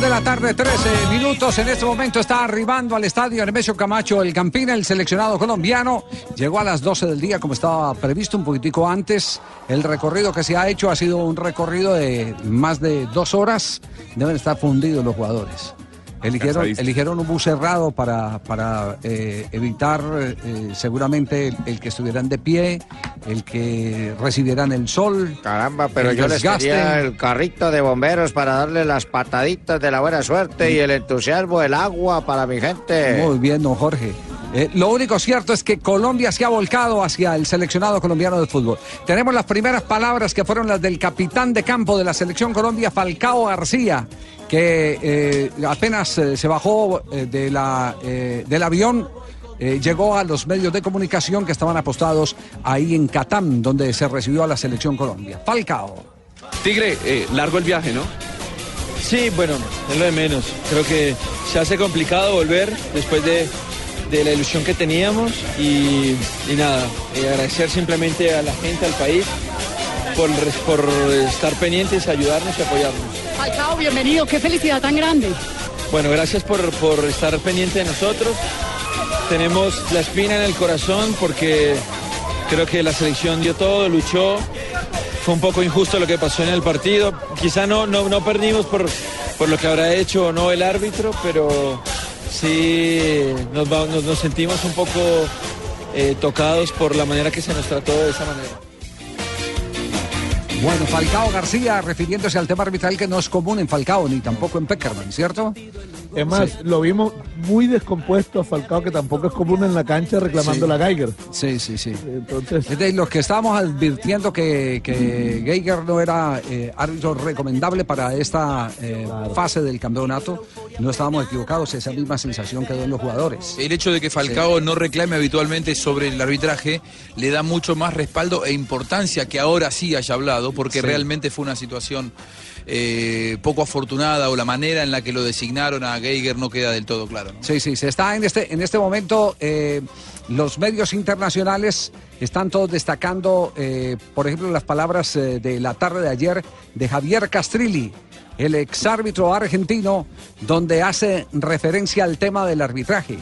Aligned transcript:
de 0.00 0.08
la 0.08 0.22
tarde, 0.22 0.54
13 0.54 1.08
minutos. 1.10 1.58
En 1.58 1.68
este 1.68 1.84
momento 1.84 2.20
está 2.20 2.44
arribando 2.44 2.96
al 2.96 3.04
estadio 3.04 3.42
Hermesio 3.42 3.76
Camacho 3.76 4.22
el 4.22 4.32
Campina, 4.32 4.72
el 4.72 4.84
seleccionado 4.84 5.38
colombiano. 5.38 6.04
Llegó 6.36 6.58
a 6.58 6.64
las 6.64 6.80
12 6.80 7.06
del 7.06 7.20
día 7.20 7.38
como 7.38 7.52
estaba 7.52 7.92
previsto, 7.94 8.38
un 8.38 8.44
poquitico 8.44 8.88
antes. 8.88 9.40
El 9.68 9.82
recorrido 9.82 10.32
que 10.32 10.42
se 10.42 10.56
ha 10.56 10.68
hecho 10.68 10.90
ha 10.90 10.96
sido 10.96 11.18
un 11.18 11.36
recorrido 11.36 11.92
de 11.92 12.34
más 12.44 12.80
de 12.80 13.06
dos 13.06 13.34
horas. 13.34 13.82
Deben 14.16 14.36
estar 14.36 14.58
fundidos 14.58 15.04
los 15.04 15.14
jugadores. 15.14 15.74
Eligieron, 16.22 16.66
eligieron 16.66 17.18
un 17.18 17.26
bus 17.26 17.44
cerrado 17.44 17.90
para, 17.92 18.38
para 18.40 18.98
eh, 19.02 19.46
evitar 19.52 20.02
eh, 20.18 20.70
seguramente 20.74 21.48
el, 21.48 21.56
el 21.66 21.80
que 21.80 21.88
estuvieran 21.88 22.28
de 22.28 22.38
pie, 22.38 22.78
el 23.26 23.42
que 23.44 24.14
recibieran 24.20 24.72
el 24.72 24.86
sol. 24.86 25.38
Caramba, 25.42 25.88
pero 25.88 26.12
yo 26.12 26.28
les 26.28 26.42
quería 26.42 27.00
el 27.00 27.16
carrito 27.16 27.70
de 27.70 27.80
bomberos 27.80 28.32
para 28.32 28.54
darle 28.54 28.84
las 28.84 29.06
pataditas 29.06 29.80
de 29.80 29.90
la 29.90 30.00
buena 30.00 30.22
suerte 30.22 30.70
y 30.70 30.78
el 30.78 30.90
entusiasmo, 30.90 31.62
el 31.62 31.74
agua 31.74 32.24
para 32.26 32.46
mi 32.46 32.60
gente. 32.60 33.22
Muy 33.24 33.38
bien, 33.38 33.62
don 33.62 33.74
Jorge. 33.74 34.12
Eh, 34.52 34.68
lo 34.74 34.88
único 34.88 35.18
cierto 35.20 35.52
es 35.52 35.62
que 35.62 35.78
Colombia 35.78 36.32
se 36.32 36.44
ha 36.44 36.48
volcado 36.48 37.04
hacia 37.04 37.36
el 37.36 37.46
seleccionado 37.46 38.00
colombiano 38.00 38.40
de 38.40 38.48
fútbol. 38.48 38.78
Tenemos 39.06 39.32
las 39.32 39.44
primeras 39.44 39.82
palabras 39.82 40.34
que 40.34 40.44
fueron 40.44 40.66
las 40.66 40.80
del 40.80 40.98
capitán 40.98 41.52
de 41.52 41.62
campo 41.62 41.96
de 41.96 42.02
la 42.02 42.12
selección 42.12 42.52
Colombia, 42.52 42.90
Falcao 42.90 43.44
García, 43.44 44.08
que 44.50 44.98
eh, 45.00 45.50
apenas 45.66 46.18
eh, 46.18 46.36
se 46.36 46.48
bajó 46.48 47.02
eh, 47.12 47.26
de 47.30 47.50
la, 47.52 47.94
eh, 48.02 48.44
del 48.48 48.62
avión. 48.64 49.08
eh, 49.60 49.78
llegó 49.80 50.16
a 50.16 50.24
los 50.24 50.46
medios 50.46 50.72
de 50.72 50.82
comunicación 50.82 51.44
que 51.46 51.52
estaban 51.52 51.76
apostados 51.76 52.34
ahí 52.64 52.94
en 52.96 53.06
Catán, 53.06 53.62
donde 53.62 53.92
se 53.92 54.08
recibió 54.08 54.42
a 54.42 54.46
la 54.48 54.56
selección 54.56 54.96
Colombia. 54.96 55.40
Falcao. 55.46 56.02
Tigre, 56.64 56.96
eh, 57.04 57.26
largo 57.32 57.58
el 57.58 57.64
viaje, 57.64 57.92
¿no? 57.92 58.02
Sí, 59.00 59.30
bueno, 59.36 59.54
es 59.90 59.98
lo 59.98 60.04
de 60.06 60.12
menos. 60.12 60.44
Creo 60.70 60.84
que 60.84 61.14
se 61.52 61.58
hace 61.58 61.76
complicado 61.76 62.34
volver 62.34 62.74
después 62.92 63.24
de, 63.24 63.48
de 64.10 64.24
la 64.24 64.32
ilusión 64.32 64.64
que 64.64 64.74
teníamos 64.74 65.32
y, 65.58 66.16
y 66.48 66.56
nada, 66.56 66.86
eh, 67.14 67.28
agradecer 67.28 67.70
simplemente 67.70 68.34
a 68.34 68.42
la 68.42 68.52
gente, 68.54 68.84
al 68.86 68.92
país, 68.94 69.24
por, 70.66 70.86
estar 71.28 71.54
pendientes, 71.54 72.06
ayudarnos 72.06 72.58
y 72.58 72.62
apoyarnos. 72.62 73.00
Falcao, 73.38 73.76
bienvenido, 73.76 74.26
qué 74.26 74.38
felicidad 74.38 74.80
tan 74.80 74.94
grande. 74.94 75.28
Bueno, 75.90 76.10
gracias 76.10 76.42
por, 76.42 76.60
por 76.72 77.02
estar 77.06 77.38
pendiente 77.38 77.78
de 77.78 77.86
nosotros. 77.86 78.36
Tenemos 79.30 79.90
la 79.92 80.00
espina 80.00 80.36
en 80.36 80.42
el 80.42 80.54
corazón 80.54 81.16
porque 81.18 81.74
creo 82.50 82.66
que 82.66 82.82
la 82.82 82.92
selección 82.92 83.40
dio 83.40 83.54
todo, 83.54 83.88
luchó. 83.88 84.36
Fue 85.24 85.32
un 85.32 85.40
poco 85.40 85.62
injusto 85.62 85.98
lo 85.98 86.06
que 86.06 86.18
pasó 86.18 86.42
en 86.42 86.50
el 86.50 86.62
partido. 86.62 87.14
Quizá 87.40 87.66
no, 87.66 87.86
no, 87.86 88.08
no 88.10 88.22
perdimos 88.22 88.66
por, 88.66 88.86
por 89.38 89.48
lo 89.48 89.56
que 89.56 89.68
habrá 89.68 89.94
hecho 89.94 90.26
o 90.26 90.32
no 90.32 90.50
el 90.50 90.62
árbitro, 90.62 91.12
pero 91.22 91.82
sí 92.30 93.32
nos, 93.54 93.68
nos, 93.68 94.04
nos 94.04 94.18
sentimos 94.18 94.62
un 94.64 94.72
poco 94.72 95.00
eh, 95.94 96.14
tocados 96.20 96.72
por 96.72 96.94
la 96.94 97.06
manera 97.06 97.30
que 97.30 97.40
se 97.40 97.54
nos 97.54 97.64
trató 97.64 97.92
de 97.92 98.10
esa 98.10 98.26
manera. 98.26 98.69
Bueno, 100.62 100.84
Falcao 100.86 101.30
García, 101.30 101.80
refiriéndose 101.80 102.38
al 102.38 102.46
tema 102.46 102.64
arbitral 102.64 102.96
que 102.96 103.08
no 103.08 103.18
es 103.18 103.30
común 103.30 103.58
en 103.60 103.68
Falcao 103.68 104.06
ni 104.08 104.20
tampoco 104.20 104.58
en 104.58 104.66
Peckerman, 104.66 105.10
¿cierto? 105.10 105.54
Es 106.14 106.26
más, 106.26 106.62
lo 106.64 106.80
vimos 106.82 107.12
muy 107.48 107.66
descompuesto 107.66 108.40
a 108.40 108.44
Falcao, 108.44 108.82
que 108.82 108.90
tampoco 108.90 109.28
es 109.28 109.32
común 109.32 109.64
en 109.64 109.74
la 109.74 109.84
cancha 109.84 110.20
reclamando 110.20 110.66
Sí. 110.66 110.68
la 110.68 110.78
Geiger. 110.78 111.10
Sí, 111.30 111.58
sí, 111.58 111.78
sí. 111.78 111.94
Entonces, 112.04 112.68
Es 112.70 112.78
de 112.78 112.92
los 112.92 113.08
que 113.08 113.20
estábamos 113.20 113.58
advirtiendo 113.58 114.32
que, 114.32 114.80
que 114.84 115.42
Geiger 115.46 115.84
no 115.84 115.98
era 116.00 116.42
eh, 116.50 116.70
árbitro 116.76 117.14
recomendable 117.14 117.84
para 117.84 118.12
esta 118.14 118.70
eh, 118.82 119.08
fase 119.34 119.62
del 119.62 119.80
campeonato, 119.80 120.44
no 120.78 120.90
estábamos 120.90 121.26
equivocados, 121.26 121.74
esa 121.74 121.90
misma 121.90 122.16
sensación 122.16 122.64
quedó 122.64 122.84
en 122.84 122.90
los 122.90 123.00
jugadores. 123.00 123.56
El 123.58 123.72
hecho 123.72 123.90
de 123.92 124.00
que 124.00 124.08
Falcao 124.10 124.60
no 124.60 124.74
reclame 124.74 125.16
habitualmente 125.16 125.74
sobre 125.74 126.08
el 126.08 126.20
arbitraje 126.20 126.80
le 127.16 127.30
da 127.30 127.42
mucho 127.42 127.76
más 127.76 127.92
respaldo 127.94 128.44
e 128.44 128.52
importancia 128.52 129.28
que 129.28 129.40
ahora 129.40 129.70
sí 129.70 129.94
haya 129.96 130.14
hablado, 130.14 130.52
porque 130.52 130.80
Sí. 130.80 130.86
realmente 130.86 131.30
fue 131.30 131.42
una 131.44 131.56
situación 131.56 132.12
eh, 132.66 133.38
poco 133.42 133.62
afortunada 133.62 134.28
o 134.30 134.36
la 134.36 134.44
manera 134.44 134.82
en 134.82 134.90
la 134.90 135.02
que 135.02 135.12
lo 135.12 135.24
designaron 135.24 135.82
a 135.82 135.98
Geiger 135.98 136.36
no 136.36 136.50
queda 136.50 136.70
del 136.70 136.84
todo 136.86 137.06
claro. 137.06 137.32
¿no? 137.32 137.42
Sí, 137.42 137.58
sí, 137.58 137.74
se 137.74 137.88
está 137.88 138.14
en 138.14 138.22
este, 138.22 138.52
en 138.52 138.62
este 138.62 138.78
momento, 138.78 139.34
eh, 139.40 139.80
los 140.28 140.58
medios 140.58 140.92
internacionales 140.92 141.90
están 142.20 142.50
todos 142.50 142.70
destacando, 142.70 143.52
eh, 143.56 143.96
por 144.14 144.26
ejemplo, 144.28 144.50
las 144.50 144.62
palabras 144.62 145.14
de 145.14 145.58
la 145.58 145.74
tarde 145.74 146.02
de 146.02 146.08
ayer 146.10 146.44
de 146.74 146.88
Javier 146.88 147.28
Castrilli, 147.30 147.92
el 148.40 148.54
exárbitro 148.54 149.34
argentino, 149.34 150.06
donde 150.40 150.82
hace 150.82 151.26
referencia 151.32 152.04
al 152.04 152.16
tema 152.16 152.46
del 152.46 152.62
arbitraje. 152.62 153.18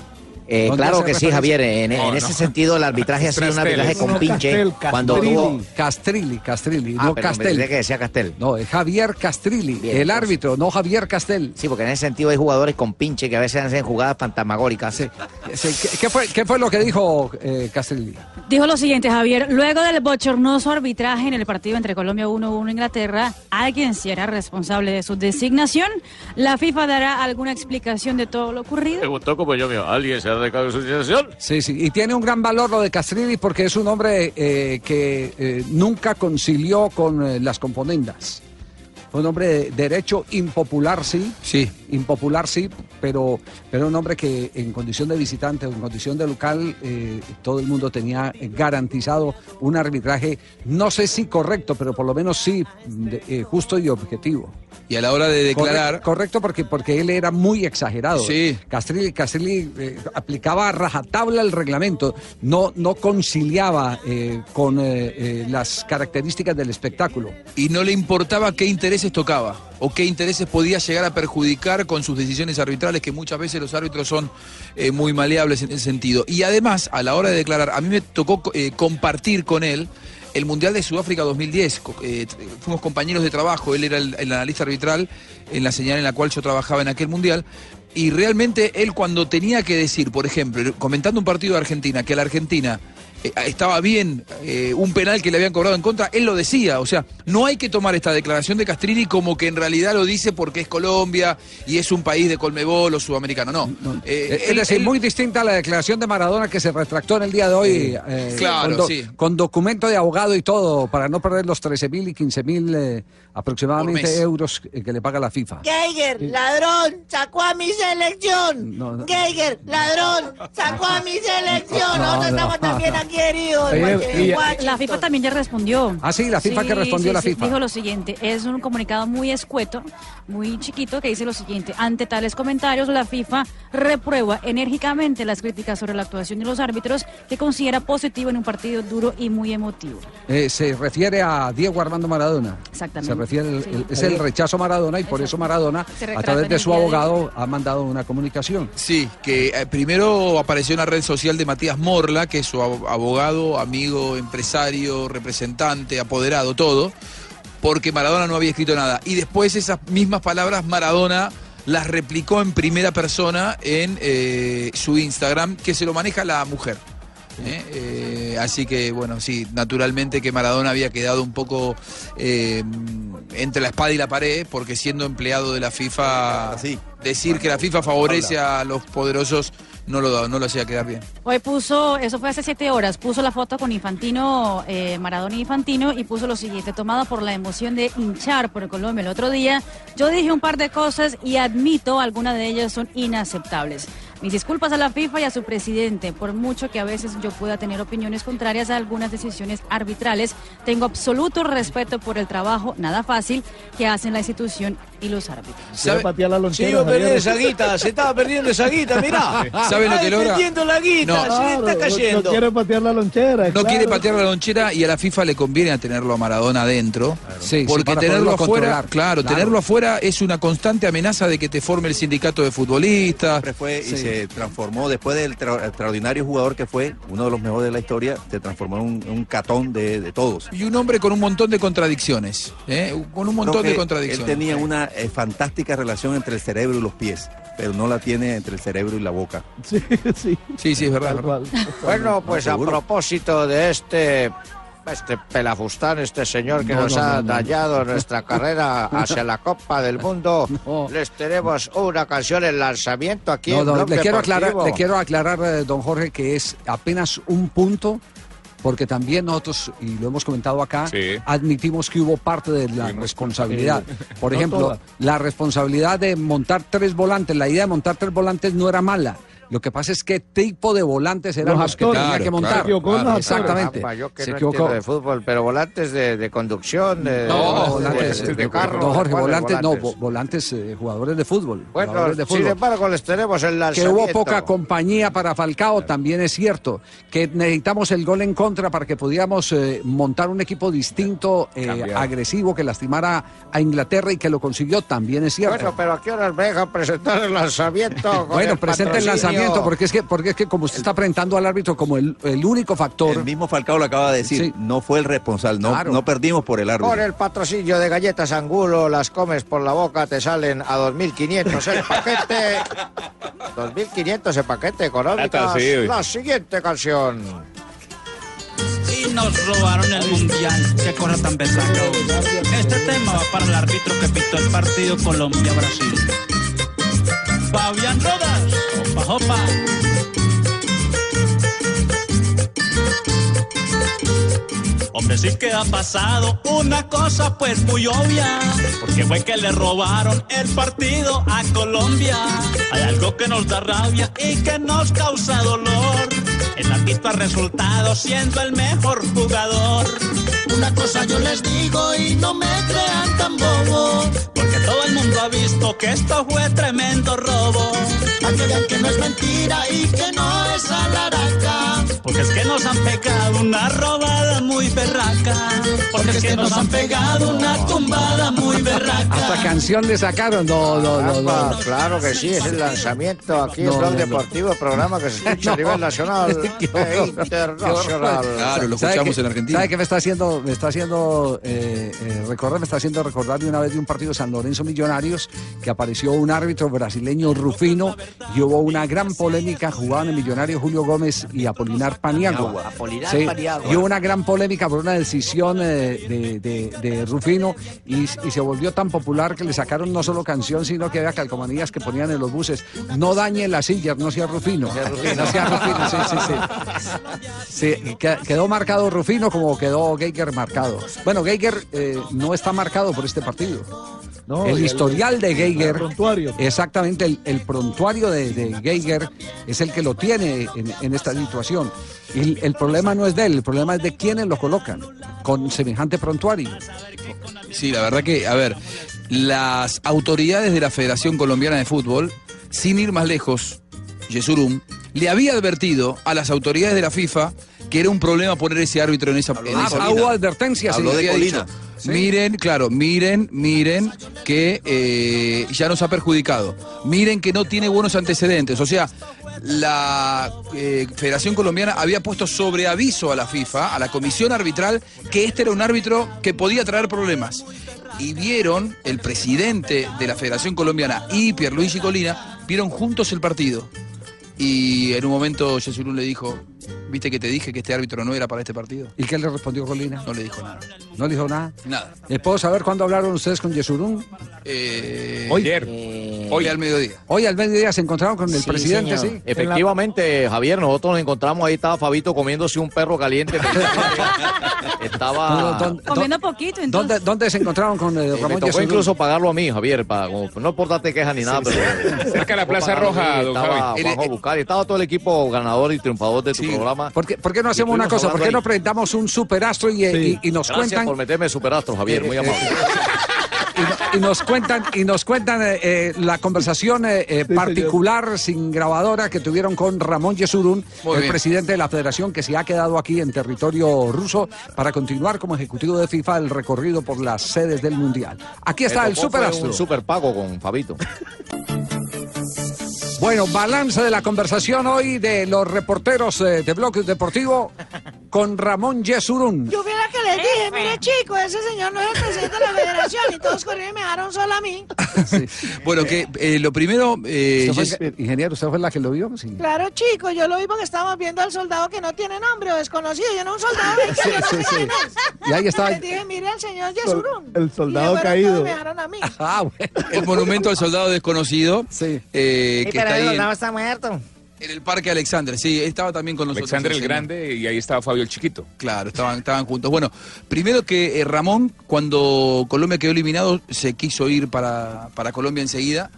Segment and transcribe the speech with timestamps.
[0.51, 1.61] Eh, claro que sí, Javier.
[1.61, 4.51] En, en ese sentido, el arbitraje ha sido un arbitraje con No, pinche.
[4.51, 5.35] Castel, Cuando Castrilli.
[5.37, 5.61] tuvo.
[5.77, 7.57] Castrilli, Castrilli, Ah, no me Castel.
[7.69, 8.35] que decía Castel.
[8.39, 11.53] No, es Javier Castrilli, Bien, el árbitro, no Javier Castel.
[11.55, 14.95] Sí, porque en ese sentido hay jugadores con pinche que a veces hacen jugadas fantasmagóricas.
[14.95, 15.09] Sí.
[15.55, 18.15] Sí, ¿Qué, qué fue, ¿Qué fue lo que dijo eh, Castrilli?
[18.49, 23.35] Dijo lo siguiente, Javier, luego del bochornoso arbitraje en el partido entre Colombia 1-1 Inglaterra,
[23.51, 25.91] alguien será responsable de su designación.
[26.37, 29.01] La FIFA dará alguna explicación de todo lo ocurrido.
[29.01, 30.29] Preguntó como yo mío, ¿alguien se
[30.71, 31.29] su situación?
[31.39, 34.81] Sí, sí, y tiene un gran valor lo de Castrilli porque es un hombre eh,
[34.85, 38.43] que eh, nunca concilió con eh, las componendas.
[39.11, 41.33] Fue un hombre de derecho impopular, sí.
[41.43, 41.71] Sí.
[41.91, 42.69] Impopular, sí,
[43.01, 43.39] pero,
[43.71, 47.61] pero un hombre que en condición de visitante o en condición de local, eh, todo
[47.61, 52.65] el mundo tenía garantizado un arbitraje, no sé si correcto, pero por lo menos sí
[52.87, 54.53] de- eh, justo y objetivo.
[54.91, 58.21] Y a la hora de declarar, Correcto, correcto, porque, porque él era muy exagerado.
[58.25, 58.57] Sí.
[58.69, 64.79] Castrilli, Castrilli eh, aplicaba a rajatabla el reglamento, no, no conciliaba eh, con
[65.51, 67.31] las características del espectáculo.
[67.57, 72.03] y no le importaba qué intereses tocaba o qué intereses podía llegar a perjudicar con
[72.03, 74.31] sus decisiones arbitrales, que muchas veces los árbitros son
[74.77, 76.25] eh, muy maleables en ese sentido.
[76.27, 79.89] Y además, a la hora de declarar, a mí me tocó eh, compartir con él
[80.35, 81.81] el Mundial de Sudáfrica 2010.
[81.81, 82.27] Co- eh,
[82.61, 85.09] fuimos compañeros de trabajo, él era el, el analista arbitral
[85.53, 87.45] en la señal en la cual yo trabajaba en aquel Mundial.
[87.95, 92.15] Y realmente él cuando tenía que decir, por ejemplo, comentando un partido de Argentina, que
[92.15, 92.79] la Argentina
[93.47, 96.81] estaba bien eh, un penal que le habían cobrado en contra, él lo decía.
[96.81, 100.05] O sea, no hay que tomar esta declaración de Castrilli como que en realidad lo
[100.05, 101.37] dice porque es Colombia
[101.67, 103.53] y es un país de Colmebol o sudamericano.
[103.53, 103.71] No.
[104.05, 106.71] Eh, Eh, es él- decir, él- muy distinta a la declaración de Maradona que se
[106.73, 107.99] retractó en el día de hoy.
[108.09, 109.05] eh, Claro, con, do- sí.
[109.17, 112.75] con documento de abogado y todo, para no perder los 13 mil y 15 mil
[112.75, 113.05] eh,
[113.39, 115.61] aproximadamente euros eh, que le paga la FIFA.
[115.63, 118.77] Geiger, ladrón, sacó a mi selección.
[118.79, 119.07] No, no.
[119.07, 121.99] Geiger, ladrón, sacó a mi selección.
[121.99, 122.37] No, Nosotros no.
[122.37, 125.97] estamos también aquí y- Washington- La FIFA también ya respondió.
[126.03, 127.47] Ah, sí, la FIFA, ¿qué respondió la sí, FIFA?
[127.47, 129.83] Dijo lo siguiente, es un comunicado muy escueto,
[130.27, 135.79] muy chiquito, que dice lo siguiente, ante tales comentarios, la FIFA reprueba enérgicamente las críticas
[135.79, 139.53] sobre la actuación de los árbitros, que considera positivo en un partido duro y muy
[139.53, 140.01] emotivo.
[140.29, 142.57] Eh, se refiere a Diego Armando Maradona.
[142.71, 143.09] Exactamente.
[143.29, 143.71] Se refiere, el- Sí.
[143.73, 145.81] el- es el rechazo a Maradona y por eso Maradona,
[146.17, 148.71] a través de su abogado, ha mandado una comunicación.
[148.75, 152.59] Sí, que eh, primero apareció en la red social de Matías Morla, que es su
[152.59, 156.93] ab- abogado, amigo, empresario, representante, apoderado, todo,
[157.61, 159.01] porque Maradona no había escrito nada.
[159.05, 161.31] Y después esas mismas palabras Maradona
[161.67, 166.79] las replicó en primera persona en eh, su Instagram, que se lo maneja la mujer.
[167.45, 167.65] ¿Eh?
[167.73, 171.77] Eh, así que, bueno, sí, naturalmente que Maradona había quedado un poco
[172.17, 172.63] eh,
[173.33, 176.57] entre la espada y la pared, porque siendo empleado de la FIFA,
[177.03, 179.53] decir que la FIFA favorece a los poderosos
[179.89, 181.01] no lo, no lo hacía quedar bien.
[181.25, 185.41] Hoy puso, eso fue hace siete horas, puso la foto con Infantino, eh, Maradona y
[185.41, 189.31] Infantino, y puso lo siguiente, tomado por la emoción de hinchar por Colombia el otro
[189.31, 189.63] día,
[189.97, 193.89] yo dije un par de cosas y admito algunas de ellas son inaceptables.
[194.21, 197.31] Mis disculpas a la FIFA y a su presidente, por mucho que a veces yo
[197.31, 200.35] pueda tener opiniones contrarias a algunas decisiones arbitrales,
[200.65, 203.45] tengo absoluto respeto por el trabajo, nada fácil,
[203.77, 205.57] que hacen la institución y los árbitros.
[205.83, 209.01] Quiere patear la lonchera, Se iba a perder esa guita, se estaba perdiendo esa guita,
[209.01, 209.47] mirá.
[209.71, 210.29] ¿Sabe lo que logra?
[210.35, 211.23] perdiendo la guita, No.
[211.23, 212.23] se le Claro, está no- cayendo.
[212.23, 213.47] No quiere patear la lonchera.
[213.47, 213.69] No claro.
[213.69, 217.17] quiere patear la lonchera y a la FIFA le conviene a tenerlo a Maradona adentro.
[217.41, 218.85] Sí, sí, porque para tenerlo afuera, controlar.
[218.87, 219.37] claro, Claro.
[219.37, 223.31] tenerlo afuera es una constante amenaza de que te forme el sindicato de futbolistas.
[223.33, 227.41] Siempre fue y se transformó, después del tra- extraordinario jugador que fue, uno de los
[227.41, 230.49] mejores de la historia, se transformó en un, catón de, de todos.
[230.53, 232.95] Y un hombre con un montón de contradicciones, ¿eh?
[233.15, 234.29] con un montón de contradicciones.
[234.29, 237.99] Él tenía una eh, fantástica relación entre el cerebro y los pies, pero no la
[237.99, 239.43] tiene entre el cerebro y la boca.
[239.63, 239.83] Sí,
[240.17, 240.39] sí.
[240.57, 241.15] Sí, sí, es verdad.
[241.15, 241.43] Tal cual.
[241.83, 242.71] Bueno, pues a seguro.
[242.71, 244.33] propósito de este
[244.91, 247.29] este pelafustán, este señor que No, nos no, ha no, no.
[247.35, 250.89] dañado nuestra carrera hacia la Copa del Mundo, No.
[250.91, 255.39] les tenemos una canción en lanzamiento aquí No, en le quiero aclarar, le quiero aclarar,
[255.45, 258.01] eh, don Jorge, que es apenas un punto,
[258.69, 261.17] porque también nosotros, y lo hemos comentado acá, Sí.
[261.25, 263.83] admitimos que hubo parte de la responsabilidad.
[264.21, 264.79] Por No ejemplo, toda.
[264.99, 269.17] la responsabilidad de montar tres volantes, la idea de montar tres volantes no era mala.
[269.51, 272.31] Lo que pasa es qué tipo de volantes eran Los los, que tenía Claro, que
[272.31, 272.51] montar.
[272.53, 273.31] claro, Se equivocó en los actores.
[273.31, 273.99] Exactamente.
[273.99, 274.57] Yo que Se no equivocó.
[274.57, 278.79] entiendo de fútbol, pero volantes de, de conducción, de, No, de- volantes, de, de carro.
[278.79, 281.65] no, Jorge, ¿cuáles volantes, no, vo- volantes, eh, jugadores de fútbol.
[281.73, 282.51] Bueno, jugadores de sin fútbol.
[282.53, 283.95] embargo, les tenemos el que lanzamiento.
[283.99, 286.81] hubo poca compañía para Falcao, también es cierto.
[287.11, 291.93] Que necesitamos el gol en contra para que pudiéramos eh, montar un equipo distinto, eh,
[291.97, 295.57] agresivo, que lastimara a Inglaterra y que lo consiguió, también es cierto.
[295.57, 298.27] Bueno, pero ¿a qué horas me dejan presentar el lanzamiento?
[298.27, 299.38] Bueno, el presente el patrocinio?
[299.65, 302.45] Porque es que, porque es que como usted está presentando al árbitro como el, el
[302.45, 303.17] único factor.
[303.17, 304.55] El mismo Falcao lo acaba de decir, Sí.
[304.59, 305.93] no fue el responsable, no, Claro.
[305.93, 306.89] no perdimos por el árbitro.
[306.91, 311.67] Con el patrocinio de galletas Angulo, las comes por la boca, te salen a 2.500
[311.73, 312.59] el paquete.
[313.57, 315.23] 2.500 el paquete económico.
[315.39, 317.23] Hasta sí, La siguiente canción.
[318.91, 320.75] Y nos robaron el mundial.
[320.83, 321.83] Qué cosa tan besaca.
[322.59, 325.95] Este tema va para el árbitro que pitó el partido Colombia-Brasil.
[327.53, 328.43] Fabián Rodas.
[334.93, 338.41] Hombre, sí que ha pasado una cosa pues muy obvia,
[338.81, 342.17] porque fue que le robaron el partido a Colombia.
[342.73, 346.09] Hay algo que nos da rabia y que nos causa dolor.
[346.57, 349.87] El árbitro ha resultado siendo el mejor jugador.
[350.57, 354.11] Una cosa yo les digo y no me crean tan bobo,
[354.99, 357.73] mundo ha visto que esto fue tremendo robo.
[358.21, 361.85] Para que vean que no es mentira y que no es alaraca.
[362.03, 365.51] Porque es que nos han pegado una robada muy berraca.
[365.93, 369.15] Porque es que nos han pegado una tumbada muy berraca.
[369.15, 370.47] Hasta canción le sacaron.
[370.47, 371.59] No, no, no, no.
[371.61, 374.07] Claro que sí, es el lanzamiento aquí No, en Blog no, no.
[374.07, 378.25] Deportivo, programa que se escucha a nivel nacional e internacional.
[378.37, 379.59] Claro, lo ¿Sabe escuchamos en Argentina.
[379.59, 380.43] ¿Sabe qué me está haciendo?
[380.45, 383.87] Me está haciendo eh, eh, recordar, me está haciendo recordar de una vez de un
[383.87, 385.29] partido de San Lorenzo Millonarios
[385.63, 387.95] que apareció un árbitro brasileño Rufino
[388.35, 392.69] y hubo una gran polémica, jugaban en Millonarios Julio Gómez y Apolinar Paniagua.
[392.69, 393.71] Apolinar Sí, Paniagua.
[393.71, 397.55] y hubo una gran polémica por una decisión eh, de, de- de Rufino
[397.85, 401.13] y, y se volvió tan popular que le sacaron no solo canción, sino que había
[401.13, 402.65] calcomanías que ponían en los buses.
[402.97, 404.69] No dañe las sillas, no sea Rufino.
[404.69, 407.75] No sea Rufino, sí, sí, sí.
[407.85, 410.79] Sí, que- quedó marcado Rufino como quedó Geiger marcado.
[411.05, 413.61] Bueno, Geiger eh, no está marcado por este partido.
[414.27, 415.69] No, el- historial de Geiger.
[415.69, 416.35] el prontuario.
[416.39, 419.09] Exactamente, el, el prontuario de, de Geiger
[419.47, 421.71] es el que lo tiene en, en esta situación.
[422.15, 424.81] Y el, el problema no es de él, el problema es de quienes lo colocan
[425.23, 426.51] con semejante prontuario.
[427.51, 428.57] Sí, la verdad que, a ver,
[429.09, 432.13] las autoridades de la Federación Colombiana de Fútbol,
[432.51, 433.61] sin ir más lejos,
[434.09, 434.61] Yesurum,
[434.95, 437.33] le había advertido a las autoridades de la FIFA
[437.71, 440.77] que era un problema poner ese árbitro en esa, en Ah, esa hubo advertencias.
[440.77, 441.43] Habló de Colina.
[441.45, 441.47] dicho.
[441.85, 443.93] Miren, claro, miren, miren
[444.25, 446.57] que eh, ya nos ha perjudicado.
[446.85, 448.61] Miren que no tiene buenos antecedentes.
[448.61, 448.89] O sea,
[449.43, 454.83] la eh, Federación Colombiana había puesto sobre aviso a la FIFA, a la comisión arbitral,
[455.11, 457.45] que este era un árbitro que podía traer problemas.
[457.99, 463.69] Y vieron, el presidente de la Federación Colombiana y Pierluigi Colina, vieron juntos el partido.
[464.37, 466.39] Y en un momento Yesurún le dijo,
[466.91, 468.89] ¿viste que te dije que este árbitro no era para este partido?
[468.97, 470.03] ¿Y qué le respondió Colina?
[470.07, 470.59] No le dijo nada.
[470.97, 471.53] ¿No le dijo nada?
[471.65, 471.93] Nada.
[472.09, 474.05] Eh, ¿Puedo saber cuándo hablaron ustedes con Yesurún?
[474.45, 475.49] Eh, Hoy.
[476.31, 476.97] Hoy al mediodía.
[477.07, 479.17] Hoy al mediodía se encontraron con el Sí, presidente, señor.
[479.17, 479.23] sí.
[479.27, 483.39] Efectivamente, Javier, nosotros nos encontramos ahí, estaba Fabito comiéndose un perro caliente.
[484.83, 485.59] estaba...
[485.59, 486.89] ¿Dónde- Comiendo poquito, entonces.
[486.89, 488.65] ¿Dónde, dónde se encontraron con eh, Me Ramón tocó Yesurún?
[488.65, 491.57] incluso pagarlo a mí, Javier, para, como- no por darte quejas ni nada, pero...
[492.11, 493.83] Cerca de la Plaza Roja, don Estaba Javi.
[493.83, 496.91] Juanjo Bucari, estaba todo el equipo ganador y triunfador de tu programa.
[496.91, 498.11] ¿Por qué, por qué no hacemos una cosa?
[498.11, 501.77] ¿Por qué no presentamos un superastro y, y- y nos Gracias cuentan por meterme superastro,
[501.77, 502.39] Javier, muy Eh, amable.
[503.57, 508.19] y, no- y nos cuentan y nos cuentan eh, eh, la conversación eh, eh, particular
[508.19, 511.11] sin grabadora que tuvieron con Ramón Yesurún, Muy el bien.
[511.11, 515.35] presidente de la Federación que se ha quedado aquí en territorio ruso para continuar como
[515.35, 518.17] ejecutivo de FIFA el recorrido por las sedes del mundial.
[518.45, 519.47] Aquí está el superastro.
[519.49, 520.77] Un superpago con Fabito.
[523.01, 527.53] Bueno, balance de la conversación hoy de los reporteros eh, de Bloque Deportivo
[528.11, 529.51] con Ramón Yesurún.
[529.51, 532.51] Yo viera que les dije, mire chico, ese señor no es el presidente de la
[532.53, 534.67] federación y todos corrieron y me dejaron sola a mí.
[535.65, 538.91] Bueno, que eh, lo primero, eh, ¿Usted Yes- fue- ingeniero, ¿usted fue la que lo
[538.91, 539.11] vio?
[539.17, 539.29] Sí.
[539.37, 542.57] Claro, chico, yo lo vi porque estábamos viendo al soldado que no tiene nombre o
[542.57, 543.07] desconocido.
[543.17, 544.55] Yo no un soldado que Sí, yo no sí, sé sí.
[544.57, 545.29] quién es.
[545.29, 547.31] Y ahí estaba- Les dije, mire al señor Yesurún.
[547.35, 548.43] El soldado y caído.
[548.43, 548.99] me dejaron a mí.
[549.19, 549.89] Ah, bueno.
[549.93, 551.65] el monumento al soldado desconocido,
[552.13, 554.01] eh, que está ahí en, está muerto.
[554.41, 555.39] En el Parque Alexander.
[555.39, 556.51] Sí, estaba también con nosotros.
[556.53, 556.89] Alexander el señor.
[556.89, 558.47] Grande y ahí estaba Fabio el Chiquito.
[558.57, 559.71] Claro, estaban, estaban juntos.
[559.71, 559.91] Bueno,
[560.29, 565.91] primero que eh, Ramón, cuando Colombia quedó eliminado, se quiso ir para, para Colombia enseguida,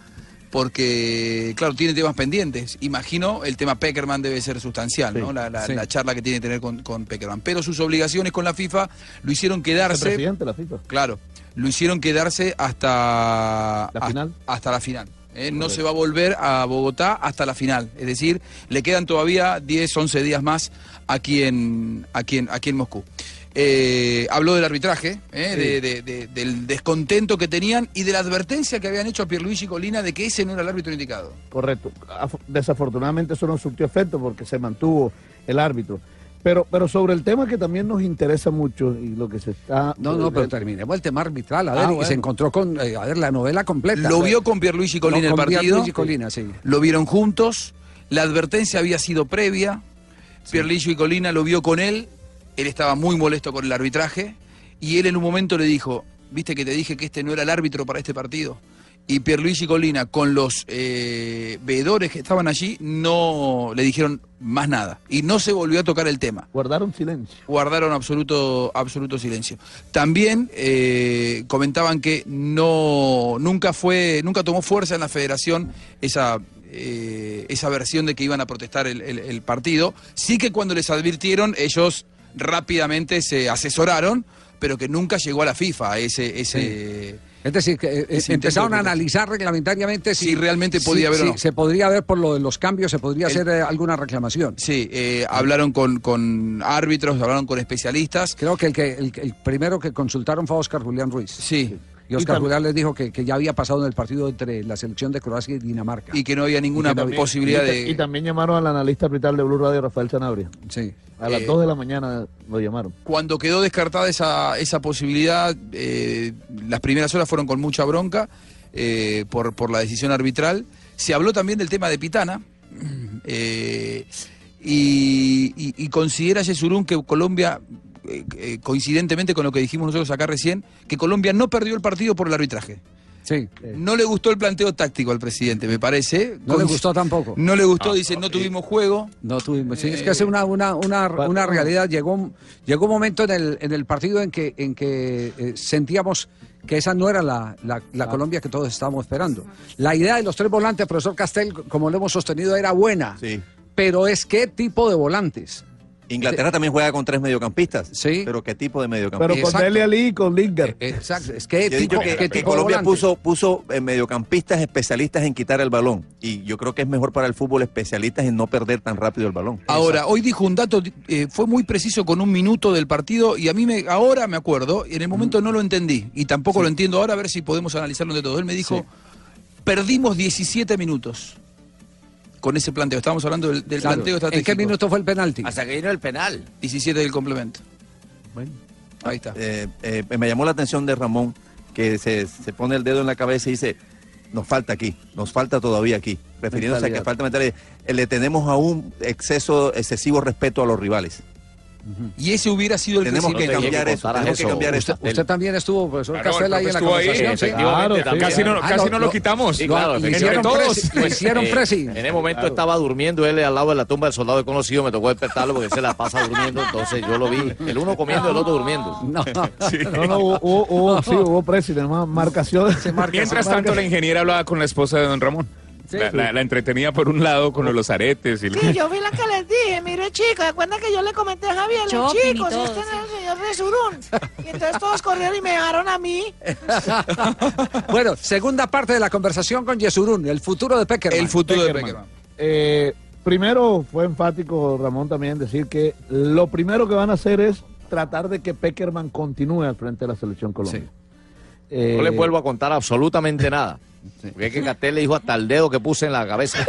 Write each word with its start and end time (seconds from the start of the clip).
porque, 0.49 1.53
claro, 1.55 1.73
tiene 1.73 1.93
temas 1.93 2.13
pendientes. 2.13 2.77
Imagino 2.81 3.45
el 3.45 3.55
tema 3.55 3.75
Peckerman 3.79 4.21
debe 4.21 4.41
ser 4.41 4.59
sustancial, 4.59 5.17
¿no? 5.17 5.31
La, 5.31 5.49
la- 5.49 5.65
sí. 5.65 5.73
la 5.73 5.87
charla 5.87 6.13
que 6.13 6.21
tiene 6.21 6.37
que 6.39 6.41
tener 6.41 6.59
con, 6.61 6.83
con 6.83 7.05
Peckerman. 7.05 7.39
Pero 7.41 7.63
sus 7.63 7.79
obligaciones 7.79 8.31
con 8.33 8.43
la 8.43 8.53
FIFA 8.53 8.89
lo 9.23 9.31
hicieron 9.31 9.59
El 9.59 9.63
quedarse. 9.63 10.03
presidente 10.05 10.39
de 10.39 10.45
la 10.45 10.53
FIFA. 10.53 10.77
Claro, 10.87 11.19
lo 11.55 11.67
hicieron 11.67 12.01
quedarse 12.01 12.53
hasta 12.57 13.89
La 13.93 14.07
final. 14.07 14.33
Hasta 14.45 14.71
la 14.71 14.79
final. 14.81 15.07
¿Eh? 15.35 15.51
No 15.51 15.69
se 15.69 15.81
va 15.83 15.89
a 15.89 15.93
volver 15.93 16.35
a 16.39 16.65
Bogotá 16.65 17.13
hasta 17.13 17.45
la 17.45 17.53
final. 17.53 17.89
Es 17.97 18.05
decir, 18.05 18.41
le 18.69 18.83
quedan 18.83 19.05
todavía 19.05 19.59
10, 19.59 19.95
11 19.97 20.23
días 20.23 20.41
más 20.43 20.71
aquí 21.07 21.43
en, 21.43 22.05
aquí 22.13 22.37
en, 22.39 22.49
aquí 22.51 22.69
en 22.71 22.77
Moscú. 22.77 23.03
Eh, 23.53 24.27
habló 24.31 24.55
del 24.55 24.63
arbitraje, 24.63 25.19
¿eh? 25.33 25.55
de- 25.57 25.81
de- 25.81 26.01
de- 26.01 26.27
del 26.27 26.65
descontento 26.67 27.37
que 27.37 27.49
tenían 27.49 27.89
y 27.93 28.03
de 28.03 28.13
la 28.13 28.19
advertencia 28.19 28.79
que 28.79 28.87
habían 28.87 29.07
hecho 29.07 29.23
a 29.23 29.25
Pierluigi 29.25 29.67
Colina 29.67 30.01
de 30.01 30.13
que 30.13 30.25
ese 30.27 30.45
no 30.45 30.53
era 30.53 30.61
el 30.61 30.69
árbitro 30.69 30.93
indicado. 30.93 31.33
Correcto. 31.49 31.91
Af- 32.07 32.39
Desafortunadamente 32.47 33.33
eso 33.33 33.47
no 33.47 33.57
surtió 33.57 33.85
efecto 33.85 34.19
porque 34.19 34.45
se 34.45 34.57
mantuvo 34.57 35.11
el 35.47 35.59
árbitro. 35.59 35.99
Pero, 36.43 36.65
pero 36.69 36.87
sobre 36.87 37.13
el 37.13 37.23
tema 37.23 37.47
que 37.47 37.57
también 37.57 37.87
nos 37.87 38.01
interesa 38.01 38.49
mucho 38.49 38.95
y 38.99 39.09
lo 39.09 39.29
que 39.29 39.39
se 39.39 39.51
está... 39.51 39.93
No, 39.99 40.15
no, 40.17 40.31
pero 40.31 40.47
terminemos 40.47 40.95
el 40.95 41.01
tema 41.01 41.21
arbitral. 41.21 41.69
A 41.69 41.73
ver, 41.73 41.85
Ah, 41.85 41.97
y 42.01 42.05
se 42.05 42.13
encontró 42.15 42.51
con, 42.51 42.79
eh, 42.79 42.95
a 42.95 43.05
ver, 43.05 43.17
la 43.17 43.31
novela 43.31 43.63
completa. 43.63 44.09
Lo 44.09 44.21
vio 44.21 44.41
con 44.41 44.59
Pierluigi 44.59 44.99
Colina 44.99 45.21
No, 45.21 45.29
el 45.29 45.35
partido. 45.35 45.61
Pierluigi 45.61 45.91
Colina, 45.91 46.29
sí. 46.29 46.49
Lo 46.63 46.79
vieron 46.79 47.05
juntos, 47.05 47.73
la 48.09 48.23
advertencia 48.23 48.79
había 48.79 48.97
sido 48.97 49.25
previa, 49.25 49.81
Pierluigi 50.49 50.95
Colina 50.95 51.31
lo 51.31 51.43
vio 51.43 51.61
con 51.61 51.79
él, 51.79 52.07
él 52.57 52.67
estaba 52.67 52.95
muy 52.95 53.17
molesto 53.17 53.53
con 53.53 53.65
el 53.65 53.71
arbitraje 53.71 54.35
y 54.79 54.97
él 54.97 55.05
en 55.05 55.15
un 55.17 55.23
momento 55.23 55.57
le 55.57 55.65
dijo, 55.65 56.03
viste 56.31 56.55
que 56.55 56.65
te 56.65 56.71
dije 56.71 56.97
que 56.97 57.05
este 57.05 57.23
no 57.23 57.33
era 57.33 57.43
el 57.43 57.49
árbitro 57.51 57.85
para 57.85 57.99
este 57.99 58.13
partido. 58.13 58.57
Y 59.07 59.19
Pierluigi 59.19 59.67
Colina 59.67 60.05
con 60.05 60.33
los 60.33 60.63
eh, 60.69 61.59
veedores 61.63 62.11
que 62.11 62.19
estaban 62.19 62.47
allí 62.47 62.77
no 62.79 63.73
le 63.75 63.83
dijeron 63.83 64.21
más 64.39 64.69
nada 64.69 64.99
y 65.09 65.21
no 65.21 65.37
se 65.39 65.51
volvió 65.51 65.81
a 65.81 65.83
tocar 65.83 66.07
el 66.07 66.17
tema 66.17 66.47
Guardaron 66.53 66.93
silencio. 66.93 67.35
guardaron 67.45 67.91
absoluto, 67.91 68.71
absoluto 68.73 69.17
silencio. 69.19 69.57
También 69.91 70.49
eh, 70.53 71.43
comentaban 71.47 71.99
que 71.99 72.23
no, 72.25 73.35
nunca 73.39 73.73
fue, 73.73 74.21
nunca 74.23 74.43
tomó 74.43 74.61
fuerza 74.61 74.95
en 74.95 75.01
la 75.01 75.09
federación 75.09 75.73
esa, 76.01 76.39
eh, 76.71 77.45
esa 77.49 77.67
versión 77.67 78.05
de 78.05 78.15
que 78.15 78.23
iban 78.23 78.39
a 78.39 78.45
protestar 78.47 78.87
el, 78.87 79.01
el- 79.01 79.19
el 79.19 79.41
partido. 79.41 79.93
Sí 80.13 80.37
que 80.37 80.53
cuando 80.53 80.73
les 80.73 80.89
advirtieron, 80.89 81.53
ellos 81.57 82.05
rápidamente 82.35 83.21
se 83.21 83.49
asesoraron, 83.49 84.23
pero 84.59 84.77
que 84.77 84.87
nunca 84.87 85.17
llegó 85.17 85.41
a 85.41 85.45
la 85.45 85.55
FIFA 85.55 85.99
ese, 85.99 86.39
ese, 86.39 87.19
Es 87.43 87.53
decir, 87.53 87.77
que 87.77 88.01
eh, 88.01 88.05
Ese 88.09 88.33
empezaron 88.33 88.73
a 88.73 88.79
analizar 88.79 89.27
reglamentariamente 89.29 90.13
si, 90.13 90.25
Si 90.25 90.35
realmente 90.35 90.79
podía 90.81 91.07
haber 91.07 91.21
o 91.21 91.25
no. 91.25 91.37
Se 91.37 91.51
podría 91.51 91.89
ver 91.89 92.03
por 92.03 92.17
lo 92.17 92.33
de 92.35 92.39
los 92.39 92.57
cambios, 92.57 92.91
se 92.91 92.99
podría 92.99 93.27
El- 93.27 93.31
hacer 93.33 93.47
eh, 93.49 93.61
alguna 93.61 93.95
reclamación. 93.95 94.55
Sí, 94.57 94.89
eh, 94.91 95.25
hablaron 95.29 95.71
con, 95.71 95.99
con 95.99 96.61
árbitros, 96.63 97.19
hablaron 97.21 97.45
con 97.47 97.57
especialistas. 97.59 98.35
Creo 98.35 98.55
que 98.57 98.67
el, 98.67 98.73
que 98.73 98.93
el, 98.93 99.11
el 99.15 99.33
primero 99.43 99.79
que 99.79 99.91
consultaron 99.91 100.45
fue 100.45 100.57
Oscar 100.57 100.83
Julián 100.83 101.09
Ruiz. 101.09 101.31
Sí. 101.31 101.77
Y 102.11 102.15
Oscar 102.15 102.41
Y 102.41 102.63
les 102.63 102.75
dijo 102.75 102.93
que, 102.93 103.11
que 103.11 103.23
ya 103.25 103.35
había 103.35 103.53
pasado 103.53 103.81
en 103.81 103.87
el 103.87 103.93
partido 103.93 104.27
entre 104.29 104.63
la 104.63 104.75
selección 104.75 105.11
de 105.11 105.21
Croacia 105.21 105.55
y 105.55 105.59
Dinamarca. 105.59 106.11
Y 106.15 106.23
que 106.23 106.35
no 106.35 106.43
había 106.43 106.59
ninguna 106.61 106.93
posibilidad 106.93 107.63
y, 107.63 107.67
de... 107.67 107.89
y 107.89 107.95
también 107.95 108.25
llamaron 108.25 108.57
al 108.57 108.67
analista 108.67 109.05
arbitral 109.05 109.37
de 109.37 109.43
Blue 109.43 109.57
Radio, 109.57 109.81
Rafael 109.81 110.09
Sanabria. 110.09 110.49
Sí. 110.69 110.93
A 111.19 111.29
las 111.29 111.41
Eh, 111.41 111.45
2 111.45 111.61
de 111.61 111.67
la 111.67 111.75
mañana 111.75 112.25
lo 112.49 112.59
llamaron. 112.59 112.93
Cuando 113.03 113.37
quedó 113.37 113.61
descartada 113.61 114.09
esa, 114.09 114.57
esa 114.59 114.79
posibilidad, 114.81 115.55
eh, 115.71 116.33
las 116.67 116.79
primeras 116.79 117.13
horas 117.15 117.29
fueron 117.29 117.45
con 117.47 117.61
mucha 117.61 117.85
bronca 117.85 118.27
eh, 118.73 119.25
por, 119.29 119.53
por 119.53 119.69
la 119.69 119.79
decisión 119.79 120.11
arbitral. 120.11 120.65
Se 120.95 121.13
habló 121.13 121.31
también 121.33 121.59
del 121.59 121.69
tema 121.69 121.89
de 121.89 121.99
Pitana. 121.99 122.41
eh, 123.23 124.05
y, 124.63 125.53
y- 125.57 125.73
y 125.77 125.87
considera 125.89 126.41
Yesurún 126.41 126.85
que 126.85 127.01
Colombia, 127.03 127.59
eh, 128.37 128.59
coincidentemente 128.61 129.33
con 129.33 129.43
lo 129.43 129.51
que 129.51 129.59
dijimos 129.59 129.87
nosotros 129.87 130.11
acá 130.11 130.27
recién, 130.27 130.63
que 130.87 130.97
Colombia 130.97 131.33
no 131.33 131.49
perdió 131.49 131.75
el 131.75 131.81
partido 131.81 132.15
por 132.15 132.27
el 132.27 132.33
arbitraje. 132.33 132.79
Sí. 133.23 133.47
No 133.75 133.95
le 133.95 134.03
gustó 134.03 134.31
el 134.31 134.37
planteo 134.39 134.73
táctico 134.73 135.11
al 135.11 135.19
presidente, 135.19 135.67
me 135.67 135.77
parece. 135.77 136.39
No 136.45 136.57
le 136.57 136.63
gustó 136.63 136.91
tampoco. 136.91 137.35
No 137.37 137.55
le 137.55 137.63
gustó, 137.65 137.93
dice, 137.93 138.17
no 138.17 138.31
tuvimos 138.31 138.65
juego. 138.65 139.09
No 139.21 139.39
tuvimos. 139.39 139.77
Sí, 139.79 139.89
es 139.89 140.01
Eh, 140.01 140.03
que 140.03 140.09
es 140.09 140.21
una, 140.21 140.43
una, 140.43 140.73
una, 140.73 141.07
realidad. 141.45 141.87
Llegó, 141.87 142.13
un- 142.15 142.33
llegó 142.65 142.85
un 142.85 142.91
momento 142.91 143.23
en 143.25 143.29
el, 143.29 143.57
en 143.61 143.73
el 143.73 143.85
partido 143.85 144.21
en 144.23 144.31
que, 144.31 144.55
en 144.57 144.73
que 144.73 145.33
eh, 145.37 145.53
sentíamos 145.55 146.29
que 146.65 146.77
esa 146.77 146.95
no 146.95 147.09
era 147.09 147.21
la, 147.21 147.55
la- 147.63 147.81
la 147.93 148.09
Colombia 148.09 148.41
que 148.41 148.49
todos 148.49 148.67
estábamos 148.67 149.05
esperando. 149.05 149.45
La 149.77 149.95
idea 149.95 150.15
de 150.15 150.23
los 150.23 150.35
tres 150.35 150.49
volantes, 150.49 150.87
profesor 150.87 151.13
Castel, 151.15 151.53
como 151.53 151.91
lo 151.91 151.97
hemos 151.97 152.11
sostenido, 152.11 152.55
era 152.55 152.71
buena. 152.71 153.17
Sí. 153.19 153.39
Pero 153.75 154.07
es 154.07 154.25
qué 154.25 154.47
tipo 154.47 154.89
de 154.89 154.95
volantes. 154.95 155.63
Inglaterra 156.13 156.51
también 156.51 156.71
juega 156.71 156.91
con 156.91 157.05
tres 157.05 157.21
mediocampistas. 157.21 157.89
Sí. 157.93 158.23
Pero 158.25 158.43
¿qué 158.43 158.55
tipo 158.55 158.81
de 158.81 158.89
Pero 158.89 159.09
mediocampistas? 159.09 159.53
con 159.53 159.61
Dele 159.61 159.83
Ali 159.83 160.07
y 160.07 160.13
con 160.13 160.35
Lingard. 160.35 160.75
Exacto. 160.79 161.33
Es 161.33 161.47
que 161.47 161.69
dicho 161.69 161.77
tipo, 161.77 162.01
que, 162.01 162.15
que 162.15 162.29
tipo 162.29 162.51
de 162.51 162.57
Colombia 162.57 162.81
puso, 162.81 163.15
puso 163.15 163.63
eh, 163.69 163.81
mediocampistas 163.81 164.59
especialistas 164.61 165.23
en 165.23 165.33
quitar 165.33 165.61
el 165.61 165.69
balón. 165.69 166.05
Y 166.19 166.43
yo 166.43 166.57
creo 166.57 166.73
que 166.75 166.81
es 166.83 166.87
mejor 166.87 167.11
para 167.11 167.27
el 167.27 167.33
fútbol 167.33 167.61
especialistas 167.61 168.25
en 168.25 168.35
no 168.35 168.47
perder 168.47 168.81
tan 168.81 168.97
rápido 168.97 169.27
el 169.27 169.33
balón. 169.33 169.59
Ahora, 169.67 170.07
hoy 170.07 170.21
dijo 170.21 170.45
un 170.45 170.55
dato, 170.55 170.81
eh, 171.07 171.27
fue 171.29 171.47
muy 171.47 171.63
preciso 171.63 172.05
con 172.05 172.21
un 172.21 172.31
minuto 172.31 172.73
del 172.73 172.87
partido 172.87 173.37
y 173.37 173.49
a 173.49 173.53
mí 173.53 173.65
me, 173.65 173.85
ahora 173.87 174.27
me 174.27 174.37
acuerdo, 174.37 174.85
y 174.87 174.95
en 174.95 175.01
el 175.01 175.07
momento 175.07 175.41
no 175.41 175.51
lo 175.51 175.61
entendí 175.61 176.09
y 176.13 176.25
tampoco 176.25 176.61
lo 176.61 176.67
entiendo 176.67 176.97
ahora, 176.97 177.13
a 177.13 177.17
ver 177.17 177.29
si 177.29 177.41
podemos 177.41 177.75
analizarlo 177.75 178.13
de 178.13 178.21
todo. 178.21 178.39
Él 178.39 178.45
me 178.45 178.53
dijo, 178.53 178.85
perdimos 179.63 180.17
17 180.17 180.77
minutos 180.77 181.37
con 182.41 182.57
ese 182.57 182.73
planteo. 182.73 182.97
Estamos 182.99 183.23
hablando 183.23 183.47
del, 183.47 183.65
del 183.67 183.79
Claro. 183.79 183.95
planteo 183.95 184.13
¿En 184.13 184.17
estratégico. 184.17 184.45
qué 184.45 184.55
minuto 184.57 184.89
fue 184.89 184.97
el 184.99 185.05
penalti? 185.05 185.43
Hasta 185.45 185.65
que 185.65 185.75
vino 185.77 185.89
el 185.89 185.99
penal. 185.99 186.43
17 186.59 186.99
del 186.99 187.11
complemento. 187.11 187.61
Bueno. 188.33 188.51
Ahí 189.03 189.15
está. 189.15 189.33
Eh, 189.37 189.67
eh, 189.81 190.03
me 190.19 190.27
llamó 190.27 190.43
la 190.45 190.51
atención 190.51 190.85
de 190.85 190.95
Ramón 190.95 191.33
que 191.73 191.97
se, 191.97 192.27
se 192.27 192.51
pone 192.53 192.75
el 192.75 192.83
dedo 192.83 192.99
en 193.01 193.07
la 193.07 193.15
cabeza 193.15 193.49
y 193.49 193.53
dice, 193.53 193.77
nos 194.33 194.45
falta 194.47 194.73
aquí, 194.73 194.95
nos 195.15 195.31
falta 195.31 195.59
todavía 195.61 195.95
aquí. 195.97 196.19
Refiriéndose 196.41 196.85
a 196.87 196.89
que 196.91 197.01
falta 197.01 197.23
mentalidad. 197.23 197.53
Eh, 197.85 197.93
Le 197.93 198.05
tenemos 198.07 198.47
aún 198.49 198.93
exceso, 198.99 199.73
excesivo 199.73 200.19
respeto 200.21 200.61
a 200.63 200.65
los 200.65 200.79
rivales. 200.79 201.21
Y 202.17 202.33
ese 202.33 202.49
hubiera 202.49 202.77
sido 202.77 202.99
el 203.01 203.07
Tenemos 203.07 203.33
que 203.33 203.47
cambiar 203.47 203.87
eso, 203.89 204.11
tenemos 204.13 204.37
que 204.37 204.45
cambiar 204.45 204.75
eso. 204.75 204.93
Usted, 204.93 205.09
usted 205.09 205.25
también 205.25 205.55
estuvo, 205.55 205.89
profesor 205.89 206.21
Claro, 206.21 206.37
ahí 206.37 206.43
en 206.43 206.51
la 206.51 206.57
ahí, 206.57 206.63
conversación. 206.85 207.15
sí. 207.37 207.45
efectivamente, 207.45 207.87
Claro, 207.87 208.03
también. 208.03 208.29
Casi 208.29 208.43
no, 208.43 208.51
Ah, 208.51 208.61
casi 208.61 208.75
lo- 208.85 208.91
no 208.91 208.99
lo 208.99 209.05
lo- 209.07 209.11
quitamos. 209.11 209.57
Sí, 209.57 209.67
claro, 209.67 209.93
Lo 209.93 209.97
efectivamente. 209.97 210.17
hicieron 210.17 210.43
todos. 210.43 210.79
presi, 210.79 210.99
lo 210.99 211.07
hicieron 211.07 211.45
Eh, 211.45 211.49
presi. 211.51 211.81
En 211.93 212.05
el 212.05 212.13
momento 212.13 212.45
estaba 212.47 212.75
durmiendo 212.77 213.25
él 213.25 213.39
al 213.43 213.55
lado 213.55 213.69
de 213.69 213.75
la 213.75 213.85
tumba 213.85 214.07
del 214.07 214.13
soldado 214.13 214.37
desconocido, 214.37 214.83
me 214.83 214.91
tocó 214.91 215.09
despertarlo 215.09 215.53
porque 215.53 215.69
se 215.69 215.81
la 215.81 215.93
pasa 215.95 216.27
durmiendo, 216.27 216.61
entonces 216.63 217.01
yo 217.01 217.17
lo 217.17 217.29
vi, 217.29 217.53
el 217.67 217.77
uno 217.77 217.95
comiendo 217.97 218.29
el 218.29 218.37
otro 218.37 218.53
durmiendo. 218.53 218.99
No, 219.03 219.23
No, 219.91 220.05
no, 220.07 220.19
hubo, 220.19 220.39
hubo, 220.41 220.65
hubo- 220.69 221.01
sí, 221.03 221.11
hubo 221.15 221.41
presi, 221.43 221.73
tenemos 221.73 222.07
marcación. 222.07 222.75
Mientras 223.11 223.47
tanto, 223.47 223.73
la 223.75 223.81
ingeniera 223.83 224.21
hablaba 224.21 224.43
con 224.43 224.59
la 224.59 224.65
esposa 224.65 224.97
de 224.99 225.07
don 225.07 225.19
Ramón. 225.19 225.47
Sí. 225.91 225.97
la, 225.97 226.11
la- 226.11 226.31
la 226.33 226.41
entretenía 226.41 226.91
por 226.93 227.09
un 227.09 227.21
lado 227.23 227.51
con 227.53 227.71
los 227.73 227.89
aretes. 227.89 228.41
Y 228.43 228.47
el- 228.47 228.59
Sí, 228.59 228.73
yo 228.73 228.87
fui 228.89 228.99
la 228.99 229.11
que 229.11 229.27
les 229.27 229.47
dije, 229.47 229.81
mire 229.83 230.09
chico, 230.11 230.41
¿se 230.41 230.47
acuerdan 230.47 230.79
que 230.79 230.91
yo 230.93 231.01
le 231.01 231.11
comenté 231.13 231.47
a 231.47 231.53
Javier, 231.55 231.81
le 231.91 231.97
y 231.97 232.31
chicos, 232.33 232.49
todo, 232.49 232.65
este 232.65 232.79
no 232.79 232.85
sí. 232.85 232.89
es 232.95 233.11
el 233.11 233.19
señor 233.19 233.37
Resurún? 233.47 234.21
Y 234.45 234.47
entonces 234.49 234.79
todos 234.79 235.01
corrieron 235.01 235.35
y 235.35 235.41
me 235.41 235.51
dejaron 235.51 235.87
a 235.89 235.97
mí. 235.99 236.33
bueno, 237.91 238.15
segunda 238.15 238.67
parte 238.67 238.93
de 238.93 238.99
la 238.99 239.09
conversación 239.09 239.65
con 239.65 239.79
Yesurún, 239.79 240.27
el 240.27 240.39
futuro 240.39 240.77
de 240.77 240.85
Peckerman. 240.85 241.19
El 241.19 241.27
futuro 241.27 241.63
de 241.63 241.73
Peckerman. 241.73 242.05
Eh, 242.37 242.93
primero 243.23 243.85
fue 243.91 244.05
enfático 244.05 244.79
Ramón 244.81 245.07
también 245.09 245.37
decir 245.37 245.67
que 245.67 245.93
lo 246.09 246.47
primero 246.47 246.87
que 246.87 246.95
van 246.95 247.09
a 247.09 247.13
hacer 247.13 247.39
es 247.41 247.63
tratar 247.89 248.29
de 248.29 248.39
que 248.41 248.53
Peckerman 248.53 249.09
continúe 249.09 249.63
al 249.63 249.75
frente 249.75 250.05
de 250.05 250.13
la 250.13 250.15
selección 250.17 250.53
Colombia. 250.53 250.89
Eh, 251.69 251.95
No 251.97 252.03
les 252.03 252.15
vuelvo 252.15 252.37
a 252.37 252.43
contar 252.43 252.71
absolutamente 252.71 253.49
nada. 253.49 253.79
Porque 254.21 254.47
es 254.47 254.53
que 254.53 254.63
Castel 254.63 254.95
le 254.95 255.01
dijo 255.01 255.15
hasta 255.15 255.35
el 255.35 255.47
dedo 255.47 255.69
que 255.69 255.79
puse 255.79 256.05
en 256.07 256.13
la 256.13 256.27
cabeza. 256.27 256.59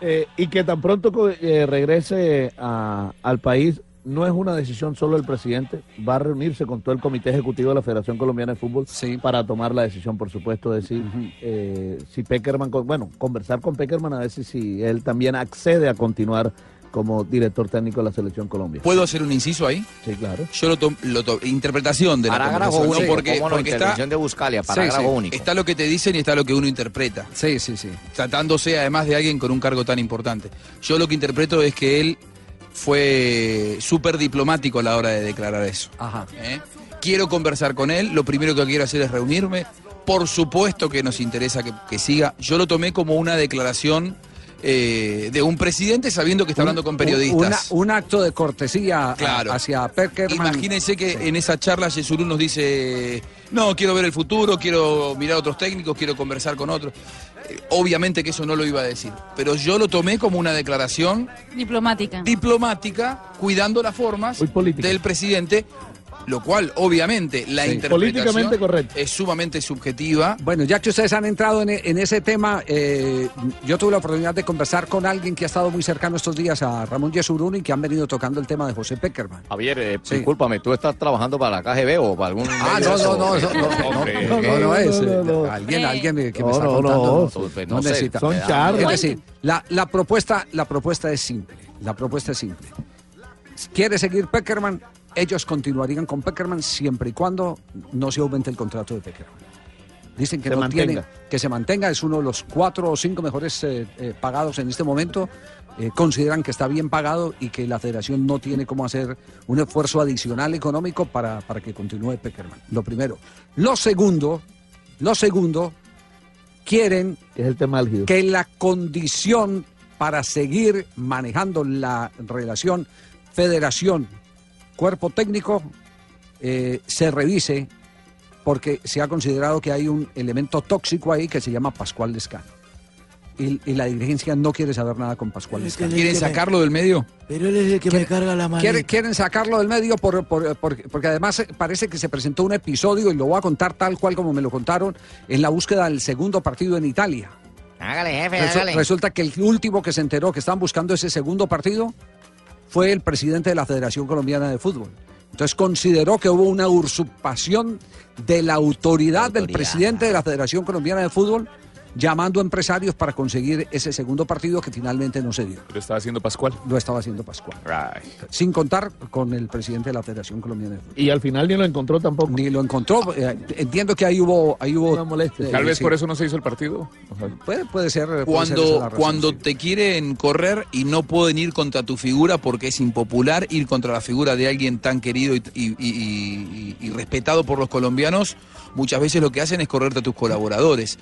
eh, 0.00 0.26
y 0.36 0.46
que 0.48 0.64
tan 0.64 0.80
pronto 0.80 1.30
eh, 1.30 1.66
regrese 1.66 2.52
a- 2.58 3.12
al 3.22 3.38
país, 3.38 3.80
no 4.04 4.24
es 4.24 4.32
una 4.32 4.54
decisión 4.54 4.94
solo 4.94 5.16
del 5.16 5.26
presidente, 5.26 5.80
va 6.08 6.14
a 6.14 6.18
reunirse 6.20 6.64
con 6.64 6.80
todo 6.80 6.94
el 6.94 7.00
comité 7.00 7.30
ejecutivo 7.30 7.70
de 7.70 7.74
la 7.76 7.82
Federación 7.82 8.16
Colombiana 8.16 8.52
de 8.52 8.58
Fútbol 8.58 8.86
Sí. 8.86 9.18
para 9.18 9.44
tomar 9.44 9.74
la 9.74 9.82
decisión, 9.82 10.16
por 10.16 10.30
supuesto, 10.30 10.70
de 10.70 10.82
si, 10.82 11.02
eh, 11.42 11.98
si 12.10 12.22
Peckerman, 12.22 12.70
con- 12.70 12.86
bueno, 12.86 13.10
conversar 13.18 13.60
con 13.60 13.74
Peckerman 13.74 14.12
a 14.12 14.18
ver 14.20 14.30
si, 14.30 14.44
si 14.44 14.82
él 14.82 15.02
también 15.02 15.34
accede 15.34 15.88
a 15.88 15.94
continuar 15.94 16.52
como 16.90 17.24
director 17.24 17.68
técnico 17.68 18.00
de 18.00 18.04
la 18.04 18.12
Selección 18.12 18.48
Colombia. 18.48 18.82
¿Puedo 18.82 19.02
hacer 19.02 19.22
un 19.22 19.32
inciso 19.32 19.66
ahí? 19.66 19.84
Sí, 20.04 20.14
claro. 20.14 20.46
Yo 20.52 20.68
lo 20.68 20.76
tomo, 20.76 20.96
interpretación 21.42 22.22
de 22.22 22.28
la 22.28 22.70
único, 22.70 23.06
porque, 23.06 23.34
cómo 23.34 23.50
no, 23.50 23.56
porque 23.56 23.70
está, 23.70 23.94
de 23.94 24.16
Buscalia, 24.16 24.62
parágrafo 24.62 25.00
sí. 25.00 25.06
único. 25.06 25.36
está 25.36 25.54
lo 25.54 25.64
que 25.64 25.74
te 25.74 25.84
dicen 25.84 26.14
y 26.16 26.18
está 26.18 26.34
lo 26.34 26.44
que 26.44 26.54
uno 26.54 26.66
interpreta. 26.66 27.26
Sí, 27.32 27.58
sí, 27.58 27.76
sí. 27.76 27.90
tratándose 28.14 28.78
además 28.78 29.06
de 29.06 29.16
alguien 29.16 29.38
con 29.38 29.50
un 29.50 29.60
cargo 29.60 29.84
tan 29.84 29.98
importante. 29.98 30.50
Yo 30.82 30.98
lo 30.98 31.06
que 31.08 31.14
interpreto 31.14 31.62
es 31.62 31.74
que 31.74 32.00
él 32.00 32.18
fue 32.72 33.78
súper 33.80 34.18
diplomático 34.18 34.78
a 34.78 34.82
la 34.82 34.96
hora 34.96 35.10
de 35.10 35.22
declarar 35.22 35.64
eso. 35.64 35.90
Ajá. 35.98 36.26
¿eh? 36.34 36.60
Quiero 37.00 37.28
conversar 37.28 37.74
con 37.74 37.90
él, 37.90 38.12
lo 38.12 38.24
primero 38.24 38.54
que 38.54 38.64
quiero 38.64 38.84
hacer 38.84 39.02
es 39.02 39.10
reunirme. 39.10 39.66
Por 40.04 40.28
supuesto 40.28 40.88
que 40.88 41.02
nos 41.02 41.20
interesa 41.20 41.62
que, 41.62 41.72
que 41.90 41.98
siga. 41.98 42.34
Yo 42.38 42.58
lo 42.58 42.66
tomé 42.66 42.92
como 42.92 43.16
una 43.16 43.34
declaración 43.34 44.16
eh, 44.62 45.30
de 45.32 45.42
un 45.42 45.56
presidente 45.56 46.10
sabiendo 46.10 46.44
que 46.46 46.52
está 46.52 46.62
hablando 46.62 46.82
con 46.82 46.96
periodistas. 46.96 47.70
una- 47.70 47.80
un 47.82 47.90
acto 47.90 48.22
de 48.22 48.32
cortesía 48.32 49.10
a- 49.12 49.14
Claro. 49.14 49.52
hacia 49.52 49.86
Peckerman. 49.88 50.34
Imagínense 50.54 50.96
que 50.96 51.12
en 51.28 51.36
esa 51.36 51.58
charla 51.58 51.88
Yesurú 51.88 52.24
nos 52.24 52.38
dice, 52.38 53.22
no, 53.50 53.76
quiero 53.76 53.94
ver 53.94 54.06
el 54.06 54.12
futuro, 54.12 54.58
quiero 54.58 55.14
mirar 55.18 55.36
a 55.36 55.38
otros 55.40 55.58
técnicos, 55.58 55.96
quiero 55.96 56.16
conversar 56.16 56.56
con 56.56 56.70
otros. 56.70 56.92
Eh, 57.48 57.58
obviamente 57.70 58.24
que 58.24 58.30
eso 58.30 58.44
no 58.46 58.56
lo 58.56 58.64
iba 58.64 58.80
a 58.80 58.84
decir, 58.84 59.12
pero 59.36 59.54
yo 59.54 59.78
lo 59.78 59.88
tomé 59.88 60.18
como 60.18 60.38
una 60.38 60.52
declaración 60.52 61.28
Diplomática. 61.54 62.22
diplomática, 62.22 63.22
cuidando 63.38 63.82
las 63.82 63.94
formas 63.94 64.38
del 64.76 65.00
presidente, 65.00 65.64
lo 66.26 66.42
cual 66.42 66.72
obviamente 66.76 67.44
la 67.48 67.64
Sí. 67.64 67.72
interpretación 67.72 67.90
Políticamente 67.90 68.58
correcto. 68.58 68.94
es 68.96 69.10
sumamente 69.10 69.60
subjetiva. 69.60 70.36
Bueno, 70.42 70.64
ya 70.64 70.80
que 70.80 70.90
ustedes 70.90 71.12
han 71.12 71.24
entrado 71.24 71.62
en, 71.62 71.70
en 71.70 71.98
ese 71.98 72.20
tema, 72.20 72.62
eh, 72.66 73.28
yo 73.64 73.78
tuve 73.78 73.92
la 73.92 73.98
oportunidad 73.98 74.34
de 74.34 74.42
conversar 74.44 74.86
con 74.88 75.06
alguien 75.06 75.34
que 75.34 75.44
ha 75.44 75.46
estado 75.46 75.70
muy 75.70 75.82
cercano 75.82 76.16
estos 76.16 76.34
días 76.36 76.62
a 76.62 76.84
Ramón 76.86 77.12
Yesurún 77.12 77.56
y 77.56 77.62
que 77.62 77.72
han 77.72 77.80
venido 77.80 78.06
tocando 78.06 78.40
el 78.40 78.46
tema 78.46 78.66
de 78.66 78.74
José 78.74 78.96
Peckerman. 78.96 79.42
Javier, 79.48 79.78
eh, 79.78 79.98
Sí. 80.02 80.16
discúlpame, 80.16 80.60
¿tú 80.60 80.72
estás 80.72 80.96
trabajando 80.98 81.38
para 81.38 81.56
la 81.56 81.62
KGB 81.62 81.98
o 82.00 82.16
para 82.16 82.28
algún... 82.28 82.46
Ah, 82.50 82.78
no, 82.82 82.96
no, 82.96 83.16
no, 83.16 83.16
no, 83.16 83.40
no, 83.40 83.52
no, 83.54 83.62
no, 83.62 84.42
no, 84.42 84.58
no 84.58 84.76
es. 84.76 85.00
No, 85.00 85.06
no, 85.06 85.24
no. 85.24 85.46
eh, 85.46 85.50
Alguien, 85.50 85.80
Eh. 85.80 85.84
alguien 85.86 86.32
que 86.32 86.42
me 86.42 86.50
No, 86.50 86.52
está 86.52 86.64
no, 86.64 86.72
contando. 86.74 87.04
no. 87.24 87.40
Pues, 87.40 87.52
pues, 87.54 87.68
no 87.68 87.76
no 87.76 87.82
sé, 87.82 87.88
necesita. 87.90 88.20
son 88.20 88.34
charlas. 88.46 88.82
Es 88.82 88.88
decir, 89.02 89.18
la, 89.42 89.64
la 89.68 89.86
propuesta, 89.86 90.46
la 90.52 90.64
propuesta 90.64 91.10
es 91.12 91.20
simple. 91.20 91.56
La 91.82 91.94
propuesta 91.94 92.32
es 92.32 92.38
simple. 92.38 92.66
¿Quiere 93.72 93.98
seguir 93.98 94.26
Peckerman? 94.26 94.82
Ellos 95.16 95.44
continuarían 95.46 96.06
con 96.06 96.22
Peckerman 96.22 96.62
siempre 96.62 97.10
y 97.10 97.12
cuando 97.12 97.58
no 97.92 98.12
se 98.12 98.20
aumente 98.20 98.50
el 98.50 98.56
contrato 98.56 98.94
de 98.94 99.00
Peckerman. 99.00 99.34
Dicen 100.16 100.40
que 100.40 100.50
Se 100.50 100.54
no 100.54 100.60
mantenga. 100.60 100.86
tiene, 100.86 101.02
que 101.28 101.38
se 101.38 101.48
mantenga, 101.48 101.90
es 101.90 102.02
uno 102.02 102.18
de 102.18 102.22
los 102.22 102.42
cuatro 102.44 102.90
o 102.90 102.96
cinco 102.96 103.22
mejores 103.22 103.64
eh, 103.64 103.86
eh, 103.98 104.14
pagados 104.18 104.58
en 104.58 104.68
este 104.68 104.84
momento. 104.84 105.28
Eh, 105.78 105.90
consideran 105.94 106.42
que 106.42 106.50
está 106.50 106.68
bien 106.68 106.88
pagado 106.88 107.34
y 107.38 107.50
que 107.50 107.66
la 107.66 107.78
federación 107.78 108.26
no 108.26 108.38
tiene 108.38 108.64
cómo 108.64 108.84
hacer 108.86 109.16
un 109.46 109.58
esfuerzo 109.60 110.00
adicional 110.00 110.54
económico 110.54 111.04
para, 111.04 111.40
para 111.42 111.60
que 111.60 111.74
continúe 111.74 112.16
Peckerman. 112.16 112.58
Lo 112.70 112.82
primero. 112.82 113.18
Lo 113.56 113.76
segundo, 113.76 114.40
lo 115.00 115.14
segundo, 115.14 115.72
quieren 116.64 117.18
Que 117.34 117.42
es 117.42 117.48
el 117.48 117.56
tema 117.56 117.78
álgido. 117.80 118.06
que 118.06 118.22
la 118.22 118.44
condición 118.56 119.66
para 119.98 120.22
seguir 120.22 120.86
manejando 120.96 121.62
la 121.64 122.10
relación 122.26 122.86
federación 123.32 124.08
cuerpo 124.76 125.10
técnico 125.10 125.62
eh, 126.40 126.80
se 126.86 127.10
revise 127.10 127.66
porque 128.44 128.80
se 128.84 129.00
ha 129.02 129.08
considerado 129.08 129.60
que 129.60 129.72
hay 129.72 129.88
un 129.88 130.08
elemento 130.14 130.60
tóxico 130.62 131.12
ahí 131.12 131.26
que 131.26 131.40
se 131.40 131.50
llama 131.50 131.72
Pascual 131.72 132.12
Descano. 132.12 132.44
Y, 133.38 133.60
y 133.66 133.74
la 133.74 133.84
dirigencia 133.84 134.34
no 134.34 134.50
quiere 134.50 134.72
saber 134.72 134.96
nada 134.98 135.14
con 135.16 135.30
Pascual 135.30 135.62
Descano. 135.62 135.92
¿Quieren 135.92 136.16
sacarlo 136.16 136.60
del 136.60 136.70
medio? 136.70 137.04
Pero 137.28 137.48
él 137.48 137.56
es 137.56 137.72
el 137.74 137.80
que 137.80 137.90
me 137.90 138.06
carga 138.06 138.34
la 138.34 138.48
mano. 138.48 138.62
Quieren, 138.62 138.84
quieren 138.84 139.14
sacarlo 139.14 139.58
del 139.58 139.68
medio 139.68 139.96
por- 139.96 140.24
por- 140.26 140.56
por- 140.56 140.88
porque 140.90 141.08
además 141.08 141.44
parece 141.58 141.88
que 141.88 141.98
se 141.98 142.08
presentó 142.08 142.44
un 142.44 142.54
episodio, 142.54 143.10
y 143.10 143.14
lo 143.14 143.26
voy 143.26 143.36
a 143.36 143.42
contar 143.42 143.74
tal 143.74 143.98
cual 143.98 144.14
como 144.16 144.32
me 144.32 144.40
lo 144.40 144.48
contaron, 144.50 144.96
en 145.28 145.42
la 145.42 145.50
búsqueda 145.50 145.84
del 145.84 146.00
segundo 146.00 146.40
partido 146.42 146.78
en 146.78 146.86
Italia. 146.86 147.30
Hágale, 147.78 148.10
jefe, 148.22 148.40
Resu- 148.40 148.54
hágale. 148.56 148.74
resulta 148.74 149.10
que 149.10 149.20
el 149.20 149.32
último 149.36 149.82
que 149.82 149.92
se 149.92 150.00
enteró 150.00 150.32
que 150.32 150.38
estaban 150.38 150.58
buscando 150.58 150.94
ese 150.94 151.10
segundo 151.10 151.46
partido 151.46 151.92
fue 152.76 152.92
el 152.92 153.00
presidente 153.00 153.48
de 153.48 153.56
la 153.56 153.64
Federación 153.64 154.06
Colombiana 154.06 154.50
de 154.50 154.58
Fútbol. 154.58 154.90
Entonces 155.30 155.54
consideró 155.54 156.18
que 156.18 156.28
hubo 156.28 156.42
una 156.42 156.68
usurpación 156.68 157.78
de 158.26 158.42
la 158.42 158.52
autoridad 158.52 159.30
del 159.30 159.44
Autoridad. 159.44 159.58
presidente 159.58 160.04
de 160.04 160.12
la 160.12 160.22
Federación 160.22 160.62
Colombiana 160.62 161.00
de 161.00 161.08
Fútbol 161.08 161.48
llamando 161.96 162.40
a 162.40 162.42
empresarios 162.42 162.94
para 162.94 163.12
conseguir 163.12 163.66
ese 163.70 163.92
segundo 163.92 164.24
partido 164.26 164.60
que 164.60 164.70
finalmente 164.70 165.22
no 165.22 165.32
se 165.32 165.44
dio. 165.46 165.60
Lo 165.72 165.78
estaba 165.80 165.98
haciendo 165.98 166.20
Pascual. 166.20 166.52
Lo 166.68 166.76
estaba 166.76 166.98
haciendo 166.98 167.22
Pascual. 167.24 167.58
Sin 168.30 168.52
contar 168.52 168.92
con 169.10 169.32
el 169.32 169.48
presidente 169.48 169.88
de 169.90 169.94
la 169.94 170.02
Federación 170.02 170.40
Colombiana 170.40 170.74
de 170.76 170.80
Fútbol. 170.82 170.94
Y 170.98 171.10
al 171.10 171.20
final 171.20 171.48
ni 171.48 171.56
lo 171.56 171.64
encontró 171.64 171.98
tampoco. 172.00 172.30
Ni 172.32 172.50
lo 172.50 172.60
encontró. 172.60 173.14
eh, 173.16 173.36
entiendo 173.56 173.94
que 173.96 174.04
ahí 174.04 174.20
hubo... 174.20 174.56
Ahí 174.60 174.76
hubo 174.76 174.96
eh, 175.22 175.30
Tal 175.50 175.64
vez 175.64 175.78
sí. 175.78 175.84
por 175.84 175.94
eso 175.94 176.06
no 176.06 176.14
se 176.14 176.26
hizo 176.26 176.36
el 176.36 176.42
partido. 176.42 176.88
Puede, 177.44 177.64
puede 177.64 177.90
ser. 177.90 178.06
puede 178.06 178.24
Cuando, 178.26 178.80
razón, 178.80 178.98
cuando 178.98 179.30
sí. 179.30 179.36
te 179.36 179.54
quieren 179.56 180.14
correr 180.16 180.66
y 180.72 180.84
no 180.84 181.02
pueden 181.02 181.38
ir 181.38 181.52
contra 181.52 181.82
tu 181.82 181.96
figura 181.96 182.38
porque 182.38 182.68
es 182.68 182.80
impopular 182.80 183.46
ir 183.50 183.66
contra 183.66 183.92
la 183.92 184.00
figura 184.00 184.36
de 184.36 184.48
alguien 184.48 184.78
tan 184.78 185.00
querido 185.00 185.34
y, 185.34 185.42
y- 185.54 185.74
y- 185.78 185.86
y- 185.88 186.76
y 186.80 186.90
respetado 186.90 187.44
por 187.44 187.58
los 187.58 187.68
colombianos, 187.68 188.36
muchas 188.74 189.00
veces 189.00 189.22
lo 189.22 189.30
que 189.32 189.40
hacen 189.40 189.60
es 189.60 189.68
correrte 189.68 190.00
a 190.00 190.02
tus 190.02 190.14
colaboradores. 190.14 190.98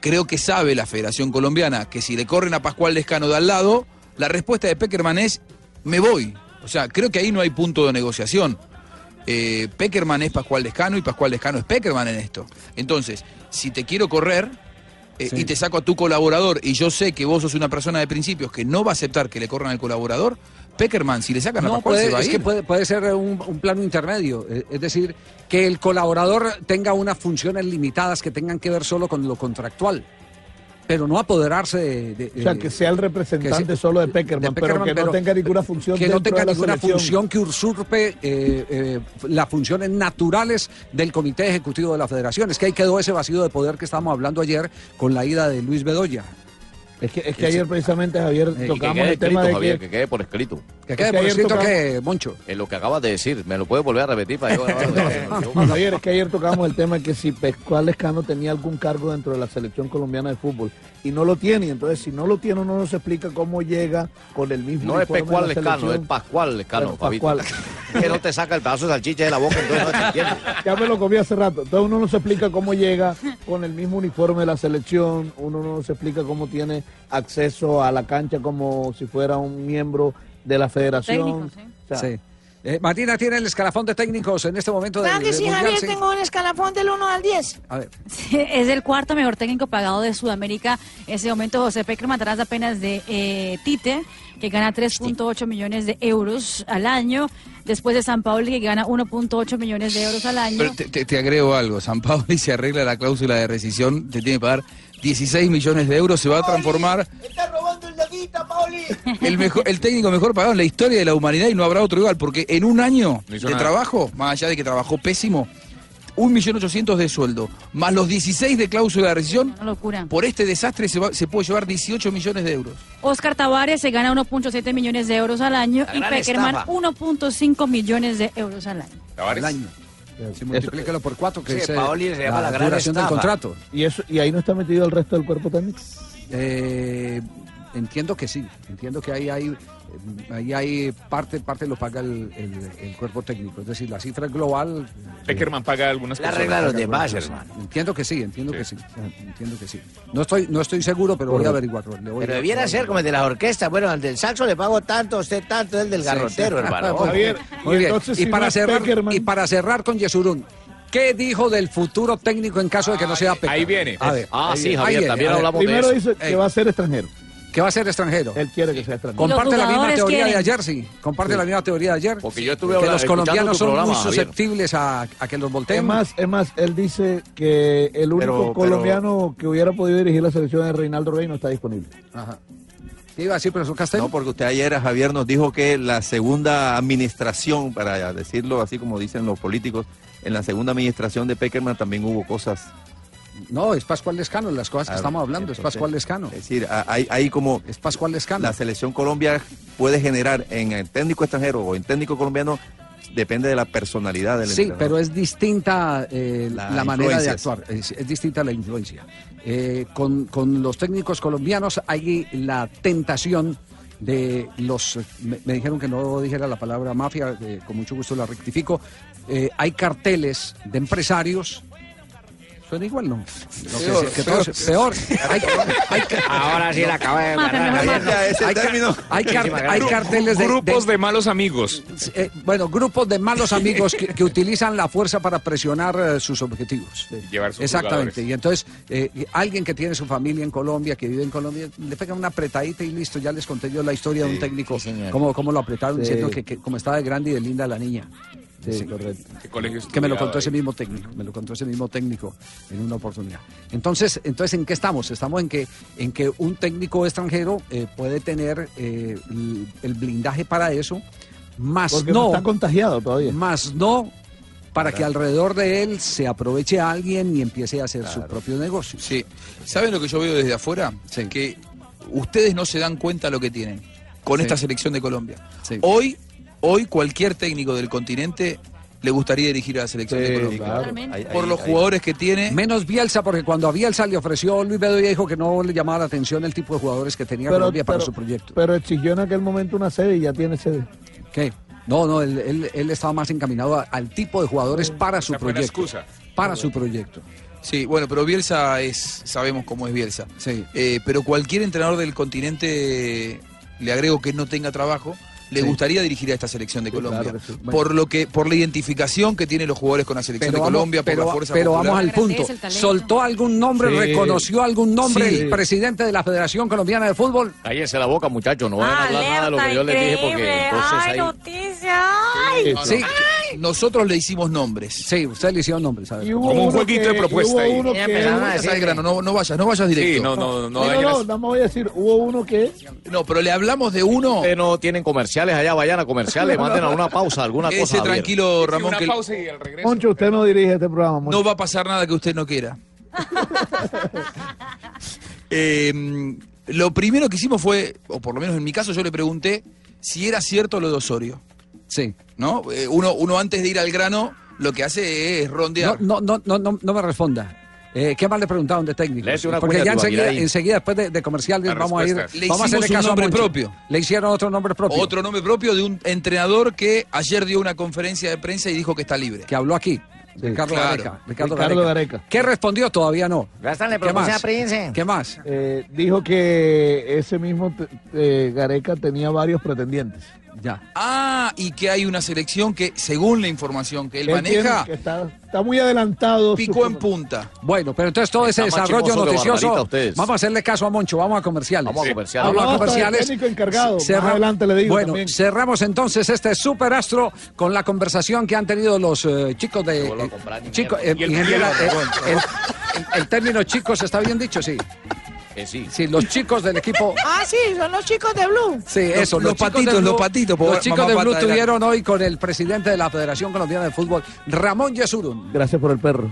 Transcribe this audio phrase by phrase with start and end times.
[0.00, 3.46] Creo que sabe la Federación Colombiana que si le corren a Pascual Lescano de al
[3.46, 5.40] lado, la respuesta de Peckerman es
[5.84, 6.34] me voy.
[6.62, 8.58] O sea, creo que ahí no hay punto de negociación.
[9.26, 12.46] Eh, Peckerman es Pascual Lescano y Pascual Lescano es Peckerman en esto.
[12.76, 14.50] Entonces, si te quiero correr
[15.18, 17.98] eh, y te saco a tu colaborador y yo sé que vos sos una persona
[17.98, 20.38] de principios que no va a aceptar que le corran al colaborador,
[20.80, 22.32] Peckerman, si le sacan a No, Pascual puede, se va a es ir.
[22.32, 25.14] que puede, puede ser un, un plano intermedio, eh, es decir,
[25.48, 30.02] que el colaborador tenga unas funciones limitadas que tengan que ver solo con lo contractual,
[30.86, 32.14] pero no apoderarse de...
[32.14, 35.00] de- O sea, que sea el representante solo de Peckerman, de pero Peckerman, que no
[35.02, 36.98] pero tenga ninguna función que no tenga de la ninguna selección.
[36.98, 42.50] función que usurpe eh, eh, las funciones naturales del Comité Ejecutivo de la Federación.
[42.50, 45.48] Es que ahí quedó ese vacío de poder que estábamos hablando ayer con la ida
[45.48, 46.24] de Luis Bedoya.
[47.00, 49.78] Es que, es que ayer precisamente, Javier, que tocamos quede el tema escrito, de Javier,
[49.78, 49.84] que...
[49.86, 50.60] que quede por escrito.
[50.86, 52.36] Que quede Es que por escrito tocamos- que, Moncho.
[52.46, 54.66] En lo que acabas de decir, ¿me lo puedes volver a repetir para yo?
[55.66, 59.12] Javier, es que ayer tocamos el tema de que si Pascual Lescano tenía algún cargo
[59.12, 60.70] dentro de la selección colombiana de fútbol
[61.02, 64.08] y no lo tiene, y entonces si no lo tiene uno nos explica cómo llega
[64.34, 67.26] con el mismo No es la Lescano, es Pascual Lescano, Fabito.
[67.26, 67.46] Pascual.
[68.00, 70.36] Que no te saca el pedazo de salchicha de la boca, entonces no te entiendo.
[70.64, 71.62] Ya me lo comí hace rato.
[71.62, 75.60] Entonces uno no se explica cómo llega con el mismo uniforme de la selección, uno
[75.60, 80.58] no se explica cómo tiene acceso a la cancha como si fuera un miembro de
[80.58, 81.16] la federación.
[81.26, 81.60] Técnico, sí.
[81.84, 82.20] O sea, Sí.
[82.62, 85.42] Eh, Martina tiene el escalafón de técnicos en este momento del Claro que del sí,
[85.44, 85.86] Mundial, Javier, sí.
[85.86, 87.60] tengo un escalafón del 1 al 10.
[87.70, 87.90] A ver.
[88.32, 90.78] Es el cuarto mejor técnico pagado de Sudamérica.
[91.06, 94.02] En ese momento José Peckerman atrás apenas de eh, Tite,
[94.40, 97.28] que gana 3.8 millones de euros al año.
[97.64, 100.58] Después de San Paoli, que gana 1.8 millones de euros al año.
[100.58, 104.10] Pero te, te- te agrego algo, San Pablo y se arregla la cláusula de rescisión,
[104.10, 104.64] te tiene que pagar
[105.02, 108.84] 16 millones de euros, se va a transformar ¡Está robando el laguita, Pauli!
[109.22, 111.82] el, mejor, el técnico mejor pagado en la historia de la humanidad y no habrá
[111.82, 113.58] otro igual, porque en un año de nada.
[113.58, 115.48] trabajo, más allá de que trabajó pésimo,
[116.16, 120.06] 1.800.000 de sueldo, más los 16 de cláusula de rescisión, Una locura.
[120.06, 122.74] por este desastre se, va- se puede llevar 18 millones de euros.
[123.00, 126.70] Oscar Tavares se gana 1.7 millones de euros al año La y Peckerman estafa.
[126.72, 128.90] 1.5 millones de euros al año.
[129.14, 129.44] Tavares.
[129.44, 129.66] Al año.
[130.34, 133.56] Si multiplícalo por cuatro, que Sí, es Paoli se llama la gran duración del contrato.
[133.72, 135.78] y eso y ahí no está metido el resto del cuerpo técnico.
[136.30, 137.20] Eh,
[137.74, 142.30] entiendo que sí, entiendo que ahí hay, eh, ahí hay parte, parte lo paga el,
[142.36, 144.86] el- el cuerpo técnico, es decir, la cifra global.
[144.88, 147.54] eh, Peckerman paga algunas La regla de los demás, hermano.
[147.60, 148.76] Entiendo que sí, entiendo que sí,
[149.26, 149.80] entiendo que sí.
[150.12, 151.96] No estoy, no estoy seguro, pero voy a averiguarlo.
[152.00, 153.70] le voy Pero a- debiera ser como el de las orquestas.
[153.70, 156.64] Bueno, al del saxo le pago tanto, a usted tanto, el del garrotero, sí.
[156.64, 156.96] hermano.
[157.06, 157.90] Javier, Muy y bien.
[157.90, 160.44] entonces, y, si para no cerrar, Peckerman- y para cerrar con Yesurún,
[160.90, 163.54] ¿qué dijo del futuro técnico en caso de que no sea Peckerman?
[163.56, 163.96] ahí viene.
[164.00, 166.10] A ver, Ah, ahí sí, Javier, también hablamos de Primero eso.
[166.10, 166.34] dice que Ey.
[166.34, 167.08] va a ser extranjero.
[167.52, 168.32] Que va a ser extranjero.
[168.36, 169.16] Él quiere que sea extranjero.
[169.28, 170.86] Comparte la misma teoría de ayer, sí.
[171.00, 172.18] Comparte la misma teoría de ayer.
[172.20, 175.78] Porque yo estuve que los colombianos son programa, muy susceptibles a, a que los volteen.
[175.78, 179.98] Es más, es más, él dice que el único Pero- pero- colombiano que hubiera podido
[179.98, 181.88] dirigir la selección es Reinaldo Rey, no está disponible.
[182.14, 182.38] Ajá.
[183.16, 184.00] ¿Qué iba a decir, profesor Castel?
[184.00, 188.98] No, porque usted ayer, Javier, nos dijo que la segunda administración, para decirlo así como
[188.98, 189.84] dicen los políticos,
[190.22, 192.66] en la segunda administración de Peckerman también hubo cosas.
[193.48, 196.26] No, es Pascual Lescano, las cosas que Ah, estamos hablando, es Pascual Lescano.
[196.28, 198.42] Es decir, hay, hay como Es Pascual Lescano.
[198.42, 199.40] la selección Colombia
[199.78, 202.58] puede generar en el técnico extranjero o en técnico colombiano,
[203.14, 204.78] depende de la personalidad del Sí, entrenador.
[204.78, 209.04] pero es distinta eh, la, La manera de actuar, es, es distinta la influencia.
[209.44, 213.56] Eh, con, con los técnicos colombianos hay la tentación
[213.98, 218.14] de los, me, me dijeron que no dijera la palabra mafia, eh, con mucho gusto
[218.14, 218.80] la rectifico,
[219.28, 221.62] Eh, hay carteles de empresarios.
[222.70, 223.24] Suena igual, ¿no?
[223.24, 224.94] Que- Peor, que todos- peor.
[225.28, 225.40] Hay,
[225.88, 228.96] hay ca- Ahora sí la acabo de hay ca- término.
[229.10, 231.82] hay car- hay carteles de, Grupos de- de malos amigos.
[232.14, 236.40] eh, bueno, grupos de malos amigos que, que utilizan la fuerza para presionar eh, sus
[236.42, 237.08] objetivos.
[237.30, 238.12] Llevar sus Exactamente.
[238.22, 238.28] jugadores.
[238.28, 241.96] Y entonces, eh, alguien que tiene su familia en Colombia, que vive en Colombia, le
[241.96, 243.18] pega una apretadita y listo.
[243.18, 246.02] Ya les conté yo la historia de un técnico, sí, cómo, cómo lo apretaron Sí.
[246.02, 248.08] diciendo que, que como estaba de grande y de linda la niña.
[248.62, 249.30] Sí, correcto.
[249.40, 252.34] ¿Qué colegio Que me lo contó ese mismo técnico, me lo contó ese mismo técnico
[252.70, 253.40] en una oportunidad.
[253.72, 255.10] Entonces, entonces ¿en qué estamos?
[255.10, 260.44] Estamos en que, en que un técnico extranjero eh, puede tener eh, el, el blindaje
[260.44, 261.00] para eso,
[261.56, 263.32] más Porque no no, está contagiado todavía.
[263.32, 264.10] más no
[264.72, 268.56] para que alrededor de él se aproveche a alguien y empiece a hacer su propio
[268.56, 269.00] negocio.
[269.00, 269.24] Sí.
[269.64, 270.92] ¿Saben lo que yo veo desde afuera?
[271.28, 271.56] Que
[272.10, 273.80] ustedes no se dan cuenta lo que tienen
[274.22, 274.42] con Sí.
[274.42, 275.36] esta selección de Colombia.
[275.62, 275.78] Sí.
[275.82, 276.16] Hoy,
[276.60, 278.58] hoy cualquier técnico del continente
[279.02, 280.58] le gustaría dirigir a la selección de Colombia.
[280.58, 280.92] claro.
[281.32, 282.50] Por los jugadores que tiene.
[282.50, 286.00] Menos Bielsa, porque cuando a Bielsa le ofreció Luis Bedoya dijo que no le llamaba
[286.00, 288.52] la atención el tipo de jugadores que tenía Pero- Colombia para pero- su proyecto.
[288.54, 290.86] Pero exigió en aquel momento una sede y ya tiene sede.
[291.32, 291.50] ¿Qué?
[291.86, 295.32] No, no, él, él- él estaba más encaminado a- al tipo de jugadores para su
[295.32, 295.62] proyecto.
[295.62, 296.04] excusa.
[296.34, 297.22] Para su proyecto.
[297.62, 300.26] Sí, bueno, pero Bielsa es, sabemos cómo es Bielsa.
[300.36, 300.64] Sí.
[300.74, 303.40] Eh, pero cualquier entrenador del continente,
[303.80, 305.16] le agrego que no tenga trabajo,
[305.50, 305.66] le Sí.
[305.66, 307.22] gustaría dirigir a esta selección de Colombia.
[307.22, 307.52] claro que sí.
[307.62, 307.70] Bueno.
[307.72, 310.72] Por lo que, por la identificación que tienen los jugadores con la selección de vamos-
[310.72, 311.92] Colombia, por pero, la fuerza pero popular.
[311.94, 312.46] vamos al punto.
[312.70, 313.96] ¿Soltó algún nombre, Sí.
[313.96, 315.36] reconoció algún nombre Sí.
[315.40, 317.52] el presidente de la Federación Colombiana de Fútbol?
[317.62, 320.18] Cállense la boca, muchachos, no van a hablar nada de lo que yo les dije
[320.22, 321.18] porque entonces Ay, ahí...
[321.18, 322.00] noticia.
[322.52, 322.72] Ay.
[322.74, 323.49] No, no.
[323.58, 324.94] Nosotros le hicimos nombres.
[325.06, 326.08] Sí, usted le hicieron nombres.
[326.08, 327.72] Como un jueguito que- de propuesta ahí.
[327.72, 328.06] uno que- a
[328.38, 330.14] Vayas decir- al grano, no, no vayas, no vayas directo.
[330.18, 332.72] Sí, no, no, no No, no, más voy a decir, hubo uno que...
[333.10, 334.36] No, pero le hablamos de uno.
[334.36, 337.98] Ustedes no tienen comerciales allá, vayan a comerciales, manden a una pausa, alguna cosa.
[337.98, 338.14] Javier.
[338.14, 339.88] tranquilo, Ramón, que y al regreso.
[339.88, 341.38] Moncho, usted no dirige este programa, Moncho.
[341.38, 342.76] no va a pasar nada que usted no quiera.
[345.50, 345.92] Eh,
[346.68, 349.64] lo primero que hicimos fue, o por lo menos en mi caso, yo le pregunté
[350.00, 351.40] si era cierto lo de Osorio.
[351.90, 352.14] Sí.
[352.38, 352.62] ¿No?
[352.72, 356.00] Eh, uno, uno antes de ir al grano, lo que hace es rondear.
[356.00, 357.56] no, no, no, no, no me responda.
[357.92, 359.28] Eh, ¿Qué más le preguntaron de técnico?
[359.58, 362.24] Porque ya enseguida, enseguida, después de, de comercial, La vamos a ir.
[362.34, 363.74] Le vamos a hacerle hicimos un caso a nombre propio.
[363.88, 365.02] Le hicieron otro nombre propio.
[365.02, 368.94] Otro nombre propio de un entrenador que ayer dio una conferencia de prensa y dijo
[368.94, 369.42] que está libre.
[369.44, 370.00] Que habló aquí.
[370.36, 370.88] Ricardo Claro.
[370.90, 371.20] Gareca.
[371.26, 372.12] Ricardo, Ricardo Gareca.
[372.12, 372.28] Gareca.
[372.30, 372.90] ¿Qué respondió?
[372.90, 373.48] Todavía no.
[373.60, 374.44] Gástanle ¿Qué propuesta más?
[374.44, 374.92] a.
[374.92, 375.40] ¿Qué más?
[375.44, 377.74] Eh, dijo que ese mismo
[378.14, 380.22] eh, Gareca tenía varios pretendientes.
[380.62, 380.80] Ya.
[380.94, 384.92] Ah, y que hay una selección que, según la información que él Él maneja, que
[384.92, 386.54] está, está muy adelantado.
[386.54, 387.50] picó en punta.
[387.62, 389.88] Bueno, pero entonces todo ese desarrollo noticioso.
[390.16, 391.86] Vamos a hacerle caso a Moncho, vamos a comerciales.
[391.86, 392.54] Vamos a comerciales.
[392.54, 393.30] Vamos a comerciales.
[393.30, 394.00] encargado.
[394.00, 395.28] Cerra- adelante le digo Bueno, también.
[395.28, 400.06] cerramos entonces este superastro con la conversación que han tenido los eh, chicos de.
[400.08, 400.30] eh,
[400.70, 401.36] chico, eh, el eh,
[402.26, 404.76] el, el- el término chicos está bien dicho, sí.
[405.62, 405.86] Eh, sí.
[405.90, 407.14] Sí, los chicos del equipo.
[407.24, 408.82] Ah, sí, son los chicos de Blue.
[408.86, 409.40] Sí, Los- eso.
[409.40, 412.20] los chicos patitos, de Blue- los patitos, por Los chicos de Blue tuvieron hoy con
[412.22, 415.52] el presidente de la Federación Colombiana de Fútbol, Ramón Yesurun.
[415.52, 416.30] Gracias por el perro.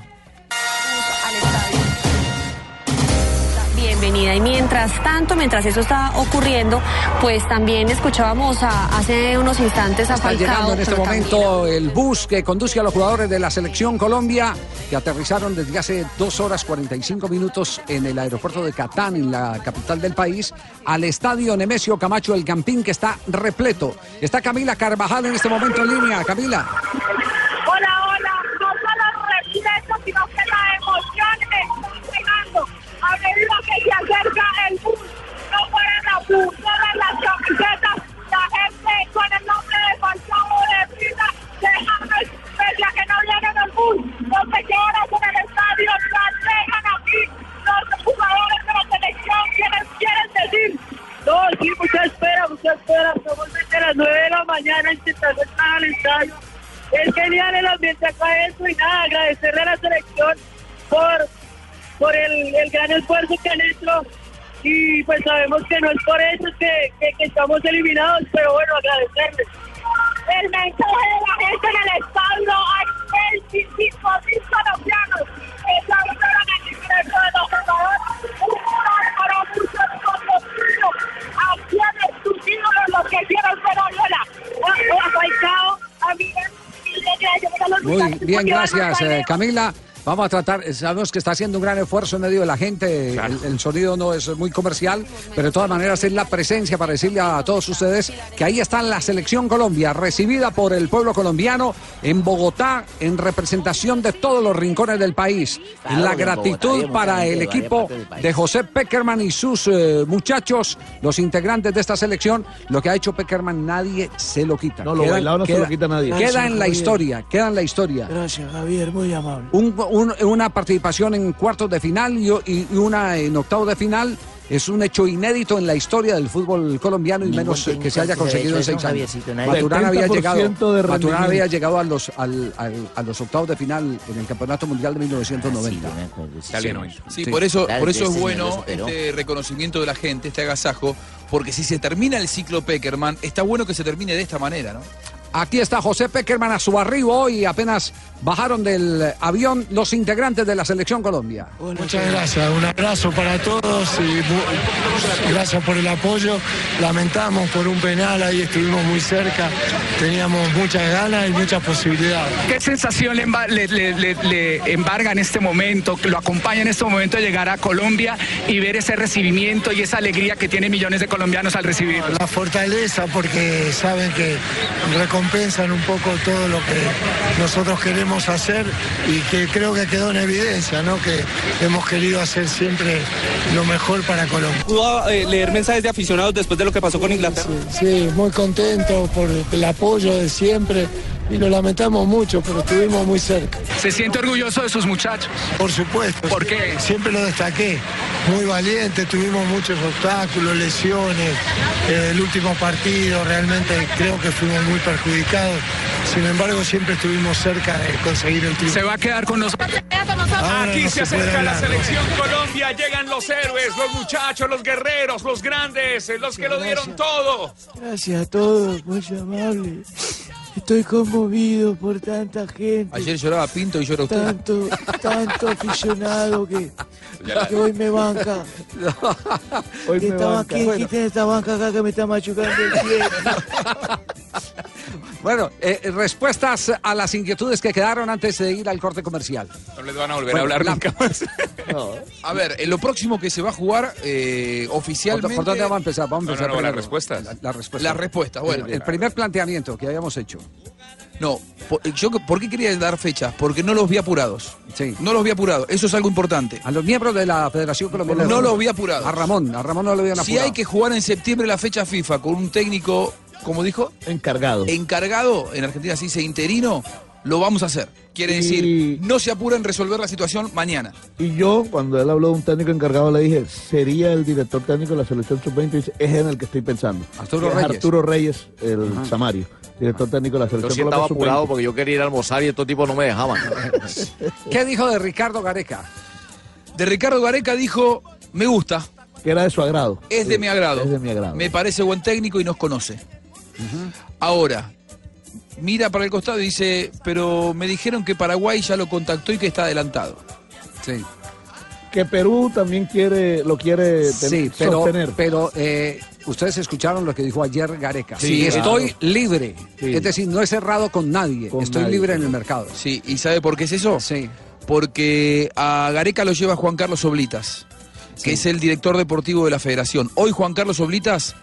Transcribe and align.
Bienvenida. 4.00 4.34
Y 4.36 4.40
mientras 4.40 5.02
tanto, 5.02 5.34
mientras 5.34 5.66
eso 5.66 5.80
está 5.80 6.12
ocurriendo, 6.16 6.80
pues 7.20 7.46
también 7.48 7.88
escuchábamos 7.88 8.62
a- 8.62 8.86
hace 8.96 9.36
unos 9.36 9.58
instantes 9.58 10.08
a 10.10 10.14
Está 10.14 10.28
Falcao. 10.28 10.46
llegando 10.46 10.72
en 10.74 10.80
este 10.80 10.94
momento 10.94 11.66
el 11.66 11.90
bus 11.90 12.26
que 12.28 12.44
conduce 12.44 12.78
a 12.78 12.84
los 12.84 12.92
jugadores 12.92 13.28
de 13.28 13.38
la 13.40 13.50
selección 13.50 13.98
Colombia 13.98 14.54
que 14.88 14.94
aterrizaron 14.96 15.54
desde 15.56 15.76
hace 15.78 16.06
dos 16.16 16.38
horas 16.38 16.64
45 16.64 17.28
minutos 17.28 17.80
en 17.88 18.06
el 18.06 18.18
aeropuerto 18.18 18.64
de 18.64 18.72
Catán, 18.72 19.16
en 19.16 19.30
la 19.32 19.58
capital 19.64 20.00
del 20.00 20.14
país, 20.14 20.54
al 20.84 21.02
estadio 21.04 21.56
Nemesio 21.56 21.98
Camacho 21.98 22.34
El 22.34 22.44
Campín 22.44 22.84
que 22.84 22.92
está 22.92 23.18
repleto. 23.26 23.96
Está 24.20 24.40
Camila 24.40 24.76
Carvajal 24.76 25.26
en 25.26 25.34
este 25.34 25.48
momento 25.48 25.82
en 25.82 25.88
línea. 26.00 26.22
Camila. 26.24 26.66
Que 33.78 33.84
se 33.84 34.14
acerca 34.14 34.44
el 34.68 34.78
bus. 34.78 34.98
No 35.50 35.70
fueran 35.70 36.08
a 36.08 36.18
bus, 36.20 36.56
todas 36.56 36.94
las 36.94 37.14
camisetas, 37.24 37.96
la 38.30 38.44
gente 38.58 39.08
con 39.12 39.24
el 39.24 39.46
nombre 39.46 39.76
de 39.78 39.98
Falcao 39.98 40.60
de 40.68 41.08
de 41.08 41.68
James, 41.86 42.30
pese 42.56 42.84
a 42.84 42.92
que 42.92 43.06
no 43.06 43.20
llegan 43.22 43.58
al 43.58 43.70
bus, 43.72 44.06
no 44.20 44.40
se 44.56 44.64
quedan 44.64 44.94
en 45.10 45.28
el 45.28 45.44
estadio, 45.44 45.90
las 46.12 46.34
dejan 46.44 46.84
aquí 46.96 47.22
los 47.64 48.04
jugadores 48.04 48.66
de 48.66 48.72
la 48.72 48.82
selección, 48.90 49.42
quienes 49.56 49.88
quieren 49.98 50.30
decir. 50.34 50.80
No, 51.26 51.42
sí, 51.60 51.70
mucha 51.78 52.04
espera, 52.04 52.48
mucha 52.48 52.72
espera, 52.74 53.12
estamos 53.16 53.52
desde 53.52 53.80
las 53.80 53.96
9 53.96 54.22
de 54.22 54.30
la 54.30 54.44
mañana 54.44 54.92
intentando 54.92 55.42
entrar 55.42 55.76
al 55.76 55.84
estadio. 55.84 56.34
Es 56.92 57.14
genial 57.14 57.54
el 57.54 57.66
ambiente 57.66 58.06
acá 58.06 58.46
eso 58.46 58.68
y 58.68 58.74
nada, 58.74 59.02
agradecerle 59.02 59.60
a 59.60 59.64
la 59.64 59.76
selección 59.76 60.38
por, 60.88 61.28
por 61.98 62.14
el, 62.14 62.54
el 62.54 62.70
gran 62.70 62.90
esfuerzo 62.92 63.34
que 63.42 63.50
han 63.50 63.60
hecho 63.60 64.06
y 64.62 65.02
pues 65.04 65.20
sabemos 65.24 65.62
que 65.68 65.80
no 65.80 65.90
es 65.90 66.04
por 66.04 66.20
eso 66.20 66.44
que, 66.58 66.92
que, 66.98 67.12
que 67.16 67.24
estamos 67.24 67.64
eliminados, 67.64 68.22
pero 68.32 68.52
bueno, 68.52 68.74
agradecerles. 68.76 69.46
El 70.28 70.50
mensaje 70.50 70.74
de 70.74 71.20
la 71.26 71.46
gente 71.46 71.66
en 71.68 71.76
el 71.76 72.04
estadio 72.04 72.52
hay 72.74 72.86
25 73.50 74.10
mil 74.26 74.42
colombianos 74.50 75.22
que 75.64 75.74
se 75.86 75.92
unieron 76.10 76.48
al 76.54 76.62
ingreso 76.68 77.16
de 77.24 77.30
los 77.34 77.46
jugadores. 77.48 78.00
Para 79.16 79.38
muchos 79.54 79.88
conocidos, 80.04 80.94
aquí 81.50 81.78
en 81.78 82.22
sus 82.22 82.48
ídolos 82.48 82.86
los 82.88 83.04
que 83.08 83.16
hicieron 83.22 83.54
Venezuela. 83.62 84.20
A 84.98 85.10
Falcao, 85.10 85.78
a 86.00 86.14
Miguel, 86.14 86.50
Muy 87.84 88.18
bien, 88.20 88.46
gracias 88.46 89.00
eh, 89.00 89.22
Camila. 89.26 89.72
Vamos 90.08 90.24
a 90.24 90.28
tratar, 90.30 90.62
eh, 90.64 90.72
sabemos 90.72 91.12
que 91.12 91.18
está 91.18 91.32
haciendo 91.32 91.58
un 91.58 91.62
gran 91.64 91.76
esfuerzo 91.76 92.16
en 92.16 92.22
medio 92.22 92.40
de 92.40 92.46
la 92.46 92.56
gente, 92.56 93.10
el, 93.12 93.38
el 93.44 93.60
sonido 93.60 93.94
no 93.94 94.14
es 94.14 94.26
muy 94.38 94.50
comercial, 94.50 95.04
pero 95.34 95.48
de 95.48 95.52
todas 95.52 95.68
maneras 95.68 96.02
es 96.02 96.12
la 96.12 96.24
presencia 96.24 96.78
para 96.78 96.92
decirle 96.92 97.20
a 97.20 97.42
todos 97.44 97.68
ustedes 97.68 98.10
que 98.34 98.42
ahí 98.42 98.58
está 98.58 98.80
la 98.80 99.02
selección 99.02 99.48
Colombia, 99.50 99.92
recibida 99.92 100.50
por 100.50 100.72
el 100.72 100.88
pueblo 100.88 101.12
colombiano 101.12 101.74
en 102.02 102.24
Bogotá, 102.24 102.86
en 103.00 103.18
representación 103.18 104.00
de 104.00 104.14
todos 104.14 104.42
los 104.42 104.56
rincones 104.56 104.98
del 104.98 105.12
país. 105.12 105.60
Claro, 105.82 105.96
la 106.02 106.10
Bogotá 106.12 106.24
gratitud 106.24 106.90
para 106.90 107.26
el 107.26 107.42
equipo 107.42 107.86
de 108.22 108.32
José 108.32 108.64
Peckerman 108.64 109.20
y 109.20 109.30
sus 109.30 109.66
eh, 109.68 110.04
muchachos, 110.06 110.78
los 111.02 111.18
integrantes 111.18 111.74
de 111.74 111.80
esta 111.82 111.98
selección. 111.98 112.46
Lo 112.70 112.80
que 112.80 112.88
ha 112.88 112.94
hecho 112.94 113.12
Peckerman 113.12 113.66
nadie 113.66 114.08
se 114.16 114.46
lo 114.46 114.56
quita. 114.56 114.84
No, 114.84 114.94
lo 114.94 115.06
bailado 115.06 115.36
no 115.36 115.44
se 115.44 115.58
lo 115.58 115.68
quita 115.68 115.86
nadie. 115.86 116.08
Queda 116.12 116.18
Gracias, 116.20 116.44
en 116.46 116.52
la 116.58 116.64
Javier. 116.64 116.76
historia, 116.76 117.24
queda 117.28 117.48
en 117.48 117.54
la 117.54 117.62
historia. 117.62 118.08
Gracias, 118.08 118.50
Javier, 118.52 118.90
muy 118.90 119.12
amable. 119.12 119.48
Un- 119.52 119.74
un- 119.90 119.97
una 120.22 120.48
participación 120.50 121.14
en 121.14 121.32
cuartos 121.32 121.68
de 121.70 121.80
final 121.80 122.16
y, 122.18 122.28
y 122.46 122.76
una 122.76 123.16
en 123.16 123.36
octavos 123.36 123.66
de 123.68 123.76
final 123.76 124.16
es 124.50 124.66
un 124.70 124.82
hecho 124.82 125.06
inédito 125.06 125.58
en 125.58 125.66
la 125.66 125.74
historia 125.74 126.14
del 126.14 126.30
fútbol 126.30 126.80
colombiano 126.80 127.26
y 127.26 127.28
Ningún 127.28 127.44
menos 127.44 127.68
que 127.82 127.90
se 127.90 128.00
haya 128.00 128.16
conseguido 128.16 128.56
en 128.56 128.64
seis 128.64 128.82
años. 128.86 129.10
Maturana 129.46 129.88
había 129.88 130.06
70% 130.06 130.14
llegado, 130.14 130.72
de 130.72 130.82
Maturana 130.84 131.24
había 131.26 131.46
llegado 131.46 131.78
a 131.78 131.84
los, 131.84 132.10
al- 132.16 132.54
al- 132.56 132.88
a 132.94 133.02
los 133.02 133.20
octavos 133.20 133.46
de 133.46 133.56
final 133.56 134.00
en 134.10 134.18
el 134.18 134.24
Campeonato 134.26 134.66
Mundial 134.66 134.94
de 134.94 135.00
1990. 135.00 135.88
Sí, 136.40 136.52
Sí. 137.24 137.30
por 137.30 137.44
eso, 137.44 137.66
Claro, 137.66 137.80
por 137.80 137.90
eso 137.90 138.04
es 138.04 138.18
bueno 138.20 138.64
este 138.66 139.12
reconocimiento 139.12 139.80
de 139.80 139.86
la 139.86 139.94
gente, 139.94 140.28
este 140.28 140.40
agasajo, 140.42 140.96
porque 141.30 141.52
si 141.52 141.62
se 141.62 141.78
termina 141.78 142.16
el 142.16 142.26
ciclo 142.26 142.62
Peckerman, 142.62 143.18
está 143.20 143.42
bueno 143.42 143.66
que 143.66 143.74
se 143.74 143.84
termine 143.84 144.14
de 144.14 144.22
esta 144.22 144.38
manera, 144.38 144.72
¿no? 144.72 144.80
Aquí 145.32 145.60
está 145.60 145.80
José 145.82 146.08
Peckerman 146.08 146.52
a 146.52 146.58
su 146.58 146.78
arribo 146.78 147.14
hoy, 147.16 147.44
apenas 147.44 147.92
bajaron 148.22 148.64
del 148.64 149.12
avión 149.20 149.64
los 149.70 149.92
integrantes 149.92 150.44
de 150.46 150.54
la 150.56 150.64
selección 150.64 151.02
Colombia. 151.02 151.46
Muchas 151.60 152.10
gracias, 152.10 152.50
un 152.50 152.64
abrazo 152.64 153.10
para 153.12 153.38
todos 153.38 153.88
y 154.00 155.30
gracias 155.32 155.62
por 155.62 155.76
el 155.76 155.86
apoyo. 155.86 156.38
Lamentamos 156.80 157.48
por 157.50 157.68
un 157.68 157.78
penal, 157.80 158.22
ahí 158.22 158.40
estuvimos 158.42 158.82
muy 158.84 159.00
cerca, 159.00 159.48
teníamos 160.00 160.52
muchas 160.54 160.82
ganas 160.90 161.28
y 161.28 161.32
muchas 161.32 161.62
posibilidades. 161.62 162.32
¿Qué 162.48 162.60
sensación 162.60 163.16
le, 163.16 163.26
emba- 163.26 163.46
le- 163.48 163.68
le- 163.68 163.94
le- 163.94 164.14
le 164.24 164.72
embarga 164.72 165.12
en 165.12 165.18
este 165.18 165.38
momento, 165.40 165.96
que 165.96 166.08
lo 166.08 166.18
acompaña 166.18 166.62
en 166.62 166.68
este 166.68 166.84
momento 166.84 167.18
de 167.18 167.22
llegar 167.22 167.48
a 167.48 167.58
Colombia 167.58 168.16
y 168.48 168.58
ver 168.58 168.76
ese 168.76 168.96
recibimiento 168.96 169.70
y 169.72 169.82
esa 169.82 169.98
alegría 169.98 170.36
que 170.36 170.48
tienen 170.48 170.70
millones 170.72 171.00
de 171.00 171.06
colombianos 171.06 171.54
al 171.54 171.64
recibir? 171.64 172.02
La 172.18 172.26
fortaleza 172.26 173.04
porque 173.12 173.70
saben 173.72 174.10
que 174.14 174.36
recompensan 175.18 175.72
un 175.72 175.80
poco 175.80 176.10
todo 176.24 176.46
lo 176.46 176.58
que 176.58 177.40
nosotros 177.40 177.80
queremos 177.80 178.28
hacer 178.28 178.64
y 179.08 179.18
que 179.30 179.48
creo 179.48 179.74
que 179.74 179.84
quedó 179.86 180.12
en 180.12 180.18
evidencia, 180.18 180.80
¿no? 180.82 180.96
Que 181.02 181.24
hemos 181.64 181.88
querido 181.88 182.20
hacer 182.20 182.48
siempre 182.48 183.00
lo 183.52 183.64
mejor 183.64 184.04
para 184.04 184.28
Colombia. 184.28 184.62
¿Pudo 184.64 185.08
eh, 185.08 185.26
leer 185.26 185.50
mensajes 185.50 185.82
de 185.82 185.88
aficionados 185.88 186.34
después 186.34 186.56
de 186.56 186.64
lo 186.64 186.72
que 186.72 186.80
pasó 186.80 187.00
con 187.00 187.10
Inglaterra? 187.10 187.48
Sí, 187.68 188.08
muy 188.14 188.30
contento 188.30 189.10
por 189.12 189.28
el 189.50 189.64
apoyo 189.64 190.14
de 190.14 190.28
siempre 190.28 190.86
y 191.30 191.36
lo 191.38 191.48
lamentamos 191.48 192.06
mucho, 192.06 192.40
pero 192.40 192.60
estuvimos 192.60 193.06
muy 193.06 193.18
cerca. 193.18 193.58
¿Se 193.80 193.90
siente 193.90 194.18
orgulloso 194.18 194.62
de 194.62 194.68
sus 194.68 194.86
muchachos? 194.86 195.30
Por 195.58 195.70
supuesto. 195.70 196.28
¿Por 196.28 196.46
qué? 196.46 196.76
Siempre 196.78 197.12
lo 197.12 197.24
destaqué. 197.24 197.78
Muy 198.34 198.44
valiente, 198.44 199.04
tuvimos 199.06 199.46
muchos 199.48 199.78
obstáculos, 199.80 200.56
lesiones. 200.56 201.34
Eh, 201.88 202.10
el 202.12 202.20
último 202.20 202.54
partido 202.54 203.22
realmente 203.24 203.74
creo 203.96 204.18
que 204.20 204.30
fuimos 204.30 204.62
muy 204.64 204.78
perjudicados. 204.80 205.60
Sin 206.12 206.24
embargo, 206.24 206.64
siempre 206.64 206.94
estuvimos 206.94 207.36
cerca 207.36 207.76
de 207.78 207.94
conseguir 208.02 208.44
el 208.44 208.56
triunfo. 208.56 208.78
Se 208.78 208.84
va 208.84 208.94
a 208.94 208.98
quedar 208.98 209.24
con 209.24 209.40
nosotros. 209.40 209.70
Ahora 210.34 210.70
Aquí 210.70 210.84
no 210.84 210.90
se 210.90 211.02
acerca 211.02 211.42
la 211.42 211.58
selección 211.58 212.04
Colombia, 212.16 212.72
llegan 212.72 213.08
los 213.08 213.28
héroes, 213.28 213.76
los 213.76 213.92
muchachos, 213.92 214.48
los 214.48 214.62
guerreros, 214.62 215.22
los 215.22 215.42
grandes, 215.42 216.10
los 216.20 216.36
que 216.36 216.48
lo 216.48 216.60
dieron 216.60 216.94
todo. 216.96 217.54
Gracias 217.74 218.22
a 218.22 218.26
todos, 218.26 218.84
muy 218.84 219.04
amable. 219.18 219.82
Estoy 220.58 220.82
conmovido 220.82 221.74
por 221.76 222.00
tanta 222.00 222.46
gente. 222.48 222.88
Ayer 222.90 223.16
lloraba 223.16 223.46
Pinto 223.46 223.80
y 223.80 223.84
llora 223.86 224.02
usted. 224.04 224.24
Tanto, 224.24 224.68
tanto 225.00 225.48
aficionado 225.48 226.46
que, 226.48 226.70
que 227.48 227.54
hoy 227.56 227.72
me 227.72 227.88
banca. 227.90 228.44
Hoy 229.88 230.00
que 230.00 230.10
me 230.10 230.16
banca. 230.16 230.56
aquí, 230.56 230.64
Bueno. 230.64 230.88
esta 230.90 231.24
banca 231.24 231.54
acá 231.54 231.70
que 231.72 231.82
me 231.82 231.90
está 231.90 232.06
machucando 232.08 232.50
el 232.50 232.72
pie. 232.72 232.98
Bueno, 235.22 235.50
eh, 235.60 235.80
respuestas 235.94 236.72
a 236.82 236.94
las 236.94 237.12
inquietudes 237.14 237.60
que 237.60 237.72
quedaron 237.72 238.08
antes 238.08 238.38
de 238.38 238.52
ir 238.52 238.68
al 238.68 238.78
corte 238.78 239.02
comercial. 239.02 239.48
No 239.76 239.82
les 239.82 239.94
van 239.96 240.10
a 240.10 240.14
volver 240.14 240.30
Bueno, 240.32 240.38
a 240.38 240.42
hablar 240.56 240.64
la- 240.64 240.70
nunca 240.72 240.94
más. 241.00 241.24
A 242.22 242.32
ver, 242.32 242.56
en 242.58 242.70
lo 242.70 242.78
próximo 242.78 243.18
que 243.20 243.28
se 243.30 243.42
va 243.42 243.50
a 243.50 243.52
jugar 243.52 243.94
eh, 244.02 244.66
¿Por, 244.68 244.78
oficialmente. 244.78 245.34
por 245.36 245.44
dónde 245.44 245.60
vamos 245.62 245.76
a 245.76 245.78
empezar? 245.78 246.08
Vamos 246.08 246.24
a 246.24 246.26
No, 246.26 246.32
empezar 246.32 246.48
no, 246.50 246.56
no, 246.56 246.62
las 246.62 246.74
respuestas. 246.74 247.24
La, 247.24 247.36
la 247.40 247.52
respuesta. 247.52 247.88
Las 247.88 247.96
respuestas, 247.96 248.42
bueno. 248.42 248.66
El, 248.66 248.74
el 248.74 248.82
primer 248.82 249.12
planteamiento 249.12 249.76
que 249.76 249.86
habíamos 249.86 250.16
hecho. 250.16 250.38
No, 251.20 251.40
po- 251.68 251.80
yo, 251.94 252.10
¿por 252.26 252.38
qué 252.40 252.48
quería 252.48 252.74
dar 252.76 252.96
fechas? 252.96 253.34
Porque 253.36 253.62
no 253.62 253.74
los 253.74 253.88
vi 253.88 253.98
apurados. 253.98 254.56
Sí. 254.74 254.94
No 255.00 255.12
los 255.12 255.24
vi 255.24 255.30
apurados. 255.30 255.66
Eso 255.68 255.86
es 255.86 255.94
algo 255.94 256.08
importante. 256.08 256.60
A 256.64 256.70
los 256.70 256.84
miembros 256.84 257.14
de 257.14 257.26
la 257.26 257.50
Federación 257.50 257.90
Colombiana. 257.90 258.24
No 258.24 258.40
los 258.40 258.56
vi 258.56 258.68
apurados. 258.68 259.04
A 259.04 259.12
Ramón, 259.12 259.54
a 259.54 259.62
Ramón 259.62 259.84
no 259.84 259.94
lo 259.94 260.02
habían 260.02 260.16
Si 260.16 260.22
apurado. 260.32 260.46
hay 260.46 260.52
que 260.52 260.64
jugar 260.64 260.92
en 260.92 261.02
septiembre 261.02 261.46
la 261.46 261.58
fecha 261.58 261.84
FIFA 261.84 262.20
con 262.20 262.34
un 262.36 262.50
técnico, 262.50 263.12
como 263.44 263.62
dijo, 263.62 263.92
Encargado. 264.06 264.66
encargado, 264.66 265.50
en 265.54 265.64
Argentina 265.64 265.96
se 265.96 266.04
dice 266.06 266.22
interino, 266.22 266.82
lo 267.24 267.40
vamos 267.40 267.62
a 267.62 267.66
hacer. 267.66 267.88
Quiere 268.14 268.34
Y- 268.34 268.36
decir, 268.36 268.98
no 269.02 269.18
se 269.18 269.30
apura 269.30 269.56
en 269.56 269.62
resolver 269.64 270.00
la 270.00 270.08
situación 270.08 270.50
mañana. 270.54 270.92
Y 271.18 271.34
yo, 271.36 271.64
cuando 271.70 272.00
él 272.00 272.10
habló 272.10 272.28
de 272.28 272.34
un 272.34 272.42
técnico 272.42 272.70
encargado, 272.70 273.10
le 273.12 273.20
dije, 273.20 273.44
sería 273.46 274.12
el 274.12 274.24
director 274.24 274.60
técnico 274.62 274.92
de 274.92 274.98
la 275.02 275.04
selección 275.08 275.40
sub-20. 275.42 275.68
Y 275.74 275.76
dice, 275.76 275.92
es 275.98 276.14
en 276.14 276.28
el 276.28 276.36
que 276.38 276.46
estoy 276.46 276.62
pensando. 276.62 277.04
Arturo 277.18 277.48
Es 277.48 277.54
Reyes. 277.54 277.70
Arturo 277.70 278.02
Reyes, 278.02 278.46
el 278.60 278.90
Samario, 279.08 279.46
director 279.78 280.10
técnico 280.10 280.34
de 280.38 280.40
la 280.40 280.46
Yo 280.46 280.50
selección 280.50 280.74
sí 280.74 280.80
estaba 280.82 281.04
apurado 281.04 281.38
sub-20. 281.42 281.48
porque 281.48 281.62
yo 281.64 281.74
quería 281.74 281.94
ir 281.96 282.00
a 282.00 282.04
almorzar 282.04 282.42
y 282.42 282.46
estos 282.46 282.66
tipos 282.66 282.88
no 282.88 282.94
me 282.96 283.04
dejaban. 283.04 283.40
¿Qué 284.50 284.64
dijo 284.64 284.88
de 284.88 284.98
Ricardo 284.98 285.40
Gareca? 285.42 285.84
De 286.76 286.84
Ricardo 286.86 287.20
Gareca 287.20 287.54
dijo, 287.54 288.02
me 288.32 288.46
gusta, 288.46 288.84
Que 289.22 289.30
era 289.30 289.42
de 289.44 289.50
su 289.50 289.62
agrado. 289.62 290.00
es 290.10 290.26
de 290.28 290.34
Sí, 290.34 290.40
mi 290.40 290.48
agrado. 290.48 290.82
Es 290.82 290.90
de 290.90 290.98
mi 290.98 291.10
agrado. 291.10 291.34
Me 291.36 291.50
parece 291.50 291.82
buen 291.84 292.02
técnico 292.02 292.40
y 292.40 292.44
nos 292.44 292.56
conoce. 292.56 292.98
Ahora, 294.20 294.72
mira 295.60 295.90
para 295.90 296.04
el 296.04 296.10
costado 296.10 296.38
y 296.40 296.44
dice, 296.44 296.90
pero 297.04 297.54
me 297.54 297.66
dijeron 297.66 298.04
que 298.04 298.14
Paraguay 298.14 298.60
ya 298.60 298.76
lo 298.76 298.88
contactó 298.88 299.32
y 299.32 299.38
que 299.38 299.48
está 299.48 299.64
adelantado. 299.64 300.16
Sí. 300.84 301.02
Que 301.92 302.04
Perú 302.04 302.52
también 302.54 302.84
quiere, 302.84 303.42
lo 303.44 303.56
quiere 303.56 304.12
ten- 304.12 304.30
Sí, 304.30 304.50
pero, 304.58 304.72
sostener. 304.72 305.10
pero 305.16 305.50
eh, 305.56 305.98
ustedes 306.26 306.58
escucharon 306.58 307.04
lo 307.06 307.14
que 307.14 307.22
dijo 307.22 307.42
ayer 307.42 307.78
Gareca. 307.78 308.20
Sí, 308.20 308.46
estoy 308.46 308.90
claro. 308.92 308.98
libre. 309.00 309.54
Sí. 309.80 309.94
Es 309.94 310.02
decir, 310.02 310.28
no 310.28 310.40
he 310.42 310.46
cerrado 310.46 310.90
con 310.90 311.10
nadie. 311.10 311.48
Con 311.48 311.62
estoy 311.62 311.82
nadie. 311.82 311.94
libre 311.94 312.14
en 312.14 312.22
el 312.22 312.28
mercado. 312.28 312.66
Sí, 312.74 313.02
¿y 313.06 313.16
sabe 313.16 313.40
por 313.40 313.56
qué 313.56 313.64
es 313.64 313.72
eso? 313.72 314.00
Sí. 314.00 314.28
Porque 314.66 315.50
a 315.56 315.90
Gareca 315.92 316.26
lo 316.26 316.32
lleva 316.32 316.56
Juan 316.56 316.76
Carlos 316.76 317.06
Oblitas, 317.06 317.66
que 318.22 318.34
es 318.34 318.44
el 318.44 318.60
director 318.60 318.94
deportivo 318.98 319.46
de 319.46 319.50
la 319.50 319.58
federación. 319.58 320.10
Hoy 320.14 320.30
Juan 320.30 320.52
Carlos 320.52 320.80
Oblitas 320.80 321.34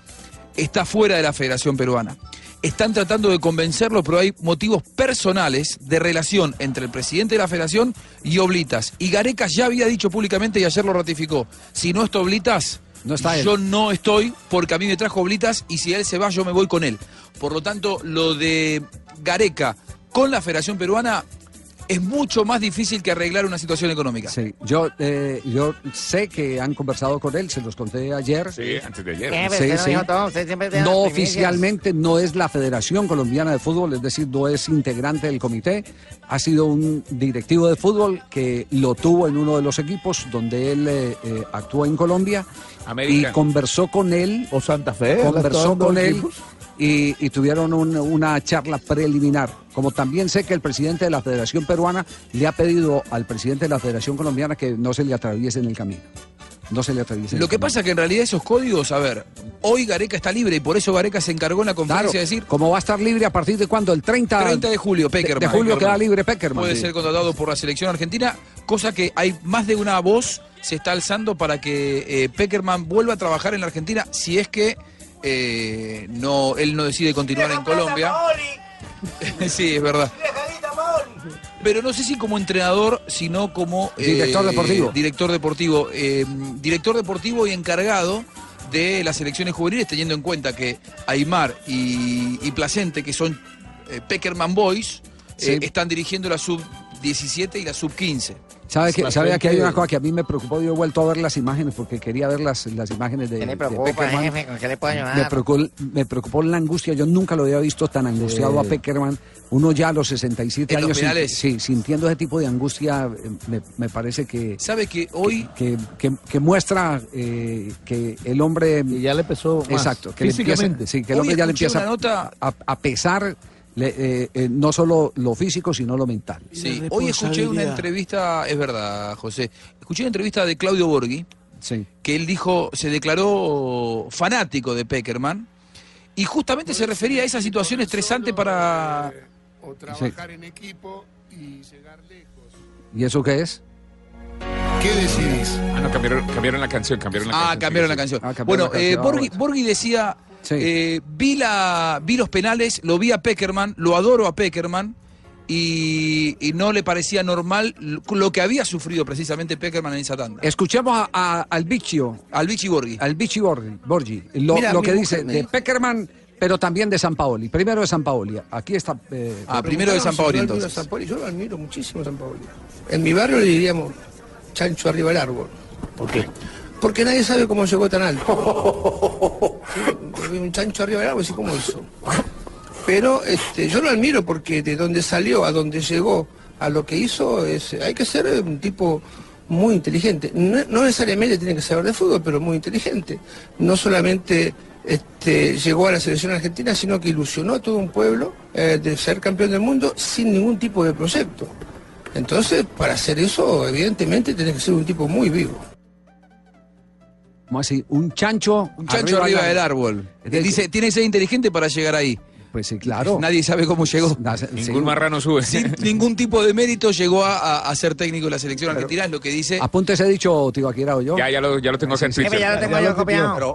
está 0.57 0.85
fuera 0.85 1.17
de 1.17 1.23
la 1.23 1.33
federación 1.33 1.77
peruana. 1.77 2.15
Están 2.61 2.93
tratando 2.93 3.29
de 3.29 3.39
convencerlo, 3.39 4.03
pero 4.03 4.17
hay 4.19 4.33
motivos 4.41 4.81
personales 4.81 5.77
de 5.81 5.99
relación 5.99 6.55
entre 6.59 6.85
el 6.85 6.91
presidente 6.91 7.35
de 7.35 7.39
la 7.39 7.47
federación 7.47 7.93
y 8.23 8.39
Oblitas. 8.39 8.93
Y 8.97 9.09
Gareca 9.11 9.45
ya 9.47 9.65
había 9.67 9.85
dicho 9.85 10.09
públicamente 10.09 10.59
y 10.59 10.65
ayer 10.65 10.83
lo 10.83 10.93
ratificó, 10.93 11.47
si 11.73 11.93
no 11.93 12.03
está 12.03 12.19
Oblitas, 12.19 12.79
No 13.03 13.13
está 13.15 13.37
él. 13.37 13.45
yo 13.45 13.57
no 13.57 13.91
estoy 13.91 14.33
porque 14.49 14.73
a 14.73 14.79
mí 14.79 14.87
me 14.87 14.97
trajo 14.97 15.21
Oblitas 15.21 15.63
y 15.67 15.77
si 15.77 15.93
él 15.93 16.05
se 16.05 16.17
va 16.17 16.29
yo 16.29 16.43
me 16.43 16.51
voy 16.51 16.65
con 16.67 16.83
él. 16.83 16.97
Por 17.39 17.53
lo 17.53 17.61
tanto, 17.61 17.99
lo 18.03 18.33
de 18.33 18.81
Gareca 19.21 19.75
con 20.11 20.31
la 20.31 20.41
federación 20.41 20.77
peruana 20.77 21.23
es 21.87 22.01
mucho 22.01 22.45
más 22.45 22.61
difícil 22.61 23.01
que 23.01 23.11
arreglar 23.11 23.45
una 23.45 23.57
situación 23.57 23.91
económica. 23.91 24.29
Sí, 24.29 24.53
yo, 24.61 24.89
eh, 24.99 25.41
yo 25.45 25.73
sé 25.93 26.27
que 26.27 26.59
han 26.59 26.73
conversado 26.73 27.19
con 27.19 27.35
él, 27.35 27.49
se 27.49 27.61
los 27.61 27.75
conté 27.75 28.13
ayer. 28.13 28.51
Sí, 28.51 28.77
antes 28.83 29.05
de 29.05 29.11
ayer. 29.11 29.49
No 29.49 29.77
sí. 29.77 29.93
todo, 30.05 31.01
oficialmente 31.03 31.93
no 31.93 32.19
es 32.19 32.35
la 32.35 32.49
Federación 32.49 33.07
Colombiana 33.07 33.51
de 33.51 33.59
Fútbol, 33.59 33.93
es 33.93 34.01
decir, 34.01 34.27
no 34.27 34.47
es 34.47 34.67
integrante 34.69 35.27
del 35.27 35.39
comité. 35.39 35.83
Ha 36.27 36.39
sido 36.39 36.65
un 36.65 37.03
directivo 37.09 37.67
de 37.67 37.75
fútbol 37.75 38.21
que 38.29 38.67
lo 38.71 38.95
tuvo 38.95 39.27
en 39.27 39.37
uno 39.37 39.57
de 39.57 39.61
los 39.61 39.79
equipos 39.79 40.27
donde 40.31 40.71
él 40.71 40.87
eh, 40.87 41.17
eh, 41.23 41.43
actuó 41.51 41.85
en 41.85 41.95
Colombia 41.95 42.45
América. 42.85 43.29
y 43.29 43.31
conversó 43.31 43.87
con 43.87 44.11
él, 44.13 44.47
O 44.51 44.59
Santa 44.59 44.93
Fe. 44.93 45.19
conversó 45.23 45.77
con 45.77 45.97
él 45.97 46.13
equipos. 46.13 46.35
Y, 46.77 47.15
y 47.25 47.29
tuvieron 47.29 47.73
un- 47.73 47.95
una 47.97 48.41
charla 48.43 48.77
preliminar. 48.77 49.49
Como 49.73 49.91
también 49.91 50.29
sé 50.29 50.43
que 50.43 50.53
el 50.53 50.61
presidente 50.61 51.05
de 51.05 51.11
la 51.11 51.21
Federación 51.21 51.65
Peruana 51.65 52.05
le 52.33 52.47
ha 52.47 52.51
pedido 52.51 53.03
al 53.11 53.25
presidente 53.25 53.65
de 53.65 53.69
la 53.69 53.79
Federación 53.79 54.17
Colombiana 54.17 54.55
que 54.55 54.71
no 54.71 54.93
se 54.93 55.03
le 55.03 55.13
atraviese 55.13 55.59
en 55.59 55.65
el 55.65 55.75
camino. 55.75 56.01
No 56.71 56.81
se 56.81 56.95
le 56.95 57.01
atraviese. 57.01 57.35
Lo 57.37 57.47
que 57.47 57.57
camino. 57.57 57.67
pasa 57.67 57.83
que 57.83 57.91
en 57.91 57.97
realidad 57.97 58.23
esos 58.23 58.41
códigos, 58.41 58.91
a 58.91 58.97
ver, 58.97 59.23
hoy 59.61 59.85
Gareca 59.85 60.17
está 60.17 60.31
libre 60.31 60.55
y 60.55 60.59
por 60.59 60.75
eso 60.77 60.91
Gareca 60.93 61.21
se 61.21 61.31
encargó 61.31 61.61
en 61.61 61.67
la 61.67 61.73
Claro, 61.75 61.87
conferencia 61.87 62.19
de 62.19 62.25
decir 62.25 62.43
¿cómo 62.45 62.69
va 62.71 62.77
a 62.77 62.79
estar 62.79 62.99
libre 62.99 63.23
a 63.25 63.29
partir 63.29 63.57
de 63.57 63.67
cuándo? 63.67 63.93
El 63.93 64.01
30, 64.01 64.43
30 64.43 64.69
de 64.69 64.77
julio, 64.77 65.05
de- 65.07 65.11
Peckerman. 65.11 65.39
De, 65.41 65.47
julio 65.47 65.73
Peckerman. 65.75 65.95
queda 65.95 65.97
libre 66.03 66.23
Peckerman. 66.23 66.63
puede 66.63 66.75
sí. 66.75 66.81
ser 66.81 66.91
contratado 66.93 67.33
por 67.33 67.49
la 67.49 67.55
selección 67.55 67.91
argentina, 67.91 68.35
cosa 68.65 68.93
que 68.93 69.13
hay 69.15 69.35
más 69.43 69.67
de 69.67 69.75
una 69.75 69.99
voz 69.99 70.41
se 70.61 70.75
está 70.77 70.91
alzando 70.93 71.35
para 71.37 71.61
que 71.61 72.23
eh, 72.23 72.29
Peckerman 72.29 72.87
vuelva 72.89 73.13
a 73.13 73.17
trabajar 73.17 73.53
en 73.53 73.61
la 73.61 73.67
Argentina 73.67 74.07
si 74.09 74.39
es 74.39 74.47
que 74.47 74.75
eh, 75.27 76.05
no 76.09 76.55
él 76.57 76.75
no 76.75 76.83
decide 76.83 77.13
continuar 77.15 77.51
en 77.51 77.63
Colombia. 77.63 78.13
sí, 79.49 79.75
es 79.75 79.81
verdad. 79.81 80.11
Pero 81.63 81.81
no 81.81 81.93
sé 81.93 82.03
si 82.03 82.15
como 82.17 82.37
entrenador, 82.37 83.01
sino 83.07 83.51
como 83.51 83.91
eh, 83.97 84.05
Director 84.05 84.45
deportivo. 84.45 84.91
Director 84.91 85.31
deportivo, 85.31 85.89
eh, 85.91 86.23
director 86.61 86.95
deportivo 86.95 87.47
y 87.47 87.51
encargado 87.51 88.23
de 88.71 89.03
las 89.03 89.17
selecciones 89.17 89.55
juveniles, 89.55 89.87
teniendo 89.87 90.13
en 90.13 90.21
cuenta 90.21 90.55
que 90.55 90.77
Aymar 91.07 91.55
y, 91.67 92.39
y 92.45 92.51
Placente, 92.51 93.03
que 93.03 93.13
son 93.13 93.39
eh, 93.89 93.99
Peckerman 94.07 94.53
Boys, 94.53 95.01
eh, 95.03 95.11
Sí. 95.37 95.57
están 95.61 95.87
dirigiendo 95.87 96.29
la 96.29 96.37
sub 96.37 96.61
17 97.01 97.59
y 97.59 97.63
la 97.65 97.73
sub 97.73 97.93
15. 97.93 98.37
¿Sabe 98.67 98.91
que, 98.93 99.11
sabe 99.11 99.37
que 99.39 99.49
hay 99.49 99.59
una 99.59 99.71
cosa 99.71 99.87
que 99.87 99.95
a 99.95 99.99
mí 99.99 100.11
me 100.11 100.23
preocupó? 100.23 100.59
Yo 100.59 100.73
he 100.73 100.75
vuelto 100.75 101.01
a 101.01 101.05
ver 101.13 101.17
las 101.17 101.37
imágenes 101.37 101.73
porque 101.75 101.99
quería 101.99 102.27
ver 102.27 102.39
las, 102.41 102.65
las 102.67 102.89
imágenes 102.91 103.29
de, 103.29 103.39
¿Qué 103.39 103.45
le 103.45 103.51
de 103.53 103.57
preocupa, 103.57 103.83
Peckerman. 103.91 104.23
jefe? 104.23 104.45
¿Con 104.47 104.57
qué 104.57 104.67
le 104.67 104.77
puedo 104.77 104.93
ayudar? 104.93 105.17
Me 105.17 105.25
preocupó, 105.25 105.69
me 105.93 106.05
preocupó 106.05 106.43
la 106.43 106.57
angustia. 106.57 106.93
Yo 106.93 107.05
nunca 107.05 107.35
lo 107.35 107.43
había 107.43 107.59
visto 107.59 107.87
tan 107.87 108.07
angustiado 108.07 108.59
a 108.59 108.63
Peckerman. 108.63 109.17
Uno 109.51 109.71
ya 109.71 109.89
a 109.89 109.93
los 109.93 110.07
67 110.07 110.73
En 110.73 110.81
los 110.81 110.87
años, 110.89 110.99
penales. 110.99 111.37
sí, 111.37 111.59
sintiendo 111.59 112.07
ese 112.07 112.15
tipo 112.15 112.39
de 112.39 112.47
angustia, 112.47 113.05
eh, 113.23 113.29
me, 113.47 113.61
me 113.77 113.87
parece 113.89 114.25
que, 114.25 114.55
¿Sabe 114.59 114.87
que 114.87 115.07
hoy 115.13 115.47
que, 115.55 115.77
que- 115.99 116.13
que 116.27 116.39
muestra 116.39 116.99
eh, 117.13 117.71
que 117.85 118.17
el 118.23 118.41
hombre... 118.41 118.83
Y 118.85 119.01
ya 119.01 119.13
le 119.13 119.23
pesó 119.23 119.59
más. 119.59 119.69
Exacto, 119.69 120.13
que 120.15 120.25
le 120.25 120.31
empieza- 120.31 120.51
físicamente. 120.53 120.87
sí, 120.87 121.03
que 121.03 121.13
el 121.13 121.19
Hoy 121.19 121.21
hombre 121.21 121.35
ya 121.37 121.45
le 121.45 121.51
empieza 121.51 121.77
una 121.79 121.87
nota- 121.89 122.31
a, 122.41 122.53
a 122.65 122.75
pesar 122.79 123.37
le- 123.75 123.95
eh, 123.97 124.29
eh, 124.33 124.47
no 124.49 124.71
solo 124.71 125.11
lo 125.15 125.35
físico, 125.35 125.73
sino 125.73 125.95
lo 125.97 126.07
mental. 126.07 126.41
Sí, 126.51 126.81
hoy 126.89 127.09
escuché 127.09 127.47
una 127.47 127.63
entrevista, 127.63 128.47
es 128.47 128.57
verdad, 128.57 129.15
José, 129.15 129.49
escuché 129.79 130.03
una 130.03 130.07
entrevista 130.09 130.45
de 130.45 130.55
Claudio 130.57 130.87
Borghi, 130.87 131.25
que 132.03 132.15
él 132.15 132.25
dijo, 132.25 132.69
se 132.73 132.89
declaró 132.89 134.07
fanático 134.11 134.75
de 134.75 134.85
Peckerman, 134.85 135.47
y 136.15 136.23
justamente 136.23 136.73
se 136.73 136.85
refería 136.85 137.23
a 137.23 137.25
esa 137.25 137.41
situación 137.41 137.81
estresante 137.81 138.33
para... 138.33 139.11
O 139.61 139.73
trabajar 139.73 140.29
en 140.31 140.43
equipo 140.43 141.03
y 141.31 141.61
llegar 141.63 141.99
lejos. 142.07 142.53
¿Y 142.95 143.03
eso 143.03 143.21
qué 143.23 143.41
es? 143.41 143.61
¿Qué 144.81 144.93
decidís? 144.93 145.57
Ah, 145.75 145.79
no, 145.81 145.91
cambiaron, 145.91 146.25
cambiaron 146.27 146.61
la 146.61 146.67
canción, 146.69 146.99
cambiaron 146.99 147.29
la 147.29 147.33
Ah, 147.35 147.41
canción. 147.41 147.59
cambiaron 147.61 147.89
sí, 147.89 147.89
la 147.89 147.93
sí. 147.95 147.97
canción. 147.97 148.19
cambiaron 148.21 148.45
bueno, 148.47 148.63
la 148.65 148.69
canción, 148.71 148.91
eh, 148.91 148.95
ah, 148.97 149.01
Borghi, 149.01 149.27
bueno. 149.29 149.39
Borghi 149.39 149.63
decía, 149.63 150.17
eh, 150.51 151.01
vi, 151.17 151.35
la, 151.35 152.01
vi 152.03 152.17
los 152.17 152.29
penales, 152.29 152.81
lo 152.83 152.97
vi 152.99 153.11
a 153.11 153.19
Peckerman, 153.21 153.73
lo 153.77 153.95
adoro 153.95 154.27
a 154.27 154.35
Peckerman, 154.35 154.95
y, 155.47 156.35
y 156.39 156.53
no 156.53 156.71
le 156.71 156.81
parecía 156.83 157.21
normal 157.23 157.75
lo- 157.79 158.31
que 158.31 158.41
había 158.41 158.65
sufrido 158.65 159.05
precisamente 159.05 159.57
Peckerman 159.57 159.93
en 159.93 159.99
esa 159.99 160.17
tanda. 160.17 160.39
Escuchemos 160.41 160.97
a, 160.97 161.09
a- 161.13 161.47
al 161.49 161.65
Bichio. 161.65 162.19
Al 162.31 162.47
Bichi 162.47 162.67
Borghi. 162.67 162.97
Al 162.99 163.15
Bichi 163.15 163.39
Borghi. 163.39 163.77
Borghi, 163.85 164.23
lo, 164.33 164.55
Mira, 164.55 164.73
lo 164.73 164.81
mi 164.81 164.85
que 164.87 164.93
dice 164.93 165.23
de 165.23 165.43
Peckerman, 165.43 166.09
pero 166.39 166.57
también 166.57 166.89
de 166.89 166.97
San 166.97 167.15
Paoli. 167.15 167.49
Primero 167.49 167.81
de 167.81 167.87
San 167.87 168.03
Paoli. 168.03 168.39
Aquí 168.51 168.75
está. 168.75 168.97
eh, 169.11 169.45
Ah, 169.47 169.61
primero 169.61 169.93
de 169.93 169.99
San 169.99 170.15
Paoli 170.15 170.37
Yo 170.37 170.43
entonces. 170.43 170.73
San 170.73 170.87
Paoli, 170.87 171.05
yo 171.05 171.15
lo 171.17 171.25
admiro 171.25 171.57
muchísimo 171.57 172.01
a 172.01 172.05
San 172.05 172.17
Paoli. 172.17 172.39
En 172.89 173.03
mi 173.03 173.13
barrio 173.13 173.37
le 173.37 173.45
diríamos 173.45 173.93
chancho 174.53 174.89
arriba 174.89 175.09
del 175.09 175.17
árbol. 175.17 175.47
¿Por 175.95 176.09
qué? 176.09 176.25
Porque 176.85 177.03
nadie 177.03 177.23
sabe 177.23 177.47
cómo 177.47 177.65
llegó 177.65 177.89
tan 177.89 178.03
alto. 178.03 179.59
Un 180.31 180.51
chancho 180.51 180.83
arriba 180.83 180.99
del 180.99 181.09
árbol, 181.09 181.23
así 181.23 181.33
como 181.33 181.55
hizo. 181.55 181.81
Pero 182.85 183.23
este, 183.23 183.67
yo 183.67 183.81
lo 183.81 183.89
admiro 183.89 184.23
porque 184.23 184.61
de 184.61 184.75
donde 184.75 185.01
salió 185.01 185.45
a 185.45 185.51
donde 185.51 185.81
llegó, 185.81 186.27
a 186.59 186.69
lo 186.69 186.85
que 186.85 186.95
hizo, 186.95 187.43
es, 187.43 187.73
hay 187.73 187.95
que 187.95 188.05
ser 188.05 188.27
un 188.43 188.59
tipo 188.59 189.01
muy 189.49 189.73
inteligente. 189.73 190.31
No, 190.35 190.63
no 190.69 190.83
necesariamente 190.83 191.39
tiene 191.39 191.55
que 191.55 191.61
saber 191.63 191.85
de 191.85 191.93
fútbol, 191.93 192.21
pero 192.21 192.39
muy 192.39 192.57
inteligente. 192.57 193.19
No 193.57 193.75
solamente 193.75 194.53
este, 194.83 195.57
llegó 195.57 195.87
a 195.87 195.93
la 195.93 195.99
selección 195.99 196.33
argentina, 196.33 196.75
sino 196.75 196.99
que 196.99 197.09
ilusionó 197.09 197.55
a 197.55 197.59
todo 197.59 197.77
un 197.77 197.89
pueblo 197.89 198.31
eh, 198.53 198.79
de 198.79 198.95
ser 198.95 199.19
campeón 199.19 199.49
del 199.49 199.61
mundo 199.61 199.91
sin 199.95 200.31
ningún 200.31 200.59
tipo 200.59 200.83
de 200.83 200.93
proyecto. 200.93 201.47
Entonces, 202.13 202.63
para 202.77 202.93
hacer 202.93 203.17
eso, 203.17 203.67
evidentemente, 203.67 204.35
tiene 204.35 204.53
que 204.53 204.59
ser 204.59 204.75
un 204.75 204.85
tipo 204.85 205.07
muy 205.07 205.31
vivo. 205.31 205.74
¿Cómo 207.47 207.59
así? 207.59 207.83
Un 207.89 208.11
chancho. 208.11 208.69
Un 208.77 208.87
chancho 208.87 209.21
arriba, 209.21 209.43
del 209.43 209.59
árbol. 209.59 210.07
Él 210.23 210.43
dice, 210.43 210.67
tiene 210.67 210.87
que 210.87 210.91
ser 210.91 211.03
inteligente 211.03 211.51
para 211.51 211.67
llegar 211.67 211.95
ahí. 211.95 212.19
Pues 212.55 212.67
sí, 212.67 212.77
claro. 212.79 213.17
Nadie 213.19 213.43
sabe 213.43 213.65
cómo 213.65 213.83
llegó. 213.83 214.17
Ningún 214.53 214.85
marrano 214.85 215.19
sube. 215.19 215.41
Sin 215.43 215.75
ningún 215.81 216.15
tipo 216.15 216.41
de 216.41 216.53
mérito 216.53 216.91
llegó 216.91 217.25
a, 217.25 217.37
a- 217.37 217.69
a 217.69 217.75
ser 217.75 217.95
técnico 217.95 218.27
de 218.27 218.31
la 218.31 218.39
selección 218.39 218.71
argentina, 218.71 219.03
es 219.03 219.11
lo 219.11 219.19
que 219.19 219.29
dice. 219.29 219.59
Apunte 219.61 219.91
ese 219.91 220.05
dicho, 220.05 220.49
Tibaquira 220.53 220.95
o 220.95 221.01
yo. 221.01 221.17
Ya, 221.17 221.29
ya 221.29 221.41
lo, 221.41 221.59
ya 221.59 221.73
lo 221.73 221.77
tengo 221.77 221.95
acá 221.95 222.05
en 222.05 222.13
Twitter. 222.13 222.31
Pero, 222.31 222.39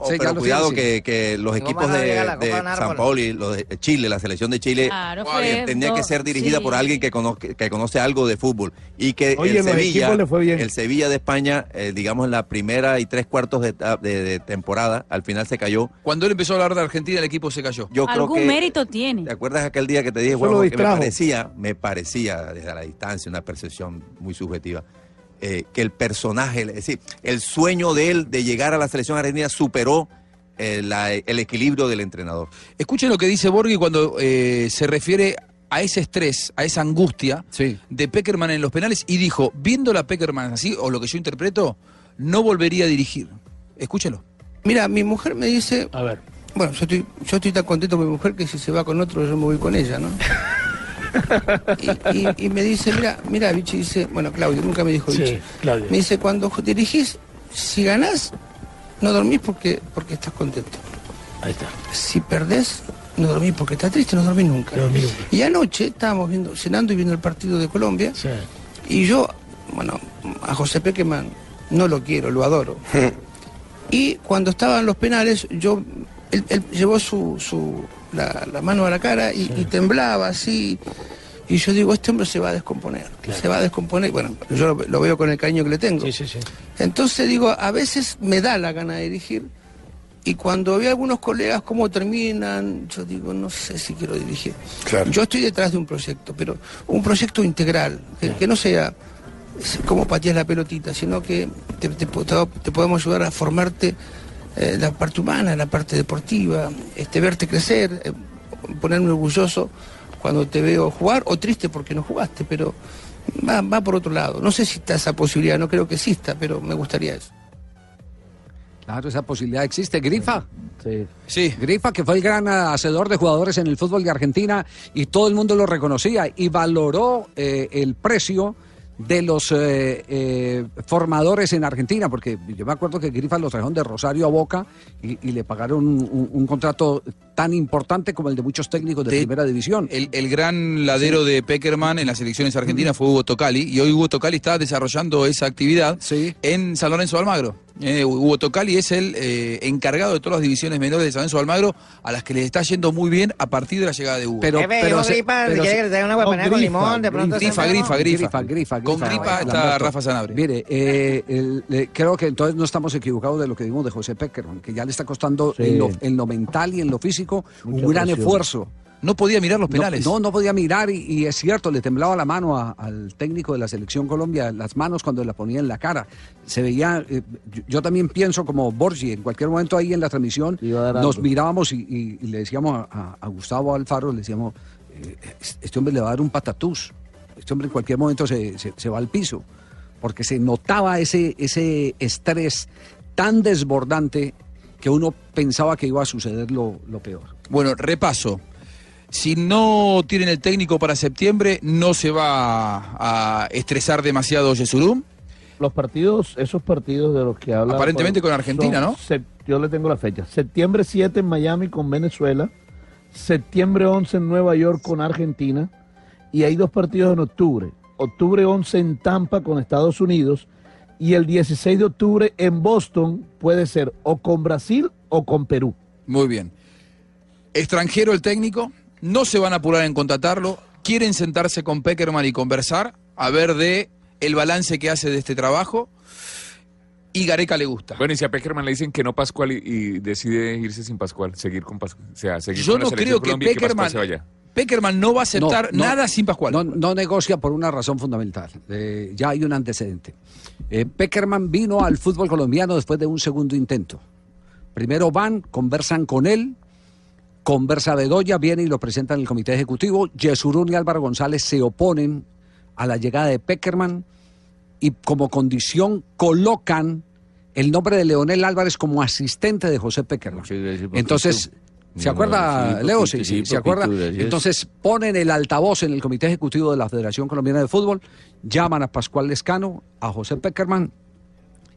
Sí, 0.04 0.12
ya 0.12 0.18
pero 0.18 0.34
lo 0.34 0.40
cuidado 0.40 0.70
tiene, 0.70 0.82
sí. 0.82 0.88
que, 0.96 1.02
que 1.02 1.38
los 1.38 1.56
equipos 1.56 1.90
de, 1.90 2.24
la 2.24 2.36
de 2.36 2.50
San. 2.50 2.96
Paoli, 2.96 3.32
los 3.32 3.56
de 3.56 3.66
Chile, 3.78 4.08
la 4.10 4.18
selección 4.18 4.50
de 4.50 4.60
Chile, 4.60 4.88
Claro, 4.88 5.22
eh, 5.22 5.26
fue 5.30 5.62
tenía 5.66 5.94
que 5.94 6.02
ser 6.02 6.22
dirigida 6.24 6.58
sí. 6.58 6.62
por 6.64 6.74
alguien 6.74 7.00
que 7.00 7.10
conoce, 7.10 7.54
que 7.54 7.70
conoce 7.70 8.00
algo 8.00 8.26
de 8.26 8.36
fútbol. 8.36 8.72
Y 8.98 9.14
que 9.14 9.36
Oye, 9.38 9.58
el 9.58 9.64
Sevilla, 9.64 10.14
le 10.14 10.26
fue 10.26 10.40
bien. 10.40 10.60
el 10.60 10.70
Sevilla 10.70 11.08
de 11.08 11.14
España, 11.16 11.66
eh, 11.72 11.92
digamos 11.94 12.26
en 12.26 12.32
la 12.32 12.46
primera 12.48 13.00
y 13.00 13.06
tres 13.06 13.26
cuartos 13.26 13.62
de, 13.62 13.68
eta- 13.70 13.96
de- 13.96 14.22
de 14.22 14.40
temporada, 14.40 15.06
al 15.08 15.22
final 15.22 15.46
se 15.46 15.56
cayó. 15.56 15.88
Cuando 16.02 16.26
él 16.26 16.32
empezó 16.32 16.52
a 16.52 16.56
hablar 16.56 16.74
de 16.74 16.82
Argentina, 16.82 17.18
el 17.18 17.24
equipo 17.24 17.50
se 17.50 17.62
cayó. 17.62 17.88
Yo 17.92 18.04
creo 18.06 18.22
Algún 18.22 18.40
que 18.40 18.44
mérito 18.46 18.84
tiene. 18.90 19.24
¿Te 19.24 19.32
acuerdas 19.32 19.64
aquel 19.64 19.86
día 19.86 20.02
que 20.02 20.12
te 20.12 20.20
dije, 20.20 20.34
bueno, 20.34 20.54
que 20.70 20.76
me 20.76 20.82
parecía, 20.98 21.50
me 21.56 21.74
parecía 21.74 22.52
desde 22.52 22.74
la 22.74 22.82
distancia, 22.82 23.28
una 23.30 23.42
percepción 23.42 24.04
muy 24.18 24.34
subjetiva, 24.34 24.84
eh, 25.40 25.64
que 25.72 25.80
el 25.82 25.90
personaje, 25.90 26.62
es 26.62 26.74
decir, 26.74 27.00
el 27.22 27.40
sueño 27.40 27.94
de 27.94 28.10
él 28.10 28.30
de 28.30 28.44
llegar 28.44 28.74
a 28.74 28.78
la 28.78 28.88
selección 28.88 29.16
argentina 29.16 29.48
superó 29.48 30.08
eh, 30.58 30.82
la- 30.82 31.14
el 31.14 31.38
equilibrio 31.38 31.88
del 31.88 32.00
entrenador. 32.00 32.48
Escuchen 32.76 33.08
lo 33.08 33.16
que 33.16 33.26
dice 33.26 33.48
Borghi 33.48 33.76
cuando 33.76 34.16
eh, 34.20 34.68
se 34.70 34.86
refiere 34.86 35.36
a 35.70 35.80
ese 35.80 36.00
estrés, 36.00 36.52
a 36.56 36.64
esa 36.64 36.82
angustia 36.82 37.44
de 37.88 38.08
Peckerman 38.08 38.50
en 38.50 38.60
los 38.60 38.70
penales 38.70 39.04
y 39.06 39.16
dijo, 39.16 39.52
viéndola 39.54 40.00
a 40.00 40.06
Peckerman 40.06 40.52
así, 40.52 40.76
o 40.78 40.90
lo 40.90 41.00
que 41.00 41.06
yo 41.06 41.16
interpreto, 41.16 41.78
no 42.18 42.42
volvería 42.42 42.84
a 42.84 42.88
dirigir. 42.88 43.30
Escúchelo. 43.78 44.22
Mira, 44.64 44.86
mi 44.88 45.02
mujer 45.04 45.34
me 45.34 45.46
dice. 45.46 45.88
A 45.92 46.02
ver. 46.02 46.20
Bueno, 46.54 46.72
yo 46.72 46.80
estoy, 46.82 47.04
yo 47.24 47.36
estoy 47.36 47.52
tan 47.52 47.64
contento 47.64 47.96
con 47.96 48.06
mi 48.06 48.12
mujer 48.12 48.34
que 48.34 48.46
si 48.46 48.58
se 48.58 48.72
va 48.72 48.84
con 48.84 49.00
otro, 49.00 49.24
yo 49.26 49.36
me 49.36 49.44
voy 49.44 49.58
con 49.58 49.74
ella, 49.74 49.98
¿no? 49.98 50.08
Y, 51.78 51.90
y- 52.18 52.34
y 52.46 52.48
me 52.50 52.62
dice, 52.62 52.92
mira, 52.92 53.18
mira, 53.28 53.50
Vichy 53.52 53.78
dice, 53.78 54.06
bueno, 54.12 54.30
Claudio, 54.30 54.62
nunca 54.62 54.84
me 54.84 54.92
dijo 54.92 55.10
Sí, 55.10 55.18
Vichy. 55.18 55.38
Claudio. 55.60 55.86
Me 55.90 55.96
dice, 55.98 56.18
cuando 56.18 56.52
dirigís, 56.62 57.18
si 57.52 57.82
ganás, 57.82 58.32
no 59.00 59.12
dormís 59.12 59.40
porque, 59.40 59.80
porque 59.92 60.14
estás 60.14 60.32
contento. 60.34 60.78
Ahí 61.42 61.50
está. 61.50 61.66
Si 61.92 62.20
perdés, 62.20 62.82
no 63.16 63.26
dormís 63.26 63.52
porque 63.54 63.74
estás 63.74 63.90
triste, 63.90 64.14
no 64.14 64.22
dormís 64.22 64.46
nunca. 64.46 64.76
Y 65.32 65.42
anoche 65.42 65.86
estábamos 65.86 66.28
viendo, 66.30 66.54
cenando 66.54 66.92
y 66.92 66.96
viendo 66.96 67.12
el 67.14 67.20
partido 67.20 67.58
de 67.58 67.66
Colombia. 67.68 68.12
Y 68.88 69.04
yo, 69.06 69.28
bueno, 69.72 69.98
a 70.42 70.54
José 70.54 70.80
Pequeman 70.80 71.28
no 71.70 71.88
lo 71.88 72.02
quiero, 72.04 72.30
lo 72.30 72.44
adoro. 72.44 72.76
Y 73.92 74.14
cuando 74.16 74.50
estaban 74.50 74.86
los 74.86 74.94
penales, 74.94 75.48
yo, 75.50 75.82
él, 76.30 76.44
él 76.48 76.62
llevó 76.72 76.98
su, 76.98 77.36
su- 77.38 77.84
la, 78.12 78.46
la 78.52 78.60
mano 78.62 78.84
a 78.86 78.90
la 78.90 78.98
cara 78.98 79.32
y, 79.32 79.50
y 79.56 79.64
temblaba 79.64 80.28
así. 80.28 80.78
Y 81.48 81.56
yo 81.56 81.72
digo, 81.72 81.92
este 81.92 82.12
hombre 82.12 82.26
se 82.26 82.38
va 82.38 82.50
a 82.50 82.52
descomponer, 82.52 83.06
se 83.40 83.48
va 83.48 83.56
a 83.56 83.60
descomponer. 83.60 84.12
Bueno, 84.12 84.36
yo 84.50 84.68
lo, 84.74 84.84
lo 84.86 85.00
veo 85.00 85.16
con 85.18 85.30
el 85.30 85.36
cariño 85.36 85.64
que 85.64 85.70
le 85.70 85.78
tengo. 85.78 86.04
Entonces 86.78 87.28
digo, 87.28 87.50
a 87.58 87.70
veces 87.72 88.18
me 88.20 88.40
da 88.40 88.56
la 88.58 88.72
gana 88.72 88.94
de 88.94 89.04
dirigir. 89.04 89.46
Y 90.22 90.34
cuando 90.34 90.76
veo 90.78 90.88
a 90.88 90.90
algunos 90.90 91.18
colegas 91.18 91.62
cómo 91.62 91.88
terminan, 91.90 92.86
yo 92.88 93.04
digo, 93.04 93.32
no 93.32 93.48
sé 93.50 93.78
si 93.78 93.94
quiero 93.94 94.14
dirigir. 94.14 94.52
Yo 95.10 95.22
estoy 95.22 95.40
detrás 95.40 95.72
de 95.72 95.78
un 95.78 95.86
proyecto, 95.86 96.34
pero 96.36 96.56
un 96.86 97.02
proyecto 97.02 97.42
integral, 97.42 98.00
que, 98.20 98.32
que 98.34 98.46
no 98.46 98.54
sea 98.54 98.94
como 99.86 100.06
patear 100.06 100.36
la 100.36 100.44
pelotita, 100.44 100.94
sino 100.94 101.22
que 101.22 101.48
te, 101.80 101.88
te 101.88 102.06
po- 102.06 102.24
te- 102.24 102.34
te 102.62 102.70
podemos 102.70 103.02
ayudar 103.02 103.22
a 103.24 103.30
formarte 103.30 103.94
eh, 104.60 104.76
la 104.78 104.90
parte 104.90 105.22
humana, 105.22 105.56
la 105.56 105.64
parte 105.64 105.96
deportiva, 105.96 106.70
este, 106.94 107.18
verte 107.18 107.48
crecer, 107.48 108.02
eh, 108.04 108.12
ponerme 108.78 109.08
orgulloso 109.08 109.70
cuando 110.20 110.46
te 110.46 110.60
veo 110.60 110.90
jugar, 110.90 111.22
o 111.24 111.38
triste 111.38 111.70
porque 111.70 111.94
no 111.94 112.02
jugaste, 112.02 112.44
pero 112.44 112.74
va, 113.48 113.62
va 113.62 113.80
por 113.80 113.94
otro 113.94 114.12
lado. 114.12 114.38
No 114.38 114.52
sé 114.52 114.66
si 114.66 114.80
está 114.80 114.96
esa 114.96 115.14
posibilidad, 115.14 115.58
no 115.58 115.66
creo 115.66 115.88
que 115.88 115.94
exista, 115.94 116.34
pero 116.38 116.60
me 116.60 116.74
gustaría 116.74 117.14
eso. 117.14 117.32
Claro, 118.84 119.08
esa 119.08 119.22
posibilidad 119.22 119.64
existe. 119.64 119.98
Grifa. 119.98 120.44
Sí. 120.84 121.06
Sí. 121.26 121.54
Grifa, 121.58 121.90
que 121.90 122.04
fue 122.04 122.16
el 122.16 122.22
gran 122.22 122.46
hacedor 122.46 123.08
de 123.08 123.16
jugadores 123.16 123.56
en 123.56 123.66
el 123.66 123.78
fútbol 123.78 124.04
de 124.04 124.10
Argentina 124.10 124.66
y 124.92 125.06
todo 125.06 125.28
el 125.28 125.34
mundo 125.34 125.54
lo 125.54 125.64
reconocía 125.64 126.30
y 126.36 126.50
valoró 126.50 127.28
eh, 127.34 127.66
el 127.72 127.94
precio 127.94 128.56
de 129.06 129.22
los 129.22 129.50
eh, 129.52 130.04
eh, 130.08 130.64
formadores 130.86 131.52
en 131.52 131.64
Argentina, 131.64 132.08
porque 132.08 132.38
yo 132.56 132.66
me 132.66 132.72
acuerdo 132.72 133.00
que 133.00 133.10
Grifa 133.10 133.38
lo 133.38 133.48
trajeron 133.50 133.72
de 133.74 133.82
Rosario 133.82 134.26
a 134.26 134.28
Boca 134.28 134.66
y, 135.02 135.18
y 135.26 135.32
le 135.32 135.44
pagaron 135.44 135.86
un, 135.86 136.00
un- 136.10 136.30
un 136.32 136.46
contrato 136.46 137.02
tan 137.34 137.54
importante 137.54 138.12
como 138.12 138.28
el 138.28 138.36
de 138.36 138.42
muchos 138.42 138.68
técnicos 138.68 139.04
de, 139.04 139.12
De- 139.12 139.18
primera 139.18 139.44
división. 139.44 139.88
El, 139.90 140.08
el 140.12 140.28
gran 140.28 140.84
ladero 140.86 141.24
de 141.24 141.42
Peckerman 141.42 141.98
en 141.98 142.06
las 142.06 142.18
selecciones 142.18 142.54
argentinas 142.56 142.96
fue 142.96 143.06
Hugo 143.08 143.24
Tocali 143.24 143.62
y 143.62 143.80
hoy 143.80 143.92
Hugo 143.92 144.08
Tocali 144.08 144.36
está 144.36 144.58
desarrollando 144.58 145.24
esa 145.26 145.46
actividad 145.46 145.98
en 146.42 146.76
San 146.76 146.90
Lorenzo 146.90 147.18
Almagro. 147.18 147.56
Eh, 147.82 148.04
Hugo 148.04 148.38
Tocali 148.38 148.76
es 148.76 148.92
el 148.92 149.14
eh, 149.16 149.58
encargado 149.62 150.12
de 150.14 150.20
todas 150.20 150.38
las 150.38 150.42
divisiones 150.42 150.78
menores 150.78 151.06
de 151.06 151.12
San 151.12 151.26
de 151.28 151.38
Almagro 151.38 151.74
a 152.02 152.12
las 152.12 152.22
que 152.22 152.34
les 152.34 152.44
está 152.44 152.62
yendo 152.62 152.92
muy 152.92 153.08
bien 153.10 153.32
a 153.38 153.46
partir 153.46 153.80
de 153.80 153.86
la 153.86 153.92
llegada 153.92 154.18
de 154.18 154.26
Hugo. 154.26 154.40
Pero- 154.40 154.58
Jefe, 154.60 154.86
dijo 154.86 155.02
gripa, 155.02 155.46
si 155.48 155.60
quiere 155.60 155.76
que 155.76 155.88
le 155.88 156.04
una 156.04 156.14
guapanera 156.14 156.50
con 156.50 156.60
limón, 156.60 157.02
de 157.02 157.10
pronto 157.10 157.38
se 157.38 157.44
grifa, 157.46 157.66
grifa, 157.66 157.96
grifa, 157.96 158.18
Grifa, 158.20 158.42
grifa, 158.42 158.82
Con 158.82 158.96
grifa. 159.00 159.08
gripa 159.08 159.40
está 159.40 159.54
Lamberto. 159.54 159.84
Rafa 159.84 160.02
Sanabria. 160.02 160.36
Mire, 160.36 160.64
eh, 160.68 161.24
el- 161.28 161.64
le- 161.68 161.88
creo 161.88 162.16
que 162.16 162.26
entonces 162.26 162.54
no 162.54 162.64
estamos 162.64 162.94
equivocados 162.94 163.40
de 163.40 163.48
lo 163.48 163.56
que 163.56 163.64
vimos 163.64 163.84
de 163.84 163.90
José 163.90 164.14
Peckerman, 164.14 164.60
que 164.60 164.74
ya 164.74 164.84
le 164.84 164.90
está 164.90 165.04
costando 165.04 165.54
Sí. 165.56 165.62
en, 165.64 165.78
lo, 165.78 165.90
en 166.00 166.16
lo 166.16 166.26
mental 166.26 166.74
y 166.74 166.80
en 166.80 166.88
lo 166.90 166.98
físico 166.98 167.44
Mucha 167.64 167.86
un 167.86 167.92
gran 167.92 168.04
presión. 168.06 168.18
esfuerzo. 168.26 168.68
No 169.02 169.14
podía 169.16 169.40
mirar 169.40 169.58
los 169.58 169.68
penales. 169.70 170.04
No, 170.04 170.20
no, 170.20 170.30
podía 170.30 170.52
mirar 170.52 170.90
y, 170.90 170.96
y 171.06 171.26
es 171.26 171.36
cierto, 171.36 171.70
le 171.70 171.80
temblaba 171.80 172.14
la 172.16 172.24
mano 172.26 172.56
a- 172.58 172.72
al 172.76 173.14
técnico 173.14 173.54
de 173.54 173.58
la 173.58 173.66
selección 173.68 174.06
Colombia, 174.06 174.52
las 174.52 174.76
manos 174.76 175.02
cuando 175.02 175.24
la 175.24 175.32
ponía 175.32 175.58
en 175.60 175.68
la 175.68 175.78
cara. 175.78 176.06
Se 176.44 176.60
veía, 176.60 177.04
eh, 177.08 177.22
yo, 177.50 177.62
yo 177.66 177.82
también 177.82 178.08
pienso 178.08 178.44
como 178.44 178.70
Borgi, 178.72 179.12
en 179.12 179.22
cualquier 179.22 179.48
momento 179.48 179.76
ahí 179.76 179.94
en 179.94 180.00
la 180.00 180.08
transmisión 180.10 180.58
nos 181.02 181.18
mirábamos 181.22 181.72
y, 181.72 181.76
y- 181.88 182.18
y 182.20 182.26
le 182.26 182.38
decíamos 182.38 182.74
a, 182.76 182.88
a- 182.90 183.16
a 183.20 183.28
Gustavo 183.28 183.74
Alfaro, 183.74 184.10
le 184.12 184.18
decíamos, 184.18 184.52
eh, 184.92 185.16
este 185.62 185.78
hombre 185.78 185.94
le 185.94 186.00
va 186.00 186.08
a 186.08 186.10
dar 186.10 186.20
un 186.20 186.28
patatús, 186.30 186.92
este 187.38 187.52
hombre 187.54 187.66
en 187.68 187.72
cualquier 187.72 187.96
momento 187.98 188.26
se, 188.26 188.58
se- 188.58 188.74
se 188.76 188.88
va 188.90 188.98
al 188.98 189.08
piso, 189.08 189.42
porque 190.00 190.24
se 190.24 190.38
notaba 190.38 190.98
ese, 191.00 191.34
ese 191.38 191.94
estrés 191.98 192.68
tan 193.14 193.40
desbordante 193.42 194.34
que 194.78 194.90
uno 194.90 195.14
pensaba 195.34 195.76
que 195.76 195.86
iba 195.86 196.02
a 196.02 196.06
suceder 196.06 196.50
lo, 196.50 196.80
lo 196.88 197.00
peor. 197.02 197.22
Bueno, 197.50 197.74
repaso. 197.74 198.40
Si 199.10 199.34
no 199.36 200.02
tienen 200.06 200.28
el 200.28 200.40
técnico 200.40 200.78
para 200.78 200.96
septiembre, 200.96 201.58
no 201.62 201.94
se 201.94 202.10
va 202.10 202.96
a 202.98 203.48
estresar 203.50 204.02
demasiado 204.02 204.54
Yesurum. 204.54 205.02
Los 205.58 205.72
partidos, 205.72 206.34
esos 206.38 206.62
partidos 206.62 207.14
de 207.14 207.24
los 207.24 207.38
que 207.38 207.52
habla. 207.52 207.74
Aparentemente 207.74 208.22
con 208.22 208.32
Argentina, 208.32 208.80
¿no? 208.80 208.96
Yo 209.46 209.58
le 209.58 209.68
tengo 209.68 209.88
la 209.88 209.96
fecha. 209.96 210.24
Septiembre 210.26 210.84
7 210.84 211.20
en 211.20 211.26
Miami 211.26 211.68
con 211.68 211.90
Venezuela. 211.90 212.50
Septiembre 213.12 213.86
11 213.86 214.18
en 214.18 214.28
Nueva 214.28 214.54
York 214.54 214.80
con 214.80 215.00
Argentina. 215.00 215.68
Y 216.32 216.44
hay 216.44 216.54
dos 216.54 216.70
partidos 216.70 217.12
en 217.12 217.18
octubre. 217.18 217.72
Octubre 217.96 218.44
11 218.44 218.78
en 218.78 218.96
Tampa 218.98 219.42
con 219.42 219.58
Estados 219.58 220.00
Unidos. 220.00 220.46
Y 220.98 221.14
el 221.14 221.26
16 221.26 221.78
de 221.78 221.84
octubre 221.84 222.32
en 222.36 222.62
Boston 222.62 223.26
puede 223.38 223.66
ser 223.66 223.92
o 224.04 224.18
con 224.18 224.44
Brasil 224.44 224.90
o 225.08 225.24
con 225.24 225.46
Perú. 225.46 225.74
Muy 226.06 226.28
bien. 226.28 226.52
Extranjero 227.52 228.12
el 228.12 228.22
técnico, 228.22 228.70
no 229.00 229.24
se 229.24 229.38
van 229.38 229.52
a 229.52 229.56
apurar 229.56 229.84
en 229.84 229.94
contratarlo, 229.94 230.58
quieren 230.82 231.14
sentarse 231.14 231.62
con 231.62 231.82
Peckerman 231.82 232.24
y 232.24 232.32
conversar, 232.32 232.94
a 233.16 233.30
ver 233.30 233.54
de 233.54 233.90
el 234.20 234.34
balance 234.34 234.78
que 234.78 234.90
hace 234.90 235.10
de 235.10 235.18
este 235.18 235.34
trabajo. 235.34 235.88
Y 237.12 237.26
Gareca 237.26 237.56
le 237.56 237.64
gusta. 237.64 237.96
Bueno, 237.96 238.12
y 238.12 238.16
si 238.16 238.24
a 238.24 238.30
Peckerman 238.30 238.64
le 238.64 238.70
dicen 238.70 238.92
que 238.92 239.02
no 239.02 239.12
Pascual 239.12 239.50
y, 239.50 239.56
y 239.64 239.98
decide 239.98 240.56
irse 240.56 240.84
sin 240.84 240.96
Pascual, 240.96 241.34
seguir 241.34 241.64
con 241.64 241.78
Pascual, 241.78 242.08
o 242.12 242.16
sea, 242.16 242.40
seguir 242.40 242.62
Yo 242.62 242.74
con 242.74 242.82
no 242.82 242.90
creo 242.90 243.20
que 243.20 243.30
Colombia 243.30 243.48
Peckerman, 243.52 243.90
se 243.90 243.98
vaya. 243.98 244.24
Peckerman 244.54 245.00
no 245.00 245.14
va 245.14 245.20
a 245.20 245.22
aceptar 245.24 245.72
No, 245.72 245.78
no, 245.78 245.84
nada 245.84 246.06
sin 246.06 246.24
Pascual. 246.24 246.52
No, 246.52 246.62
no 246.62 246.94
negocia 246.94 247.36
por 247.36 247.50
una 247.50 247.70
razón 247.70 247.98
fundamental. 247.98 248.50
Eh, 248.68 249.12
ya 249.16 249.30
hay 249.30 249.42
un 249.42 249.52
antecedente. 249.52 250.14
Eh, 250.70 250.86
Peckerman 250.86 251.50
vino 251.50 251.84
al 251.84 251.98
fútbol 251.98 252.28
colombiano 252.28 252.76
después 252.76 252.98
de 253.00 253.06
un 253.06 253.18
segundo 253.18 253.56
intento. 253.56 254.00
Primero 254.74 255.10
van, 255.10 255.40
conversan 255.40 256.06
con 256.06 256.26
él, 256.26 256.54
conversa 257.42 257.94
Bedoya, 257.94 258.38
viene 258.38 258.62
y 258.62 258.66
lo 258.66 258.78
presenta 258.78 259.14
en 259.14 259.20
el 259.20 259.26
comité 259.26 259.54
ejecutivo. 259.54 260.08
Yesurún 260.12 260.72
y 260.72 260.74
Álvaro 260.74 261.00
González 261.00 261.42
se 261.42 261.62
oponen 261.62 262.24
a 262.76 262.86
la 262.86 262.96
llegada 262.96 263.26
de 263.26 263.38
Peckerman 263.38 264.04
y 264.80 264.92
como 264.92 265.28
condición 265.28 266.04
colocan 266.16 267.04
el 267.54 267.70
nombre 267.70 267.96
de 267.96 268.04
Leonel 268.04 268.44
Álvarez 268.44 268.78
como 268.78 269.02
asistente 269.02 269.70
de 269.70 269.78
José 269.78 270.04
Peckerman. 270.04 270.44
Entonces, 270.92 271.50
¿se 271.96 272.08
acuerda, 272.08 272.82
Leo? 272.82 273.06
Sí, 273.06 273.24
sí, 273.24 273.44
¿se 273.44 273.56
acuerda? 273.56 273.86
Entonces 273.86 274.66
ponen 274.80 275.16
el 275.16 275.30
altavoz 275.30 275.82
en 275.82 275.92
el 275.92 276.00
comité 276.00 276.28
ejecutivo 276.28 276.70
de 276.70 276.76
la 276.76 276.88
Federación 276.88 277.28
Colombiana 277.28 277.60
de 277.60 277.68
Fútbol, 277.68 278.00
llaman 278.42 278.82
a 278.82 278.88
Pascual 278.88 279.26
Lescano, 279.26 279.82
a 280.00 280.12
José 280.12 280.36
Peckerman, 280.36 280.92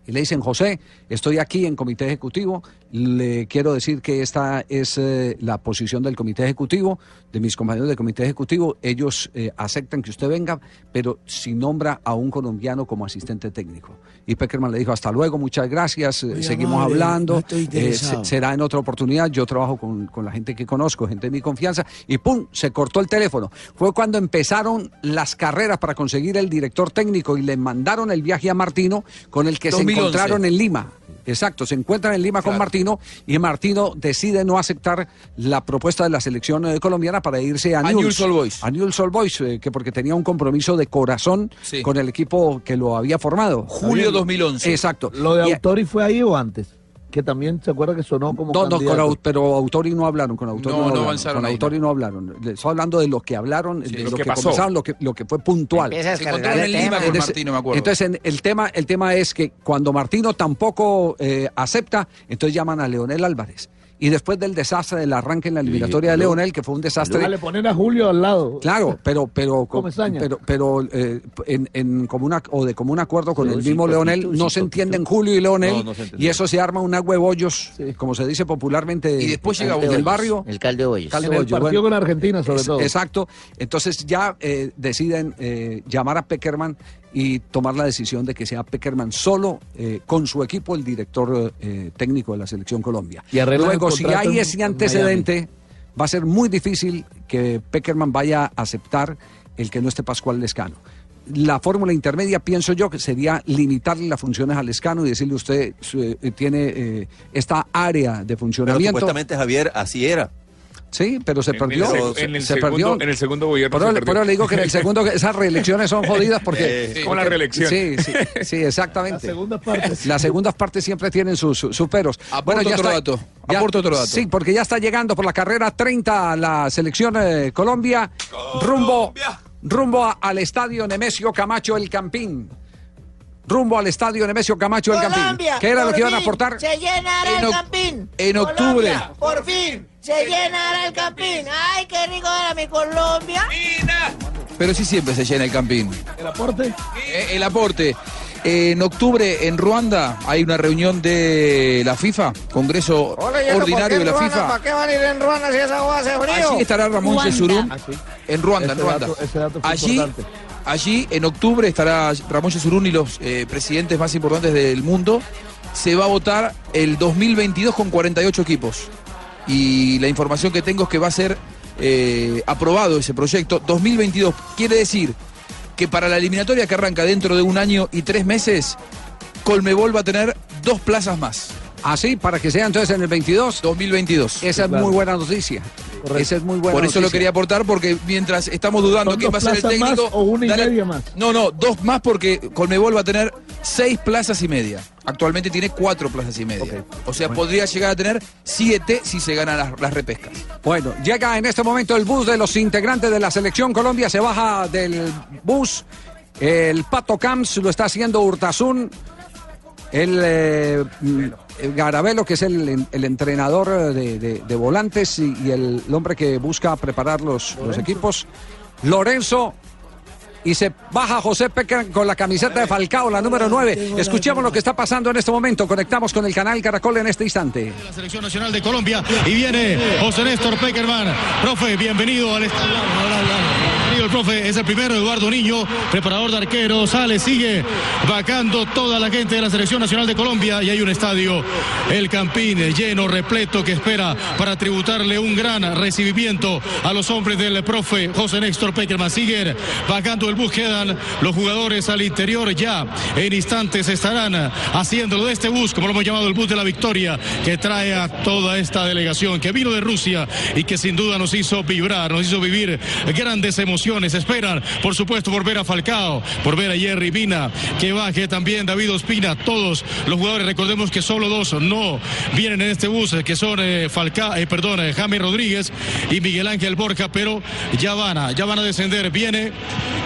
y 0.05 0.11
le 0.11 0.20
dicen, 0.20 0.41
José, 0.41 0.80
estoy 1.09 1.38
aquí 1.38 1.66
en 1.66 1.76
comité 1.76 2.05
ejecutivo, 2.05 2.61
le 2.93 3.47
quiero 3.47 3.73
decir 3.73 4.03
que 4.03 4.21
esta 4.21 4.63
es 4.69 4.99
eh, 4.99 5.35
la 5.41 5.57
posición 5.57 6.03
del 6.03 6.15
comité 6.15 6.43
ejecutivo, 6.43 6.99
de 7.31 7.39
mis 7.39 7.55
compañeros 7.55 7.87
del 7.87 7.97
comité 7.97 8.21
ejecutivo, 8.21 8.77
ellos 8.83 9.31
eh, 9.33 9.51
aceptan 9.57 10.03
que 10.03 10.11
usted 10.11 10.27
venga, 10.27 10.59
pero 10.91 11.17
si 11.25 11.55
nombra 11.55 12.01
a 12.03 12.13
un 12.13 12.29
colombiano 12.29 12.85
como 12.85 13.07
asistente 13.07 13.49
técnico. 13.49 13.95
Y 14.27 14.35
Peckerman 14.35 14.71
le 14.71 14.77
dijo, 14.77 14.91
hasta 14.91 15.11
luego, 15.11 15.39
muchas 15.39 15.67
gracias, 15.67 16.21
eh, 16.21 16.27
Muy 16.27 16.43
seguimos 16.43 16.75
amable, 16.75 16.93
hablando, 16.93 17.33
no 17.33 17.39
estoy 17.39 17.67
eh, 17.73 17.93
será 18.21 18.53
en 18.53 18.61
otra 18.61 18.77
oportunidad, 18.77 19.31
yo 19.31 19.47
trabajo 19.47 19.77
con, 19.77 20.05
con 20.05 20.23
la 20.23 20.31
gente 20.31 20.53
que 20.53 20.67
conozco, 20.67 21.07
gente 21.07 21.27
de 21.27 21.31
mi 21.31 21.41
confianza, 21.41 21.87
y 22.05 22.19
¡pum! 22.19 22.45
se 22.51 22.69
cortó 22.69 22.99
el 22.99 23.07
teléfono. 23.07 23.49
Fue 23.75 23.91
cuando 23.91 24.19
empezaron 24.19 24.91
las 25.01 25.35
carreras 25.35 25.79
para 25.79 25.95
conseguir 25.95 26.37
el 26.37 26.47
director 26.47 26.91
técnico 26.91 27.39
y 27.39 27.41
le 27.41 27.57
mandaron 27.57 28.11
el 28.11 28.21
viaje 28.21 28.51
a 28.51 28.53
Martino, 28.53 29.03
con 29.31 29.47
el 29.47 29.57
que 29.57 29.71
2011. 29.71 29.95
se 29.95 29.99
encontraron 29.99 30.45
en 30.45 30.55
Lima. 30.55 30.91
Exacto, 31.25 31.65
se 31.65 31.73
encuentran 31.73 32.13
en 32.13 32.21
Lima 32.21 32.41
con 32.41 32.57
Martino 32.57 32.82
y 33.27 33.39
Martino 33.39 33.93
decide 33.95 34.43
no 34.45 34.57
aceptar 34.57 35.07
la 35.38 35.65
propuesta 35.65 36.03
de 36.03 36.09
la 36.09 36.19
selección 36.21 36.65
eh, 36.65 36.79
colombiana 36.79 37.21
para 37.21 37.41
irse 37.41 37.75
a, 37.75 37.79
A 37.79 37.84
Newell's. 37.91 38.19
Old 38.21 38.34
Boys. 38.34 38.63
A 38.63 38.71
Newell's 38.71 38.99
Old 38.99 39.11
Boys, 39.11 39.41
eh, 39.41 39.59
que 39.59 39.71
porque 39.71 39.91
tenía 39.91 40.15
un 40.15 40.23
compromiso 40.23 40.75
de 40.77 40.88
corazón 40.88 41.51
Sí. 41.61 41.81
con 41.81 41.97
el 41.97 42.09
equipo 42.09 42.61
que 42.63 42.77
lo 42.77 42.95
había 42.97 43.17
formado. 43.19 43.65
Julio 43.67 44.11
2011. 44.11 44.71
Exacto. 44.71 45.11
¿Lo 45.13 45.36
de 45.36 45.49
Y- 45.49 45.53
Autori 45.53 45.86
fue 45.86 46.03
ahí 46.03 46.21
o 46.21 46.36
antes? 46.36 46.67
Que 47.14 47.22
también 47.22 47.61
se 47.64 47.70
acuerda 47.70 47.95
que 47.95 48.01
sonó 48.01 48.36
como 48.36 48.51
no, 48.51 48.64
no, 48.64 48.70
con 48.78 48.88
candidato. 48.88 49.16
Pero 49.22 49.53
Autori 49.53 49.93
no 49.93 50.07
hablaron, 50.07 50.36
con 50.36 50.49
Autori 50.49 50.74
No, 50.76 50.78
no, 50.78 50.78
no 50.80 50.88
hablaron, 50.89 51.03
avanzaron 51.05 51.41
con 51.43 51.51
Autori 51.51 51.80
no 51.80 51.89
hablaron. 51.89 52.36
Le 52.41 52.51
Estoy 52.53 52.72
hablando 52.72 52.99
de 52.99 53.07
lo 53.07 53.20
que 53.22 53.36
hablaron, 53.36 53.82
de 53.82 54.03
lo 54.03 54.09
lo, 54.09 54.18
que 54.18 54.26
pasó. 54.26 54.41
conversaron, 54.41 54.74
lo 54.74 54.82
que, 54.82 54.95
lo 54.99 55.14
que 55.14 55.24
fue 55.26 55.38
puntual. 55.38 55.93
Empieza 55.93 56.14
a 56.14 56.18
Se 56.18 56.24
descargar 56.24 56.39
encontraron 56.57 56.59
el 56.66 56.76
en 56.76 56.82
Lima 56.82 56.89
tema. 56.97 56.97
con 57.05 57.09
En 57.16 57.22
ese- 57.22 57.28
Martino, 57.28 57.51
me 57.51 57.57
acuerdo. 57.59 57.78
Entonces, 57.78 58.01
en- 58.07 58.20
el 58.24 58.41
tema, 58.41 58.68
el 58.70 58.86
tema 58.88 59.14
es 59.14 59.34
que 59.36 59.51
cuando 59.64 59.93
Martino 59.93 60.34
tampoco 60.34 61.16
eh, 61.20 61.49
acepta, 61.55 62.07
entonces 62.28 62.55
llaman 62.55 62.80
a 62.80 62.88
Leonel 62.88 63.24
Álvarez. 63.24 63.70
Y 64.04 64.10
después 64.10 64.38
del 64.38 64.54
desastre 64.54 64.99
del 64.99 65.14
arranque 65.14 65.47
en 65.47 65.54
la 65.54 65.62
eliminatoria 65.62 66.12
de 66.12 66.18
Leonel, 66.18 66.51
que 66.51 66.62
fue 66.62 66.76
un 66.76 66.82
desastre. 66.82 67.26
Le 67.30 67.38
ponen 67.38 67.66
a 67.66 67.74
Julio 67.74 68.10
al 68.10 68.22
lado. 68.22 68.60
Claro, 68.60 68.99
pero 69.01 69.28
pero 69.28 69.66
pero 70.20 70.39
pero 70.45 70.82
eh, 70.91 71.22
en, 71.45 71.70
en 71.72 72.06
común 72.06 72.34
o 72.51 72.66
de 72.66 72.76
común 72.76 72.99
acuerdo 72.99 73.34
con 73.34 73.47
Sí, 73.47 73.54
el 73.56 73.64
mismo 73.64 73.88
Leonel 73.88 74.30
no 74.34 74.49
se 74.49 74.60
entienden 74.60 75.06
Julio 75.06 75.34
y 75.36 75.39
Leonel 75.39 75.86
No, 75.86 75.93
no 75.93 75.93
y 76.18 76.28
eso 76.28 76.47
se 76.49 76.60
arma 76.60 76.82
una 76.82 76.99
huevollos, 76.99 77.72
como 77.95 78.14
se 78.14 78.28
dice 78.28 78.45
popularmente 78.45 79.22
Y 79.22 79.28
después 79.28 79.58
llega 79.58 79.76
el 79.78 80.04
barrio. 80.04 80.43
El 80.47 80.60
caldo 80.60 80.84
de 80.84 80.88
bollos. 80.88 81.10
Caldo 81.12 81.28
En 81.32 81.34
el 81.38 81.45
partido 81.47 81.62
bueno. 81.62 81.82
con 81.84 81.93
Argentina, 81.93 82.43
sobre 82.43 82.60
Es- 82.60 82.66
todo. 82.68 82.82
Exacto. 82.82 83.30
Entonces 83.58 84.06
ya 84.06 84.36
eh, 84.41 84.72
deciden 84.76 85.34
eh, 85.39 85.82
llamar 85.88 86.18
a 86.18 86.26
Peckerman 86.28 86.76
y 87.14 87.39
tomar 87.39 87.76
la 87.76 87.86
decisión 87.86 88.26
de 88.26 88.34
que 88.34 88.45
sea 88.45 88.64
Peckerman 88.64 89.11
solo 89.11 89.59
eh, 89.76 89.99
con 90.05 90.26
su 90.26 90.43
equipo 90.43 90.76
el 90.76 90.84
director 90.84 91.53
eh, 91.61 91.91
técnico 91.95 92.32
de 92.34 92.39
la 92.39 92.47
selección 92.47 92.82
Colombia. 92.82 93.24
Y 93.32 93.39
Luego, 93.41 93.91
si 93.91 94.05
hay 94.05 94.39
ese 94.39 94.57
en 94.57 94.64
antecedente, 94.64 95.47
va 95.99 96.05
a 96.05 96.07
ser 96.07 96.26
muy 96.26 96.49
difícil 96.49 97.05
que 97.28 97.61
Peckerman 97.70 98.11
vaya 98.11 98.45
a 98.55 98.61
aceptar 98.61 99.16
el 99.57 99.70
que 99.70 99.80
no 99.82 99.89
esté 99.89 100.01
Pascual 100.03 100.39
Lescano. 100.39 100.76
La 101.36 101.59
fórmula 101.59 101.93
intermedia, 101.93 102.39
pienso 102.39 102.74
yo, 102.74 102.89
que 102.89 102.99
sería 102.99 103.41
limitarle 103.45 104.07
las 104.09 104.20
funciones 104.20 104.57
al 104.57 104.66
Lescano 104.66 105.05
y 105.05 105.09
decirle 105.09 105.36
usted 105.36 105.74
su- 105.80 106.01
eh, 106.01 106.18
tiene 106.36 106.64
eh, 106.76 107.07
esta 107.32 107.68
área 107.72 108.18
de 108.20 108.26
Pero 108.26 108.39
funcionamiento. 108.39 108.89
supuestamente, 108.99 109.36
Javier, 109.38 109.72
así 109.74 110.05
era. 110.05 110.32
Sí, 110.93 111.19
pero 111.25 111.41
se 111.41 111.51
En 111.51 111.57
perdió. 111.57 112.13
se, 112.13 112.23
en 112.23 112.35
el 112.35 112.41
se 112.43 112.53
segundo- 112.53 112.69
perdió. 112.77 112.93
en 113.01 113.09
el 113.09 113.17
segundo 113.17 113.47
gobierno 113.47 113.79
Por 113.79 113.87
se 113.93 114.01
perdió. 114.01 114.23
le 114.23 114.31
digo 114.31 114.47
que 114.47 114.53
en 114.55 114.61
el 114.61 114.69
segundo, 114.69 115.05
esas 115.07 115.35
reelecciones 115.35 115.89
son 115.89 116.03
jodidas 116.05 116.39
porque. 116.45 116.91
Eh, 116.93 117.01
como 117.03 117.15
la 117.15 117.23
reelección. 117.23 117.67
Sí, 117.67 117.95
sí, 117.97 118.13
sí, 118.43 118.55
exactamente. 118.63 119.17
Las 119.27 119.35
segundas 119.35 119.61
partes. 119.61 120.05
Las 120.05 120.21
segundas 120.21 120.53
partes 120.53 120.83
siempre 120.85 121.09
tienen 121.09 121.35
sus, 121.35 121.57
sus, 121.57 121.89
peros. 121.89 122.19
Aporto 122.31 122.69
otro 122.69 122.89
dato, 122.89 123.19
ya- 123.49 123.57
aporto 123.57 123.79
otro 123.79 123.95
dato. 123.95 124.07
Sí, 124.07 124.27
porque 124.27 124.53
ya 124.53 124.61
está 124.61 124.77
llegando 124.77 125.15
por 125.15 125.25
la 125.25 125.33
carrera 125.33 125.71
30 125.71 126.35
la 126.35 126.69
selección 126.69 127.15
eh, 127.19 127.51
Colombia, 127.51 128.11
rumbo, 128.61 129.13
rumbo 129.63 130.05
a- 130.05 130.19
al 130.21 130.37
estadio 130.37 130.87
Nemesio 130.87 131.33
Camacho 131.33 131.75
El 131.75 131.89
Campín. 131.89 132.49
Rumbo 133.45 133.77
al 133.77 133.87
estadio 133.87 134.25
Nemesio 134.25 134.57
Camacho 134.57 134.93
El 134.93 135.01
Campín. 135.01 135.47
¿Qué 135.59 135.69
era 135.69 135.83
lo 135.83 135.91
que 135.91 135.99
iban 135.99 136.13
a 136.13 136.17
aportar? 136.19 136.59
Se 136.59 136.77
llenará 136.77 137.29
En 137.39 137.43
el 137.45 137.51
campín. 137.51 138.09
en 138.17 138.37
octubre. 138.37 138.65
Colombia, 138.93 139.11
por 139.19 139.43
fin, 139.43 139.85
se 140.04 140.26
llenará 140.26 140.88
el 140.88 140.93
campín. 140.93 141.45
Ay, 141.76 141.86
qué 141.86 142.06
rico 142.08 142.28
era 142.28 142.54
mi 142.54 142.68
Colombia. 142.68 143.47
Pero 144.58 144.74
sí 144.74 144.84
siempre 144.86 145.16
se 145.16 145.24
llena 145.26 145.45
el 145.45 145.51
campín. 145.51 145.89
¿El 146.18 146.28
aporte? 146.28 146.74
Eh, 147.08 147.28
el 147.32 147.43
aporte. 147.43 147.95
En 148.45 148.82
octubre 148.82 149.47
en 149.47 149.58
Ruanda 149.58 150.20
hay 150.28 150.43
una 150.43 150.58
reunión 150.58 151.01
de 151.01 151.82
la 151.86 151.95
FIFA, 151.95 152.34
Congreso 152.51 153.16
Ordinario 153.18 153.99
de 153.99 154.04
la 154.06 154.14
FIFA. 154.16 154.47
¿Para 154.49 154.62
qué 154.64 154.72
van 154.74 154.89
a 154.89 154.93
ir 154.93 155.01
en 155.01 155.20
Ruanda 155.22 155.49
si 155.49 155.58
esa 155.60 155.78
agua 155.78 155.99
hace 155.99 156.20
frío? 156.20 156.49
Allí 156.51 156.62
estará 156.62 156.89
Ramón. 156.89 157.24
Yesurum. 157.26 157.72
Ah, 157.72 157.78
sí. 157.78 157.93
En 158.28 158.41
Ruanda, 158.41 158.74
en 158.74 158.80
Ruanda. 158.80 159.08
dato- 159.08 159.22
ese 159.24 159.39
dato 159.39 159.62
fue 159.62 159.72
allí, 159.72 159.95
importante. 159.95 160.26
allí, 160.66 161.08
en 161.10 161.24
octubre, 161.24 161.68
estará 161.70 162.12
Ramón 162.30 162.51
Yesurún 162.51 162.86
y 162.86 162.91
los 162.91 163.18
eh, 163.22 163.45
presidentes 163.49 163.97
más 163.97 164.14
importantes 164.14 164.54
del 164.54 164.84
mundo. 164.84 165.22
Se 165.74 165.95
va 165.95 166.04
a 166.04 166.10
votar 166.10 166.54
el 166.74 166.97
2022 166.97 167.74
con 167.74 167.89
48 167.89 168.41
equipos. 168.41 168.89
Y 169.47 169.99
la 169.99 170.07
información 170.07 170.53
que 170.53 170.61
tengo 170.61 170.83
es 170.83 170.89
que 170.89 170.97
va 170.97 171.07
a 171.07 171.11
ser 171.11 171.37
eh, 171.79 172.43
aprobado 172.45 172.97
ese 172.97 173.13
proyecto. 173.13 173.61
2022 173.65 174.33
quiere 174.55 174.77
decir 174.77 175.13
que 175.75 175.87
para 175.87 176.07
la 176.07 176.17
eliminatoria 176.17 176.67
que 176.67 176.75
arranca 176.75 177.03
dentro 177.03 177.35
de 177.35 177.41
un 177.41 177.57
año 177.57 177.89
y 177.91 178.03
tres 178.03 178.25
meses, 178.25 178.77
Colmebol 179.43 179.95
va 179.95 180.01
a 180.01 180.03
tener 180.03 180.37
dos 180.63 180.79
plazas 180.79 181.17
más. 181.17 181.49
Así, 181.83 182.15
para 182.15 182.39
que 182.39 182.49
sea 182.49 182.65
entonces 182.65 182.95
en 182.95 183.01
el 183.01 183.07
22. 183.07 183.61
2022. 183.61 184.43
Esa 184.43 184.47
es 184.63 184.69
claro. 184.69 184.85
muy 184.85 184.93
buena 184.93 185.17
noticia. 185.17 185.61
Esa 186.18 186.36
es 186.36 186.43
muy 186.43 186.60
buena 186.60 186.74
Por 186.78 186.86
eso 186.86 186.99
lo 187.01 187.10
quería 187.10 187.30
aportar, 187.30 187.64
porque 187.66 187.97
mientras 188.06 188.47
estamos 188.47 188.84
dudando 188.84 189.12
¿Son 189.12 189.20
quién 189.20 189.34
va 189.34 189.38
a 189.38 189.41
ser 189.41 189.56
el 189.56 189.62
plazas 189.62 189.80
más 189.80 189.89
técnico. 189.95 190.10
o 190.18 190.24
una 190.24 190.45
y 190.45 190.49
dale- 190.49 190.70
media 190.70 190.86
más? 190.86 191.04
No, 191.16 191.32
no, 191.32 191.51
dos 191.51 191.84
más 191.84 192.01
porque 192.01 192.39
Colmebol 192.54 192.95
va 192.95 193.01
a 193.01 193.04
tener 193.04 193.34
seis 193.62 193.97
plazas 194.04 194.41
y 194.41 194.47
media. 194.47 194.82
Actualmente 195.06 195.49
tiene 195.49 195.70
cuatro 195.70 196.10
plazas 196.10 196.38
y 196.39 196.45
media. 196.45 196.84
O 197.06 197.14
sea, 197.14 197.30
podría 197.30 197.66
llegar 197.66 197.91
a 197.91 197.95
tener 197.95 198.22
siete 198.43 199.01
si 199.04 199.20
se 199.20 199.36
ganan 199.36 199.58
las, 199.58 199.80
las 199.80 199.93
repescas. 199.93 200.32
Bueno, 200.64 200.93
llega 201.04 201.38
en 201.38 201.45
este 201.45 201.64
momento 201.64 201.95
el 201.95 202.06
bus 202.06 202.26
de 202.28 202.38
los 202.38 202.56
integrantes 202.56 203.10
de 203.12 203.20
la 203.20 203.32
selección 203.32 203.72
Colombia. 203.74 204.10
Se 204.10 204.20
baja 204.20 204.68
del 204.68 205.12
bus. 205.43 205.86
El 206.39 206.84
Pato 206.86 207.18
Camps 207.18 207.58
lo 207.58 207.70
está 207.70 207.86
haciendo 207.86 208.22
Urtasun. 208.22 208.89
El 209.93 210.19
eh, 210.23 210.83
el 211.59 211.73
Garabelo, 211.75 212.25
que 212.25 212.33
es 212.33 212.41
el, 212.41 212.85
el 212.91 213.03
entrenador 213.05 213.93
de, 213.93 214.17
de- 214.19 214.43
de 214.45 214.55
volantes 214.55 215.19
y, 215.19 215.33
y 215.45 215.51
el, 215.51 215.83
el 215.87 215.93
hombre 215.93 216.15
que 216.15 216.39
busca 216.39 216.75
preparar 216.75 217.21
los, 217.21 217.55
los 217.65 217.77
equipos. 217.77 218.27
Lorenzo. 218.81 219.53
Y 220.45 220.55
se 220.55 220.71
baja 220.91 221.21
José 221.21 221.49
Pecker 221.49 221.89
con 221.91 222.05
la 222.05 222.15
camiseta 222.15 222.59
de 222.61 222.67
Falcao, 222.67 223.09
la 223.09 223.21
número 223.21 223.47
9. 223.47 223.93
Escuchemos 223.97 224.43
lo 224.43 224.51
que 224.51 224.59
está 224.59 224.75
pasando 224.75 225.09
en 225.09 225.17
este 225.17 225.31
momento. 225.31 225.67
Conectamos 225.67 226.11
con 226.13 226.25
el 226.25 226.33
canal 226.33 226.61
Caracol 226.61 226.97
en 226.97 227.07
este 227.07 227.23
instante. 227.23 227.73
La 227.85 227.93
selección 227.93 228.23
nacional 228.23 228.51
de 228.51 228.61
Colombia 228.61 229.03
y 229.25 229.33
viene 229.33 229.79
José 230.01 230.23
Néstor 230.23 230.57
Peckerman. 230.57 231.13
Profe, 231.41 231.77
bienvenido 231.77 232.35
al 232.35 232.43
estadio. 232.43 232.73
El 234.03 234.09
profe, 234.09 234.49
es 234.49 234.57
el 234.57 234.65
primero 234.65 234.95
Eduardo 234.95 235.31
Niño, 235.31 235.65
preparador 235.89 236.29
de 236.29 236.37
arqueros, 236.37 236.89
sale, 236.89 237.19
sigue 237.19 237.63
vacando 238.09 238.65
toda 238.65 238.99
la 238.99 239.09
gente 239.09 239.35
de 239.35 239.41
la 239.41 239.49
selección 239.49 239.79
nacional 239.79 240.05
de 240.05 240.13
Colombia 240.13 240.61
y 240.61 240.69
hay 240.69 240.81
un 240.81 240.89
estadio, 240.89 241.41
el 241.89 242.09
Campín, 242.09 242.57
lleno, 242.73 243.07
repleto, 243.07 243.63
que 243.63 243.71
espera 243.71 244.13
para 244.37 244.57
tributarle 244.57 245.17
un 245.19 245.35
gran 245.35 245.77
recibimiento 245.77 246.61
a 246.83 246.91
los 246.91 247.09
hombres 247.11 247.37
del 247.37 247.63
profe 247.63 248.09
José 248.13 248.41
Néstor 248.41 248.73
Peckerman. 248.73 249.09
Siguen 249.09 249.55
vacando 249.87 250.27
el 250.27 250.32
bus, 250.36 250.51
quedan 250.51 250.97
los 251.21 251.36
jugadores 251.36 251.89
al 251.89 252.01
interior 252.01 252.53
ya. 252.55 252.86
En 253.15 253.34
instantes 253.34 253.89
estarán 253.89 254.51
haciéndolo 254.73 255.25
de 255.25 255.34
este 255.34 255.49
bus, 255.49 255.73
como 255.73 255.88
lo 255.88 255.91
hemos 255.91 256.03
llamado 256.03 256.27
el 256.27 256.34
bus 256.34 256.47
de 256.47 256.55
la 256.55 256.63
victoria, 256.63 257.19
que 257.43 257.57
trae 257.57 257.93
a 257.93 258.07
toda 258.07 258.57
esta 258.57 258.86
delegación 258.86 259.39
que 259.39 259.51
vino 259.51 259.71
de 259.71 259.81
Rusia 259.81 260.27
y 260.55 260.63
que 260.63 260.77
sin 260.77 260.95
duda 260.95 261.17
nos 261.17 261.34
hizo 261.34 261.63
vibrar, 261.63 262.11
nos 262.11 262.25
hizo 262.27 262.39
vivir 262.39 262.79
grandes 263.15 263.59
emociones. 263.59 264.13
Esperan, 264.13 264.63
por 264.81 264.95
supuesto, 264.95 265.31
por 265.31 265.43
ver 265.43 265.57
a 265.57 265.63
Falcao, 265.63 266.21
por 266.43 266.55
ver 266.55 266.71
a 266.71 266.77
Jerry 266.77 267.11
Mina, 267.11 267.51
que 267.79 267.93
baje 267.93 268.27
también 268.27 268.65
David 268.65 268.91
Ospina, 268.91 269.36
todos 269.36 269.86
los 270.07 270.19
jugadores. 270.19 270.47
Recordemos 270.47 270.91
que 270.91 271.01
solo 271.01 271.29
dos 271.29 271.53
no 271.53 271.99
vienen 272.36 272.61
en 272.61 272.71
este 272.71 272.88
bus, 272.88 273.15
que 273.23 273.36
son 273.36 273.59
eh, 273.61 273.88
Falcao, 273.89 274.36
eh, 274.36 274.47
perdón, 274.47 274.79
eh, 274.79 274.93
Rodríguez 275.19 275.71
y 276.09 276.21
Miguel 276.21 276.47
Ángel 276.47 276.75
Borja, 276.75 277.11
pero 277.11 277.41
ya 277.79 277.93
van 277.93 278.17
a, 278.17 278.31
ya 278.31 278.45
van 278.45 278.59
a 278.59 278.63
descender. 278.63 279.11
Viene 279.11 279.51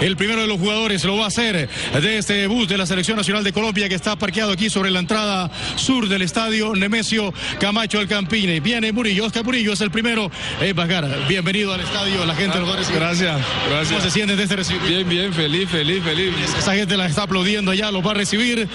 el 0.01 0.16
primero 0.17 0.41
de 0.41 0.47
los 0.47 0.59
jugadores, 0.59 1.03
lo 1.03 1.17
va 1.17 1.25
a 1.25 1.27
hacer 1.27 1.69
de 2.01 2.17
este 2.17 2.47
bus 2.47 2.67
de 2.67 2.77
la 2.77 2.85
Selección 2.85 3.17
Nacional 3.17 3.43
de 3.43 3.53
Colombia 3.53 3.87
que 3.87 3.95
está 3.95 4.15
parqueado 4.15 4.51
aquí 4.51 4.69
sobre 4.69 4.91
la 4.91 4.99
entrada 4.99 5.49
sur 5.75 6.09
del 6.09 6.21
estadio 6.23 6.75
Nemesio 6.75 7.33
Camacho 7.59 8.01
El 8.01 8.07
Campine. 8.07 8.59
Viene 8.59 8.91
Murillo, 8.91 9.25
Oscar 9.25 9.43
Murillo 9.43 9.73
es 9.73 9.81
el 9.81 9.91
primero 9.91 10.29
en 10.59 10.75
bajar. 10.75 11.07
Bienvenido 11.27 11.73
al 11.73 11.81
estadio, 11.81 12.25
la 12.25 12.35
gente 12.35 12.59
lo 12.59 12.67
va 12.67 12.73
a 12.73 12.77
recibir. 12.77 12.99
Gracias, 12.99 13.39
gracias. 13.69 13.89
¿Cómo 13.89 14.01
se 14.01 14.11
sienten 14.11 14.37
de 14.37 14.43
este 14.43 14.55
recibimiento? 14.55 14.89
Bien, 14.89 15.09
bien, 15.09 15.33
feliz, 15.33 15.69
feliz, 15.69 16.03
feliz. 16.03 16.33
Esa 16.57 16.73
gente 16.73 16.97
la 16.97 17.05
está 17.05 17.23
aplaudiendo 17.23 17.71
allá, 17.71 17.91
los 17.91 18.05
va 18.05 18.11
a 18.11 18.15
recibir 18.15 18.67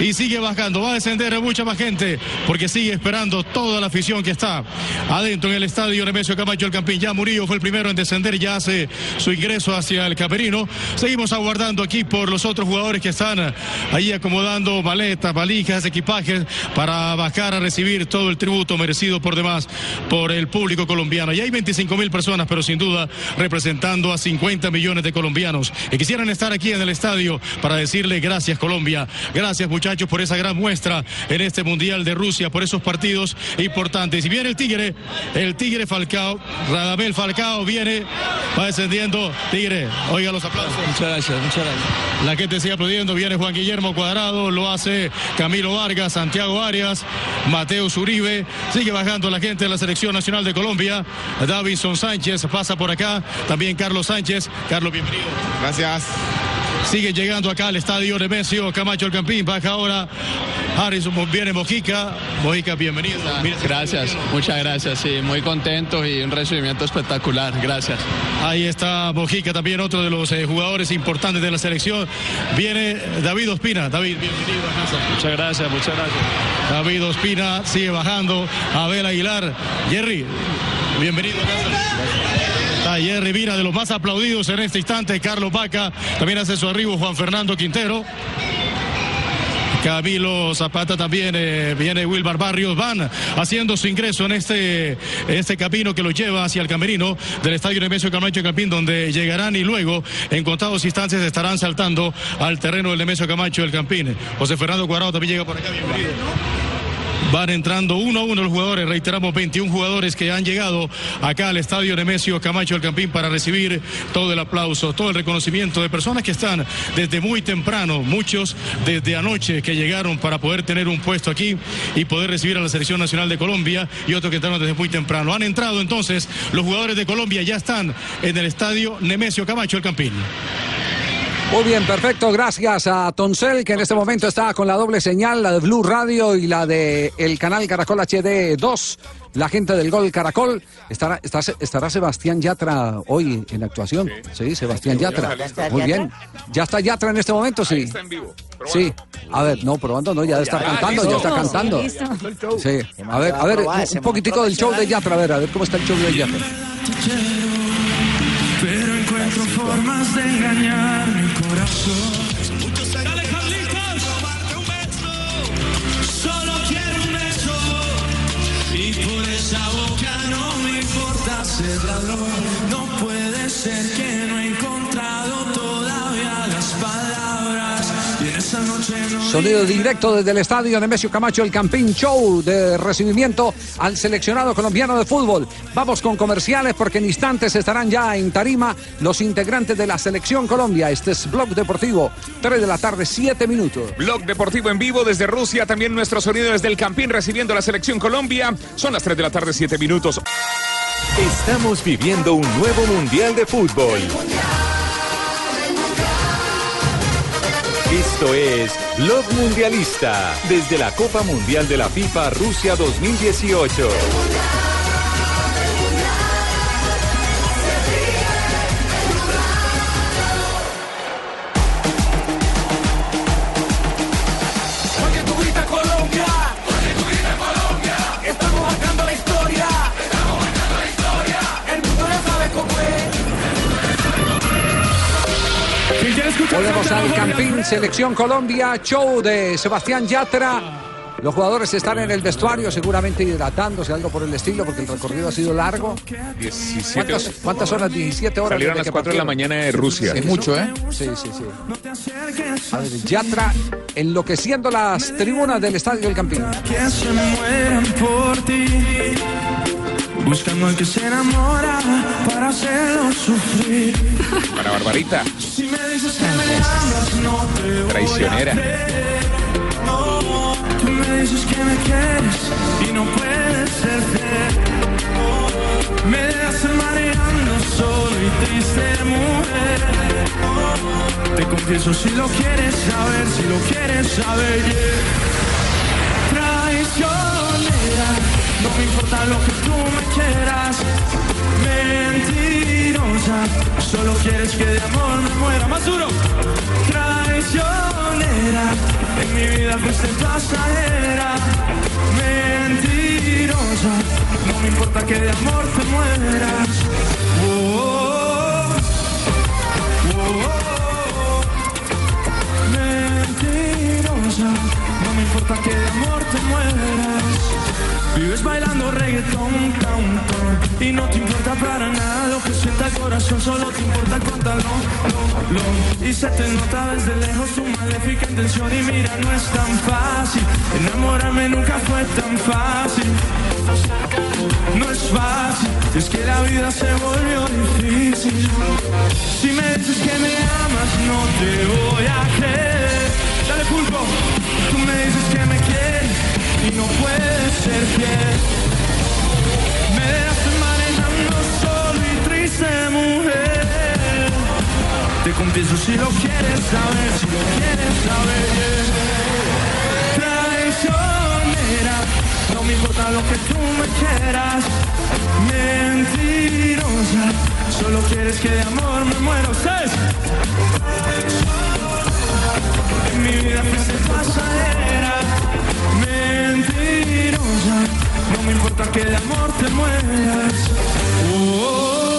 y 0.00 0.12
sigue 0.14 0.38
bajando. 0.38 0.80
Va 0.80 0.92
a 0.92 0.94
descender 0.94 1.38
mucha 1.40 1.64
más 1.64 1.76
gente 1.76 2.18
porque 2.46 2.68
sigue 2.68 2.92
esperando 2.92 3.42
toda 3.44 3.80
la 3.80 3.88
afición 3.88 4.22
que 4.22 4.30
está 4.30 4.64
adentro 5.08 5.50
en 5.50 5.56
el 5.56 5.62
estadio 5.62 6.04
Nemesio 6.04 6.36
Camacho 6.36 6.66
El 6.66 6.72
Campín. 6.72 7.00
Ya 7.00 7.12
Murillo 7.12 7.46
fue 7.46 7.56
el 7.56 7.62
primero 7.62 7.90
en 7.90 7.96
descender, 7.96 8.38
ya 8.38 8.56
hace 8.56 8.88
su 9.18 9.32
ingreso 9.32 9.74
hacia 9.76 10.06
el 10.06 10.16
camerino. 10.16 10.68
Seguimos 10.96 11.32
aguardando 11.32 11.82
aquí 11.82 12.04
por 12.04 12.30
los 12.30 12.44
otros 12.44 12.68
jugadores 12.68 13.02
que 13.02 13.10
están 13.10 13.54
ahí 13.92 14.12
acomodando 14.12 14.82
maletas, 14.82 15.32
valijas, 15.32 15.84
equipajes 15.84 16.44
para 16.74 17.14
bajar 17.14 17.54
a 17.54 17.60
recibir 17.60 18.06
todo 18.06 18.30
el 18.30 18.36
tributo 18.36 18.76
merecido 18.78 19.20
por 19.20 19.36
demás 19.36 19.68
por 20.08 20.32
el 20.32 20.48
público 20.48 20.86
colombiano. 20.86 21.32
Y 21.32 21.40
hay 21.40 21.50
25 21.50 21.96
mil 21.96 22.10
personas, 22.10 22.46
pero 22.46 22.62
sin 22.62 22.78
duda 22.78 23.08
representando 23.38 24.12
a 24.12 24.18
50 24.18 24.70
millones 24.70 25.04
de 25.04 25.12
colombianos 25.12 25.72
que 25.90 25.98
quisieran 25.98 26.28
estar 26.30 26.52
aquí 26.52 26.72
en 26.72 26.80
el 26.80 26.88
estadio 26.88 27.40
para 27.62 27.76
decirle 27.76 28.20
gracias 28.20 28.58
Colombia, 28.58 29.08
gracias 29.34 29.68
muchachos 29.68 30.08
por 30.08 30.20
esa 30.20 30.36
gran 30.36 30.56
muestra 30.56 31.04
en 31.28 31.40
este 31.40 31.62
Mundial 31.62 32.04
de 32.04 32.14
Rusia, 32.14 32.50
por 32.50 32.62
esos 32.62 32.82
partidos 32.82 33.36
importantes. 33.58 34.24
Y 34.24 34.28
viene 34.28 34.48
el 34.48 34.56
Tigre, 34.56 34.94
el 35.34 35.54
Tigre 35.54 35.86
Falcao, 35.86 36.38
Radamel 36.70 37.14
Falcao 37.14 37.64
viene, 37.64 38.04
va 38.58 38.66
descendiendo, 38.66 39.32
Tigre, 39.50 39.88
oiga 40.10 40.32
los 40.32 40.44
aplausos. 40.44 40.59
Muchas 40.86 41.00
gracias, 41.00 41.42
muchas 41.42 41.64
gracias. 41.64 42.24
La 42.24 42.36
gente 42.36 42.60
sigue 42.60 42.74
aplaudiendo, 42.74 43.14
viene 43.14 43.36
Juan 43.36 43.54
Guillermo 43.54 43.94
Cuadrado, 43.94 44.50
lo 44.50 44.70
hace 44.70 45.10
Camilo 45.36 45.74
Vargas, 45.74 46.12
Santiago 46.12 46.62
Arias, 46.62 47.04
Mateo 47.48 47.86
Uribe, 47.96 48.46
sigue 48.72 48.92
bajando 48.92 49.30
la 49.30 49.40
gente 49.40 49.64
de 49.64 49.70
la 49.70 49.78
Selección 49.78 50.12
Nacional 50.12 50.44
de 50.44 50.54
Colombia, 50.54 51.04
Davison 51.46 51.96
Sánchez 51.96 52.46
pasa 52.50 52.76
por 52.76 52.90
acá, 52.90 53.22
también 53.48 53.76
Carlos 53.76 54.06
Sánchez, 54.06 54.50
Carlos, 54.68 54.92
bienvenido. 54.92 55.24
Gracias. 55.62 56.04
Sigue 56.84 57.12
llegando 57.12 57.50
acá 57.50 57.68
al 57.68 57.76
estadio 57.76 58.18
Nemesio 58.18 58.72
Camacho 58.72 59.06
el 59.06 59.12
Campín, 59.12 59.44
baja 59.44 59.70
ahora 59.70 60.08
Harrison, 60.76 61.12
viene 61.30 61.52
Mojica, 61.52 62.14
Mojica, 62.42 62.74
bienvenido. 62.74 63.20
Mira, 63.42 63.56
Gracias, 63.62 64.16
muchas 64.32 64.58
gracias. 64.58 64.98
Sí, 65.00 65.20
muy 65.22 65.42
contentos 65.42 66.06
y 66.06 66.22
un 66.22 66.30
recibimiento 66.30 66.84
espectacular. 66.84 67.52
Gracias. 67.60 67.98
Ahí 68.42 68.64
está 68.64 69.12
Mojica, 69.12 69.52
también 69.52 69.80
otro 69.80 70.02
de 70.02 70.10
los 70.10 70.32
eh, 70.32 70.46
jugadores 70.46 70.90
importantes 70.90 71.42
de 71.42 71.50
la 71.50 71.58
selección. 71.58 72.08
Viene 72.56 72.96
David 73.22 73.52
Ospina. 73.52 73.88
David, 73.88 74.16
bienvenido 74.18 74.68
a 74.68 74.82
casa. 74.82 74.96
Muchas 75.14 75.32
gracias, 75.32 75.70
muchas 75.70 75.94
gracias. 75.94 76.70
David 76.70 77.04
Ospina 77.04 77.66
sigue 77.66 77.90
bajando. 77.90 78.46
Abel 78.74 79.04
Aguilar. 79.04 79.52
Jerry, 79.90 80.24
bienvenido 81.00 81.36
a 81.38 81.46
casa. 81.46 82.39
Jerry 83.02 83.32
Vina, 83.32 83.56
de 83.56 83.64
los 83.64 83.74
más 83.74 83.90
aplaudidos 83.90 84.48
en 84.48 84.60
este 84.60 84.78
instante. 84.78 85.18
Carlos 85.20 85.52
Vaca, 85.52 85.92
también 86.18 86.38
hace 86.38 86.56
su 86.56 86.68
arribo 86.68 86.98
Juan 86.98 87.16
Fernando 87.16 87.56
Quintero. 87.56 88.04
Camilo 89.82 90.54
Zapata 90.54 90.96
también, 90.96 91.34
eh, 91.34 91.74
viene 91.78 92.04
Wilbar 92.04 92.36
Barrios, 92.36 92.76
van 92.76 93.10
haciendo 93.36 93.76
su 93.78 93.88
ingreso 93.88 94.26
en 94.26 94.32
este, 94.32 94.98
este 95.26 95.56
camino 95.56 95.94
que 95.94 96.02
los 96.02 96.12
lleva 96.12 96.44
hacia 96.44 96.60
el 96.60 96.68
camerino 96.68 97.16
del 97.42 97.54
Estadio 97.54 97.80
Nemesio 97.80 98.10
Camacho 98.10 98.42
Campín, 98.42 98.68
donde 98.68 99.10
llegarán 99.10 99.56
y 99.56 99.64
luego, 99.64 100.04
en 100.30 100.44
contados 100.44 100.84
instantes, 100.84 101.22
estarán 101.22 101.58
saltando 101.58 102.12
al 102.38 102.58
terreno 102.58 102.90
del 102.90 102.98
Nemesio 102.98 103.26
Camacho 103.26 103.62
del 103.62 103.70
Campín. 103.70 104.14
José 104.38 104.58
Fernando 104.58 104.86
Cuadrado 104.86 105.12
también 105.12 105.32
llega 105.32 105.44
por 105.46 105.56
acá, 105.56 105.70
bienvenido. 105.70 106.10
Van 107.32 107.48
entrando 107.48 107.96
uno 107.96 108.20
a 108.20 108.24
uno 108.24 108.42
los 108.42 108.50
jugadores, 108.50 108.88
reiteramos 108.88 109.32
21 109.32 109.70
jugadores 109.70 110.16
que 110.16 110.32
han 110.32 110.44
llegado 110.44 110.90
acá 111.22 111.48
al 111.48 111.56
estadio 111.58 111.94
Nemesio 111.94 112.40
Camacho 112.40 112.74
del 112.74 112.82
Campín 112.82 113.10
para 113.10 113.28
recibir 113.28 113.80
todo 114.12 114.32
el 114.32 114.38
aplauso, 114.38 114.92
todo 114.92 115.10
el 115.10 115.14
reconocimiento 115.14 115.80
de 115.80 115.88
personas 115.88 116.24
que 116.24 116.32
están 116.32 116.66
desde 116.96 117.20
muy 117.20 117.40
temprano, 117.40 118.02
muchos 118.02 118.56
desde 118.84 119.14
anoche 119.14 119.62
que 119.62 119.76
llegaron 119.76 120.18
para 120.18 120.38
poder 120.38 120.64
tener 120.64 120.88
un 120.88 120.98
puesto 120.98 121.30
aquí 121.30 121.56
y 121.94 122.04
poder 122.04 122.30
recibir 122.30 122.56
a 122.56 122.60
la 122.60 122.68
Selección 122.68 122.98
Nacional 122.98 123.28
de 123.28 123.38
Colombia 123.38 123.88
y 124.08 124.14
otros 124.14 124.30
que 124.30 124.36
entraron 124.36 124.58
desde 124.58 124.74
muy 124.74 124.88
temprano. 124.88 125.32
Han 125.32 125.42
entrado 125.42 125.80
entonces, 125.80 126.28
los 126.52 126.64
jugadores 126.64 126.96
de 126.96 127.06
Colombia 127.06 127.42
ya 127.42 127.56
están 127.56 127.94
en 128.22 128.36
el 128.36 128.46
estadio 128.46 128.98
Nemesio 129.00 129.46
Camacho 129.46 129.76
del 129.76 129.84
Campín. 129.84 130.12
Muy 131.52 131.64
bien, 131.64 131.84
perfecto. 131.84 132.30
Gracias 132.30 132.86
a 132.86 133.10
Toncel, 133.10 133.64
que 133.64 133.72
en 133.72 133.80
este 133.80 133.94
momento 133.94 134.28
está 134.28 134.54
con 134.54 134.68
la 134.68 134.74
doble 134.76 135.00
señal, 135.00 135.42
la 135.42 135.52
de 135.52 135.58
Blue 135.58 135.82
Radio 135.82 136.36
y 136.36 136.46
la 136.46 136.64
de 136.64 137.12
el 137.18 137.38
canal 137.40 137.66
Caracol 137.66 137.98
HD 138.00 138.56
2. 138.56 138.98
La 139.34 139.48
gente 139.48 139.74
del 139.74 139.90
Gol 139.90 140.12
Caracol. 140.12 140.62
Estará, 140.88 141.18
está- 141.22 141.40
estará 141.58 141.90
Sebastián 141.90 142.40
Yatra 142.40 143.00
hoy 143.08 143.44
en 143.50 143.64
actuación. 143.64 144.08
Sí, 144.32 144.54
Sebastián 144.54 144.98
Yatra. 144.98 145.34
¿Ya 145.36 145.44
está 145.46 145.70
Muy 145.70 145.82
bien. 145.82 146.10
¿Ya 146.52 146.62
está 146.62 146.78
Yatra 146.78 147.10
en 147.10 147.16
este 147.16 147.32
momento? 147.32 147.64
Sí. 147.64 147.82
Está 147.82 147.98
en 148.00 148.08
vivo. 148.08 148.32
Sí. 148.66 148.92
A 149.32 149.42
ver, 149.42 149.64
no, 149.64 149.76
probando 149.76 150.14
no, 150.14 150.22
ya 150.24 150.34
debe 150.36 150.44
estar 150.44 150.64
cantando, 150.64 151.02
listo. 151.02 151.10
ya 151.10 151.16
está 151.16 151.30
Sí, 151.30 151.34
cantando. 151.36 152.58
Sí. 152.60 152.78
A 153.10 153.18
ver, 153.18 153.34
a 153.34 153.44
ver, 153.44 153.58
un, 153.60 153.66
un 153.96 154.02
poquitico 154.02 154.44
del 154.44 154.56
show 154.56 154.72
de 154.72 154.86
Yatra, 154.86 155.14
a 155.16 155.18
ver, 155.18 155.32
a 155.32 155.38
ver 155.38 155.48
cómo 155.50 155.64
está 155.64 155.78
el 155.78 155.84
show 155.84 155.96
de 155.96 156.14
Yatra. 156.14 156.38
Pero 158.60 158.94
encuentro 158.94 159.42
formas 159.44 160.14
de 160.14 160.22
engañar 160.22 161.08
mi 161.08 161.28
corazón. 161.50 163.04
Dale, 163.04 163.22
Carlitos. 163.22 164.02
Solo 166.22 166.52
quiero 166.68 167.02
un 167.02 167.12
beso. 167.12 167.56
Y 168.72 168.92
por 168.92 169.28
esa 169.28 169.68
boca 169.70 170.12
no 170.30 170.44
me 170.64 170.80
importa 170.80 171.44
ser 171.44 171.84
ladrón. 171.84 172.28
No 172.70 172.80
puede 173.00 173.50
ser 173.50 173.84
que 173.96 174.09
Sonido 179.30 179.64
directo 179.64 180.16
desde 180.16 180.32
el 180.32 180.38
estadio 180.38 180.80
Nemesio 180.80 181.08
Camacho, 181.08 181.44
el 181.44 181.52
Campín 181.52 181.94
Show 181.94 182.42
de 182.42 182.76
recibimiento 182.76 183.54
al 183.78 183.96
seleccionado 183.96 184.56
colombiano 184.56 184.98
de 184.98 185.04
fútbol. 185.04 185.46
Vamos 185.72 186.02
con 186.02 186.16
comerciales 186.16 186.74
porque 186.74 186.98
en 186.98 187.04
instantes 187.04 187.54
estarán 187.54 187.88
ya 187.88 188.16
en 188.16 188.32
Tarima 188.32 188.74
los 188.98 189.20
integrantes 189.20 189.78
de 189.78 189.86
la 189.86 189.98
Selección 189.98 190.48
Colombia. 190.48 190.90
Este 190.90 191.12
es 191.12 191.30
Blog 191.30 191.50
Deportivo, 191.50 192.10
3 192.42 192.60
de 192.60 192.66
la 192.66 192.76
tarde, 192.76 193.06
7 193.06 193.46
minutos. 193.46 193.96
Blog 193.96 194.24
Deportivo 194.24 194.68
en 194.68 194.80
vivo 194.80 195.04
desde 195.04 195.28
Rusia, 195.28 195.64
también 195.64 195.94
nuestro 195.94 196.20
sonido 196.20 196.50
desde 196.50 196.66
el 196.66 196.76
Campín 196.76 197.08
recibiendo 197.08 197.52
a 197.52 197.56
la 197.56 197.62
selección 197.62 198.00
Colombia. 198.00 198.52
Son 198.74 198.92
las 198.92 199.04
3 199.04 199.16
de 199.16 199.22
la 199.22 199.30
tarde, 199.30 199.52
7 199.52 199.78
minutos. 199.78 200.20
Estamos 201.16 201.84
viviendo 201.84 202.34
un 202.34 202.58
nuevo 202.58 202.84
Mundial 202.86 203.36
de 203.36 203.46
Fútbol. 203.46 204.00
Esto 207.92 208.32
es 208.34 208.78
Blog 208.98 209.24
Mundialista, 209.32 210.32
desde 210.48 210.78
la 210.78 210.94
Copa 210.94 211.22
Mundial 211.22 211.66
de 211.66 211.76
la 211.76 211.88
FIFA 211.88 212.30
Rusia 212.30 212.76
2018. 212.76 214.59
Volvemos 236.60 236.92
al 236.92 237.14
Campín, 237.14 237.64
Selección 237.64 238.14
Colombia, 238.14 238.76
show 238.82 239.22
de 239.22 239.56
Sebastián 239.56 240.06
Yatra. 240.06 240.60
Los 241.22 241.34
jugadores 241.34 241.72
están 241.72 242.00
en 242.00 242.10
el 242.10 242.20
vestuario, 242.20 242.70
seguramente 242.70 243.22
hidratándose, 243.22 243.94
algo 243.94 244.10
por 244.10 244.24
el 244.24 244.34
estilo, 244.34 244.66
porque 244.66 244.82
el 244.82 244.88
recorrido 244.88 245.28
ha 245.28 245.32
sido 245.32 245.54
largo. 245.54 245.96
17 246.38 246.92
¿Cuántas, 246.92 247.30
cuántas 247.42 247.72
horas? 247.72 247.90
17 247.90 248.40
horas. 248.40 248.50
Salieron 248.50 248.74
a 248.74 248.76
las 248.76 248.84
que 248.84 248.92
4 248.92 249.12
de 249.12 249.18
la 249.18 249.24
mañana 249.24 249.54
de 249.54 249.72
Rusia. 249.72 250.12
Es 250.14 250.26
mucho, 250.26 250.54
¿eh? 250.54 250.70
Sí, 250.90 251.08
sí, 251.16 251.30
sí. 251.32 251.44
A 252.72 252.78
ver, 252.78 252.90
Yatra 253.04 253.54
enloqueciendo 253.94 254.70
las 254.70 255.16
tribunas 255.16 255.62
del 255.62 255.76
Estadio 255.76 256.02
del 256.02 256.14
Campín. 256.14 256.44
Que 256.68 256.90
se 256.90 257.10
mueran 257.10 257.84
por 257.94 258.36
ti, 258.44 258.66
buscando 260.24 260.66
al 260.66 260.76
que 260.76 260.84
se 260.84 261.06
enamora 261.06 261.78
para 262.28 262.48
hacerlo 262.48 263.12
sufrir. 263.12 263.94
Para 264.56 264.70
Barbarita. 264.72 265.22
Si 265.38 265.64
me 265.64 265.78
dices 265.88 266.12
que 266.14 266.24
me 266.24 266.56
amas, 266.56 267.14
no 267.22 267.46
te 267.56 267.62
voy 267.82 267.82
a 267.82 267.88
Traicionera. 267.88 268.52
creer. 268.52 269.20
No, 269.86 270.54
tú 270.80 270.88
me 270.90 271.20
dices 271.22 271.44
que 271.46 271.64
me 271.64 271.76
quieres 271.76 272.36
y 272.88 272.92
no 272.92 273.04
puedes 273.04 273.70
ser 273.70 274.00
fiel. 274.12 274.52
Me 276.10 276.18
dejas 276.18 276.64
mareando 276.74 277.52
solo 277.76 278.16
y 278.26 278.30
triste 278.44 279.04
mujer. 279.04 279.80
Te 281.36 281.44
confieso 281.46 281.94
si 281.94 282.10
lo 282.10 282.26
quieres 282.28 282.74
saber, 282.74 283.26
si 283.36 283.42
lo 283.44 283.58
quieres 283.70 284.06
saber. 284.08 284.58
yeah. 284.66 285.00
Traicionera, 286.30 288.08
no 288.62 288.68
me 288.76 288.82
importa 288.84 289.24
lo 289.26 289.38
que 289.44 289.52
tú 289.64 289.74
me 289.96 289.99
quieras. 290.14 290.76
Mentirosa, 291.64 293.38
solo 293.80 294.14
quieres 294.22 294.52
que 294.52 294.64
de 294.66 294.80
amor 294.80 295.22
me 295.22 295.34
muera 295.36 295.68
más 295.68 295.84
duro. 295.84 296.08
Traicionera, 296.90 298.66
en 299.22 299.34
mi 299.34 299.46
vida 299.56 299.78
fuiste 299.78 300.08
pasajera. 300.22 301.34
Mentirosa, 302.20 303.92
no 304.46 304.60
me 304.60 304.68
importa 304.68 305.06
que 305.06 305.14
de 305.14 305.30
amor 305.30 305.64
te 305.76 305.84
mueras. 305.84 306.68
Oh, 307.46 308.66
oh, 310.16 310.30
oh. 310.46 311.40
Mentirosa, 312.72 314.50
no 315.04 315.14
me 315.14 315.22
importa 315.22 315.54
que 315.62 315.74
de 315.74 315.88
amor 315.88 316.22
te 316.24 316.40
mueras. 316.48 317.69
Vives 318.16 318.42
bailando 318.42 318.90
reggaetón, 318.90 319.72
tan, 319.80 320.86
y 320.86 320.92
no 320.92 321.08
te 321.08 321.18
importa 321.18 321.54
para 321.54 321.88
nada 321.88 322.28
lo 322.28 322.42
que 322.42 322.52
sienta 322.52 322.86
el 322.88 322.92
corazón, 322.94 323.40
solo 323.40 323.70
te 323.70 323.80
importa 323.80 324.16
el 324.16 324.22
pantalón, 324.22 324.80
lo, 325.50 325.54
lo. 325.54 326.08
y 326.08 326.12
se 326.12 326.28
te 326.28 326.48
nota 326.48 326.94
desde 326.94 327.16
lejos 327.16 327.50
tu 327.50 327.64
maléfica 327.64 328.26
intención. 328.28 328.68
Y 328.72 328.82
mira 328.82 329.16
no 329.22 329.32
es 329.32 329.44
tan 329.44 329.78
fácil, 329.80 330.42
enamorarme 330.80 331.48
nunca 331.48 331.78
fue 331.78 332.04
tan 332.20 332.36
fácil, 332.38 333.04
no 334.76 334.90
es 334.90 334.98
fácil, 334.98 335.68
es 335.94 336.08
que 336.08 336.24
la 336.24 336.40
vida 336.42 336.70
se 336.70 336.92
volvió 336.94 337.46
difícil. 337.78 338.50
Si 339.40 339.52
me 339.52 339.76
dices 339.76 339.96
que 339.98 340.18
me 340.18 340.34
amas 340.36 340.90
no 341.06 341.20
te 341.38 341.52
voy 341.66 342.06
a 342.06 342.36
creer, 342.38 343.10
dale 343.48 343.64
pulpo, 343.66 343.98
Confieso 355.52 355.76
si 355.78 355.96
lo 355.96 356.06
quieres 356.10 356.60
saber, 356.70 357.10
si 357.18 357.26
lo 357.26 357.42
quieres 357.58 357.94
saber. 358.06 358.84
Traicionera, 360.14 361.96
no 362.54 362.62
me 362.62 362.72
importa 362.74 363.10
lo 363.10 363.20
que 363.28 363.36
tú 363.48 363.58
me 363.58 363.86
quieras. 363.98 364.62
Mentirosa, 365.50 367.24
solo 367.80 367.98
quieres 368.02 368.38
que 368.38 368.48
de 368.48 368.62
amor 368.62 369.04
me 369.06 369.18
muero. 369.18 369.52
¿Sabes? 369.54 369.90
En 373.12 373.22
mi 373.24 373.32
vida 373.32 373.62
fuiste 373.64 373.94
pasajera. 374.06 375.14
Mentirosa, 375.98 377.76
no 378.36 378.42
me 378.44 378.52
importa 378.52 378.84
que 378.92 379.04
de 379.04 379.16
amor 379.16 379.50
te 379.58 379.68
mueras. 379.70 380.54
Oh, 381.34 381.34
oh, 381.34 382.04
oh. 382.06 382.09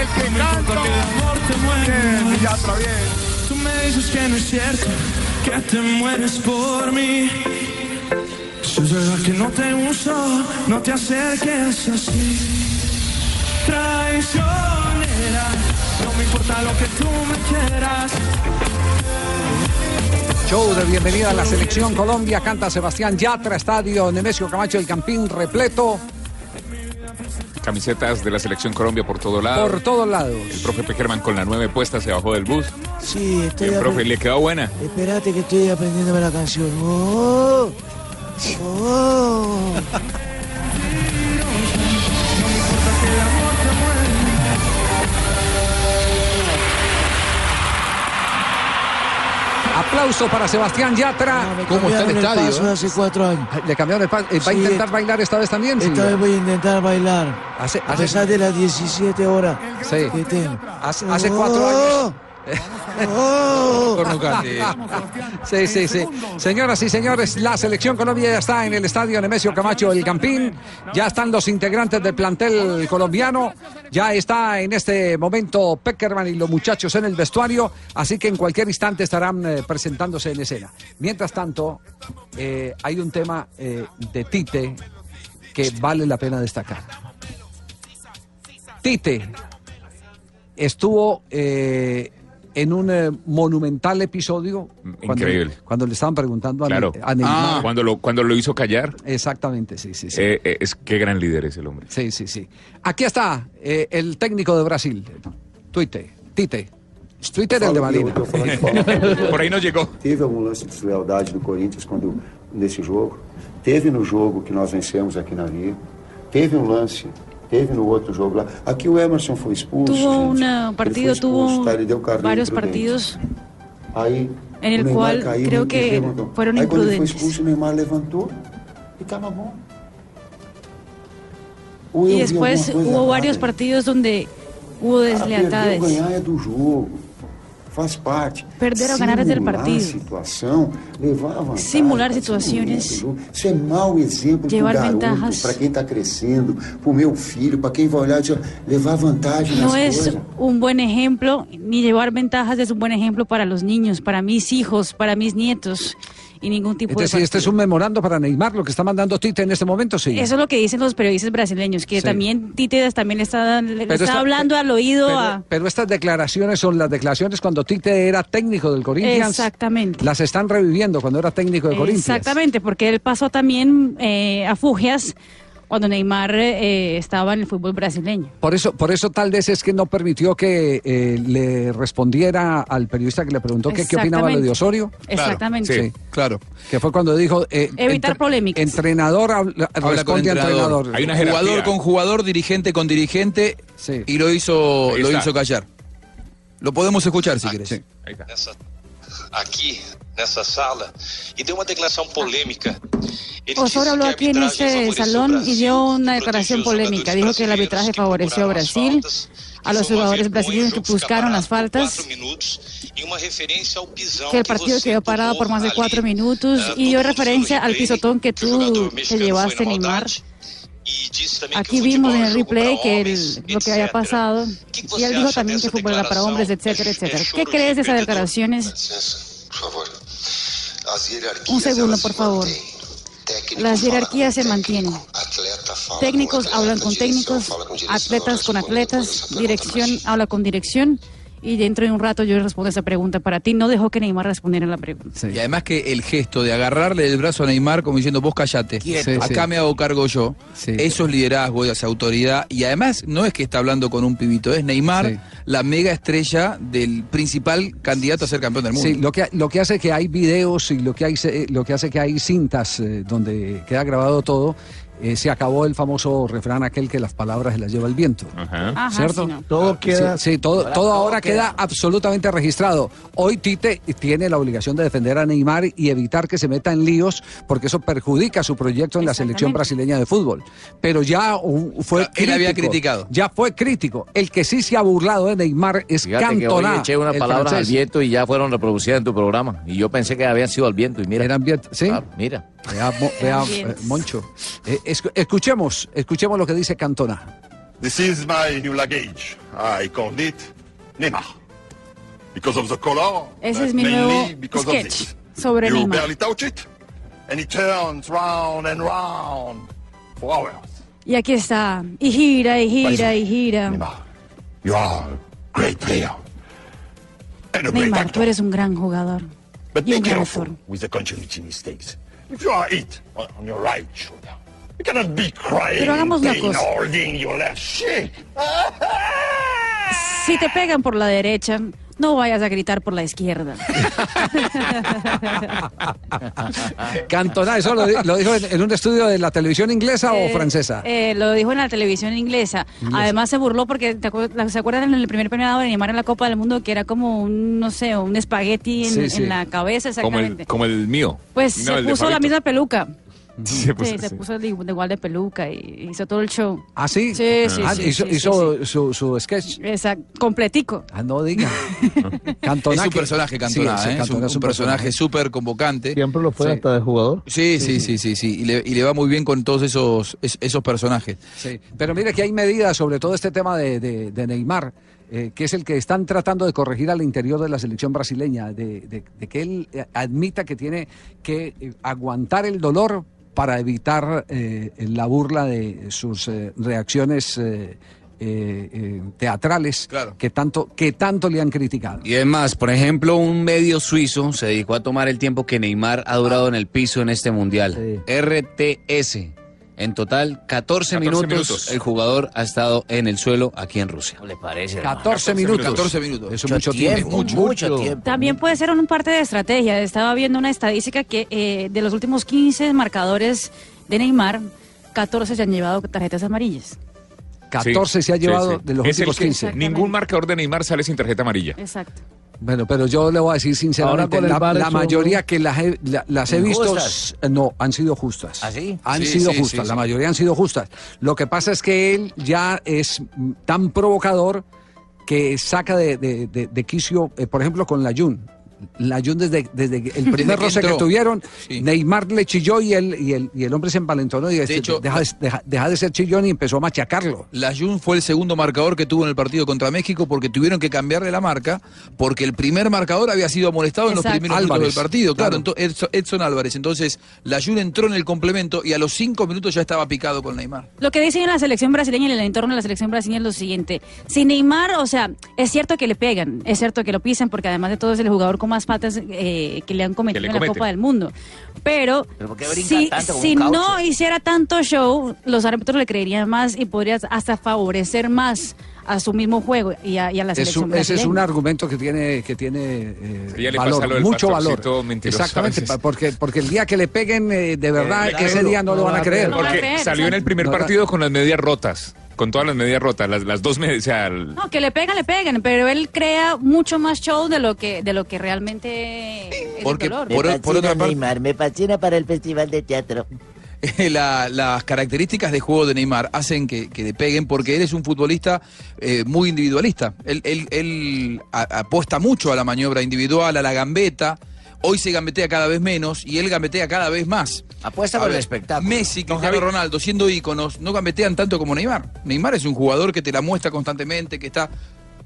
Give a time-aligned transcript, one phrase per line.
[0.00, 0.30] El que te
[1.86, 2.40] Bien.
[2.40, 3.04] Yatra, bien.
[3.48, 4.86] Tú me dices que no es cierto,
[5.44, 7.30] que te mueres por mí.
[8.62, 12.38] Si es verdad que no te uso, no te acerques así.
[13.66, 15.48] Traicionera,
[16.04, 18.12] no me importa lo que tú me quieras.
[20.48, 22.40] Show de bienvenida a la Selección Colombia.
[22.40, 25.98] Canta Sebastián Yatra, Estadio Nemesio Camacho del Campín repleto
[27.60, 29.68] Camisetas de la Selección Colombia por todo lado.
[29.68, 30.36] por todos lados.
[30.50, 32.66] El profe Peckerman con la nueve puesta se bajó del bus.
[33.00, 34.70] Sí, estoy Bien, profe, le quedó buena.
[34.82, 36.70] Espérate que estoy aprendiéndome la canción.
[36.82, 37.70] Oh,
[38.62, 39.72] oh.
[49.90, 51.42] Aplauso para Sebastián Yatra.
[51.56, 53.48] Me cambiaron el paso de hace cuatro años.
[53.66, 54.26] Le cambiaron el paso.
[54.46, 55.82] ¿Va a intentar bailar esta vez también?
[55.82, 57.26] Esta vez voy a intentar bailar.
[57.58, 59.96] Hace- a hace- pesar de las 17 horas Sí.
[60.12, 60.56] que tengo.
[60.82, 62.12] Hace, hace cuatro años.
[63.08, 64.02] Oh.
[65.44, 66.06] Sí, sí, sí.
[66.36, 70.54] Señoras y señores, la selección Colombia ya está en el estadio Nemesio Camacho del Campín.
[70.94, 73.52] Ya están los integrantes del plantel colombiano.
[73.90, 77.72] Ya está en este momento Peckerman y los muchachos en el vestuario.
[77.94, 80.72] Así que en cualquier instante estarán eh, presentándose en escena.
[80.98, 81.80] Mientras tanto,
[82.36, 84.76] eh, hay un tema eh, de Tite
[85.52, 86.82] que vale la pena destacar.
[88.82, 89.30] Tite
[90.60, 92.12] estuvo eh,
[92.54, 94.68] en un eh, monumental episodio.
[94.82, 95.54] cuando- Increíble.
[95.64, 96.92] Cuando, le estaban preguntando a, Claro.
[97.02, 97.62] a Neymar.
[97.62, 98.94] Cuando, lo, cuando lo hizo callar.
[99.04, 100.20] Exactamente, sí, sí, sí.
[100.20, 101.86] eh, eh, es qué gran líder es el hombre.
[101.88, 102.48] Sí, sí, sí.
[102.82, 105.04] Aquí está eh, el técnico de Brasil.
[105.72, 106.10] Tite.
[106.34, 106.68] Tite.
[107.34, 108.14] Twitter el de Marina.
[109.30, 109.86] Por ahí nos llegó.
[110.02, 112.14] Teve algum lance de deslealdade do Corinthians quando
[112.52, 113.18] nesse jogo.
[113.62, 115.74] Teve no jogo que nós vencemos aqui na Via.
[116.30, 117.06] Teve um lance
[117.50, 118.46] Teve no outro jogo lá.
[118.64, 119.92] Aqui o Emerson foi expulso.
[119.92, 121.48] Tuvo un partido, tuvo
[122.48, 122.54] imprudente.
[122.54, 123.18] partidos
[123.92, 124.30] Aí,
[124.62, 126.30] en el cual caiu creo que levantou.
[126.32, 127.10] fueron Aí quando ele foi imprudentes.
[127.16, 128.30] expulso, o Neymar levantou
[129.00, 129.52] e bom.
[131.92, 134.28] Ou Y después coisa hubo errada varios partidos donde
[134.80, 135.26] hubo Ah,
[135.88, 136.88] ganhar é do jogo.
[137.70, 138.44] Faz parte.
[138.58, 139.80] Perder ou ganhar é Simular partido.
[139.80, 141.56] situação, levar a vantagem.
[141.56, 143.16] Simular do jogo.
[143.32, 147.70] Isso é mau exemplo para garoto, para quem está crescendo, para o meu filho, para
[147.70, 150.18] quem vai olhar e levar vantagem es coisas.
[150.38, 154.52] un buen ejemplo, ni llevar ventajas es un buen ejemplo para los niños, para mis
[154.52, 155.96] hijos, para mis nietos
[156.42, 159.18] y ningún tipo Es de este es un memorando para Neymar, lo que está mandando
[159.18, 160.18] Tite en este momento, sí.
[160.18, 162.02] Eso es lo que dicen los periodistas brasileños, que Sí.
[162.02, 165.42] también Tite también le está, le está esta- hablando al oído Pero, a...
[165.48, 169.30] pero estas declaraciones son las declaraciones cuando Tite era técnico del Corinthians.
[169.30, 170.04] Exactamente.
[170.04, 172.08] Las están reviviendo cuando era técnico de Corinthians.
[172.08, 175.14] Exactamente, porque él pasó también eh, a Fugias
[175.70, 178.28] cuando Neymar eh, estaba en el fútbol brasileño.
[178.40, 182.88] Por eso, por eso tal vez es que no permitió que eh, le respondiera al
[182.88, 184.50] periodista que le preguntó que qué opinaba lo de.
[184.50, 184.90] Osorio.
[185.06, 185.72] Exactamente.
[185.84, 186.40] Sí, claro.
[186.68, 188.60] Que fue cuando dijo eh, Evitar polémicas.
[188.60, 190.86] Entrenador habla- Habla responde a entrenador.
[190.88, 191.28] entrenador.
[191.28, 193.56] jugador con jugador, dirigente con dirigente
[194.06, 195.20] y lo hizo, Ahí lo está.
[195.20, 195.66] hizo callar.
[196.58, 197.80] Lo podemos escuchar si querés.
[198.28, 198.50] nessa,
[199.30, 199.80] aqui
[200.18, 200.92] nessa sala
[201.38, 202.76] e deu uma declaração polêmica.
[203.56, 207.14] Osorio habló aquí en este salón y dio una declaración polémica.
[207.14, 209.00] Dijo que el arbitraje favoreció a Brasil,
[209.64, 212.16] a los jugadores brasileños que buscaron las faltas, e
[214.30, 218.20] que el partido quedó parado por más de cuatro minutos y dio referencia al pisotón
[218.20, 220.06] que tú te llevaste, Neymar.
[221.54, 224.46] Aquí vimos en el replay que el- lo que había pasado
[224.98, 227.22] y él dijo también que fútbol era para hombres, etcétera, etcétera.
[227.34, 228.66] ¿Qué crees de esas declaraciones?
[231.48, 232.46] Un segundo, por favor.
[233.58, 234.92] Las jerarquías se mantienen.
[236.00, 237.50] Técnicos hablan con técnicos,
[237.88, 241.00] atletas con atletas, dirección habla con dirección
[241.42, 243.54] y dentro de un rato yo respondo esa pregunta para ti.
[243.54, 245.28] No dejó que Neymar respondiera la pregunta.
[245.28, 248.76] Y además que el gesto de agarrarle el brazo a Neymar como diciendo vos callate,
[249.20, 249.48] acá Sí.
[249.48, 250.34] me hago cargo yo,
[250.66, 254.52] eso es liderazgo, esa autoridad y además no es que está hablando con un pibito,
[254.54, 255.16] es Neymar, Sí.
[255.46, 258.88] la mega estrella del principal candidato a ser campeón del mundo.
[258.88, 261.64] Sí, lo que, lo que hace que hay videos y lo que, hay, se- lo
[261.64, 264.56] que hace que hay cintas eh, donde queda grabado todo,
[265.02, 268.26] eh, se acabó el famoso refrán aquel que las palabras se las lleva el viento.
[268.36, 269.22] Ajá, ¿Cierto?
[269.26, 269.42] sí, no.
[269.42, 271.54] Todo queda- Sí, sí, todo, Ahora todo todo ahora queda, queda.
[271.58, 272.90] absolutamente registrado.
[273.14, 276.84] Hoy Tite tiene la obligación de defender a Neymar y evitar que se meta en
[276.84, 280.42] líos porque eso perjudica su proyecto en la selección brasileña de fútbol.
[280.80, 283.06] Pero ya uh, fue él había crítico, criticado.
[283.10, 284.06] Ya fue crítico.
[284.14, 286.76] El que sí se ha burlado de Neymar es Fíjate que hoy Cantona.
[286.80, 289.62] eché unas palabras al viento y ya fueron reproducidas en tu programa.
[289.66, 291.24] Y yo pensé que habían sido al viento y mira.
[291.24, 291.88] Eran viento, ¿sí?
[291.90, 292.48] Ah, mira.
[292.70, 294.22] Vea, Mo- vea, eh, Moncho.
[294.66, 297.20] Eh, escuchemos, escuchemos lo que dice Cantona.
[297.80, 299.36] This is my new luggage.
[299.56, 300.34] I called it
[300.98, 301.24] Neymar.
[302.34, 303.26] Because of the color.
[303.40, 305.16] Ese es mi mainly nuevo because of sketch this.
[305.34, 305.90] sobre you Neymar.
[305.90, 306.66] barely touch it,
[307.28, 309.68] and it turns round and round
[310.16, 310.54] for hours.
[311.06, 311.82] Y aquí está.
[311.98, 313.72] Y gira, y gira, y gira.
[314.62, 315.18] You are a
[315.58, 316.10] great player.
[317.54, 318.12] And a great Neymar, actor.
[318.12, 319.22] tú eres un gran jugador.
[319.72, 321.96] But y be careful with the continuity mistakes.
[322.30, 324.28] If you are hit on your right shoulder,
[324.80, 326.58] you cannot be crying Pero hagamos una cosa.
[330.26, 331.58] Si te pegan por la derecha,
[331.98, 333.54] no vayas a gritar por la izquierda.
[337.08, 340.16] Cantona, ¿eso lo, di- lo dijo en, en un estudio de la televisión inglesa o
[340.16, 340.82] Eh, francesa?
[340.84, 342.66] eh, lo dijo en la televisión inglesa.
[342.92, 345.96] Además se burló porque ¿te acuer- ¿se acuerdan en el primer premio de Neymar en
[345.96, 349.22] la Copa del Mundo que era como un no sé, un espagueti en, Sí, sí.
[349.22, 350.42] en la cabeza Como exactamente?
[350.42, 351.18] el, como el mío.
[351.34, 352.86] Pues No, se puso la misma peluca.
[353.44, 354.14] Se puso- sí, se sí.
[354.14, 356.62] puso de, de igual de peluca y hizo todo el show.
[356.74, 357.14] ¿Ah, sí?
[357.14, 359.58] Sí, sí, Ah, sí, hizo sí, sí, hizo Su, su sketch.
[359.62, 360.84] Exacto, completico.
[360.92, 361.48] Ah, no diga.
[362.40, 362.76] Cantona.
[362.82, 363.96] es un que- personaje Cantona, ¿eh?
[363.98, 365.94] Cantona es un, un personaje súper convocante.
[365.94, 366.52] Siempre lo fue Sí.
[366.52, 367.22] hasta de jugador.
[367.26, 368.40] Sí, sí, sí, sí, sí.
[368.40, 371.16] Y, le, y le va muy bien con todos esos, es- esos personajes.
[371.36, 374.72] Sí, pero mire que hay medidas sobre todo este tema de, de- de Neymar,
[375.12, 378.52] eh, que es el que están tratando de corregir al interior de la selección brasileña,
[378.52, 380.86] de, de- de que él eh, admita que tiene
[381.22, 383.04] que eh, aguantar el dolor
[383.40, 387.78] para evitar eh, la burla de sus eh, reacciones eh,
[389.16, 389.88] teatrales
[390.18, 392.00] que tanto que tanto le han criticado.
[392.04, 395.58] Y es más, por ejemplo, un medio suizo se dedicó a tomar el tiempo que
[395.58, 398.02] Neymar ha durado en el piso en este mundial.
[398.06, 399.39] RTS.
[399.80, 401.70] En total, 14, 14 minutos, minutos.
[401.70, 404.20] el jugador ha estado en el suelo aquí en Rusia.
[404.26, 404.80] le parece?
[404.80, 405.66] 14 minutos.
[405.66, 406.32] 14 minutos.
[406.34, 407.24] Eso es mucho tiempo.
[407.24, 408.02] mucho tiempo.
[408.04, 409.80] También puede ser una parte de estrategia.
[409.80, 413.52] Estaba viendo una estadística que eh, de los últimos 15 marcadores
[413.88, 414.40] de Neymar,
[414.92, 416.78] 14 se han llevado tarjetas amarillas.
[417.48, 419.54] 14 se ha llevado de los Es últimos que 15.
[419.54, 421.54] Ningún marcador de Neymar sale sin tarjeta amarilla.
[421.56, 422.02] Exacto.
[422.40, 425.58] Bueno, pero yo le voy a decir sinceramente, la, VAR la eso- mayoría que las
[425.58, 426.74] he, la- las he visto,
[427.28, 428.42] no, han sido justas.
[428.42, 428.78] ¿Ah, sí?
[428.84, 430.68] Han Sí, sido sí, justas, sí, la mayoría han sido justas.
[431.00, 433.02] Lo que pasa es que él ya es
[433.44, 434.44] tan provocador
[435.06, 438.24] que saca de, de- de- de quicio, eh, por ejemplo, con la Jun.
[438.78, 441.60] La Jun desde, desde el primer que roce que tuvieron, Sí.
[441.62, 445.00] Neymar le chilló y el, y el, y el hombre se envalentonó y hecho, deja,
[445.00, 447.26] de, deja- deja de ser chillón y empezó a machacarlo.
[447.32, 450.58] La Jun fue el segundo marcador que tuvo en el partido contra México porque tuvieron
[450.60, 451.60] que cambiarle la marca
[451.96, 455.14] porque el primer marcador había sido amonestado en los primeros Álvarez, minutos del partido.
[455.14, 456.56] Claro, Edson, Edson Álvarez.
[456.56, 460.22] Entonces, la Jun entró en el complemento y a los cinco minutos ya estaba picado
[460.22, 460.68] con Neymar.
[460.80, 463.18] Lo que dicen en la selección brasileña y en el entorno de la selección brasileña
[463.18, 463.80] es lo siguiente.
[464.06, 467.48] Si Neymar, o sea, es cierto que le pegan, es cierto que lo pisan, porque
[467.48, 470.26] además de todo es el jugador con más patas eh, que le han cometido le
[470.28, 470.54] en la cometen.
[470.54, 471.10] Copa del Mundo.
[471.62, 476.28] Pero, ¿Pero por qué brinca si, si no hiciera tanto show, los árbitros le creerían
[476.28, 480.32] más y podrías hasta favorecer más a su mismo juego y a, y a la
[480.32, 484.60] Es selección un- ese es un argumento que tiene que tiene eh, valor, mucho valor.
[485.04, 488.62] Exactamente, porque porque el día que le peguen eh, de verdad Eh, que ese día
[488.62, 489.28] no, lo van a creer.
[489.28, 491.94] No van a Porque creer, salió en el primer No, partido con las medias rotas.
[492.20, 493.78] Con todas las medias rotas, las, las dos medias.
[493.78, 497.28] O sea, el- No, que le pegan, le pegan, pero él crea mucho más show
[497.28, 500.08] de lo que de lo que realmente es Porque el dolor.
[500.08, 503.06] por, me por otra fascina parte, Neymar, me fascina para el festival de teatro.
[503.78, 507.72] la- las características de juego de Neymar hacen que, que le peguen porque él es
[507.72, 508.42] un futbolista
[508.80, 509.94] eh, muy individualista.
[510.04, 514.18] Él, él- él a- apuesta mucho a la maniobra individual, a la gambeta.
[514.62, 517.44] Hoy se gambetea cada vez menos y él gambetea cada vez más.
[517.62, 518.68] Apuesta A por ver, el espectáculo.
[518.68, 522.02] Messi, Cristiano Ronaldo, siendo íconos, no gambetean tanto como Neymar.
[522.04, 524.50] Neymar es un jugador que te la muestra constantemente, que está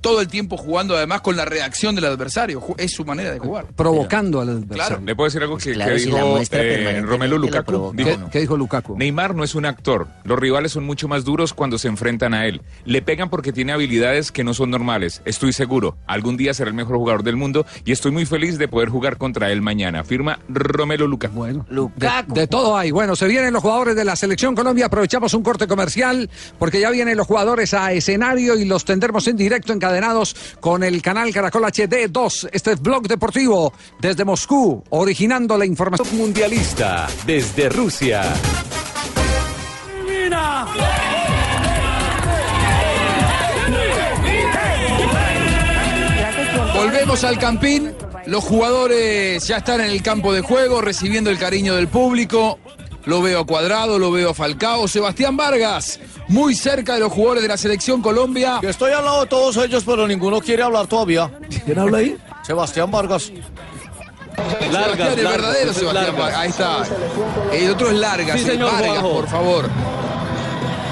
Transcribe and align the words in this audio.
todo 0.05 0.21
el 0.21 0.29
tiempo 0.29 0.59
jugando 0.59 0.95
además 0.95 1.23
con 1.23 1.35
la 1.35 1.47
reacción 1.47 1.95
del 1.95 2.05
adversario. 2.05 2.63
Es 2.77 2.93
su 2.93 3.07
manera 3.07 3.33
de 3.33 3.39
jugar. 3.39 3.65
provocando 3.75 4.43
al 4.43 4.51
adversario. 4.51 4.75
Claro. 4.75 5.03
le 5.03 5.17
puedo 5.17 5.29
decir 5.29 5.43
algo 5.43 5.57
que, 5.57 5.73
claro, 5.73 5.95
que 5.95 5.99
si 5.99 6.07
dijo 6.07 6.39
eh, 6.53 7.01
Romelu 7.01 7.39
Lukaku. 7.39 7.93
Dijo, 7.95 8.11
¿Qué, 8.11 8.19
qué 8.31 8.41
dijo 8.41 8.57
Lukaku? 8.59 8.99
Neymar 8.99 9.35
no 9.35 9.45
es 9.45 9.55
un 9.55 9.65
actor. 9.65 10.07
Los 10.25 10.39
rivales 10.39 10.73
son 10.73 10.85
mucho 10.85 11.09
más 11.09 11.25
duros 11.25 11.55
cuando 11.55 11.79
se 11.79 11.89
enfrentan 11.89 12.35
a 12.35 12.47
él. 12.47 12.61
Le 12.85 13.01
pegan 13.01 13.31
porque 13.31 13.51
tiene 13.51 13.73
habilidades 13.73 14.31
que 14.31 14.45
no 14.45 14.53
son 14.53 14.71
normales. 14.71 15.23
Estoy 15.25 15.55
seguro. 15.55 15.97
Algún 16.07 16.37
día 16.37 16.53
será 16.53 16.69
el 16.69 16.75
mejor 16.75 16.97
jugador 16.97 17.23
del 17.23 17.37
mundo 17.37 17.65
y 17.87 17.93
estoy 17.93 18.13
muy 18.13 18.27
feliz 18.27 18.59
de 18.59 18.69
poder 18.69 18.91
jugar 18.91 19.17
contra 19.17 19.51
él 19.51 19.63
mañana. 19.63 20.05
Firma 20.05 20.39
Romelu 20.51 21.09
Lukaku. 21.09 21.35
Bueno, 21.35 21.65
de, 21.67 21.75
Lukaku. 21.75 22.35
de 22.35 22.47
todo 22.47 22.77
hay. 22.77 22.91
Bueno, 22.91 23.17
se 23.17 23.27
vienen 23.27 23.55
los 23.55 23.63
jugadores 23.63 23.97
de 23.97 24.05
la 24.05 24.17
selección 24.17 24.55
Colombia. 24.55 24.87
Aprovechamos 24.87 25.33
un 25.33 25.43
corte 25.43 25.67
comercial 25.67 26.29
porque 26.59 26.79
ya 26.79 26.91
vienen 26.91 27.17
los 27.17 27.27
jugadores 27.27 27.73
a 27.73 27.93
escenario 27.93 28.55
y 28.57 28.67
los 28.67 28.85
tendremos 28.85 29.27
en 29.29 29.39
directo 29.39 29.73
encadenados 29.95 30.35
con 30.61 30.83
el 30.83 31.01
canal 31.01 31.33
Caracol 31.33 31.65
HD 31.65 32.09
2. 32.11 32.49
Este 32.53 32.73
es 32.73 32.83
Blog 32.83 33.07
Deportivo 33.07 33.73
desde 34.01 34.25
Moscú, 34.25 34.83
originando 34.91 35.57
la 35.57 35.67
información. 35.67 36.09
Mundialista 36.17 37.07
desde 37.25 37.69
Rusia. 37.69 38.23
Volvemos 46.75 47.25
al 47.25 47.39
Campín. 47.39 47.93
Los 48.27 48.43
jugadores 48.43 49.47
ya 49.47 49.59
están 49.59 49.81
en 49.81 49.91
el 49.91 50.03
campo 50.03 50.33
de 50.33 50.41
juego, 50.41 50.81
recibiendo 50.81 51.31
el 51.31 51.39
cariño 51.39 51.77
del 51.77 51.89
público. 51.89 52.59
Lo 53.07 53.21
veo 53.21 53.41
a 53.41 53.47
Cuadrado, 53.47 53.99
lo 53.99 54.11
veo 54.11 54.31
a 54.31 54.35
Falcao, 54.35 54.89
Sebastián 54.89 55.37
Vargas, 55.37 56.01
muy 56.29 56.55
cerca 56.55 56.95
de 56.95 57.01
los 57.01 57.13
jugadores 57.13 57.43
de 57.43 57.49
la 57.49 57.57
selección 57.59 58.01
Colombia. 58.01 58.61
Yo 58.63 58.71
estoy 58.71 58.93
al 58.93 59.05
lado 59.05 59.21
de 59.23 59.27
todos 59.27 59.57
ellos, 59.59 59.83
pero 59.85 60.07
ninguno 60.09 60.41
quiere 60.41 60.63
hablar 60.63 60.87
todavía. 60.87 61.31
¿Quién 61.65 61.79
habla 61.79 61.99
ahí? 61.99 62.17
Sebastián 62.43 62.91
Vargas. 62.91 63.31
Sebastián, 64.61 65.19
el 65.19 65.27
verdadero 65.27 65.73
Sebastián 65.73 66.17
Vargas. 66.17 66.39
Ahí 66.39 66.49
está. 66.49 66.83
El 67.53 67.71
otro 67.71 67.91
es 67.91 67.95
Largas, 67.99 68.41
Sí, 68.41 68.47
señor 68.47 68.73
Vargas, 68.73 68.89
Juanjo. 68.91 69.13
por 69.13 69.29
favor. 69.29 69.69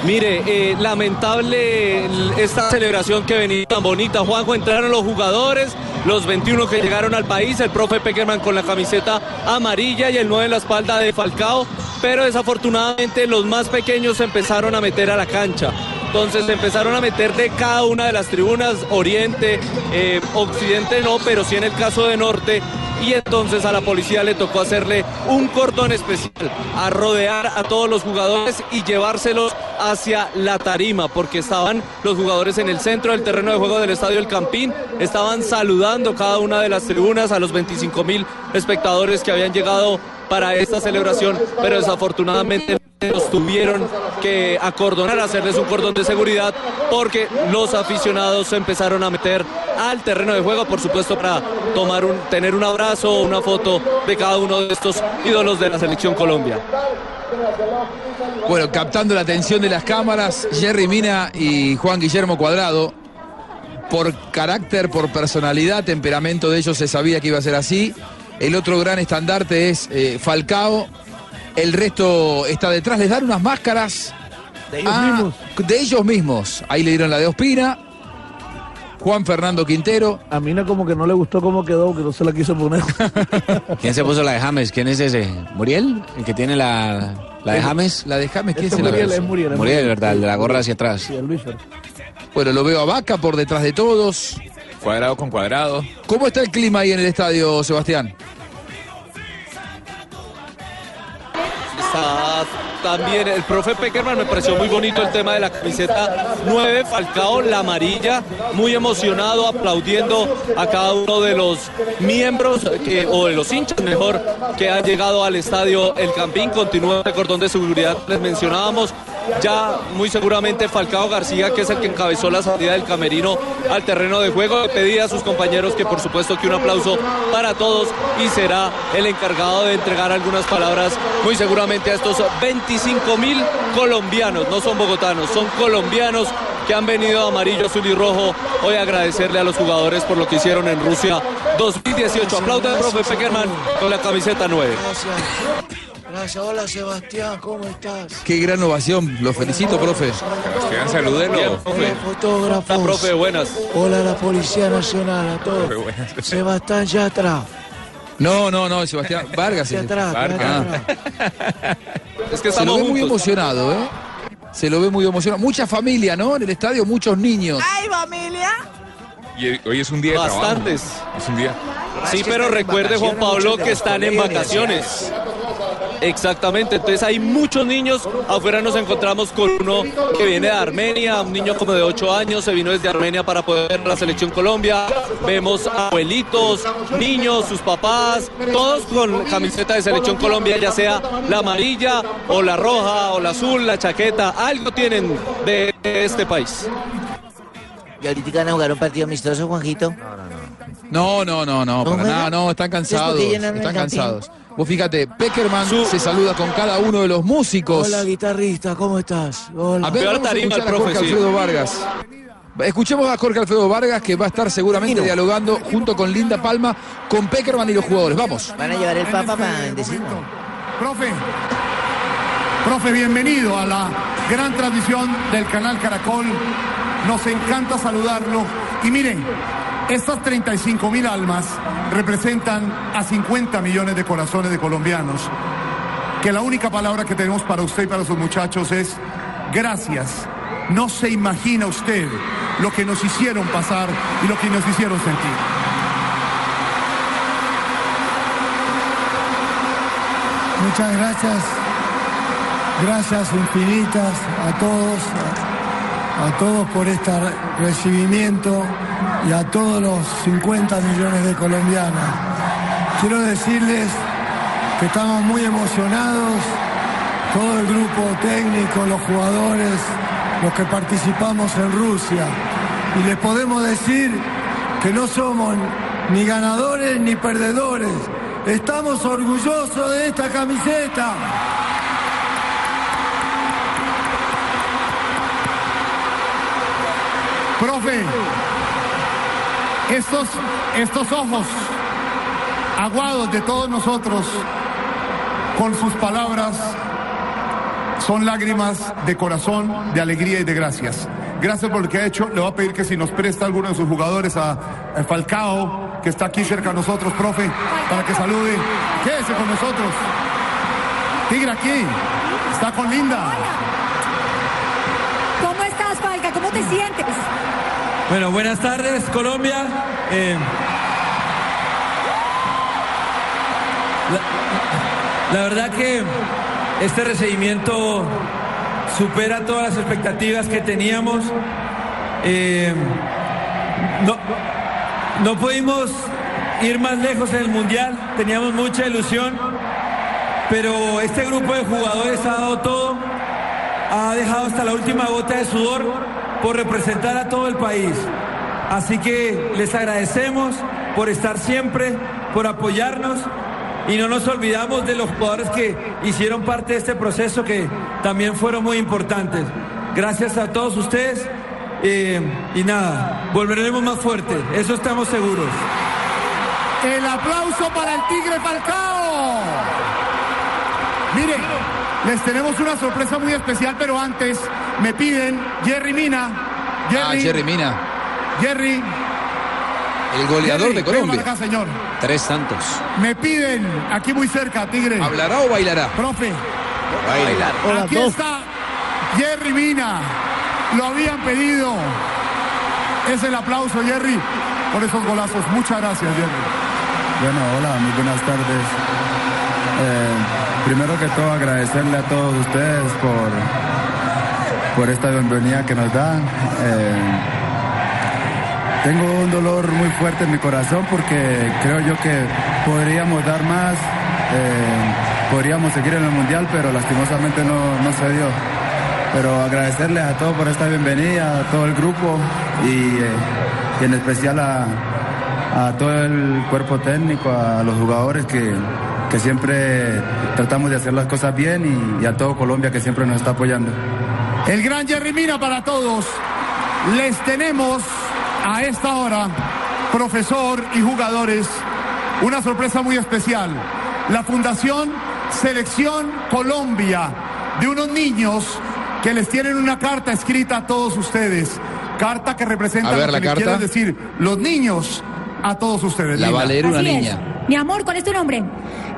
Mire, 0.05 0.43
eh, 0.47 0.77
lamentable 0.81 2.07
esta 2.37 2.69
celebración 2.71 3.25
que 3.25 3.37
venía 3.37 3.65
tan 3.67 3.85
bonita. 3.85 4.25
Juanjo, 4.25 4.55
entraron 4.57 4.91
los 4.91 5.03
jugadores, 5.03 5.77
los 6.07 6.27
21 6.27 6.67
que 6.69 6.83
llegaron 6.83 7.15
al 7.15 7.25
país, 7.25 7.61
el 7.61 7.71
profe 7.71 8.01
Peckerman 8.01 8.41
con 8.41 8.57
la 8.57 8.65
camiseta 8.65 9.23
amarilla 9.47 10.11
y 10.11 10.17
el 10.17 10.29
9 10.29 10.47
en 10.47 10.51
la 10.51 10.57
espalda 10.57 10.99
de 10.99 11.13
Falcao, 11.13 11.69
pero 12.01 12.25
desafortunadamente 12.25 13.29
los 13.29 13.47
más 13.47 13.69
pequeños 13.69 14.17
se 14.17 14.25
empezaron 14.25 14.75
a 14.75 14.81
meter 14.81 15.09
a 15.09 15.17
la 15.17 15.27
cancha. 15.27 15.71
Entonces 16.13 16.47
empezaron 16.47 16.95
a 16.95 17.01
meter 17.01 17.33
de 17.33 17.49
cada 17.49 17.85
una 17.85 18.05
de 18.05 18.13
las 18.13 18.27
tribunas, 18.27 18.77
oriente, 18.91 19.59
eh, 19.95 20.21
occidente 20.35 21.01
no, 21.01 21.17
pero 21.25 21.43
sí 21.43 21.57
en 21.57 21.65
el 21.65 21.73
caso 21.73 22.07
de 22.07 22.19
norte, 22.19 22.61
y 23.03 23.15
entonces 23.15 23.65
a 23.65 23.73
la 23.73 23.81
policía 23.81 24.23
le 24.23 24.35
tocó 24.35 24.61
hacerle 24.61 25.07
un 25.27 25.49
cordón 25.49 25.91
especial, 25.91 26.51
a 26.77 26.91
rodear 26.91 27.47
a 27.47 27.63
todos 27.63 27.89
los 27.89 28.03
jugadores 28.03 28.63
y 28.71 28.85
llevárselos 28.85 29.57
hacia 29.81 30.29
la 30.35 30.59
tarima, 30.59 31.09
porque 31.09 31.39
estaban 31.39 31.83
los 32.05 32.19
jugadores 32.19 32.59
en 32.59 32.69
el 32.69 32.79
centro 32.79 33.13
del 33.13 33.25
terreno 33.25 33.51
de 33.51 33.57
juego 33.57 33.79
del 33.79 33.89
Estadio 33.89 34.19
El 34.19 34.29
Campín, 34.29 34.75
estaban 35.01 35.43
saludando 35.43 36.15
cada 36.15 36.41
una 36.41 36.61
de 36.61 36.69
las 36.69 36.83
tribunas 36.83 37.33
a 37.33 37.39
los 37.39 37.53
25 37.53 38.05
mil 38.05 38.27
espectadores 38.53 39.23
que 39.23 39.33
habían 39.33 39.55
llegado 39.55 39.99
para 40.29 40.57
esta 40.57 40.79
celebración, 40.79 41.39
pero 41.63 41.77
desafortunadamente 41.77 42.82
tuvieron 43.31 43.89
que 44.21 44.59
acordonar, 44.61 45.19
hacerles 45.19 45.57
un 45.57 45.65
cordón 45.65 45.95
de 45.95 46.05
seguridad, 46.05 46.55
porque 46.91 47.29
los 47.51 47.75
aficionados 47.75 48.49
se 48.49 48.57
empezaron 48.57 49.03
a 49.03 49.11
meter 49.11 49.45
al 49.79 50.03
terreno 50.03 50.35
de 50.35 50.41
juego, 50.41 50.65
por 50.65 50.81
supuesto, 50.81 51.17
para 51.17 51.43
tener 52.31 52.55
un 52.55 52.65
abrazo 52.65 53.11
o 53.11 53.23
una 53.23 53.41
foto 53.41 53.81
de 54.07 54.17
cada 54.17 54.39
uno 54.39 54.61
de 54.61 54.73
estos 54.73 55.03
ídolos 55.25 55.59
de 55.59 55.71
la 55.71 55.79
selección 55.79 56.15
Colombia. 56.15 56.59
Bueno, 58.49 58.71
captando 58.71 59.15
la 59.15 59.23
atención 59.23 59.61
de 59.61 59.69
las 59.69 59.85
cámaras, 59.85 60.49
Jerry 60.53 60.89
Mina 60.89 61.31
y 61.35 61.77
Juan 61.77 62.01
Guillermo 62.01 62.37
Cuadrado. 62.37 62.93
Por 63.91 64.15
carácter, 64.31 64.89
por 64.89 65.11
personalidad, 65.13 65.85
temperamento 65.85 66.51
de 66.51 66.59
ellos 66.59 66.79
se 66.79 66.89
sabía 66.89 67.21
que 67.21 67.29
iba 67.29 67.39
a 67.39 67.43
ser 67.43 67.55
así. 67.55 67.95
El 68.41 68.55
otro 68.55 68.79
gran 68.79 68.99
estandarte 68.99 69.71
es 69.71 69.89
eh, 69.93 70.19
Falcao. 70.21 70.87
El 71.57 71.73
resto 71.73 72.47
está 72.47 72.71
detrás. 72.71 72.99
Les 72.99 73.11
dan 73.11 73.25
unas 73.25 73.41
máscaras. 73.43 74.15
De 74.71 74.81
ellos 74.81 74.93
Ah, 74.95 75.11
mismos. 75.13 75.35
De 75.69 75.81
ellos 75.81 76.05
mismos. 76.05 76.65
Ahí 76.69 76.83
le 76.83 76.91
dieron 76.91 77.11
la 77.11 77.19
de 77.19 77.27
Ospina. 77.27 77.79
Juan 79.01 79.27
Fernando 79.27 79.67
Quintero. 79.67 80.21
A 80.31 80.39
Mina 80.39 80.65
como 80.65 80.87
que 80.87 80.95
no 80.95 81.07
le 81.07 81.13
gustó 81.13 81.41
cómo 81.41 81.65
quedó, 81.65 81.95
que 81.95 82.03
no 82.03 82.13
se 82.13 82.25
la 82.25 82.33
quiso 82.33 82.57
poner. 82.57 82.81
¿Quién 83.81 83.95
se 83.95 84.05
puso 84.05 84.23
la 84.23 84.33
de 84.33 84.41
James? 84.41 84.71
¿Quién 84.71 84.87
es 84.87 85.01
ese? 85.01 85.29
¿Muriel? 85.55 86.03
¿El 86.17 86.25
que 86.25 86.33
tiene 86.35 86.55
la, 86.55 87.13
la 87.45 87.53
de 87.55 87.61
James? 87.63 88.05
La 88.07 88.17
de 88.19 88.29
James, 88.29 88.55
¿quién 88.55 88.67
Este 88.67 88.77
se 88.77 88.83
la 88.83 88.91
Muriel, 88.91 89.07
puso? 89.09 89.17
es 89.21 89.23
Muriel, 89.29 89.53
es 89.53 89.59
Muriel, 89.59 89.77
Muriel. 89.79 89.89
¿verdad? 89.89 90.13
El 90.13 90.21
de 90.21 90.27
la 90.29 90.37
gorra 90.37 90.61
hacia 90.61 90.75
atrás. 90.75 91.01
Sí, 91.03 91.17
el 91.17 91.27
Luis. 91.27 91.41
Bueno, 92.33 92.53
lo 92.53 92.63
veo 92.63 92.81
a 92.81 92.85
Vaca 92.85 93.17
por 93.19 93.35
detrás 93.35 93.65
de 93.65 93.73
todos. 93.73 94.37
Cuadrado 94.81 95.17
con 95.17 95.31
cuadrado. 95.31 95.83
¿Cómo 96.07 96.29
está 96.29 96.41
el 96.41 96.51
clima 96.51 96.81
ahí 96.81 96.93
en 96.93 97.01
el 97.01 97.07
estadio, 97.07 97.65
Sebastián? 97.65 98.15
También 102.83 103.29
el 103.29 103.43
profe 103.45 103.75
Peckerman, 103.77 104.19
me 104.19 104.25
pareció 104.25 104.57
muy 104.57 104.69
bonito 104.69 105.03
el 105.03 105.13
tema 105.13 105.35
de 105.35 105.41
la 105.41 105.51
camiseta 105.51 106.35
9, 106.47 106.85
Falcao, 106.85 107.41
la 107.41 107.61
amarilla, 107.61 108.23
muy 108.55 108.75
emocionado, 108.75 109.47
aplaudiendo 109.47 110.37
a 110.57 110.67
cada 110.67 110.93
uno 110.95 111.21
de 111.21 111.37
los 111.37 111.59
miembros, 112.01 112.63
o 113.11 113.27
de 113.27 113.35
los 113.35 113.53
hinchas 113.53 113.81
mejor, 113.83 114.21
que 114.59 114.69
han 114.69 114.85
llegado 114.85 115.23
al 115.25 115.37
estadio 115.37 115.95
El 115.97 116.13
Campín. 116.13 116.51
Continúa 116.51 117.03
el 117.05 117.13
cordón 117.13 117.41
de 117.41 117.49
seguridad, 117.49 117.97
les 118.09 118.21
mencionábamos, 118.21 118.93
ya 119.43 119.79
muy 119.95 120.09
seguramente 120.09 120.69
Falcao 120.69 121.09
García, 121.09 121.53
que 121.53 121.63
es 121.63 121.71
el 121.71 121.79
que 121.79 121.87
encabezó 121.87 122.31
la 122.31 122.43
salida 122.43 122.73
del 122.73 122.85
camerino 122.85 123.39
al 123.71 123.85
terreno 123.85 124.21
de 124.21 124.31
juego, 124.31 124.69
pedía 124.69 125.05
a 125.05 125.09
sus 125.09 125.23
compañeros 125.23 125.75
que 125.75 125.85
por 125.85 126.01
supuesto 126.01 126.39
que 126.39 126.47
un 126.47 126.55
aplauso 126.55 126.99
para 127.31 127.55
todos 127.55 127.89
y 128.23 128.29
será 128.29 128.71
el 128.97 129.07
encargado 129.07 129.65
de 129.65 129.75
entregar 129.75 130.13
algunas 130.13 130.45
palabras 130.47 130.93
muy 131.25 131.37
seguramente 131.37 131.91
a 131.91 131.95
estos 131.95 132.23
25 132.41 133.17
mil 133.17 133.43
colombianos, 133.75 134.49
no 134.49 134.61
son 134.61 134.79
bogotanos, 134.79 135.31
son 135.31 135.47
colombianos 135.59 136.29
que 136.67 136.75
han 136.75 136.87
venido 136.87 137.27
amarillo, 137.27 137.67
azul 137.67 137.87
y 137.87 137.95
rojo 137.95 138.35
hoy 138.63 138.77
agradecerle 138.77 139.39
a 139.41 139.45
los 139.45 139.57
jugadores 139.57 140.05
por 140.05 140.17
lo 140.17 140.27
que 140.29 140.37
hicieron 140.37 140.69
en 140.69 140.81
Rusia 140.85 141.21
2018. 141.59 142.39
Aplauda 142.39 142.75
al 142.75 142.79
profe 142.79 143.03
Peckerman 143.05 143.49
con 143.81 143.91
la 143.91 143.99
camiseta 143.99 144.47
9. 144.49 144.75
Gracias, 146.13 146.45
hola 146.45 146.69
Sebastián, 146.69 147.39
¿cómo 147.41 147.65
estás? 147.65 148.21
Qué 148.23 148.37
gran 148.37 148.63
ovación, 148.63 149.17
lo 149.23 149.33
felicito, 149.33 149.81
profe. 149.81 150.13
Sebastián, 150.13 150.89
salúdenlo. 150.91 151.39
Bien, 151.39 151.57
profe. 151.65 151.95
Fotógrafos. 152.05 152.77
Hola, 152.77 152.85
profe, 152.85 153.13
buenas. 153.15 153.49
Hola 153.75 153.97
a 153.97 154.01
la 154.01 154.17
Policía 154.17 154.69
Nacional, 154.69 155.31
a 155.31 155.43
todos. 155.43 155.69
Profe, 155.69 155.83
buenas. 155.83 156.13
Sebastián 156.21 156.85
Yatra. 156.85 157.43
No, 158.19 158.51
no, 158.51 158.69
no, 158.69 158.87
Sebastián 158.87 159.27
Vargas. 159.35 159.73
Ah. 159.73 160.67
Es 162.31 162.43
que 162.43 162.53
Se 162.53 162.65
lo 162.67 162.77
ve 162.77 162.83
muy 162.85 163.01
emocionado, 163.01 163.73
¿eh? 163.73 163.89
Se 164.53 164.69
lo 164.69 164.83
ve 164.83 164.91
muy 164.91 165.07
emocionado. 165.07 165.41
Mucha 165.43 165.67
familia, 165.67 166.15
¿no? 166.15 166.37
En 166.37 166.43
el 166.43 166.51
estadio, 166.51 166.85
muchos 166.85 167.17
niños. 167.17 167.59
¡Ay, 167.65 167.89
familia! 167.89 168.51
Y 169.39 169.67
hoy 169.67 169.81
es 169.81 169.91
un 169.91 170.03
día 170.03 170.13
de 170.13 170.19
trabajo. 170.19 170.41
Bastantes. 170.41 170.83
Es 171.17 171.27
un 171.27 171.37
día. 171.37 171.55
Sí, 172.11 172.23
pero 172.23 172.49
recuerde, 172.49 172.97
Juan 172.97 173.17
Pablo, 173.17 173.57
que 173.57 173.73
están 173.73 174.03
en 174.03 174.19
vacaciones. 174.19 175.11
Exactamente, 176.03 176.77
entonces 176.77 177.03
hay 177.03 177.19
muchos 177.21 177.65
niños. 177.65 178.09
Afuera 178.29 178.61
nos 178.61 178.75
encontramos 178.77 179.31
con 179.31 179.51
uno 179.61 179.83
que 180.19 180.25
viene 180.27 180.49
de 180.49 180.53
Armenia, 180.53 181.23
un 181.23 181.33
niño 181.33 181.55
como 181.57 181.73
de 181.73 181.83
8 181.83 182.13
años, 182.15 182.45
se 182.45 182.53
vino 182.53 182.71
desde 182.73 182.89
Armenia 182.89 183.23
para 183.23 183.43
poder 183.43 183.69
ver 183.69 183.87
la 183.87 183.97
selección 183.97 184.31
Colombia. 184.31 184.87
Vemos 185.25 185.67
abuelitos, 185.69 186.65
niños, 186.99 187.47
sus 187.47 187.61
papás, 187.61 188.31
todos 188.53 188.83
con 188.85 189.25
camiseta 189.27 189.75
de 189.75 189.83
selección 189.83 190.17
Colombia, 190.17 190.57
ya 190.59 190.73
sea 190.73 191.01
la 191.29 191.39
amarilla 191.39 192.03
o 192.29 192.43
la 192.43 192.57
roja 192.57 193.13
o 193.13 193.21
la 193.21 193.31
azul, 193.31 193.65
la 193.67 193.79
chaqueta, 193.79 194.31
algo 194.31 194.73
tienen 194.73 195.17
de 195.45 195.73
este 195.85 196.27
país. 196.27 196.69
¿Y 198.03 198.09
ahorita 198.09 198.39
van 198.39 198.49
a 198.49 198.53
jugar 198.53 198.73
un 198.73 198.79
partido 198.79 199.05
amistoso, 199.07 199.47
Juanjito? 199.47 199.95
No, 200.91 201.25
no, 201.25 201.47
no, 201.47 201.65
no, 201.65 201.85
para 201.85 201.97
juegan? 201.97 202.13
nada, 202.13 202.31
no, 202.31 202.51
están 202.51 202.71
cansados. 202.71 203.15
¿Ustedes 203.15 203.25
por 203.25 203.33
qué 203.33 203.39
llenan 203.39 203.55
el 203.55 203.61
Están 203.61 203.75
campín? 203.75 203.99
cansados. 203.99 204.31
Vos 204.57 204.69
fíjate, 204.69 205.07
Peckerman 205.07 205.67
se 205.87 205.99
saluda 205.99 206.35
con 206.35 206.51
cada 206.51 206.79
uno 206.79 207.01
de 207.01 207.09
los 207.09 207.25
músicos. 207.25 207.87
Hola, 207.87 208.05
guitarrista, 208.05 208.75
¿cómo 208.75 208.99
estás? 208.99 209.51
Hola. 209.57 209.89
A 209.89 209.91
ver, 209.91 210.07
vamos 210.07 210.29
a 210.29 210.33
escuchar 210.33 210.69
a 210.69 210.79
Jorge 210.79 210.99
Alfredo 210.99 211.33
Vargas. 211.33 211.87
Escuchemos 212.59 213.09
a 213.09 213.17
Jorge 213.17 213.39
Alfredo 213.39 213.69
Vargas, 213.69 214.03
que 214.03 214.15
va 214.15 214.27
a 214.27 214.29
estar 214.29 214.51
seguramente 214.51 215.01
dialogando 215.01 215.59
junto 215.71 215.97
con 215.97 216.13
Linda 216.13 216.41
Palma, 216.41 216.77
con 217.09 217.29
Peckerman 217.29 217.69
y 217.71 217.73
los 217.73 217.85
jugadores. 217.85 218.19
Vamos. 218.19 218.55
Van 218.59 218.71
a 218.71 218.75
llevar 218.75 218.97
el 218.99 219.07
Papa 219.07 219.37
para 219.37 219.61
bendecirnos. 219.61 220.23
Profe, 220.79 221.09
profe, 222.67 222.93
bienvenido 222.93 223.57
a 223.57 223.65
la 223.65 223.91
gran 224.31 224.55
transmisión 224.55 225.11
del 225.33 225.47
canal 225.47 225.81
Caracol. 225.81 226.27
Nos 227.07 227.27
encanta 227.27 227.79
saludarlo. 227.79 228.45
Y 228.83 228.91
miren, 228.91 229.25
estas 229.93 230.23
35 230.23 230.91
mil 230.91 231.07
almas 231.07 231.47
representan 231.93 232.73
a 232.95 233.05
50 233.05 233.61
millones 233.61 233.95
de 233.95 234.05
corazones 234.05 234.51
de 234.51 234.59
colombianos. 234.59 235.29
Que 236.23 236.33
la 236.33 236.41
única 236.41 236.71
palabra 236.71 237.05
que 237.05 237.15
tenemos 237.15 237.43
para 237.43 237.63
usted 237.63 237.83
y 237.83 237.87
para 237.87 238.05
sus 238.05 238.17
muchachos 238.17 238.73
es 238.73 238.97
gracias. 239.53 240.27
No 240.71 240.89
se 240.89 241.11
imagina 241.11 241.67
usted 241.67 242.09
lo 242.61 242.73
que 242.73 242.85
nos 242.87 243.05
hicieron 243.05 243.47
pasar 243.49 243.89
y 244.25 244.29
lo 244.29 244.39
que 244.39 244.49
nos 244.49 244.67
hicieron 244.67 244.99
sentir. 244.99 245.37
Muchas 250.65 250.97
gracias, 250.97 251.45
gracias 252.87 253.33
infinitas 253.33 254.15
a 254.47 254.59
todos, 254.59 255.01
a, 256.25 256.39
todos 256.39 256.69
por 256.71 256.87
este 256.87 257.13
recibimiento 257.59 258.65
y 259.29 259.33
a 259.33 259.45
todos 259.51 259.81
los 259.81 260.07
50 260.25 260.81
millones 260.81 261.25
de 261.25 261.35
colombianos. 261.35 262.03
Quiero 263.01 263.21
decirles 263.21 263.89
que 264.81 264.87
estamos 264.87 265.23
muy 265.23 265.45
emocionados, 265.45 266.41
todo 267.33 267.61
el 267.61 267.67
grupo 267.67 268.03
técnico, 268.21 268.87
los 268.87 269.01
jugadores, 269.03 269.79
los 270.43 270.53
que 270.55 270.65
participamos 270.65 271.57
en 271.57 271.73
Rusia. 271.73 272.27
Y 273.01 273.09
les 273.09 273.17
podemos 273.17 273.63
decir 273.63 274.11
que 274.83 274.93
no 274.93 275.07
somos 275.07 275.55
ni 276.11 276.25
ganadores 276.25 277.01
ni 277.01 277.15
perdedores. 277.17 277.93
Estamos 278.47 279.05
orgullosos 279.05 279.91
de 279.93 280.09
esta 280.09 280.29
camiseta. 280.29 281.15
Profe, 287.61 288.05
estos, 289.97 290.27
estos 290.77 291.13
ojos 291.13 291.47
aguados 292.79 293.31
de 293.31 293.41
todos 293.43 293.69
nosotros, 293.69 294.27
con 295.59 295.75
sus 295.75 295.93
palabras, 295.95 296.59
son 297.99 298.25
lágrimas 298.25 298.93
de 299.07 299.17
corazón, 299.17 299.93
de 299.95 300.01
alegría 300.01 300.41
y 300.41 300.45
de 300.45 300.55
gracias. 300.55 301.09
Gracias 301.41 301.71
por 301.71 301.83
lo 301.83 301.89
que 301.89 301.99
ha 301.99 302.07
hecho. 302.07 302.29
Le 302.29 302.41
voy 302.41 302.51
a 302.51 302.55
pedir 302.55 302.73
que 302.73 302.85
si 302.85 302.97
nos 302.97 303.11
presta 303.11 303.45
alguno 303.45 303.69
de 303.69 303.75
sus 303.75 303.89
jugadores 303.89 304.37
a, 304.37 304.57
Falcao, 305.09 306.01
que 306.03 306.09
está 306.09 306.27
aquí 306.27 306.45
cerca 306.45 306.71
de 306.71 306.77
nosotros, 306.77 307.13
profe, 307.13 307.51
para 307.91 308.05
que 308.05 308.15
salude. 308.15 308.57
Quédese 309.05 309.33
con 309.35 309.49
nosotros. 309.49 309.93
Tigre 311.29 311.51
aquí. 311.51 311.85
Está 312.53 312.73
con 312.73 312.91
Linda. 312.91 313.33
¿Cómo 315.41 315.63
estás, 315.63 315.99
Falca? 316.01 316.33
¿Cómo 316.33 316.49
te 316.49 316.63
sientes? 316.65 317.07
Bueno, 318.13 318.31
buenas 318.31 318.59
tardes, 318.59 319.05
Colombia. 319.05 319.65
Eh, 320.11 320.37
la, 325.33 325.41
verdad 325.45 325.71
que 325.71 326.03
este 326.83 327.05
recibimiento 327.05 328.05
supera 328.99 329.47
todas 329.47 329.71
las 329.71 329.79
expectativas 329.79 330.47
que 330.47 330.61
teníamos. 330.61 331.25
Eh, 332.25 332.75
no 335.25 335.39
pudimos 335.39 335.91
ir 336.61 336.79
más 336.79 336.99
lejos 336.99 337.33
en 337.33 337.41
el 337.41 337.49
Mundial, 337.49 337.99
teníamos 338.19 338.53
mucha 338.53 338.87
ilusión, 338.89 339.39
pero 340.51 341.01
este 341.01 341.25
grupo 341.25 341.55
de 341.55 341.65
jugadores 341.65 342.21
ha 342.27 342.35
dado 342.35 342.59
todo, 342.59 342.95
ha 343.91 344.15
dejado 344.15 344.49
hasta 344.49 344.65
la 344.65 344.75
última 344.75 345.07
gota 345.07 345.39
de 345.39 345.47
sudor 345.47 346.12
por 346.43 346.57
representar 346.57 347.17
a 347.17 347.29
todo 347.29 347.49
el 347.49 347.57
país. 347.57 347.95
Así 348.71 348.99
que 348.99 349.53
les 349.57 349.75
agradecemos 349.75 350.57
por 350.97 351.09
estar 351.09 351.39
siempre, 351.39 351.97
por 352.35 352.47
apoyarnos 352.47 353.21
y 353.89 353.97
no 353.97 354.09
nos 354.09 354.27
olvidamos 354.29 354.87
de 354.87 354.95
los 354.95 355.11
jugadores 355.11 355.51
que 355.51 355.77
hicieron 356.05 356.43
parte 356.43 356.75
de 356.75 356.79
este 356.79 356.95
proceso 356.95 357.45
que 357.45 357.69
también 358.03 358.35
fueron 358.37 358.65
muy 358.65 358.79
importantes. 358.79 359.45
Gracias 359.95 360.37
a 360.39 360.53
todos 360.53 360.77
ustedes 360.77 361.27
eh, 361.83 362.21
y 362.55 362.65
nada, 362.65 363.31
volveremos 363.35 363.83
más 363.83 363.99
fuertes, 363.99 364.39
eso 364.55 364.75
estamos 364.75 365.09
seguros. 365.09 365.49
El 366.85 367.05
aplauso 367.07 367.69
para 367.75 367.95
el 367.95 368.01
Tigre 368.09 368.41
Falcao. 368.41 369.43
Miren, 371.15 371.41
les 372.07 372.21
tenemos 372.25 372.59
una 372.59 372.77
sorpresa 372.77 373.19
muy 373.19 373.33
especial, 373.33 373.77
pero 373.79 373.99
antes 373.99 374.39
me 374.83 374.93
piden 374.95 375.41
Jerry 375.65 375.93
Mina. 375.93 376.31
Ah, 376.91 377.13
Jerry 377.17 377.43
Mina, 377.45 377.75
Jerry. 378.41 378.83
el 380.21 380.27
goleador 380.27 380.69
Jerry, 380.69 380.75
de 380.75 380.85
Colombia. 380.85 381.21
acá, 381.21 381.37
señor. 381.37 381.67
Tres 382.01 382.27
tantos. 382.27 382.59
Me 383.01 383.15
piden, 383.15 383.67
aquí 383.91 384.13
muy 384.13 384.27
cerca, 384.29 384.67
Tigre. 384.67 385.01
¿Hablará 385.03 385.41
o 385.41 385.49
bailará? 385.49 385.89
Profe. 385.89 386.33
Bailar. 387.07 387.53
Hola, 387.67 387.83
Aquí 387.85 387.95
dos. 387.95 388.09
está 388.09 388.41
Jerry 389.17 389.53
Mina. 389.53 390.01
Lo 390.77 390.87
habían 390.87 391.19
pedido. 391.21 391.73
Es 393.13 393.23
el 393.23 393.35
aplauso, 393.35 393.83
Jerry, 393.85 394.19
por 394.73 394.83
esos 394.83 395.05
golazos. 395.05 395.47
Muchas 395.53 395.81
gracias, 395.81 396.11
Jerry. 396.15 397.23
Bueno, 397.23 397.41
hola, 397.59 397.77
muy 397.81 397.93
buenas 397.93 398.21
tardes. 398.23 398.82
Eh, 399.81 400.67
primero 400.67 400.99
que 400.99 401.07
todo 401.09 401.33
agradecerle 401.33 401.97
a 401.99 402.03
todos 402.03 402.35
ustedes 402.35 402.93
por, 403.01 403.31
por 404.77 404.91
esta 404.91 405.11
bienvenida 405.11 405.65
que 405.65 405.75
nos 405.75 405.93
dan. 405.93 406.21
Eh, 406.21 406.95
tengo 408.85 409.05
un 409.21 409.31
dolor 409.31 409.71
muy 409.73 409.89
fuerte 409.91 410.25
en 410.25 410.33
mi 410.33 410.39
corazón 410.39 410.87
porque 410.91 411.51
creo 411.63 411.81
yo 411.81 411.97
que 412.01 412.25
podríamos 412.67 413.25
dar 413.25 413.43
más, 413.45 413.75
eh, 413.75 415.31
podríamos 415.31 415.73
seguir 415.73 415.95
en 415.95 416.05
el 416.05 416.11
Mundial, 416.11 416.47
pero 416.53 416.73
lastimosamente 416.73 417.45
no, 417.45 417.81
no 417.83 417.93
se 417.93 418.11
dio. 418.13 418.27
pero 419.15 419.43
agradecerles 419.43 420.05
a 420.05 420.17
todos 420.17 420.35
por 420.35 420.49
esta 420.49 420.67
bienvenida, 420.69 421.41
a 421.41 421.43
todo 421.51 421.67
el 421.67 421.75
grupo 421.75 422.19
y, 422.65 423.85
en 423.85 423.95
especial 423.95 424.39
a 424.39 425.73
todo 425.79 426.05
el 426.05 426.45
cuerpo 426.49 426.79
técnico, 426.79 427.31
a 427.31 427.63
los 427.63 427.77
jugadores 427.77 428.25
que, 428.27 428.55
que 429.13 429.19
siempre 429.21 430.01
tratamos 430.37 430.71
de 430.71 430.77
hacer 430.77 430.93
las 430.95 431.07
cosas 431.07 431.35
bien 431.37 431.99
y, 432.01 432.03
y 432.03 432.07
a 432.07 432.17
todo 432.17 432.35
Colombia 432.37 432.71
que 432.71 432.81
siempre 432.81 433.07
nos 433.07 433.17
está 433.17 433.33
apoyando. 433.33 433.71
El 434.49 434.63
gran 434.63 434.89
Jerry 434.89 435.13
Mina 435.13 435.39
para 435.39 435.63
todos. 435.63 436.07
Les 436.97 437.17
tenemos 437.25 437.83
a 438.45 438.63
esta 438.63 438.97
hora, 438.97 439.29
profesor 439.93 440.65
y 440.75 440.81
jugadores, 440.81 441.47
una 442.23 442.43
sorpresa 442.43 442.83
muy 442.83 442.97
especial. 442.97 443.51
La 444.11 444.23
Fundación 444.25 444.91
Selección 445.31 446.11
Colombia 446.31 447.11
de 447.61 447.69
unos 447.69 447.89
niños 447.89 448.59
que 449.03 449.15
les 449.15 449.29
tienen 449.29 449.57
una 449.57 449.79
carta 449.79 450.13
escrita 450.13 450.57
a 450.59 450.67
todos 450.67 450.97
ustedes. 450.97 451.61
Carta 451.99 452.35
que 452.37 452.45
representa 452.45 452.89
A 452.91 452.97
ver, 452.97 453.07
lo 453.07 453.13
la 453.13 453.19
que 453.21 453.27
les 453.27 453.35
carta. 453.35 453.45
quieren 453.45 453.61
decir 453.61 453.97
los 454.19 454.39
niños 454.39 455.05
a 455.43 455.55
todos 455.57 455.83
ustedes. 455.85 456.19
La 456.19 456.31
va 456.31 456.43
a 456.43 456.47
leer 456.47 456.67
una 456.67 456.79
Así 456.79 456.89
es. 456.89 456.95
niña. 456.95 457.19
Mi 457.49 457.57
amor, 457.57 457.85
¿cuál 457.85 457.97
es 457.97 458.05
tu 458.05 458.13
nombre? 458.13 458.43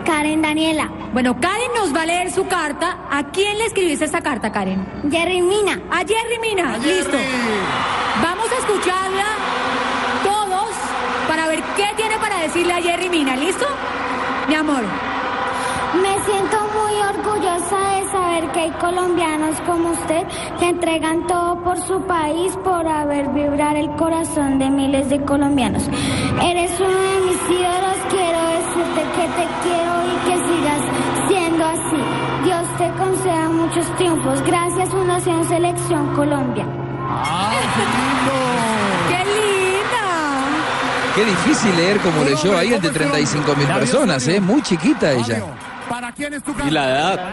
Karen 0.05 0.43
Daniela. 0.43 0.91
Bueno, 1.13 1.41
Karen 1.41 1.73
nos 1.75 1.95
va 1.95 2.03
a 2.03 2.07
leer 2.07 2.31
su 2.31 2.47
carta. 2.47 2.99
¿A 3.11 3.25
quién 3.25 3.59
le 3.59 3.67
escribiste 3.67 4.05
esta 4.05 4.21
carta, 4.21 4.53
Karen? 4.53 4.87
Jerry 5.11 5.41
Mina. 5.41 5.81
A 5.91 5.99
Jerry 5.99 6.39
Mina. 6.41 6.77
Listo. 6.79 7.17
Vamos 8.23 8.47
a 8.53 8.59
escucharla 8.59 9.25
todos 10.23 10.71
para 11.29 11.49
ver 11.49 11.63
qué 11.77 11.87
tiene 11.97 12.19
para 12.19 12.41
decirle 12.43 12.73
a 12.73 12.83
Jerry 12.83 13.09
Mina. 13.09 13.37
¿Listo? 13.37 13.67
Mi 14.49 14.55
amor. 14.55 14.83
Me 16.03 16.13
siento 16.25 16.57
muy 16.75 16.95
orgullosa 17.01 17.79
de 17.97 18.11
saber 18.11 18.53
que 18.53 18.61
hay 18.61 18.71
colombianos 18.73 19.61
como 19.61 19.91
usted 19.91 20.27
que 20.59 20.69
entregan 20.69 21.27
todo 21.27 21.63
por 21.63 21.81
su 21.81 22.01
país 22.03 22.53
por 22.65 22.87
haber 22.87 23.29
vibrar 23.29 23.77
el 23.77 23.91
corazón 23.97 24.59
de 24.59 24.71
miles 24.71 25.09
de 25.09 25.21
colombianos. 25.25 25.85
Eres 26.43 26.73
uno 26.81 27.01
de 27.01 27.21
mis 27.21 27.59
ídolos, 27.59 27.97
quiero 28.11 28.54
decirte 28.75 29.03
que 29.15 29.27
te 29.29 29.49
quiero 29.63 29.95
y 30.05 30.17
que 30.27 30.37
sigas 30.49 30.81
siendo 31.29 31.65
así. 31.65 32.45
Dios 32.45 32.63
te 32.77 32.91
conceda 32.99 33.49
muchos 33.49 33.97
triunfos. 33.97 34.43
Gracias 34.43 34.89
Fundación 34.91 35.45
Selección 35.47 36.15
Colombia. 36.15 36.67
¡Qué 39.09 39.19
linda! 39.25 40.45
Qué 41.15 41.25
difícil 41.25 41.77
leer 41.77 42.01
como 42.01 42.25
leyó 42.25 42.59
ahí 42.59 42.75
entre 42.75 42.91
35 42.91 43.55
mil 43.57 43.67
personas, 43.69 44.27
¿eh? 44.29 44.41
Muy 44.41 44.63
chiquita 44.63 45.13
ella. 45.13 45.43
¿Para 45.89 46.13
quién 46.13 46.35
es 46.35 46.43
tu 46.43 46.55
Y 46.67 46.71
la 46.71 46.89
edad. 46.89 47.33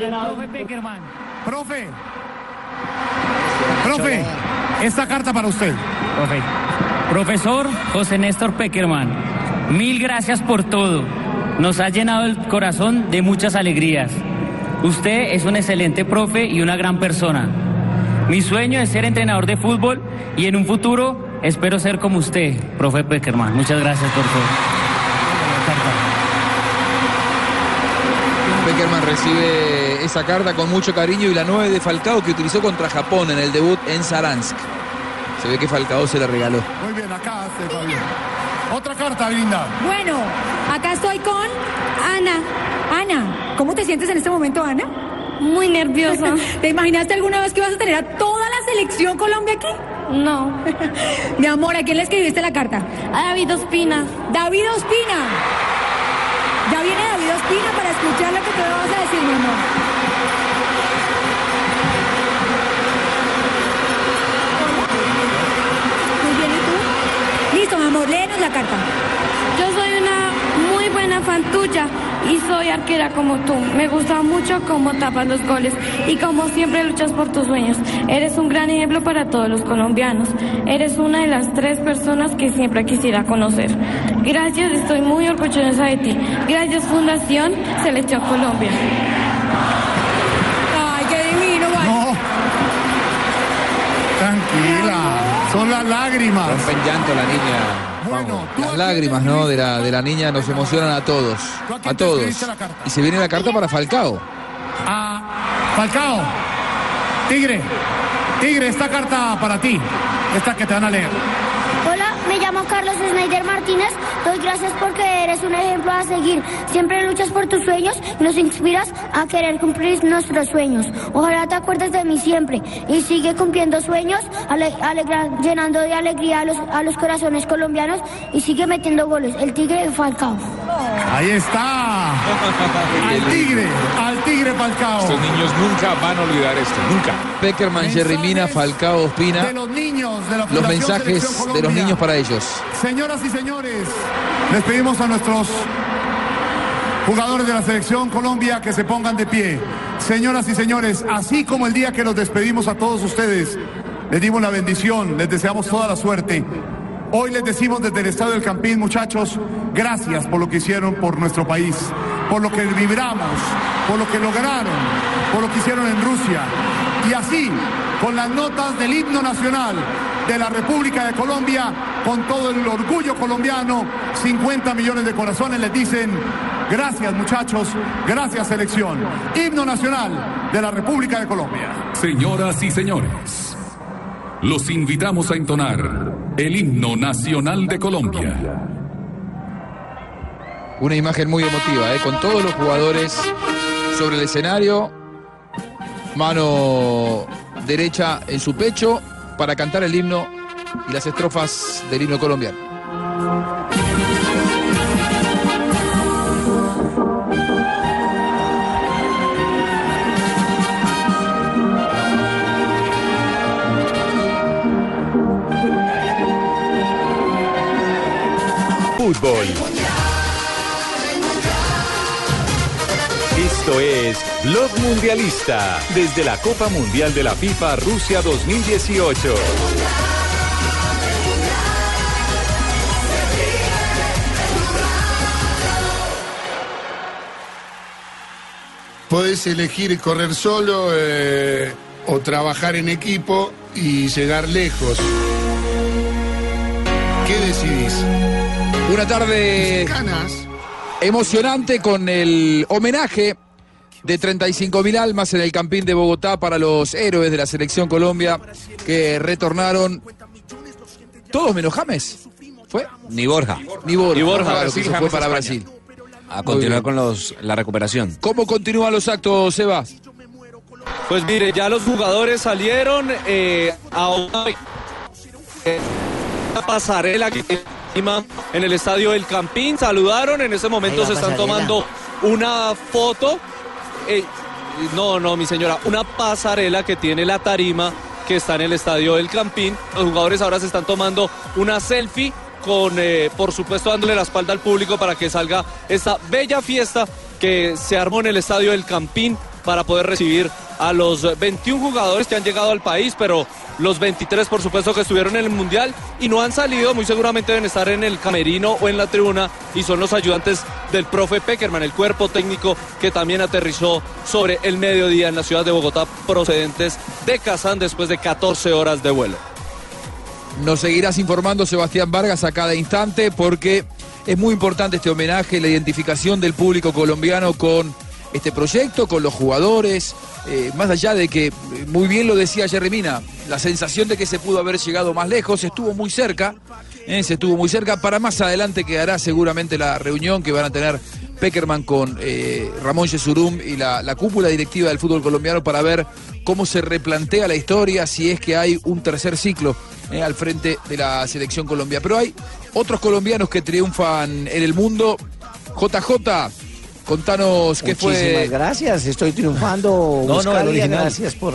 Profe. 1.45 1.87
Profe, 3.83 4.25
esta 4.83 5.07
carta 5.07 5.33
para 5.33 5.47
usted. 5.47 5.73
Profe. 6.17 6.41
Profesor 7.09 7.67
José 7.91 8.17
Néstor 8.17 8.53
Peckerman, 8.53 9.09
mil 9.71 9.99
gracias 9.99 10.41
por 10.41 10.63
todo. 10.63 11.20
Nos 11.61 11.79
ha 11.79 11.89
llenado 11.89 12.25
el 12.25 12.37
corazón 12.47 13.11
de 13.11 13.21
muchas 13.21 13.53
alegrías. 13.53 14.11
Usted 14.81 15.33
es 15.33 15.45
un 15.45 15.55
excelente 15.55 16.03
profe 16.05 16.45
y 16.45 16.59
una 16.59 16.75
gran 16.75 16.99
persona. 16.99 17.47
Mi 18.27 18.41
sueño 18.41 18.79
es 18.79 18.89
ser 18.89 19.05
entrenador 19.05 19.45
de 19.45 19.57
fútbol 19.57 20.01
y 20.35 20.47
en 20.47 20.55
un 20.55 20.65
futuro 20.65 21.39
espero 21.43 21.77
ser 21.77 21.99
como 21.99 22.17
usted, 22.17 22.59
profe 22.79 23.03
Peckerman. 23.03 23.55
Muchas 23.55 23.79
gracias 23.79 24.11
por 24.11 24.23
todo. 24.23 24.41
Peckerman 28.65 29.03
recibe 29.03 30.03
esa 30.03 30.25
carta 30.25 30.55
con 30.55 30.67
mucho 30.67 30.95
cariño 30.95 31.29
y 31.29 31.35
la 31.35 31.43
9 31.43 31.69
de 31.69 31.79
Falcao 31.79 32.23
que 32.23 32.31
utilizó 32.31 32.59
contra 32.59 32.89
Japón 32.89 33.29
en 33.29 33.37
el 33.37 33.51
debut 33.51 33.77
en 33.87 34.03
Saransk. 34.03 34.57
Se 35.43 35.47
ve 35.47 35.59
que 35.59 35.67
Falcao 35.67 36.07
se 36.07 36.17
la 36.17 36.25
regaló. 36.25 36.63
Muy 36.83 36.93
bien, 36.93 37.13
acá 37.13 37.47
se 37.55 37.75
va 37.75 37.85
bien. 37.85 37.99
Otra 38.73 38.95
carta, 38.95 39.29
linda. 39.29 39.67
Bueno, 39.85 40.17
acá 40.71 40.93
estoy 40.93 41.19
con 41.19 41.45
Ana. 42.15 42.39
Ana, 42.89 43.55
¿cómo 43.57 43.75
te 43.75 43.83
sientes 43.83 44.09
en 44.09 44.17
este 44.17 44.29
momento, 44.29 44.63
Ana? 44.63 44.85
Muy 45.41 45.67
nerviosa. 45.67 46.35
¿Te 46.61 46.69
imaginaste 46.69 47.13
alguna 47.13 47.41
vez 47.41 47.51
que 47.51 47.59
ibas 47.59 47.73
a 47.73 47.77
tener 47.77 47.95
a 47.95 48.17
toda 48.17 48.49
la 48.49 48.65
selección 48.65 49.17
Colombia 49.17 49.55
aquí? 49.55 49.67
No. 50.11 50.63
Mi 51.37 51.47
amor, 51.47 51.75
¿a 51.75 51.83
quién 51.83 51.97
le 51.97 52.03
escribiste 52.03 52.41
la 52.41 52.53
carta? 52.53 52.81
A 53.13 53.23
David 53.27 53.53
Ospina. 53.55 54.05
David 54.31 54.63
Ospina. 54.71 55.19
Ya 56.71 56.81
viene 56.81 57.01
David 57.03 57.35
Ospina 57.35 57.71
para 57.75 57.89
escuchar 57.91 58.31
lo 58.31 58.39
que 58.39 58.51
te 58.51 58.61
vas 58.61 58.97
a 58.97 59.01
decir, 59.01 59.21
mi 59.21 59.33
amor. 59.33 59.90
Amor, 67.87 68.07
la 68.09 68.49
carta. 68.49 68.77
Yo 69.59 69.65
soy 69.75 69.89
una 70.01 70.31
muy 70.73 70.89
buena 70.89 71.21
fan 71.21 71.43
tuya 71.51 71.87
y 72.29 72.37
soy 72.47 72.69
arquera 72.69 73.09
como 73.09 73.37
tú. 73.39 73.53
Me 73.75 73.87
gusta 73.87 74.21
mucho 74.21 74.61
cómo 74.67 74.93
tapas 74.93 75.27
los 75.27 75.45
goles 75.47 75.73
y 76.07 76.15
como 76.17 76.47
siempre 76.49 76.83
luchas 76.83 77.11
por 77.11 77.31
tus 77.31 77.47
sueños. 77.47 77.77
Eres 78.07 78.37
un 78.37 78.49
gran 78.49 78.69
ejemplo 78.69 79.01
para 79.03 79.29
todos 79.29 79.49
los 79.49 79.61
colombianos. 79.63 80.29
Eres 80.65 80.97
una 80.97 81.21
de 81.21 81.27
las 81.27 81.53
tres 81.53 81.79
personas 81.79 82.35
que 82.35 82.51
siempre 82.51 82.85
quisiera 82.85 83.23
conocer. 83.23 83.71
Gracias, 84.23 84.71
estoy 84.73 85.01
muy 85.01 85.27
orgullosa 85.27 85.85
de 85.85 85.97
ti. 85.97 86.17
Gracias 86.47 86.83
Fundación 86.85 87.53
Selección 87.83 88.21
Colombia. 88.21 88.69
Ay, 90.77 91.05
qué 91.09 91.35
divino, 91.35 91.67
No. 91.69 92.15
Tranquila. 94.19 95.41
Son 95.51 95.69
las 95.83 95.89
lágrimas. 95.89 96.47
Rompen 96.49 96.77
llanto 96.85 97.15
la 97.15 97.23
niña. 97.23 98.67
Las 98.67 98.77
lágrimas, 98.77 99.23
¿no? 99.23 99.47
De 99.47 99.57
la, 99.57 99.79
de 99.79 99.91
la 99.91 100.01
niña 100.01 100.31
nos 100.31 100.47
emocionan 100.49 100.91
a 100.91 101.01
todos. 101.03 101.39
A 101.85 101.93
todos. 101.93 102.23
Y 102.85 102.89
se 102.89 103.01
viene 103.01 103.19
la 103.19 103.27
carta 103.27 103.51
para 103.51 103.67
Falcao. 103.67 104.19
A 104.87 105.21
Falcao. 105.75 106.19
Tigre. 107.29 107.61
Tigre, 108.39 108.67
esta 108.67 108.89
carta 108.89 109.37
para 109.39 109.59
ti. 109.59 109.79
Esta 110.35 110.55
que 110.55 110.65
te 110.65 110.73
van 110.73 110.83
a 110.83 110.89
leer. 110.89 111.09
Me 112.31 112.39
llamo 112.39 112.63
Carlos 112.63 112.95
Snyder 112.95 113.43
Martínez. 113.43 113.89
Doy 114.23 114.37
gracias 114.39 114.71
porque 114.79 115.03
eres 115.23 115.43
un 115.43 115.53
ejemplo 115.53 115.91
a 115.91 116.03
seguir. 116.03 116.41
Siempre 116.71 117.05
luchas 117.05 117.27
por 117.29 117.45
tus 117.47 117.63
sueños 117.65 117.97
y 118.19 118.23
nos 118.23 118.37
inspiras 118.37 118.89
a 119.13 119.25
querer 119.27 119.59
cumplir 119.59 120.01
nuestros 120.03 120.47
sueños. 120.47 120.85
Ojalá 121.13 121.45
te 121.47 121.55
acuerdes 121.55 121.91
de 121.91 122.05
mí 122.05 122.17
siempre 122.17 122.61
y 122.87 123.01
sigue 123.01 123.35
cumpliendo 123.35 123.81
sueños, 123.81 124.21
ale- 124.49 124.73
alegra- 124.81 125.29
llenando 125.41 125.81
de 125.81 125.93
alegría 125.93 126.39
a 126.41 126.45
los, 126.45 126.57
a 126.71 126.83
los 126.83 126.95
corazones 126.95 127.45
colombianos 127.45 127.99
y 128.33 128.39
sigue 128.39 128.65
metiendo 128.65 129.07
goles. 129.07 129.35
El 129.39 129.53
Tigre 129.53 129.91
Falcao. 129.91 130.37
Ahí 131.13 131.31
está. 131.31 132.11
Al 133.09 133.19
tigre. 133.29 133.67
Al 133.99 134.17
tigre 134.23 134.53
Falcao. 134.53 135.01
Estos 135.01 135.19
niños 135.19 135.51
nunca 135.59 135.93
van 136.01 136.17
a 136.17 136.21
olvidar 136.21 136.57
esto, 136.57 136.75
nunca. 136.89 137.13
Peckerman, 137.41 137.89
Jerry 137.89 138.17
Mina, 138.19 138.47
Falcao, 138.47 139.03
Ospina. 139.05 139.43
De 139.47 139.53
los 139.53 139.67
niños 139.69 140.29
de 140.29 140.37
la 140.37 140.45
Los 140.45 140.67
mensajes 140.67 141.53
de 141.53 141.61
los 141.61 141.73
niños 141.73 141.97
para 141.97 142.15
ellos. 142.15 142.20
Señoras 142.79 143.25
y 143.25 143.29
señores, 143.29 143.87
les 144.51 144.63
pedimos 144.63 144.99
a 145.01 145.07
nuestros 145.07 145.47
jugadores 147.07 147.47
de 147.47 147.53
la 147.53 147.63
selección 147.63 148.09
Colombia 148.11 148.61
que 148.61 148.71
se 148.73 148.83
pongan 148.83 149.17
de 149.17 149.25
pie. 149.25 149.59
Señoras 149.97 150.47
y 150.47 150.53
señores, 150.53 151.03
así 151.09 151.43
como 151.43 151.65
el 151.65 151.73
día 151.73 151.91
que 151.91 152.03
los 152.03 152.15
despedimos 152.15 152.67
a 152.67 152.75
todos 152.75 153.01
ustedes, 153.01 153.57
les 154.11 154.21
dimos 154.21 154.39
la 154.39 154.51
bendición, 154.51 155.17
les 155.17 155.29
deseamos 155.29 155.67
toda 155.67 155.87
la 155.87 155.95
suerte. 155.95 156.45
Hoy 157.11 157.31
les 157.31 157.43
decimos 157.43 157.81
desde 157.81 158.01
el 158.01 158.05
Estadio 158.05 158.33
del 158.33 158.43
Campín, 158.43 158.79
muchachos, 158.79 159.39
gracias 159.73 160.27
por 160.27 160.39
lo 160.39 160.47
que 160.47 160.57
hicieron 160.57 160.93
por 160.93 161.17
nuestro 161.17 161.47
país, 161.47 161.75
por 162.29 162.43
lo 162.43 162.51
que 162.51 162.65
vibramos, 162.65 163.39
por 163.87 163.97
lo 163.97 164.07
que 164.11 164.19
lograron, 164.19 164.73
por 165.33 165.41
lo 165.41 165.51
que 165.51 165.57
hicieron 165.57 165.87
en 165.87 165.99
Rusia. 166.03 166.41
Y 167.09 167.13
así, 167.13 167.49
con 167.99 168.15
las 168.15 168.29
notas 168.29 168.77
del 168.77 168.93
himno 168.93 169.23
nacional 169.23 169.75
de 170.27 170.37
la 170.37 170.49
República 170.49 171.05
de 171.07 171.13
Colombia, 171.13 171.73
con 172.05 172.27
todo 172.27 172.51
el 172.51 172.65
orgullo 172.67 173.15
colombiano, 173.15 173.85
50 174.15 174.73
millones 174.73 175.05
de 175.05 175.13
corazones 175.13 175.59
les 175.59 175.73
dicen, 175.73 176.11
gracias 176.69 177.13
muchachos, 177.13 177.69
gracias 178.07 178.47
selección. 178.47 178.99
Himno 179.35 179.65
nacional 179.65 180.49
de 180.51 180.61
la 180.61 180.71
República 180.71 181.19
de 181.19 181.27
Colombia. 181.27 181.91
Señoras 181.93 182.61
y 182.63 182.71
señores, 182.71 183.57
los 184.41 184.69
invitamos 184.69 185.31
a 185.31 185.35
entonar 185.35 186.13
el 186.37 186.55
himno 186.55 186.95
nacional 186.95 187.67
de 187.67 187.79
Colombia. 187.79 188.67
Una 190.79 190.95
imagen 190.95 191.29
muy 191.29 191.43
emotiva, 191.43 191.93
¿eh? 191.93 191.99
con 192.03 192.19
todos 192.19 192.43
los 192.43 192.53
jugadores 192.53 193.21
sobre 193.97 194.17
el 194.17 194.23
escenario, 194.23 194.91
mano 196.15 197.27
derecha 197.67 198.21
en 198.27 198.39
su 198.39 198.55
pecho 198.55 198.99
para 199.41 199.55
cantar 199.55 199.81
el 199.81 199.95
himno 199.95 200.27
y 200.87 200.93
las 200.93 201.07
estrofas 201.07 201.83
del 201.89 202.03
himno 202.03 202.19
colombiano. 202.19 202.59
Fútbol 218.95 219.90
Esto 223.45 223.79
es 223.79 224.19
Blog 224.43 224.69
Mundialista 224.81 225.79
desde 225.95 226.23
la 226.23 226.37
Copa 226.37 226.69
Mundial 226.69 227.11
de 227.15 227.23
la 227.23 227.33
FIFA 227.33 227.77
Rusia 227.77 228.21
2018. 228.21 229.33
Podés 239.09 239.47
elegir 239.47 239.99
correr 239.99 240.35
solo 240.35 240.89
eh, 240.93 241.73
o 242.05 242.19
trabajar 242.19 242.75
en 242.75 242.89
equipo 242.89 243.51
y 243.73 244.07
llegar 244.07 244.47
lejos. 244.49 244.99
¿Qué 247.25 247.39
decidís? 247.39 248.05
Una 248.93 249.07
tarde 249.07 249.87
emocionante 251.01 251.79
con 251.81 252.07
el 252.07 252.65
homenaje 252.69 253.35
de 254.03 254.19
35.000 254.19 254.97
almas 254.97 255.33
en 255.33 255.41
el 255.41 255.51
Campín 255.51 255.85
de 255.85 255.93
Bogotá 255.93 256.39
para 256.39 256.57
los 256.57 256.93
héroes 256.93 257.31
de 257.31 257.37
la 257.37 257.45
selección 257.45 257.89
Colombia 257.89 258.39
que 258.85 259.19
retornaron 259.19 260.01
todos 261.31 261.53
menos 261.53 261.73
James. 261.73 262.29
¿Fue? 262.67 262.87
Ni 263.09 263.27
Borja. 263.27 263.59
Ni 263.85 263.95
Borja. 263.95 264.15
Ni 264.15 264.21
Borja, 264.23 264.43
Claro, 264.45 264.59
Brasil, 264.61 264.83
que 264.83 264.89
se 264.89 264.97
fue 264.97 265.09
para. 265.09 265.27
Brasil. 265.27 265.65
A 266.29 266.43
continuar 266.43 266.81
con 266.81 266.95
los, 266.95 267.35
la 267.41 267.57
recuperación. 267.57 268.17
¿Cómo 268.21 268.47
continúan 268.47 268.93
los 268.93 269.09
actos, 269.09 269.53
Sebas? 269.53 269.95
Pues 271.09 271.25
mire, 271.25 271.51
ya 271.51 271.67
los 271.67 271.83
jugadores 271.83 272.41
salieron 272.41 273.09
eh, 273.27 273.73
a 273.91 274.09
una 274.11 274.45
eh, 275.65 275.79
pasarela 276.65 277.29
que 277.29 277.43
en 277.95 278.63
el 278.63 278.73
estadio 278.73 279.13
El 279.13 279.25
Campín. 279.25 279.77
Saludaron, 279.77 280.41
en 280.41 280.53
ese 280.53 280.69
momento 280.69 281.05
se 281.05 281.13
están 281.13 281.35
tomando 281.35 281.85
una 282.21 282.73
foto. 282.75 283.39
Eh, 284.07 284.23
no, 284.95 285.19
no, 285.19 285.35
mi 285.35 285.45
señora, 285.45 285.77
una 285.85 286.03
pasarela 286.03 286.83
que 286.83 286.95
tiene 286.95 287.25
la 287.25 287.39
tarima 287.39 287.91
que 288.27 288.37
está 288.37 288.55
en 288.55 288.61
el 288.61 288.73
estadio 288.73 289.17
El 289.17 289.29
Campín. 289.29 289.77
Los 289.95 290.05
jugadores 290.05 290.41
ahora 290.41 290.59
se 290.59 290.67
están 290.67 290.85
tomando 290.85 291.29
una 291.55 291.79
selfie 291.79 292.33
con, 292.63 292.93
eh, 292.97 293.29
por 293.35 293.51
supuesto, 293.51 293.89
dándole 293.89 294.15
la 294.15 294.21
espalda 294.21 294.53
al 294.53 294.59
público 294.59 294.97
para 294.97 295.15
que 295.15 295.29
salga 295.29 295.65
esta 295.89 296.17
bella 296.29 296.61
fiesta 296.61 297.07
que 297.39 297.75
se 297.75 297.97
armó 297.97 298.19
en 298.19 298.27
el 298.27 298.37
estadio 298.37 298.71
El 298.71 298.85
Campín 298.85 299.37
para 299.63 299.83
poder 299.83 300.07
recibir 300.07 300.49
a 300.79 300.93
los 300.93 301.37
21 301.39 301.79
jugadores 301.79 302.27
que 302.27 302.35
han 302.35 302.43
llegado 302.43 302.71
al 302.71 302.81
país, 302.81 303.15
pero 303.17 303.45
los 303.77 303.99
23 303.99 304.47
por 304.47 304.61
supuesto 304.61 304.93
que 304.93 305.01
estuvieron 305.01 305.35
en 305.35 305.45
el 305.45 305.49
Mundial 305.49 305.93
y 306.19 306.27
no 306.29 306.41
han 306.41 306.51
salido, 306.51 306.93
muy 306.93 307.05
seguramente 307.05 307.51
deben 307.51 307.65
estar 307.65 307.87
en 307.89 308.03
el 308.03 308.19
camerino 308.19 308.77
o 308.81 308.89
en 308.89 308.97
la 308.97 309.07
tribuna 309.07 309.49
y 309.75 309.83
son 309.83 309.99
los 309.99 310.13
ayudantes 310.13 310.61
del 310.91 311.05
profe 311.05 311.41
Peckerman, 311.41 311.83
el 311.83 311.91
cuerpo 311.91 312.29
técnico 312.29 312.75
que 312.99 313.11
también 313.11 313.41
aterrizó 313.41 314.01
sobre 314.25 314.59
el 314.63 314.77
mediodía 314.77 315.27
en 315.27 315.35
la 315.35 315.43
ciudad 315.43 315.65
de 315.65 315.71
Bogotá 315.71 316.05
procedentes 316.27 316.97
de 317.25 317.39
Kazán 317.39 317.79
después 317.79 318.09
de 318.09 318.17
14 318.17 318.73
horas 318.73 319.03
de 319.03 319.11
vuelo. 319.11 319.37
Nos 320.63 320.81
seguirás 320.81 321.17
informando 321.17 321.65
Sebastián 321.65 322.11
Vargas 322.11 322.43
a 322.43 322.51
cada 322.51 322.75
instante 322.75 323.31
porque 323.31 323.85
es 324.27 324.37
muy 324.37 324.53
importante 324.53 324.97
este 324.97 325.09
homenaje, 325.09 325.59
la 325.59 325.67
identificación 325.67 326.39
del 326.39 326.53
público 326.53 326.93
colombiano 326.93 327.53
con 327.53 327.93
este 328.33 328.51
proyecto, 328.51 329.07
con 329.07 329.23
los 329.23 329.33
jugadores, 329.33 330.15
eh, 330.47 330.71
más 330.75 330.89
allá 330.89 331.13
de 331.13 331.27
que, 331.27 331.47
eh, 331.47 331.53
muy 331.87 332.07
bien 332.07 332.27
lo 332.27 332.35
decía 332.35 332.67
Jerry 332.67 332.89
Mina, 332.89 333.21
la 333.49 333.59
sensación 333.59 334.07
de 334.07 334.17
que 334.17 334.25
se 334.25 334.39
pudo 334.39 334.59
haber 334.59 334.77
llegado 334.77 335.13
más 335.13 335.27
lejos, 335.27 335.63
estuvo 335.63 335.93
muy 335.93 336.09
cerca, 336.09 336.55
eh, 337.07 337.23
se 337.23 337.33
estuvo 337.33 337.57
muy 337.57 337.69
cerca, 337.69 337.97
para 337.99 338.19
más 338.19 338.39
adelante 338.41 338.83
quedará 338.83 339.19
seguramente 339.19 339.77
la 339.77 339.97
reunión 339.99 340.43
que 340.43 340.51
van 340.51 340.65
a 340.65 340.69
tener 340.69 340.99
Peckerman 341.39 341.81
con 341.81 342.19
Ramón 342.83 343.07
Yesurum 343.07 343.59
y 343.59 343.75
la, 343.75 344.03
la 344.03 344.15
cúpula 344.15 344.47
directiva 344.47 344.89
del 344.89 344.99
fútbol 344.99 345.23
colombiano 345.23 345.63
para 345.63 345.81
ver 345.81 346.05
cómo 346.43 346.67
se 346.67 346.81
replantea 346.81 347.47
la 347.47 347.55
historia, 347.55 348.05
si 348.05 348.29
es 348.29 348.39
que 348.39 348.55
hay 348.55 348.79
un 348.83 349.01
tercer 349.01 349.35
ciclo 349.35 349.75
al 350.11 350.35
frente 350.35 350.77
de 350.87 350.97
la 350.97 351.27
selección 351.27 351.65
Colombia. 351.65 351.99
Pero 351.99 352.17
hay 352.17 352.35
otros 352.73 352.99
colombianos 352.99 353.49
que 353.49 353.63
triunfan 353.63 354.47
en 354.47 354.63
el 354.63 354.75
mundo. 354.75 355.17
JJ, 355.75 356.51
contanos 357.11 357.83
qué 357.83 357.93
fue. 357.93 358.13
Muchísimas 358.13 358.49
gracias, 358.49 359.05
estoy 359.05 359.33
triunfando. 359.33 360.23
No, 360.31 360.41
no, 360.41 360.57
el 360.57 360.67
original. 360.69 361.01
Gracias 361.01 361.35
por... 361.35 361.53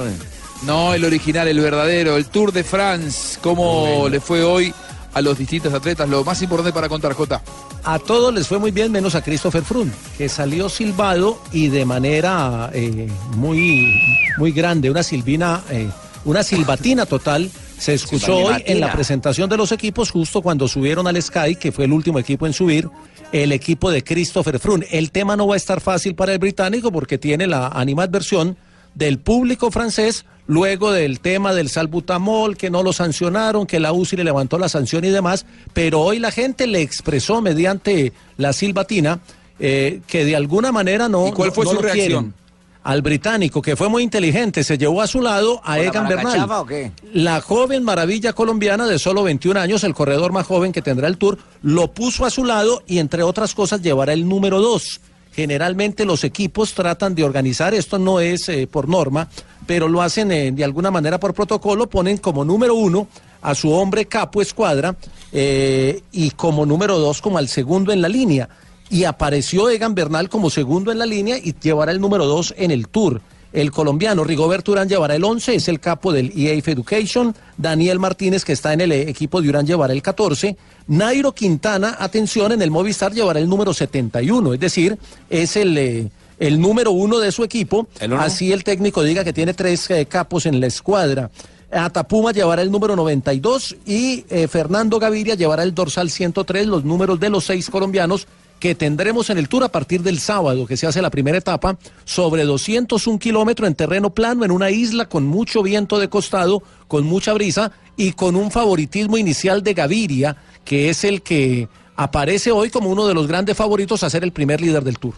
No, 0.66 0.92
el 0.92 1.02
original, 1.04 1.48
el 1.48 1.60
verdadero, 1.60 2.16
el 2.16 2.26
Tour 2.26 2.52
de 2.52 2.62
France. 2.62 3.38
¿Cómo 3.42 4.06
le 4.10 4.20
fue 4.20 4.42
hoy 4.42 4.74
a 5.14 5.22
los 5.22 5.38
distintos 5.38 5.72
atletas? 5.72 6.08
Lo 6.10 6.24
más 6.24 6.42
importante 6.42 6.74
para 6.74 6.90
contar, 6.90 7.14
Jota. 7.14 7.40
A 7.84 7.98
todos 7.98 8.34
les 8.34 8.46
fue 8.46 8.58
muy 8.58 8.70
bien, 8.70 8.92
menos 8.92 9.14
a 9.14 9.22
Christopher 9.22 9.62
Froome, 9.62 9.92
que 10.18 10.28
salió 10.28 10.68
silbado 10.68 11.40
y 11.52 11.68
de 11.68 11.86
manera 11.86 12.68
eh, 12.74 13.08
muy, 13.36 13.98
muy 14.36 14.52
grande, 14.52 14.90
una 14.90 15.02
silbina, 15.02 15.62
eh, 15.70 15.88
una 16.26 16.42
silbatina 16.42 17.06
total. 17.06 17.50
Se 17.78 17.94
escuchó 17.94 18.36
hoy 18.36 18.62
en 18.66 18.80
la 18.80 18.92
presentación 18.92 19.48
de 19.48 19.56
los 19.56 19.72
equipos, 19.72 20.10
justo 20.10 20.42
cuando 20.42 20.68
subieron 20.68 21.06
al 21.06 21.20
Sky, 21.22 21.56
que 21.56 21.72
fue 21.72 21.86
el 21.86 21.92
último 21.92 22.18
equipo 22.18 22.46
en 22.46 22.52
subir, 22.52 22.90
el 23.32 23.52
equipo 23.52 23.90
de 23.90 24.04
Christopher 24.04 24.58
Froome. 24.58 24.86
El 24.90 25.10
tema 25.10 25.36
no 25.36 25.46
va 25.46 25.54
a 25.54 25.56
estar 25.56 25.80
fácil 25.80 26.14
para 26.14 26.32
el 26.32 26.38
británico 26.38 26.92
porque 26.92 27.18
tiene 27.18 27.46
la 27.46 27.68
animadversión 27.68 28.56
del 28.94 29.18
público 29.18 29.70
francés 29.70 30.24
luego 30.46 30.92
del 30.92 31.20
tema 31.20 31.52
del 31.52 31.68
salbutamol, 31.68 32.56
que 32.56 32.70
no 32.70 32.82
lo 32.82 32.92
sancionaron, 32.92 33.66
que 33.66 33.80
la 33.80 33.92
UCI 33.92 34.16
le 34.16 34.24
levantó 34.24 34.58
la 34.58 34.68
sanción 34.68 35.04
y 35.04 35.10
demás, 35.10 35.44
pero 35.72 36.00
hoy 36.00 36.18
la 36.18 36.30
gente 36.30 36.66
le 36.66 36.80
expresó 36.82 37.42
mediante 37.42 38.12
la 38.36 38.52
silbatina 38.52 39.20
eh, 39.58 40.00
que 40.06 40.24
de 40.24 40.36
alguna 40.36 40.72
manera 40.72 41.08
no. 41.08 41.28
¿Y 41.28 41.32
cuál 41.32 41.52
fue 41.52 41.64
no 41.64 41.72
su 41.72 41.78
reacción? 41.78 42.06
quieren. 42.06 42.45
Al 42.86 43.02
británico, 43.02 43.60
que 43.60 43.74
fue 43.74 43.88
muy 43.88 44.04
inteligente, 44.04 44.62
se 44.62 44.78
llevó 44.78 45.02
a 45.02 45.08
su 45.08 45.20
lado 45.20 45.60
a 45.64 45.74
¿Con 45.74 45.76
la 45.76 45.82
Egan 45.82 46.08
Bernal. 46.08 46.24
maracachava 46.24 46.60
o 46.60 46.66
qué? 46.66 46.92
La 47.12 47.40
joven 47.40 47.82
maravilla 47.82 48.32
colombiana 48.32 48.86
de 48.86 49.00
solo 49.00 49.24
21 49.24 49.58
años, 49.58 49.82
el 49.82 49.92
corredor 49.92 50.30
más 50.30 50.46
joven 50.46 50.70
que 50.70 50.82
tendrá 50.82 51.08
el 51.08 51.18
Tour, 51.18 51.36
lo 51.62 51.92
puso 51.92 52.24
a 52.24 52.30
su 52.30 52.44
lado 52.44 52.84
y 52.86 52.98
entre 52.98 53.24
otras 53.24 53.56
cosas 53.56 53.82
llevará 53.82 54.12
el 54.12 54.28
número 54.28 54.60
2. 54.60 55.00
Generalmente 55.32 56.04
los 56.04 56.22
equipos 56.22 56.74
tratan 56.74 57.16
de 57.16 57.24
organizar, 57.24 57.74
esto 57.74 57.98
no 57.98 58.20
es 58.20 58.48
eh, 58.48 58.68
por 58.68 58.88
norma, 58.88 59.28
pero 59.66 59.88
lo 59.88 60.00
hacen 60.00 60.30
eh, 60.30 60.52
de 60.52 60.62
alguna 60.62 60.92
manera 60.92 61.18
por 61.18 61.34
protocolo, 61.34 61.88
ponen 61.90 62.18
como 62.18 62.44
número 62.44 62.76
uno 62.76 63.08
a 63.42 63.56
su 63.56 63.72
hombre 63.72 64.06
capo 64.06 64.40
escuadra 64.40 64.94
eh, 65.32 66.02
y 66.12 66.30
como 66.30 66.64
número 66.64 66.98
dos 66.98 67.20
como 67.20 67.38
al 67.38 67.48
segundo 67.48 67.92
en 67.92 68.00
la 68.00 68.08
línea. 68.08 68.48
Y 68.90 69.04
apareció 69.04 69.68
Egan 69.68 69.94
Bernal 69.94 70.28
como 70.28 70.50
segundo 70.50 70.92
en 70.92 70.98
la 70.98 71.06
línea 71.06 71.38
y 71.38 71.54
llevará 71.60 71.92
el 71.92 72.00
número 72.00 72.26
dos 72.26 72.54
en 72.56 72.70
el 72.70 72.88
Tour. 72.88 73.20
El 73.52 73.70
colombiano 73.70 74.22
Rigoberto 74.22 74.72
Urán 74.72 74.86
llevará 74.86 75.14
el 75.14 75.24
11, 75.24 75.54
es 75.54 75.68
el 75.68 75.80
capo 75.80 76.12
del 76.12 76.30
EAF 76.36 76.68
Education. 76.68 77.34
Daniel 77.56 77.98
Martínez, 77.98 78.44
que 78.44 78.52
está 78.52 78.74
en 78.74 78.82
el 78.82 78.92
equipo 78.92 79.40
de 79.40 79.48
Urán, 79.48 79.66
llevará 79.66 79.94
el 79.94 80.02
14. 80.02 80.56
Nairo 80.88 81.32
Quintana, 81.32 81.96
atención, 81.98 82.52
en 82.52 82.60
el 82.60 82.70
Movistar 82.70 83.14
llevará 83.14 83.40
el 83.40 83.48
número 83.48 83.72
71, 83.72 84.52
es 84.52 84.60
decir, 84.60 84.98
es 85.30 85.56
el, 85.56 85.78
eh, 85.78 86.10
el 86.38 86.60
número 86.60 86.90
uno 86.92 87.18
de 87.18 87.32
su 87.32 87.44
equipo. 87.44 87.88
Así 88.18 88.52
el 88.52 88.62
técnico 88.62 89.02
diga 89.02 89.24
que 89.24 89.32
tiene 89.32 89.54
tres 89.54 89.90
eh, 89.90 90.04
capos 90.04 90.44
en 90.44 90.60
la 90.60 90.66
escuadra. 90.66 91.30
Atapuma 91.70 92.32
llevará 92.32 92.62
el 92.62 92.70
número 92.70 92.94
92 92.94 93.76
y 93.86 94.24
eh, 94.28 94.48
Fernando 94.48 94.98
Gaviria 94.98 95.34
llevará 95.34 95.62
el 95.62 95.74
dorsal 95.74 96.10
103, 96.10 96.66
los 96.66 96.84
números 96.84 97.18
de 97.18 97.30
los 97.30 97.44
seis 97.44 97.70
colombianos 97.70 98.26
que 98.58 98.74
tendremos 98.74 99.30
en 99.30 99.38
el 99.38 99.48
Tour 99.48 99.64
a 99.64 99.68
partir 99.68 100.02
del 100.02 100.18
sábado, 100.18 100.66
que 100.66 100.76
se 100.76 100.86
hace 100.86 101.02
la 101.02 101.10
primera 101.10 101.38
etapa, 101.38 101.76
sobre 102.04 102.44
201 102.44 103.18
kilómetros 103.18 103.66
en 103.68 103.74
terreno 103.74 104.10
plano, 104.10 104.44
en 104.44 104.50
una 104.50 104.70
isla 104.70 105.08
con 105.08 105.26
mucho 105.26 105.62
viento 105.62 105.98
de 105.98 106.08
costado, 106.08 106.62
con 106.88 107.04
mucha 107.04 107.32
brisa 107.32 107.72
y 107.96 108.12
con 108.12 108.36
un 108.36 108.50
favoritismo 108.50 109.18
inicial 109.18 109.62
de 109.62 109.74
Gaviria, 109.74 110.36
que 110.64 110.88
es 110.90 111.04
el 111.04 111.22
que 111.22 111.68
aparece 111.96 112.52
hoy 112.52 112.70
como 112.70 112.90
uno 112.90 113.06
de 113.06 113.14
los 113.14 113.26
grandes 113.26 113.56
favoritos 113.56 114.02
a 114.02 114.10
ser 114.10 114.24
el 114.24 114.32
primer 114.32 114.60
líder 114.60 114.84
del 114.84 114.98
Tour. 114.98 115.14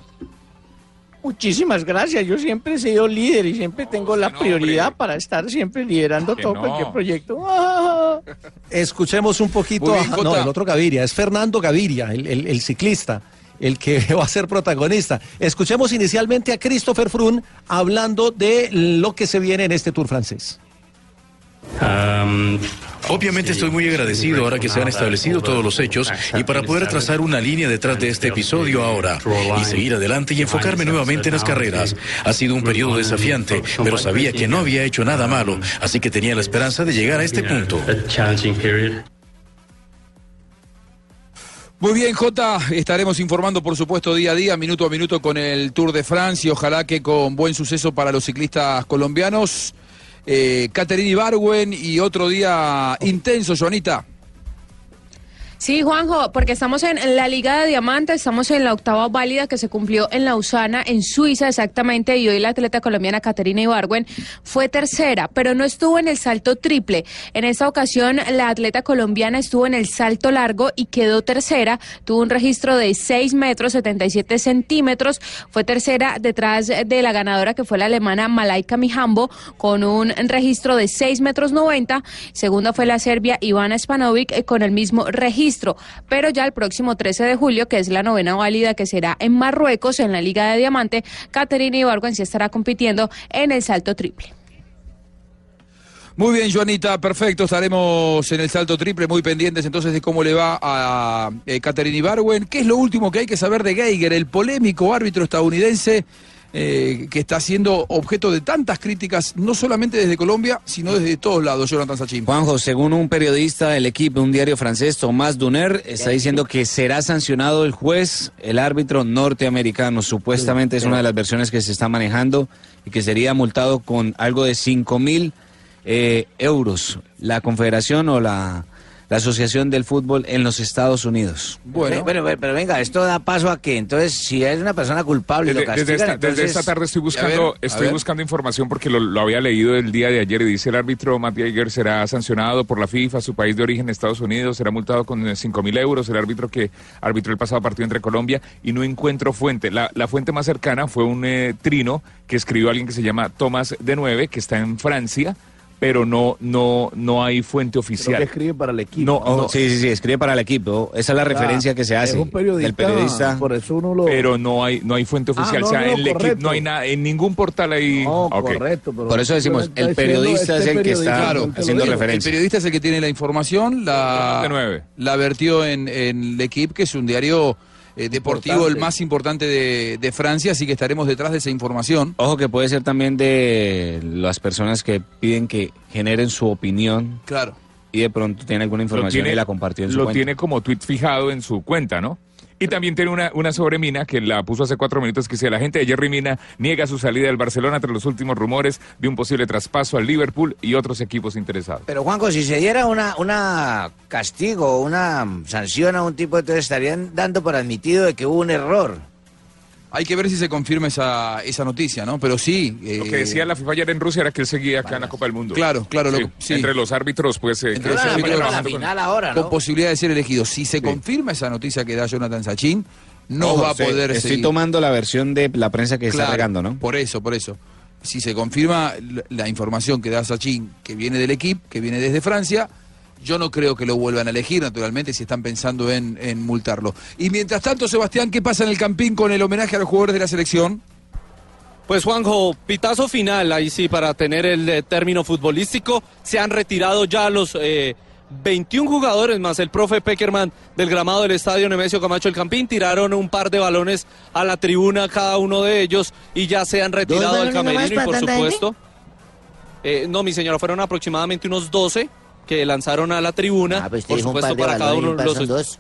Muchísimas 1.28 1.84
gracias. 1.84 2.26
Yo 2.26 2.38
siempre 2.38 2.74
he 2.74 2.78
sido 2.78 3.06
líder 3.06 3.44
y 3.44 3.55
siempre 3.55 3.84
tengo 3.84 4.16
la 4.16 4.30
prioridad 4.30 4.94
para 4.96 5.14
estar 5.14 5.48
siempre 5.50 5.84
liderando 5.84 6.34
Que 6.34 6.42
todo 6.42 6.55
no. 6.55 6.60
cualquier 6.60 6.90
proyecto. 6.90 7.38
Ah. 7.46 8.20
Escuchemos 8.70 9.38
un 9.42 9.50
poquito 9.50 9.92
bien, 9.92 10.10
a, 10.10 10.16
no, 10.16 10.34
el 10.34 10.48
otro 10.48 10.64
Gaviria, 10.64 11.05
es 11.05 11.12
Fernando 11.12 11.60
Gaviria, 11.60 12.12
el, 12.14 12.26
el- 12.26 12.46
el 12.46 12.60
ciclista, 12.62 13.20
el 13.60 13.76
que 13.78 14.00
va 14.18 14.24
a 14.24 14.28
ser 14.28 14.48
protagonista. 14.48 15.20
Escuchemos 15.38 15.92
inicialmente 15.92 16.50
a 16.50 16.59
Christopher 16.59 17.10
Froome 17.10 17.42
hablando 17.68 18.30
de 18.30 18.70
lo 18.72 19.14
que 19.14 19.26
se 19.26 19.38
viene 19.38 19.64
en 19.64 19.72
este 19.72 19.92
Tour 19.92 20.09
francés. 20.09 20.59
Obviamente 23.08 23.52
estoy 23.52 23.70
muy 23.70 23.88
agradecido 23.88 24.44
ahora 24.44 24.58
que 24.58 24.68
se 24.68 24.80
han 24.80 24.88
establecido 24.88 25.40
todos 25.40 25.64
los 25.64 25.78
hechos 25.78 26.12
y 26.34 26.44
para 26.44 26.62
poder 26.62 26.88
trazar 26.88 27.20
una 27.20 27.40
línea 27.40 27.68
detrás 27.68 27.98
de 27.98 28.08
este 28.08 28.28
episodio 28.28 28.82
ahora 28.82 29.18
y 29.60 29.64
seguir 29.64 29.94
adelante 29.94 30.34
y 30.34 30.42
enfocarme 30.42 30.84
nuevamente 30.84 31.28
en 31.28 31.34
las 31.34 31.44
carreras. 31.44 31.94
Ha 32.24 32.32
sido 32.32 32.54
un 32.54 32.62
periodo 32.62 32.96
desafiante, 32.96 33.62
pero 33.82 33.98
sabía 33.98 34.32
que 34.32 34.48
no 34.48 34.58
había 34.58 34.84
hecho 34.84 35.04
nada 35.04 35.26
malo, 35.26 35.58
así 35.80 36.00
que 36.00 36.10
tenía 36.10 36.34
la 36.34 36.40
esperanza 36.40 36.84
de 36.84 36.92
llegar 36.92 37.20
a 37.20 37.24
este 37.24 37.42
punto. 37.42 37.80
Muy 41.80 41.92
bien, 41.92 42.12
Jota, 42.12 42.58
estaremos 42.72 43.20
informando, 43.20 43.62
por 43.62 43.76
supuesto, 43.76 44.12
día 44.12 44.32
a 44.32 44.34
día, 44.34 44.56
minuto 44.56 44.84
a 44.84 44.90
minuto 44.90 45.22
con 45.22 45.36
el 45.36 45.72
Tour 45.72 45.92
de 45.92 46.02
Francia 46.02 46.48
y 46.48 46.50
ojalá 46.50 46.84
que 46.84 47.02
con 47.02 47.36
buen 47.36 47.54
suceso 47.54 47.92
para 47.92 48.10
los 48.10 48.24
ciclistas 48.24 48.84
colombianos. 48.86 49.74
Eh, 50.30 50.68
Caterini 50.72 51.14
Barwen 51.14 51.72
y 51.72 52.00
otro 52.00 52.28
día 52.28 52.98
intenso, 53.00 53.55
Joanita. 53.56 54.05
Sí, 55.59 55.82
Juanjo, 55.82 56.30
porque 56.30 56.52
estamos 56.52 56.85
en 56.85 57.16
la 57.16 57.26
Liga 57.26 57.60
de 57.60 57.66
Diamante, 57.66 58.12
estamos 58.12 58.48
en 58.52 58.62
la 58.62 58.72
octava 58.72 59.09
válida 59.09 59.48
que 59.48 59.59
se 59.59 59.68
cumplió 59.68 60.06
en 60.12 60.24
Lausana, 60.24 60.85
en 60.86 61.02
Suiza 61.02 61.48
exactamente, 61.48 62.16
y 62.16 62.28
hoy 62.28 62.39
la 62.39 62.51
atleta 62.51 62.80
colombiana 62.80 63.20
Caterina 63.20 63.62
Ibargüen 63.62 64.06
fue 64.44 64.68
tercera, 64.68 65.26
pero 65.26 65.56
no 65.56 65.64
estuvo 65.64 65.98
en 65.98 66.06
el 66.06 66.16
salto 66.16 66.55
triple. 66.55 67.05
En 67.35 67.44
esta 67.44 67.66
ocasión, 67.66 68.20
la 68.30 68.51
atleta 68.51 68.82
colombiana 68.82 69.40
estuvo 69.40 69.66
en 69.66 69.74
el 69.74 69.89
salto 69.89 70.30
largo 70.30 70.70
y 70.76 70.86
quedó 70.86 71.22
tercera, 71.22 71.80
tuvo 72.05 72.20
un 72.20 72.30
registro 72.30 72.76
de 72.76 72.94
6 72.94 73.35
metros 73.35 73.72
77 73.72 74.39
centímetros, 74.39 75.20
fue 75.51 75.64
tercera 75.64 76.18
detrás 76.20 76.68
de 76.68 77.02
la 77.02 77.10
ganadora 77.10 77.55
que 77.55 77.64
fue 77.64 77.78
la 77.78 77.86
alemana 77.86 78.28
Malaika 78.28 78.76
Mijambo, 78.76 79.28
con 79.56 79.82
un 79.82 80.10
registro 80.10 80.76
de 80.76 80.86
6 80.86 81.20
metros 81.20 81.51
90, 81.51 82.05
segunda 82.32 82.72
fue 82.72 82.86
la 82.86 83.01
serbia 83.01 83.39
Ivana 83.40 83.76
Spanovic 83.76 84.30
eh, 84.30 84.44
con 84.44 84.62
el 84.62 84.70
mismo 84.70 85.06
registro 85.06 85.47
pero 86.08 86.30
ya 86.30 86.44
el 86.44 86.52
próximo 86.52 86.96
13 86.96 87.24
de 87.24 87.36
julio, 87.36 87.68
que 87.68 87.78
es 87.78 87.88
la 87.88 88.02
novena 88.02 88.34
válida 88.34 88.74
que 88.74 88.86
será 88.86 89.16
en 89.18 89.32
Marruecos, 89.32 90.00
en 90.00 90.12
la 90.12 90.20
Liga 90.20 90.50
de 90.52 90.58
Diamante, 90.58 91.04
Caterina 91.30 91.76
Ibargüen 91.78 92.14
sí 92.14 92.22
estará 92.22 92.48
compitiendo 92.48 93.10
en 93.30 93.52
el 93.52 93.62
salto 93.62 93.94
triple. 93.94 94.34
Muy 96.16 96.34
bien, 96.34 96.50
Joanita, 96.52 97.00
perfecto. 97.00 97.44
Estaremos 97.44 98.30
en 98.32 98.40
el 98.40 98.50
salto 98.50 98.76
triple 98.76 99.06
muy 99.06 99.22
pendientes 99.22 99.64
entonces 99.64 99.92
de 99.92 100.00
cómo 100.00 100.24
le 100.24 100.34
va 100.34 100.58
a 100.60 101.30
eh, 101.46 101.60
Caterina 101.60 101.96
Ibargüen. 101.96 102.46
¿Qué 102.46 102.60
es 102.60 102.66
lo 102.66 102.76
último 102.76 103.12
que 103.12 103.20
hay 103.20 103.26
que 103.26 103.36
saber 103.36 103.62
de 103.62 103.76
Geiger, 103.76 104.12
el 104.12 104.26
polémico 104.26 104.92
árbitro 104.92 105.22
estadounidense 105.22 106.04
eh, 106.52 107.08
que 107.10 107.20
está 107.20 107.40
siendo 107.40 107.84
objeto 107.88 108.30
de 108.30 108.40
tantas 108.40 108.78
críticas, 108.78 109.36
no 109.36 109.54
solamente 109.54 109.98
desde 109.98 110.16
Colombia, 110.16 110.60
sino 110.64 110.94
desde 110.94 111.18
todos 111.18 111.44
lados, 111.44 111.68
Jonathan 111.68 111.98
Sachin. 111.98 112.24
Juanjo, 112.24 112.58
según 112.58 112.94
un 112.94 113.10
periodista 113.10 113.68
del 113.68 113.84
equipo, 113.84 114.22
un 114.22 114.32
diario 114.32 114.56
francés, 114.56 114.96
Tomás 114.96 115.36
Duner, 115.36 115.82
está 115.84 116.08
diciendo 116.10 116.46
que 116.46 116.64
será 116.64 117.02
sancionado 117.02 117.66
el 117.66 117.72
juez, 117.72 118.32
el 118.38 118.58
árbitro 118.58 119.04
norteamericano. 119.04 120.00
Supuestamente 120.00 120.78
es 120.78 120.84
una 120.84 120.96
de 120.96 121.02
las 121.02 121.14
versiones 121.14 121.50
que 121.50 121.60
se 121.60 121.72
está 121.72 121.90
manejando 121.90 122.48
y 122.86 122.90
que 122.90 123.02
sería 123.02 123.34
multado 123.34 123.80
con 123.80 124.14
algo 124.16 124.44
de 124.44 124.54
5 124.54 124.98
mil 124.98 125.34
eh, 125.84 126.26
euros. 126.38 126.98
La 127.18 127.42
confederación 127.42 128.08
o 128.08 128.20
la 128.20 128.64
la 129.09 129.16
Asociación 129.16 129.70
del 129.70 129.85
Fútbol 129.85 130.24
en 130.28 130.44
los 130.44 130.60
Estados 130.60 131.05
Unidos. 131.05 131.60
Bueno, 131.64 132.05
pero, 132.05 132.24
pero, 132.24 132.52
venga, 132.52 132.80
esto 132.80 133.05
da 133.05 133.20
paso 133.20 133.51
a 133.51 133.59
que 133.59 133.78
entonces 133.78 134.12
si 134.12 134.44
es 134.44 134.60
una 134.60 134.74
persona 134.74 135.02
culpable 135.02 135.55
desde, 135.55 135.60
lo 135.60 135.66
castigan, 135.66 135.86
desde, 135.86 136.02
esta, 136.02 136.12
entonces... 136.14 136.36
desde 136.36 136.59
esta 136.59 136.62
tarde 136.62 136.85
estoy 136.85 137.02
buscando, 137.02 137.52
ver, 137.52 137.59
estoy 137.62 137.89
buscando 137.89 138.22
información 138.22 138.68
porque 138.68 138.90
lo, 138.90 139.01
lo, 139.01 139.20
había 139.20 139.40
leído 139.40 139.76
el 139.76 139.93
día 139.93 140.09
de 140.09 140.20
ayer 140.20 140.43
y 140.43 140.44
dice 140.44 140.68
el 140.68 140.74
árbitro 140.74 141.18
Matt 141.18 141.36
Geiger 141.36 141.70
será 141.70 142.06
sancionado 142.06 142.64
por 142.64 142.78
la 142.78 142.86
FIFA, 142.86 143.20
su 143.20 143.35
país 143.35 143.56
de 143.56 143.62
origen, 143.62 143.89
Estados 143.89 144.20
Unidos, 144.20 144.59
será 144.59 144.70
multado 144.70 145.05
con 145.05 145.35
5 145.35 145.62
mil 145.62 145.78
euros, 145.78 146.09
el 146.10 146.16
árbitro 146.16 146.48
que 146.48 146.70
arbitró 147.01 147.32
el 147.32 147.39
pasado 147.39 147.62
partido 147.62 147.85
entre 147.85 148.01
Colombia 148.01 148.43
y 148.62 148.72
no 148.72 148.82
encuentro 148.82 149.32
fuente. 149.32 149.70
La, 149.70 149.90
la 149.94 150.06
fuente 150.06 150.32
más 150.32 150.44
cercana 150.44 150.86
fue 150.86 151.05
un 151.05 151.24
eh, 151.24 151.55
trino 151.60 152.02
que 152.26 152.36
escribió 152.36 152.68
alguien 152.68 152.86
que 152.86 152.93
se 152.93 153.02
llama 153.02 153.30
Tomás 153.30 153.74
de 153.80 153.97
Nueve, 153.97 154.28
que 154.28 154.39
está 154.39 154.59
en 154.59 154.78
Francia 154.78 155.35
pero 155.78 156.05
no 156.05 156.36
no 156.40 156.90
no 156.94 157.24
hay 157.24 157.42
fuente 157.42 157.78
oficial. 157.78 158.16
Creo 158.16 158.18
que 158.18 158.24
escribe 158.24 158.55
para 158.55 158.72
el 158.72 158.80
equipo. 158.80 159.06
No, 159.24 159.36
no, 159.36 159.48
sí, 159.48 159.70
sí, 159.70 159.80
sí, 159.80 159.88
escribe 159.88 160.18
para 160.18 160.32
el 160.32 160.38
equipo. 160.40 160.90
Esa 160.94 161.12
es 161.12 161.16
la 161.16 161.24
referencia 161.24 161.74
que 161.74 161.84
se 161.84 161.96
hace. 161.96 162.14
Es 162.14 162.18
un 162.18 162.30
periodista, 162.30 162.66
del 162.66 162.74
periodista. 162.74 163.36
Por 163.38 163.52
eso 163.52 163.76
uno 163.76 163.94
lo... 163.94 164.05
Pero 164.05 164.36
no 164.38 164.64
hay 164.64 164.80
no 164.82 164.94
hay 164.96 165.05
fuente 165.05 165.30
oficial, 165.30 165.56
Ah, 165.56 165.60
no, 165.60 165.66
o 165.66 165.70
sea, 165.70 165.80
no, 165.80 165.86
en 165.86 165.98
el 166.00 166.09
equipo 166.09 166.34
no 166.40 166.50
hay 166.50 166.60
nada, 166.60 166.84
en 166.84 167.02
ningún 167.02 167.34
portal 167.34 167.72
hay. 167.72 168.05
No, 168.05 168.26
Ok. 168.26 168.52
correcto. 168.55 168.92
Pero 168.96 169.09
Por 169.09 169.20
eso 169.20 169.34
decimos, 169.34 169.70
el 169.74 169.94
periodista 169.94 170.56
es 170.56 170.66
el 170.66 170.82
que 170.82 170.92
está 170.92 171.16
Claro, 171.16 171.50
haciendo 171.56 171.84
el 171.84 171.90
referencia. 171.90 172.28
periodista 172.30 172.59
es 172.59 172.64
el 172.64 172.72
que 172.72 172.80
tiene 172.80 173.00
la 173.00 173.09
información, 173.09 173.84
la, 173.84 174.82
la 174.96 175.16
vertió 175.16 175.64
en, 175.64 175.88
en 175.88 176.34
el 176.34 176.40
equipo, 176.40 176.74
que 176.74 176.82
es 176.82 176.94
un 176.94 177.06
diario 177.06 177.56
eh, 177.98 178.08
deportivo 178.08 178.54
Importante. 178.54 178.74
el 178.78 178.80
más 178.80 179.00
importante 179.00 179.46
de, 179.46 179.98
de 179.98 180.12
Francia, 180.12 180.52
así 180.52 180.64
que 180.66 180.72
estaremos 180.72 181.06
detrás 181.06 181.32
de 181.32 181.38
esa 181.38 181.50
información. 181.50 182.14
Ojo 182.16 182.36
que 182.36 182.48
puede 182.48 182.68
ser 182.68 182.82
también 182.82 183.16
de 183.16 184.00
las 184.02 184.40
personas 184.40 184.82
que 184.82 185.00
piden 185.00 185.48
que 185.48 185.72
generen 185.92 186.30
su 186.30 186.46
opinión 186.48 187.20
Claro. 187.26 187.54
y 187.92 188.00
de 188.00 188.10
pronto 188.10 188.46
tiene 188.46 188.64
alguna 188.64 188.82
información 188.84 189.22
tiene, 189.24 189.32
y 189.32 189.36
la 189.36 189.44
compartió 189.44 189.84
en 189.84 189.90
su 189.92 189.98
lo 189.98 190.04
cuenta. 190.04 190.16
tiene 190.18 190.36
como 190.36 190.60
tweet 190.60 190.78
fijado 190.80 191.30
en 191.30 191.42
su 191.42 191.62
cuenta, 191.62 192.00
¿no? 192.00 192.18
Y 192.59 192.68
también 192.68 192.94
tiene 192.94 193.10
una, 193.10 193.30
una 193.35 193.52
sobre 193.52 193.78
Mina 193.78 194.05
que 194.05 194.20
la 194.20 194.43
puso 194.43 194.64
hace 194.64 194.76
cuatro 194.76 195.01
minutos 195.01 195.28
que 195.28 195.35
dice 195.35 195.51
la 195.51 195.60
gente 195.60 195.78
de 195.78 195.86
Jerry 195.86 196.09
Mina 196.09 196.39
niega 196.59 196.86
su 196.86 196.98
salida 196.98 197.28
del 197.28 197.36
Barcelona 197.36 197.78
tras 197.78 197.93
los 197.93 198.05
últimos 198.05 198.36
rumores 198.36 198.80
de 198.98 199.09
un 199.09 199.14
posible 199.14 199.47
traspaso 199.47 199.97
al 199.97 200.06
Liverpool 200.06 200.56
y 200.60 200.74
otros 200.74 201.01
equipos 201.01 201.36
interesados. 201.36 201.82
Pero 201.86 202.02
Juanjo, 202.02 202.32
si 202.32 202.43
se 202.43 202.56
diera 202.56 202.86
una, 202.86 203.14
una 203.18 203.90
castigo, 204.09 204.80
una 204.80 205.26
sanción 205.47 205.94
a 205.97 206.02
un 206.02 206.14
tipo, 206.14 206.39
entonces 206.39 206.64
estarían 206.64 207.14
dando 207.14 207.43
por 207.43 207.55
admitido 207.55 208.05
de 208.06 208.14
que 208.14 208.26
hubo 208.26 208.40
un 208.40 208.51
error. 208.51 208.98
Hay 209.90 210.05
que 210.05 210.15
ver 210.16 210.28
si 210.28 210.36
se 210.36 210.48
confirma 210.51 210.89
esa, 210.89 211.43
esa 211.44 211.65
noticia, 211.65 212.05
¿no? 212.05 212.19
Pero 212.20 212.36
sí. 212.36 212.77
Lo 212.82 212.89
eh, 213.06 213.10
que 213.10 213.16
decía 213.16 213.47
la 213.47 213.56
FIFA 213.56 213.73
ayer 213.73 213.90
en 213.90 214.01
Rusia 214.01 214.20
era 214.20 214.31
que 214.32 214.43
él 214.43 214.47
seguía 214.47 214.81
acá 214.81 214.97
en 214.97 215.01
la 215.02 215.09
Copa 215.09 215.24
del 215.24 215.32
Mundo. 215.32 215.55
Claro, 215.55 215.86
claro, 215.89 216.12
Sí, 216.15 216.20
lo- 216.20 216.31
sí. 216.39 216.55
Entre 216.55 216.74
los 216.74 216.93
árbitros, 216.93 217.39
pues. 217.39 217.62
eh, 217.65 217.69
Entre 217.74 217.82
que 217.85 217.89
los 217.94 218.02
se- 218.02 218.09
árbitros, 218.10 218.39
la 218.52 218.62
final 218.62 218.98
ahora, 218.98 219.32
con 219.35 219.48
posibilidad 219.48 219.89
de 219.89 219.97
ser 219.97 220.10
elegido. 220.10 220.44
Si 220.44 220.66
se 220.66 220.82
confirma 220.82 221.32
esa 221.32 221.48
noticia 221.48 221.85
que 221.86 221.97
da 221.97 222.05
Jonathan 222.06 222.44
Sachin, 222.44 222.85
no 223.28 223.52
Ojo, 223.52 223.62
va 223.62 223.70
a 223.70 223.74
poder 223.74 224.10
Estoy 224.10 224.31
seguir. 224.32 224.43
tomando 224.44 224.81
la 224.81 224.90
versión 224.90 225.32
de 225.32 225.51
la 225.55 225.70
prensa 225.70 225.97
que 225.98 226.09
está 226.09 226.31
regando, 226.31 226.62
¿no? 226.62 226.78
Por 226.78 226.94
eso, 226.94 227.23
por 227.23 227.32
eso. 227.35 227.56
Si 228.02 228.20
se 228.20 228.35
confirma 228.35 228.93
la, 229.10 229.23
la 229.31 229.48
información 229.48 230.01
que 230.02 230.10
da 230.10 230.23
Sachin, 230.23 230.70
que 230.85 230.94
viene 230.97 231.19
del 231.19 231.31
equipo, 231.31 231.62
que 231.70 231.81
viene 231.81 231.98
desde 231.98 232.20
Francia, 232.20 232.69
yo 233.23 233.39
no 233.39 233.51
creo 233.51 233.74
que 233.77 233.86
lo 233.86 233.97
vuelvan 233.97 234.27
a 234.27 234.31
elegir, 234.31 234.62
naturalmente, 234.62 235.12
si 235.12 235.24
están 235.24 235.43
pensando 235.43 235.90
en, 235.90 236.19
en 236.20 236.45
multarlo. 236.45 236.95
Y 237.19 237.31
mientras 237.31 237.62
tanto, 237.62 237.89
Sebastián, 237.89 238.31
¿qué 238.31 238.43
pasa 238.43 238.65
en 238.65 238.70
el 238.70 238.78
Campín 238.78 239.15
con 239.15 239.32
el 239.32 239.43
homenaje 239.43 239.77
a 239.77 239.78
los 239.78 239.89
jugadores 239.89 240.15
de 240.15 240.20
la 240.20 240.28
selección? 240.28 240.82
Pues 241.86 242.05
Juanjo, 242.05 242.55
pitazo 242.66 243.09
final, 243.09 243.51
ahí 243.51 243.70
sí, 243.70 243.89
para 243.89 244.12
tener 244.12 244.45
el 244.45 244.69
eh, 244.69 244.82
término 244.82 245.24
futbolístico. 245.24 246.03
Se 246.23 246.39
han 246.39 246.51
retirado 246.51 247.07
ya 247.07 247.31
los 247.31 247.57
eh, 247.59 247.97
21 248.43 248.90
jugadores 248.90 249.40
más 249.40 249.59
el 249.59 249.70
profe 249.70 250.03
Peckerman 250.03 250.53
del 250.77 250.90
gramado 250.90 251.23
del 251.23 251.31
estadio 251.31 251.66
Nemesio 251.66 251.99
Camacho 251.99 252.28
El 252.28 252.35
Campín. 252.35 252.69
Tiraron 252.69 253.15
un 253.15 253.31
par 253.31 253.51
de 253.51 253.59
balones 253.59 254.07
a 254.35 254.45
la 254.45 254.59
tribuna 254.59 255.09
cada 255.09 255.39
uno 255.39 255.62
de 255.62 255.81
ellos 255.81 256.12
y 256.35 256.47
ya 256.47 256.66
se 256.66 256.82
han 256.82 256.93
retirado 256.93 257.43
del 257.43 257.55
camerino 257.55 257.86
y 258.03 258.05
por 258.05 258.19
supuesto... 258.19 258.74
eh, 259.82 260.07
no, 260.11 260.23
mi 260.23 260.35
señora, 260.35 260.59
fueron 260.59 260.81
aproximadamente 260.81 261.49
unos 261.49 261.70
12 261.70 262.11
que 262.48 262.64
lanzaron 262.66 263.12
a 263.12 263.20
la 263.20 263.30
tribuna. 263.32 263.82
Ah, 263.84 263.90
pues 263.90 264.04
por 264.06 264.20
supuesto, 264.20 264.48
par 264.48 264.56
de 264.56 264.62
para 264.62 264.78
cada 264.78 264.94
uno 264.94 265.10
un 265.10 265.16
par 265.16 265.26
los 265.26 265.46
dos. 265.46 265.78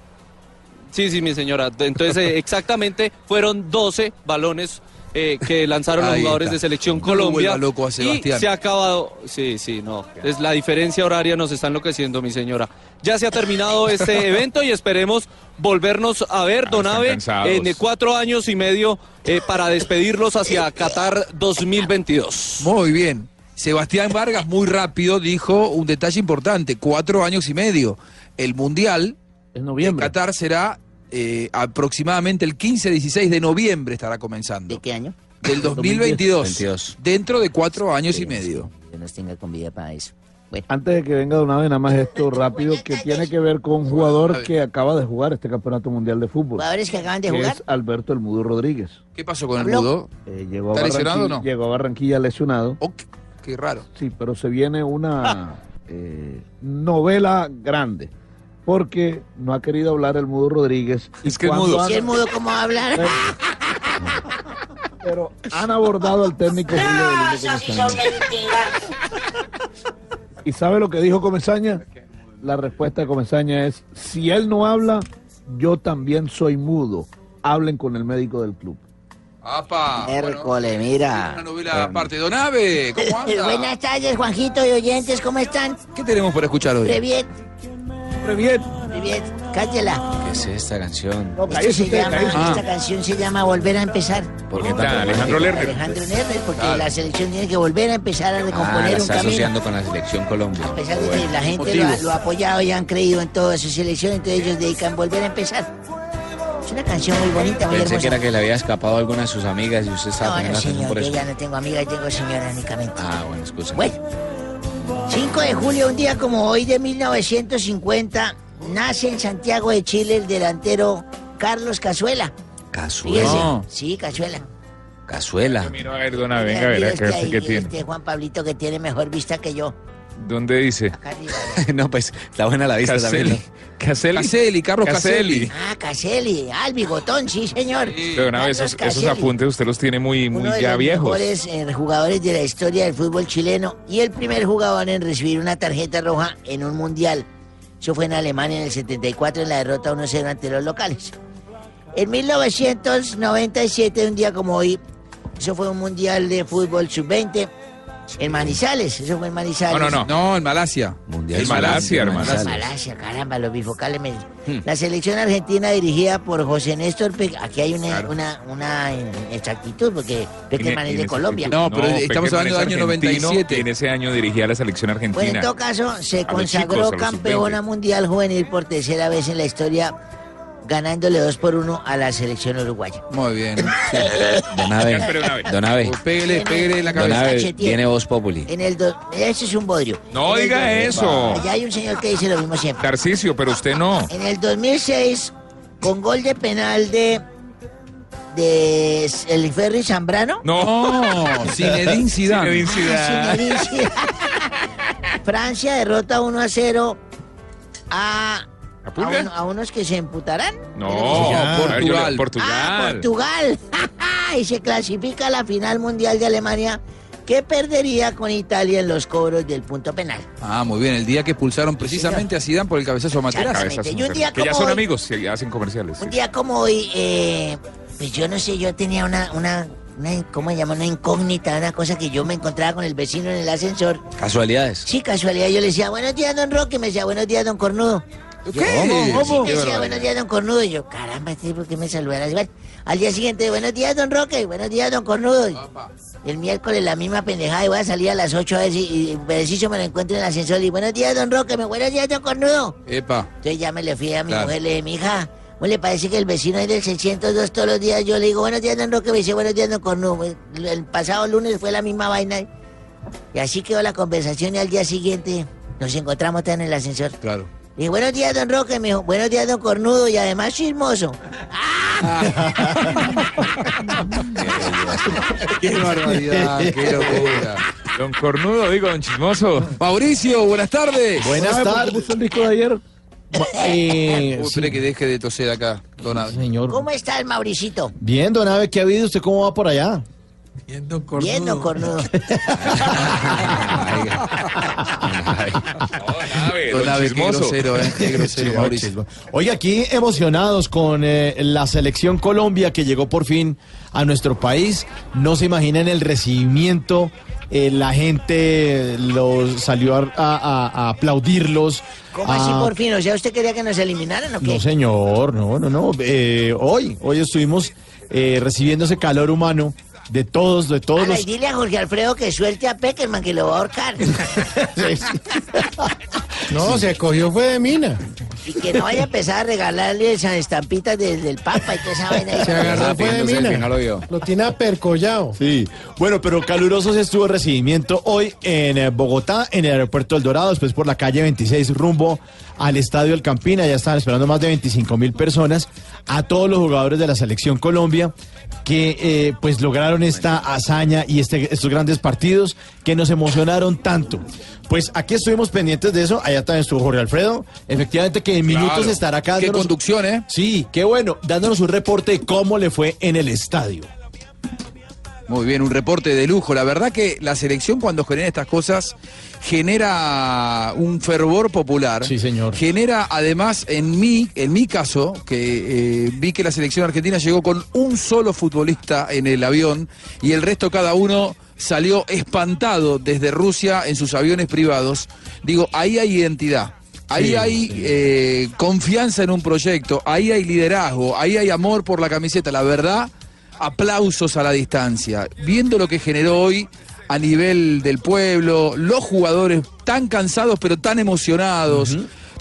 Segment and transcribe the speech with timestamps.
[0.92, 1.70] Sí, sí, mi señora.
[1.80, 4.80] Entonces, eh, exactamente fueron 12 balones
[5.14, 6.54] eh, que lanzaron los jugadores está.
[6.54, 7.32] de Selección Colombia.
[7.50, 9.18] vuelva loco a y se ha acabado.
[9.26, 10.06] Sí, sí, no.
[10.22, 12.68] Es la diferencia horaria nos está enloqueciendo, mi señora.
[13.02, 17.48] Ya se ha terminado este evento y esperemos volvernos a ver, Don están Ave, cansados.
[17.50, 22.60] en cuatro años y medio eh, para despedirlos hacia Qatar 2022.
[22.64, 23.28] Muy bien.
[23.58, 27.98] Sebastián Vargas, muy rápido, dijo un detalle importante: cuatro años y medio.
[28.36, 29.16] El Mundial
[29.52, 30.06] en noviembre.
[30.06, 30.78] Qatar será
[31.10, 34.76] eh, aproximadamente el 15-16 de noviembre, estará comenzando.
[34.76, 35.12] ¿De qué año?
[35.42, 36.42] Del 2022.
[36.44, 36.98] 22.
[37.02, 38.70] Dentro de cuatro años y medio.
[38.92, 40.12] Que nos tenga con vida para eso.
[40.52, 43.40] Bueno, Antes de que venga de una vez, nada más esto rápido, que tiene que
[43.40, 46.58] ver con un jugador que acaba de jugar este campeonato mundial de fútbol.
[46.60, 47.56] jugadores que acaban de que jugar.
[47.56, 48.90] es Alberto El Mudo Rodríguez.
[49.16, 50.08] ¿Qué pasó con el mudo?
[50.26, 51.42] Eh, llegó, a ¿Está lesionado o Barranquilla, no?
[51.44, 52.76] llegó a Barranquilla lesionado.
[52.78, 52.92] Oh,
[53.56, 53.82] raro.
[53.94, 55.54] Sí, pero se viene una
[55.88, 58.10] eh, novela grande.
[58.64, 61.10] Porque no ha querido hablar el Mudo Rodríguez.
[61.24, 61.80] y Es que mudo.
[61.80, 63.00] han- el mudo, ¿cómo va a hablar?
[65.02, 67.50] Pero han abordado al técnico Julio.
[70.44, 71.82] ¿Y sabe lo que dijo Comesaña?
[72.42, 75.00] La respuesta de Comesaña es, si él no habla,
[75.56, 77.06] yo también soy mudo.
[77.42, 78.76] Hablen con el médico del club.
[79.50, 80.04] ¡Apa!
[80.08, 81.30] Hércole, mira.
[81.34, 82.16] Una novela aparte.
[82.18, 83.44] Donave, ¿cómo anda?
[83.44, 85.76] Buenas tardes, Juanjito y oyentes, ¿cómo están?
[85.96, 86.86] ¿Qué tenemos para escuchar hoy?
[86.86, 87.26] Previet,
[88.26, 88.60] Previet.
[88.88, 89.22] Previet,
[89.54, 90.02] cállela.
[90.26, 91.34] ¿Qué es esta canción?
[91.50, 92.16] Esto se llama,
[92.50, 94.22] esta canción se llama Volver a empezar.
[94.50, 95.38] ¿Por qué Está tanto Alejandro?
[95.38, 95.64] Lerner.
[95.70, 96.76] Alejandro Lerner, porque Claro.
[96.76, 99.28] la selección tiene que volver a empezar a Ah, recomponer la un está camino.
[99.30, 100.64] asociando con la selección Colombia.
[100.66, 101.32] A pesar de que Bueno.
[101.32, 101.84] la gente Motivo.
[101.84, 104.96] lo ha, lo ha apoyado y han creído en toda su selección, entonces ellos dedican
[104.96, 105.66] volver a empezar.
[106.68, 107.98] Es una canción muy bonita, muy Pensé hermosa.
[108.00, 110.36] que era que le había escapado a alguna de sus amigas y usted estaba No,
[110.36, 111.12] poniendo no, señor, por yo eso.
[111.14, 112.92] ya no tengo amigas, tengo señora únicamente.
[112.98, 113.74] Ah, bueno, excusa.
[113.74, 113.94] Bueno,
[115.08, 118.34] 5 de julio, un día como hoy de 1950,
[118.74, 121.04] nace en Santiago de Chile el delantero
[121.38, 122.32] Carlos Cazuela.
[122.70, 123.62] Cazuela.
[123.68, 124.40] Sí, Cazuela.
[125.06, 125.70] Cazuela.
[125.70, 127.56] Mira, a ver, dona, venga, a ver, este ahí, que tiene.
[127.60, 129.72] este Juan Pablito que tiene mejor vista que yo.
[130.26, 130.92] ¿Dónde dice?
[131.74, 133.30] no, pues está buena la vista Caselli.
[133.30, 133.42] también.
[133.78, 134.16] Caselli.
[134.16, 135.50] Caselli, Carlos Caselli.
[135.54, 136.48] Ah, Caselli.
[136.52, 137.88] Ah, el bigotón, sí, señor.
[137.94, 141.04] Pero una vez esos, apuntes usted los tiene muy, muy Uno de ya los viejos.
[141.04, 145.38] mejores eh, jugadores de la historia del fútbol chileno y el primer jugador en recibir
[145.38, 147.24] una tarjeta roja en un mundial.
[147.80, 151.12] Eso fue en Alemania en el 74 en la derrota 1-0 ante los locales.
[151.94, 154.78] En 1997, un día como hoy,
[155.38, 157.48] eso fue un mundial de fútbol sub-20
[158.18, 159.00] en Manizales.
[159.00, 159.80] Eso fue en Manizales.
[159.80, 160.06] No, no, no.
[160.06, 160.94] No, en Malasia.
[161.08, 162.44] Mundial En Malasia, Sub-20, hermano.
[162.44, 164.00] Malasia, caramba, los bifocales.
[164.00, 164.14] me-
[164.64, 170.26] La selección argentina dirigida por José Néstor Pe- Aquí hay una, una, una inexactitud porque
[170.48, 171.48] Peckerman es de Colombia.
[171.48, 173.56] No, pero estamos Peckerman hablando del año argentino 97.
[173.56, 175.40] Y en ese año dirigía a la selección Bueno, en argentina.
[175.42, 179.94] todo caso, se A consagró chicos, campeona mundial juvenil por tercera vez en la historia,
[180.68, 183.02] ganándole 2 por 1 a la selección uruguaya.
[183.12, 183.56] Muy bien.
[184.56, 185.42] Donave.
[185.50, 185.90] Donave.
[186.04, 187.22] Pégale, pégale en la cabeza.
[187.24, 187.54] Cachetier.
[187.56, 188.44] tiene voz populi.
[188.48, 189.98] En el do- Ese es un bodrio.
[190.12, 191.32] No En diga eso.
[191.34, 192.86] Allá hay un señor que dice lo mismo siempre.
[192.86, 194.06] Tarcisio, pero usted no.
[194.10, 195.32] En el 2006,
[195.80, 197.20] con gol de penal de
[198.36, 200.42] de el Ferry Zambrano.
[200.44, 201.02] No,
[201.54, 202.50] Zinedine Zidane.
[202.50, 202.96] Zinedine Zidane.
[202.98, 203.90] Ah, Zinedine Zidane.
[205.24, 206.96] Francia derrota 1 a 0
[207.90, 208.46] a,
[208.88, 209.20] a, Pulga?
[209.20, 210.54] uno- a unos que se emputarán.
[210.76, 212.16] No, Ya, a ver, yo le- Portugal.
[212.16, 212.48] Portugal.
[212.50, 213.58] Ah, Portugal.
[214.38, 216.80] y se clasifica a la final mundial de Alemania
[217.24, 220.18] que perdería con Italia en los cobros del punto penal.
[220.40, 220.94] Ah, muy bien.
[220.94, 223.66] El día que expulsaron precisamente a Zidane por el cabezazo a Materazzi.
[223.66, 224.02] Exactamente.
[224.02, 226.00] Y un día que ya como son hoy- amigos y hacen comerciales.
[226.00, 227.58] Un día como hoy, eh,
[227.98, 229.66] pues yo no sé, yo tenía una, una,
[229.98, 230.72] una, ¿cómo se llama?
[230.74, 234.00] Una incógnita, una cosa que yo me encontraba con el vecino en el ascensor.
[234.18, 234.84] Casualidades.
[234.86, 238.02] Sí, casualidad, yo le decía, buenos días, don Roque, me decía, buenos días, don Cornudo.
[238.52, 238.62] Yo,
[239.18, 239.46] ¿Cómo?
[239.46, 240.62] Sí, decía, buenos días, don Cornudo.
[240.62, 242.48] Y yo, caramba, este, ¿por qué me saludaras igual?
[242.84, 245.48] Al día siguiente, buenos días, don Roque, buenos días, don Cornudo.
[245.48, 245.56] Y
[246.30, 249.12] El miércoles la misma pendejada y voy a salir a las 8 a ver si
[249.12, 251.90] y preciso me lo encuentro en el ascensor y buenos días, don Roque, me buenos
[251.90, 252.76] días, don Cornudo.
[252.86, 253.26] Epa.
[253.36, 254.46] Entonces ya me le fui a mi Claro.
[254.46, 257.80] mujer, le dije, mija, ¿cómo le parece que el vecino es del 602 todos los
[257.80, 258.04] días?
[258.04, 260.24] Yo le digo, buenos días, don Roque, me dice, buenos días, don Cornudo.
[260.54, 262.40] El, el pasado lunes fue la misma vaina.
[263.34, 265.46] Y así quedó la conversación y al día siguiente
[265.80, 267.10] nos encontramos en el ascensor.
[267.12, 267.46] Claro.
[267.78, 271.12] Dije, buenos días, don Roque, me dijo, buenos días, don Cornudo, y además chismoso.
[275.60, 277.56] Qué barbaridad, qué locura.
[277.98, 279.66] Don Cornudo, digo, don Chismoso.
[279.80, 281.24] Mauricio, buenas tardes.
[281.26, 281.94] Buenas tardes.
[281.94, 282.78] ¿Puso el disco de ayer?
[283.54, 286.32] Eh, Uy, espere que deje de toser acá, Donave.
[286.32, 286.70] señor.
[286.70, 287.92] ¿Cómo estás, Mauricito?
[288.00, 289.06] Bien, don Ave, ¿qué ha habido?
[289.06, 290.02] ¿Usted cómo va por allá?
[290.66, 291.98] Bien, don Cornudo.
[297.08, 297.38] Chismoso.
[297.40, 297.92] grosero, eh.
[299.32, 303.56] Oiga, aquí emocionados con eh, la selección Colombia que llegó por fin
[303.92, 304.86] a nuestro país.
[305.14, 307.10] No se imaginan el recibimiento.
[307.50, 311.82] eh, la gente los salió a, a- a aplaudirlos.
[312.12, 312.92] ¿Cómo así a- por fin?
[312.92, 314.46] O sea, ¿usted quería que nos eliminaran o qué?
[314.54, 315.92] No, señor, no, no, no.
[315.98, 317.72] Eh, hoy, hoy estuvimos
[318.10, 319.72] eh, recibiendo ese calor humano
[320.10, 323.48] de todos, de todos los dile a Jorge Alfredo que suelte a Peckerman, que lo
[323.48, 323.94] va a ahorcar.
[326.52, 327.98] No, se cogió fue de mina.
[328.46, 331.92] Y que no vaya a empezar a regalarle esas estampitas del, del Papa y toda
[331.92, 332.44] esa vaina.
[332.44, 333.68] Se agarró fue de mina.
[334.08, 335.34] Lo tiene apercollado.
[335.36, 335.68] Sí,
[335.98, 340.22] bueno, pero caluroso se estuvo el recibimiento hoy en eh, Bogotá, en el aeropuerto El
[340.22, 342.18] Dorado, después por la calle 26 rumbo
[342.58, 345.68] al Estadio El Campina, ya estaban esperando más de 25 mil personas,
[346.06, 348.14] a todos los jugadores de la selección Colombia
[348.64, 354.20] que eh, pues lograron esta hazaña y este, estos grandes partidos que nos emocionaron tanto.
[354.68, 358.76] Pues aquí estuvimos pendientes de eso, allá también estuvo Jorge Alfredo, efectivamente que en minutos
[358.76, 358.90] Claro.
[358.90, 359.38] estará acá.
[359.40, 360.24] Qué conducción, ¿eh?
[360.28, 363.82] Sí, qué bueno, dándonos un reporte de cómo le fue en el estadio.
[365.28, 366.54] Muy bien, un reporte de lujo.
[366.54, 368.96] La verdad que la selección cuando genera estas cosas
[369.42, 372.04] genera un fervor popular.
[372.06, 372.54] Sí, señor.
[372.54, 377.42] Genera además, en mi, en mi caso, que eh, vi que la selección argentina llegó
[377.42, 379.88] con un solo futbolista en el avión
[380.22, 385.08] y el resto cada uno salió espantado desde Rusia en sus aviones privados.
[385.42, 386.74] Digo, ahí hay identidad.
[387.10, 392.00] Ahí Sí, hay eh, confianza en un proyecto, ahí hay liderazgo, ahí hay amor por
[392.00, 392.52] la camiseta.
[392.52, 393.10] La verdad,
[393.58, 395.28] aplausos a la distancia.
[395.44, 396.68] Viendo lo que generó hoy
[397.08, 401.96] a nivel del pueblo, los jugadores tan cansados pero tan emocionados,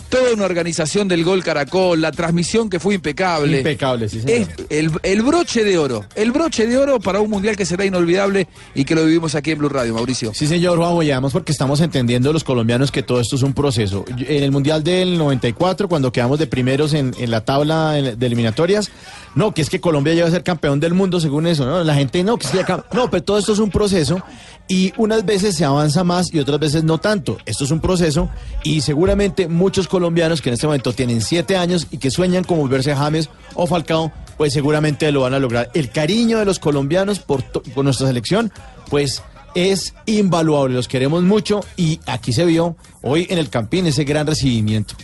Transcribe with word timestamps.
toda 0.09 0.33
una 0.33 0.45
organización 0.45 1.07
del 1.07 1.23
Gol 1.23 1.43
Caracol, 1.43 1.99
la 2.01 2.11
transmisión 2.11 2.69
que 2.69 2.79
fue 2.79 2.95
impecable. 2.95 3.57
Impecable, 3.57 4.07
sí, 4.09 4.21
señor. 4.21 4.47
Es 4.47 4.67
el, 4.69 4.91
el 5.03 5.21
broche 5.21 5.63
de 5.63 5.77
oro, 5.77 6.05
el 6.15 6.31
broche 6.31 6.65
de 6.67 6.77
oro 6.77 6.99
para 6.99 7.19
un 7.19 7.29
mundial 7.29 7.55
que 7.55 7.65
será 7.65 7.85
inolvidable 7.85 8.47
y 8.75 8.85
que 8.85 8.95
lo 8.95 9.05
vivimos 9.05 9.35
aquí 9.35 9.51
en 9.51 9.59
Blue 9.59 9.69
Radio, 9.69 9.93
Mauricio. 9.93 10.33
Sí, 10.33 10.47
señor 10.47 10.77
Juan, 10.77 11.05
y 11.05 11.11
además 11.11 11.33
porque 11.33 11.51
estamos 11.51 11.81
entendiendo 11.81 12.31
los 12.33 12.43
colombianos 12.43 12.91
que 12.91 13.03
todo 13.03 13.19
esto 13.19 13.35
es 13.35 13.43
un 13.43 13.53
proceso. 13.53 14.05
En 14.07 14.43
el 14.43 14.51
Mundial 14.51 14.83
del 14.83 15.17
94, 15.17 15.87
cuando 15.89 16.11
quedamos 16.11 16.39
de 16.39 16.47
primeros 16.47 16.93
en, 16.93 17.13
en 17.19 17.31
la 17.31 17.41
tabla 17.41 17.91
de 17.93 18.25
eliminatorias, 18.25 18.89
no, 19.35 19.53
que 19.53 19.61
es 19.61 19.69
que 19.69 19.79
Colombia 19.79 20.13
llega 20.13 20.27
a 20.27 20.31
ser 20.31 20.43
campeón 20.43 20.79
del 20.79 20.93
mundo 20.93 21.19
según 21.19 21.47
eso, 21.47 21.65
¿no? 21.65 21.83
La 21.83 21.93
gente 21.95 22.23
no, 22.23 22.37
que 22.37 22.47
acá- 22.59 22.85
no, 22.93 23.09
pero 23.11 23.23
todo 23.23 23.37
esto 23.37 23.53
es 23.53 23.59
un 23.59 23.69
proceso 23.69 24.21
y 24.67 24.93
unas 24.97 25.25
veces 25.25 25.55
se 25.55 25.65
avanza 25.65 26.03
más 26.03 26.33
y 26.33 26.39
otras 26.39 26.59
veces 26.59 26.83
no 26.83 26.97
tanto. 26.97 27.37
Esto 27.45 27.63
es 27.63 27.71
un 27.71 27.79
proceso 27.79 28.29
y 28.63 28.81
seguramente 28.81 29.47
muchos 29.47 29.87
colombianos 29.87 30.41
que 30.41 30.49
en 30.49 30.53
este 30.53 30.67
momento 30.67 30.93
tienen 30.93 31.21
siete 31.21 31.57
años 31.57 31.87
y 31.91 31.97
que 31.97 32.11
sueñan 32.11 32.43
con 32.43 32.57
volverse 32.59 32.95
James 32.95 33.29
o 33.55 33.67
Falcao, 33.67 34.11
pues 34.37 34.53
seguramente 34.53 35.11
lo 35.11 35.21
van 35.21 35.33
a 35.33 35.39
lograr. 35.39 35.69
El 35.73 35.89
cariño 35.89 36.39
de 36.39 36.45
los 36.45 36.59
colombianos 36.59 37.19
por, 37.19 37.43
por 37.43 37.83
nuestra 37.83 38.07
selección, 38.07 38.51
pues 38.89 39.23
es 39.55 39.95
invaluable, 40.05 40.75
los 40.75 40.87
queremos 40.87 41.23
mucho 41.23 41.61
y 41.75 41.99
aquí 42.05 42.31
se 42.31 42.45
vio 42.45 42.75
hoy 43.01 43.25
en 43.29 43.39
el 43.39 43.49
Campín 43.49 43.87
ese 43.87 44.03
gran 44.03 44.27
recibimiento 44.27 44.95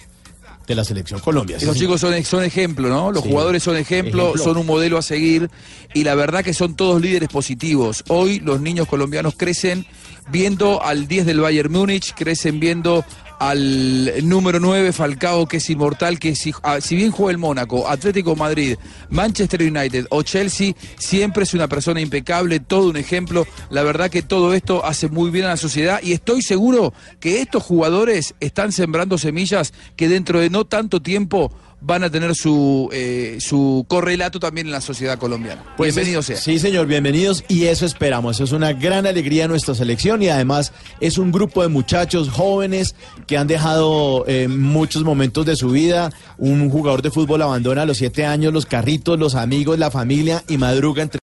de 0.68 0.76
la 0.76 0.84
selección 0.84 1.20
Colombia. 1.20 1.58
Los 1.62 1.78
chicos 1.78 2.00
son, 2.02 2.24
son 2.24 2.44
ejemplo, 2.44 2.88
¿no? 2.90 3.12
Los 3.12 3.24
Sí. 3.24 3.30
jugadores 3.30 3.64
son 3.64 3.76
ejemplo, 3.78 4.24
Ejemplo. 4.30 4.44
son 4.44 4.58
un 4.58 4.66
modelo 4.66 4.98
a 4.98 5.02
seguir 5.02 5.50
y 5.94 6.04
la 6.04 6.16
verdad 6.16 6.44
que 6.44 6.54
son 6.54 6.76
todos 6.76 7.02
líderes 7.02 7.30
positivos. 7.30 8.04
Hoy 8.08 8.40
los 8.40 8.62
niños 8.62 8.88
colombianos 8.88 9.34
crecen 9.38 9.86
viendo 10.30 10.84
al 10.84 11.08
10 11.08 11.26
del 11.26 11.42
Bayern 11.42 11.72
Múnich, 11.72 12.14
crecen 12.14 12.60
viendo 12.60 13.06
al 13.40 14.28
número 14.28 14.60
9 14.60 14.94
Falcao 14.94 15.48
que 15.48 15.58
es 15.58 15.70
inmortal, 15.70 16.18
que 16.18 16.36
si, 16.36 16.54
ah, 16.64 16.80
si 16.80 16.96
bien 16.96 17.12
juega 17.12 17.32
el 17.32 17.38
Mónaco, 17.38 17.90
Atlético 17.90 18.36
Madrid, 18.36 18.78
Manchester 19.10 19.62
United 19.64 20.08
o 20.12 20.24
Chelsea, 20.24 20.74
siempre 20.98 21.44
es 21.44 21.54
una 21.54 21.68
persona 21.68 22.00
impecable, 22.00 22.62
todo 22.62 22.90
un 22.90 22.98
ejemplo. 22.98 23.46
La 23.70 23.84
verdad 23.84 24.10
que 24.10 24.22
todo 24.22 24.54
esto 24.54 24.86
hace 24.86 25.10
muy 25.10 25.30
bien 25.30 25.46
a 25.46 25.50
la 25.50 25.58
sociedad 25.58 26.00
y 26.02 26.14
estoy 26.14 26.42
seguro 26.42 26.94
que 27.20 27.42
estos 27.42 27.64
jugadores 27.64 28.34
están 28.40 28.72
sembrando 28.72 29.18
semillas 29.18 29.74
que 29.98 30.08
dentro 30.08 30.40
de 30.40 30.50
no 30.50 30.66
tanto 30.66 31.02
tiempo 31.02 31.52
van 31.86 32.04
a 32.04 32.10
tener 32.10 32.34
su, 32.34 32.90
eh, 32.94 33.38
su 33.40 33.86
correlato 33.90 34.40
también 34.40 34.68
en 34.68 34.72
la 34.72 34.80
sociedad 34.82 35.18
colombiana. 35.20 35.64
Pues 35.76 35.94
Bienvenido 35.94 36.22
es- 36.22 36.26
sea. 36.28 36.38
Sí, 36.38 36.58
señor, 36.58 36.88
bienvenidos 36.88 37.44
y 37.50 37.66
eso 37.66 37.86
esperamos. 37.86 38.38
Eso 38.38 38.46
es 38.46 38.52
una 38.54 38.72
gran 38.74 39.06
alegría 39.06 39.48
nuestra 39.48 39.76
selección 39.76 40.24
y 40.24 40.30
además 40.30 40.72
es 41.02 41.18
un 41.18 41.32
grupo 41.32 41.62
de 41.62 41.68
muchachos 41.68 42.30
jóvenes 42.30 42.96
que 43.28 43.38
han 43.38 43.48
dejado 43.48 44.24
eh, 44.28 44.48
muchos 44.48 45.04
momentos 45.04 45.46
de 45.46 45.56
su 45.58 45.70
vida. 45.70 46.10
Un 46.38 46.70
jugador 46.70 47.02
de 47.02 47.12
fútbol 47.12 47.42
abandona 47.42 47.82
a 47.82 47.86
los 47.86 47.98
siete 47.98 48.26
años 48.26 48.54
los 48.54 48.66
carritos, 48.66 49.20
los 49.20 49.36
amigos, 49.36 49.78
la 49.78 49.92
familia 49.92 50.44
y 50.48 50.58
madruga 50.58 51.04
entre 51.04 51.20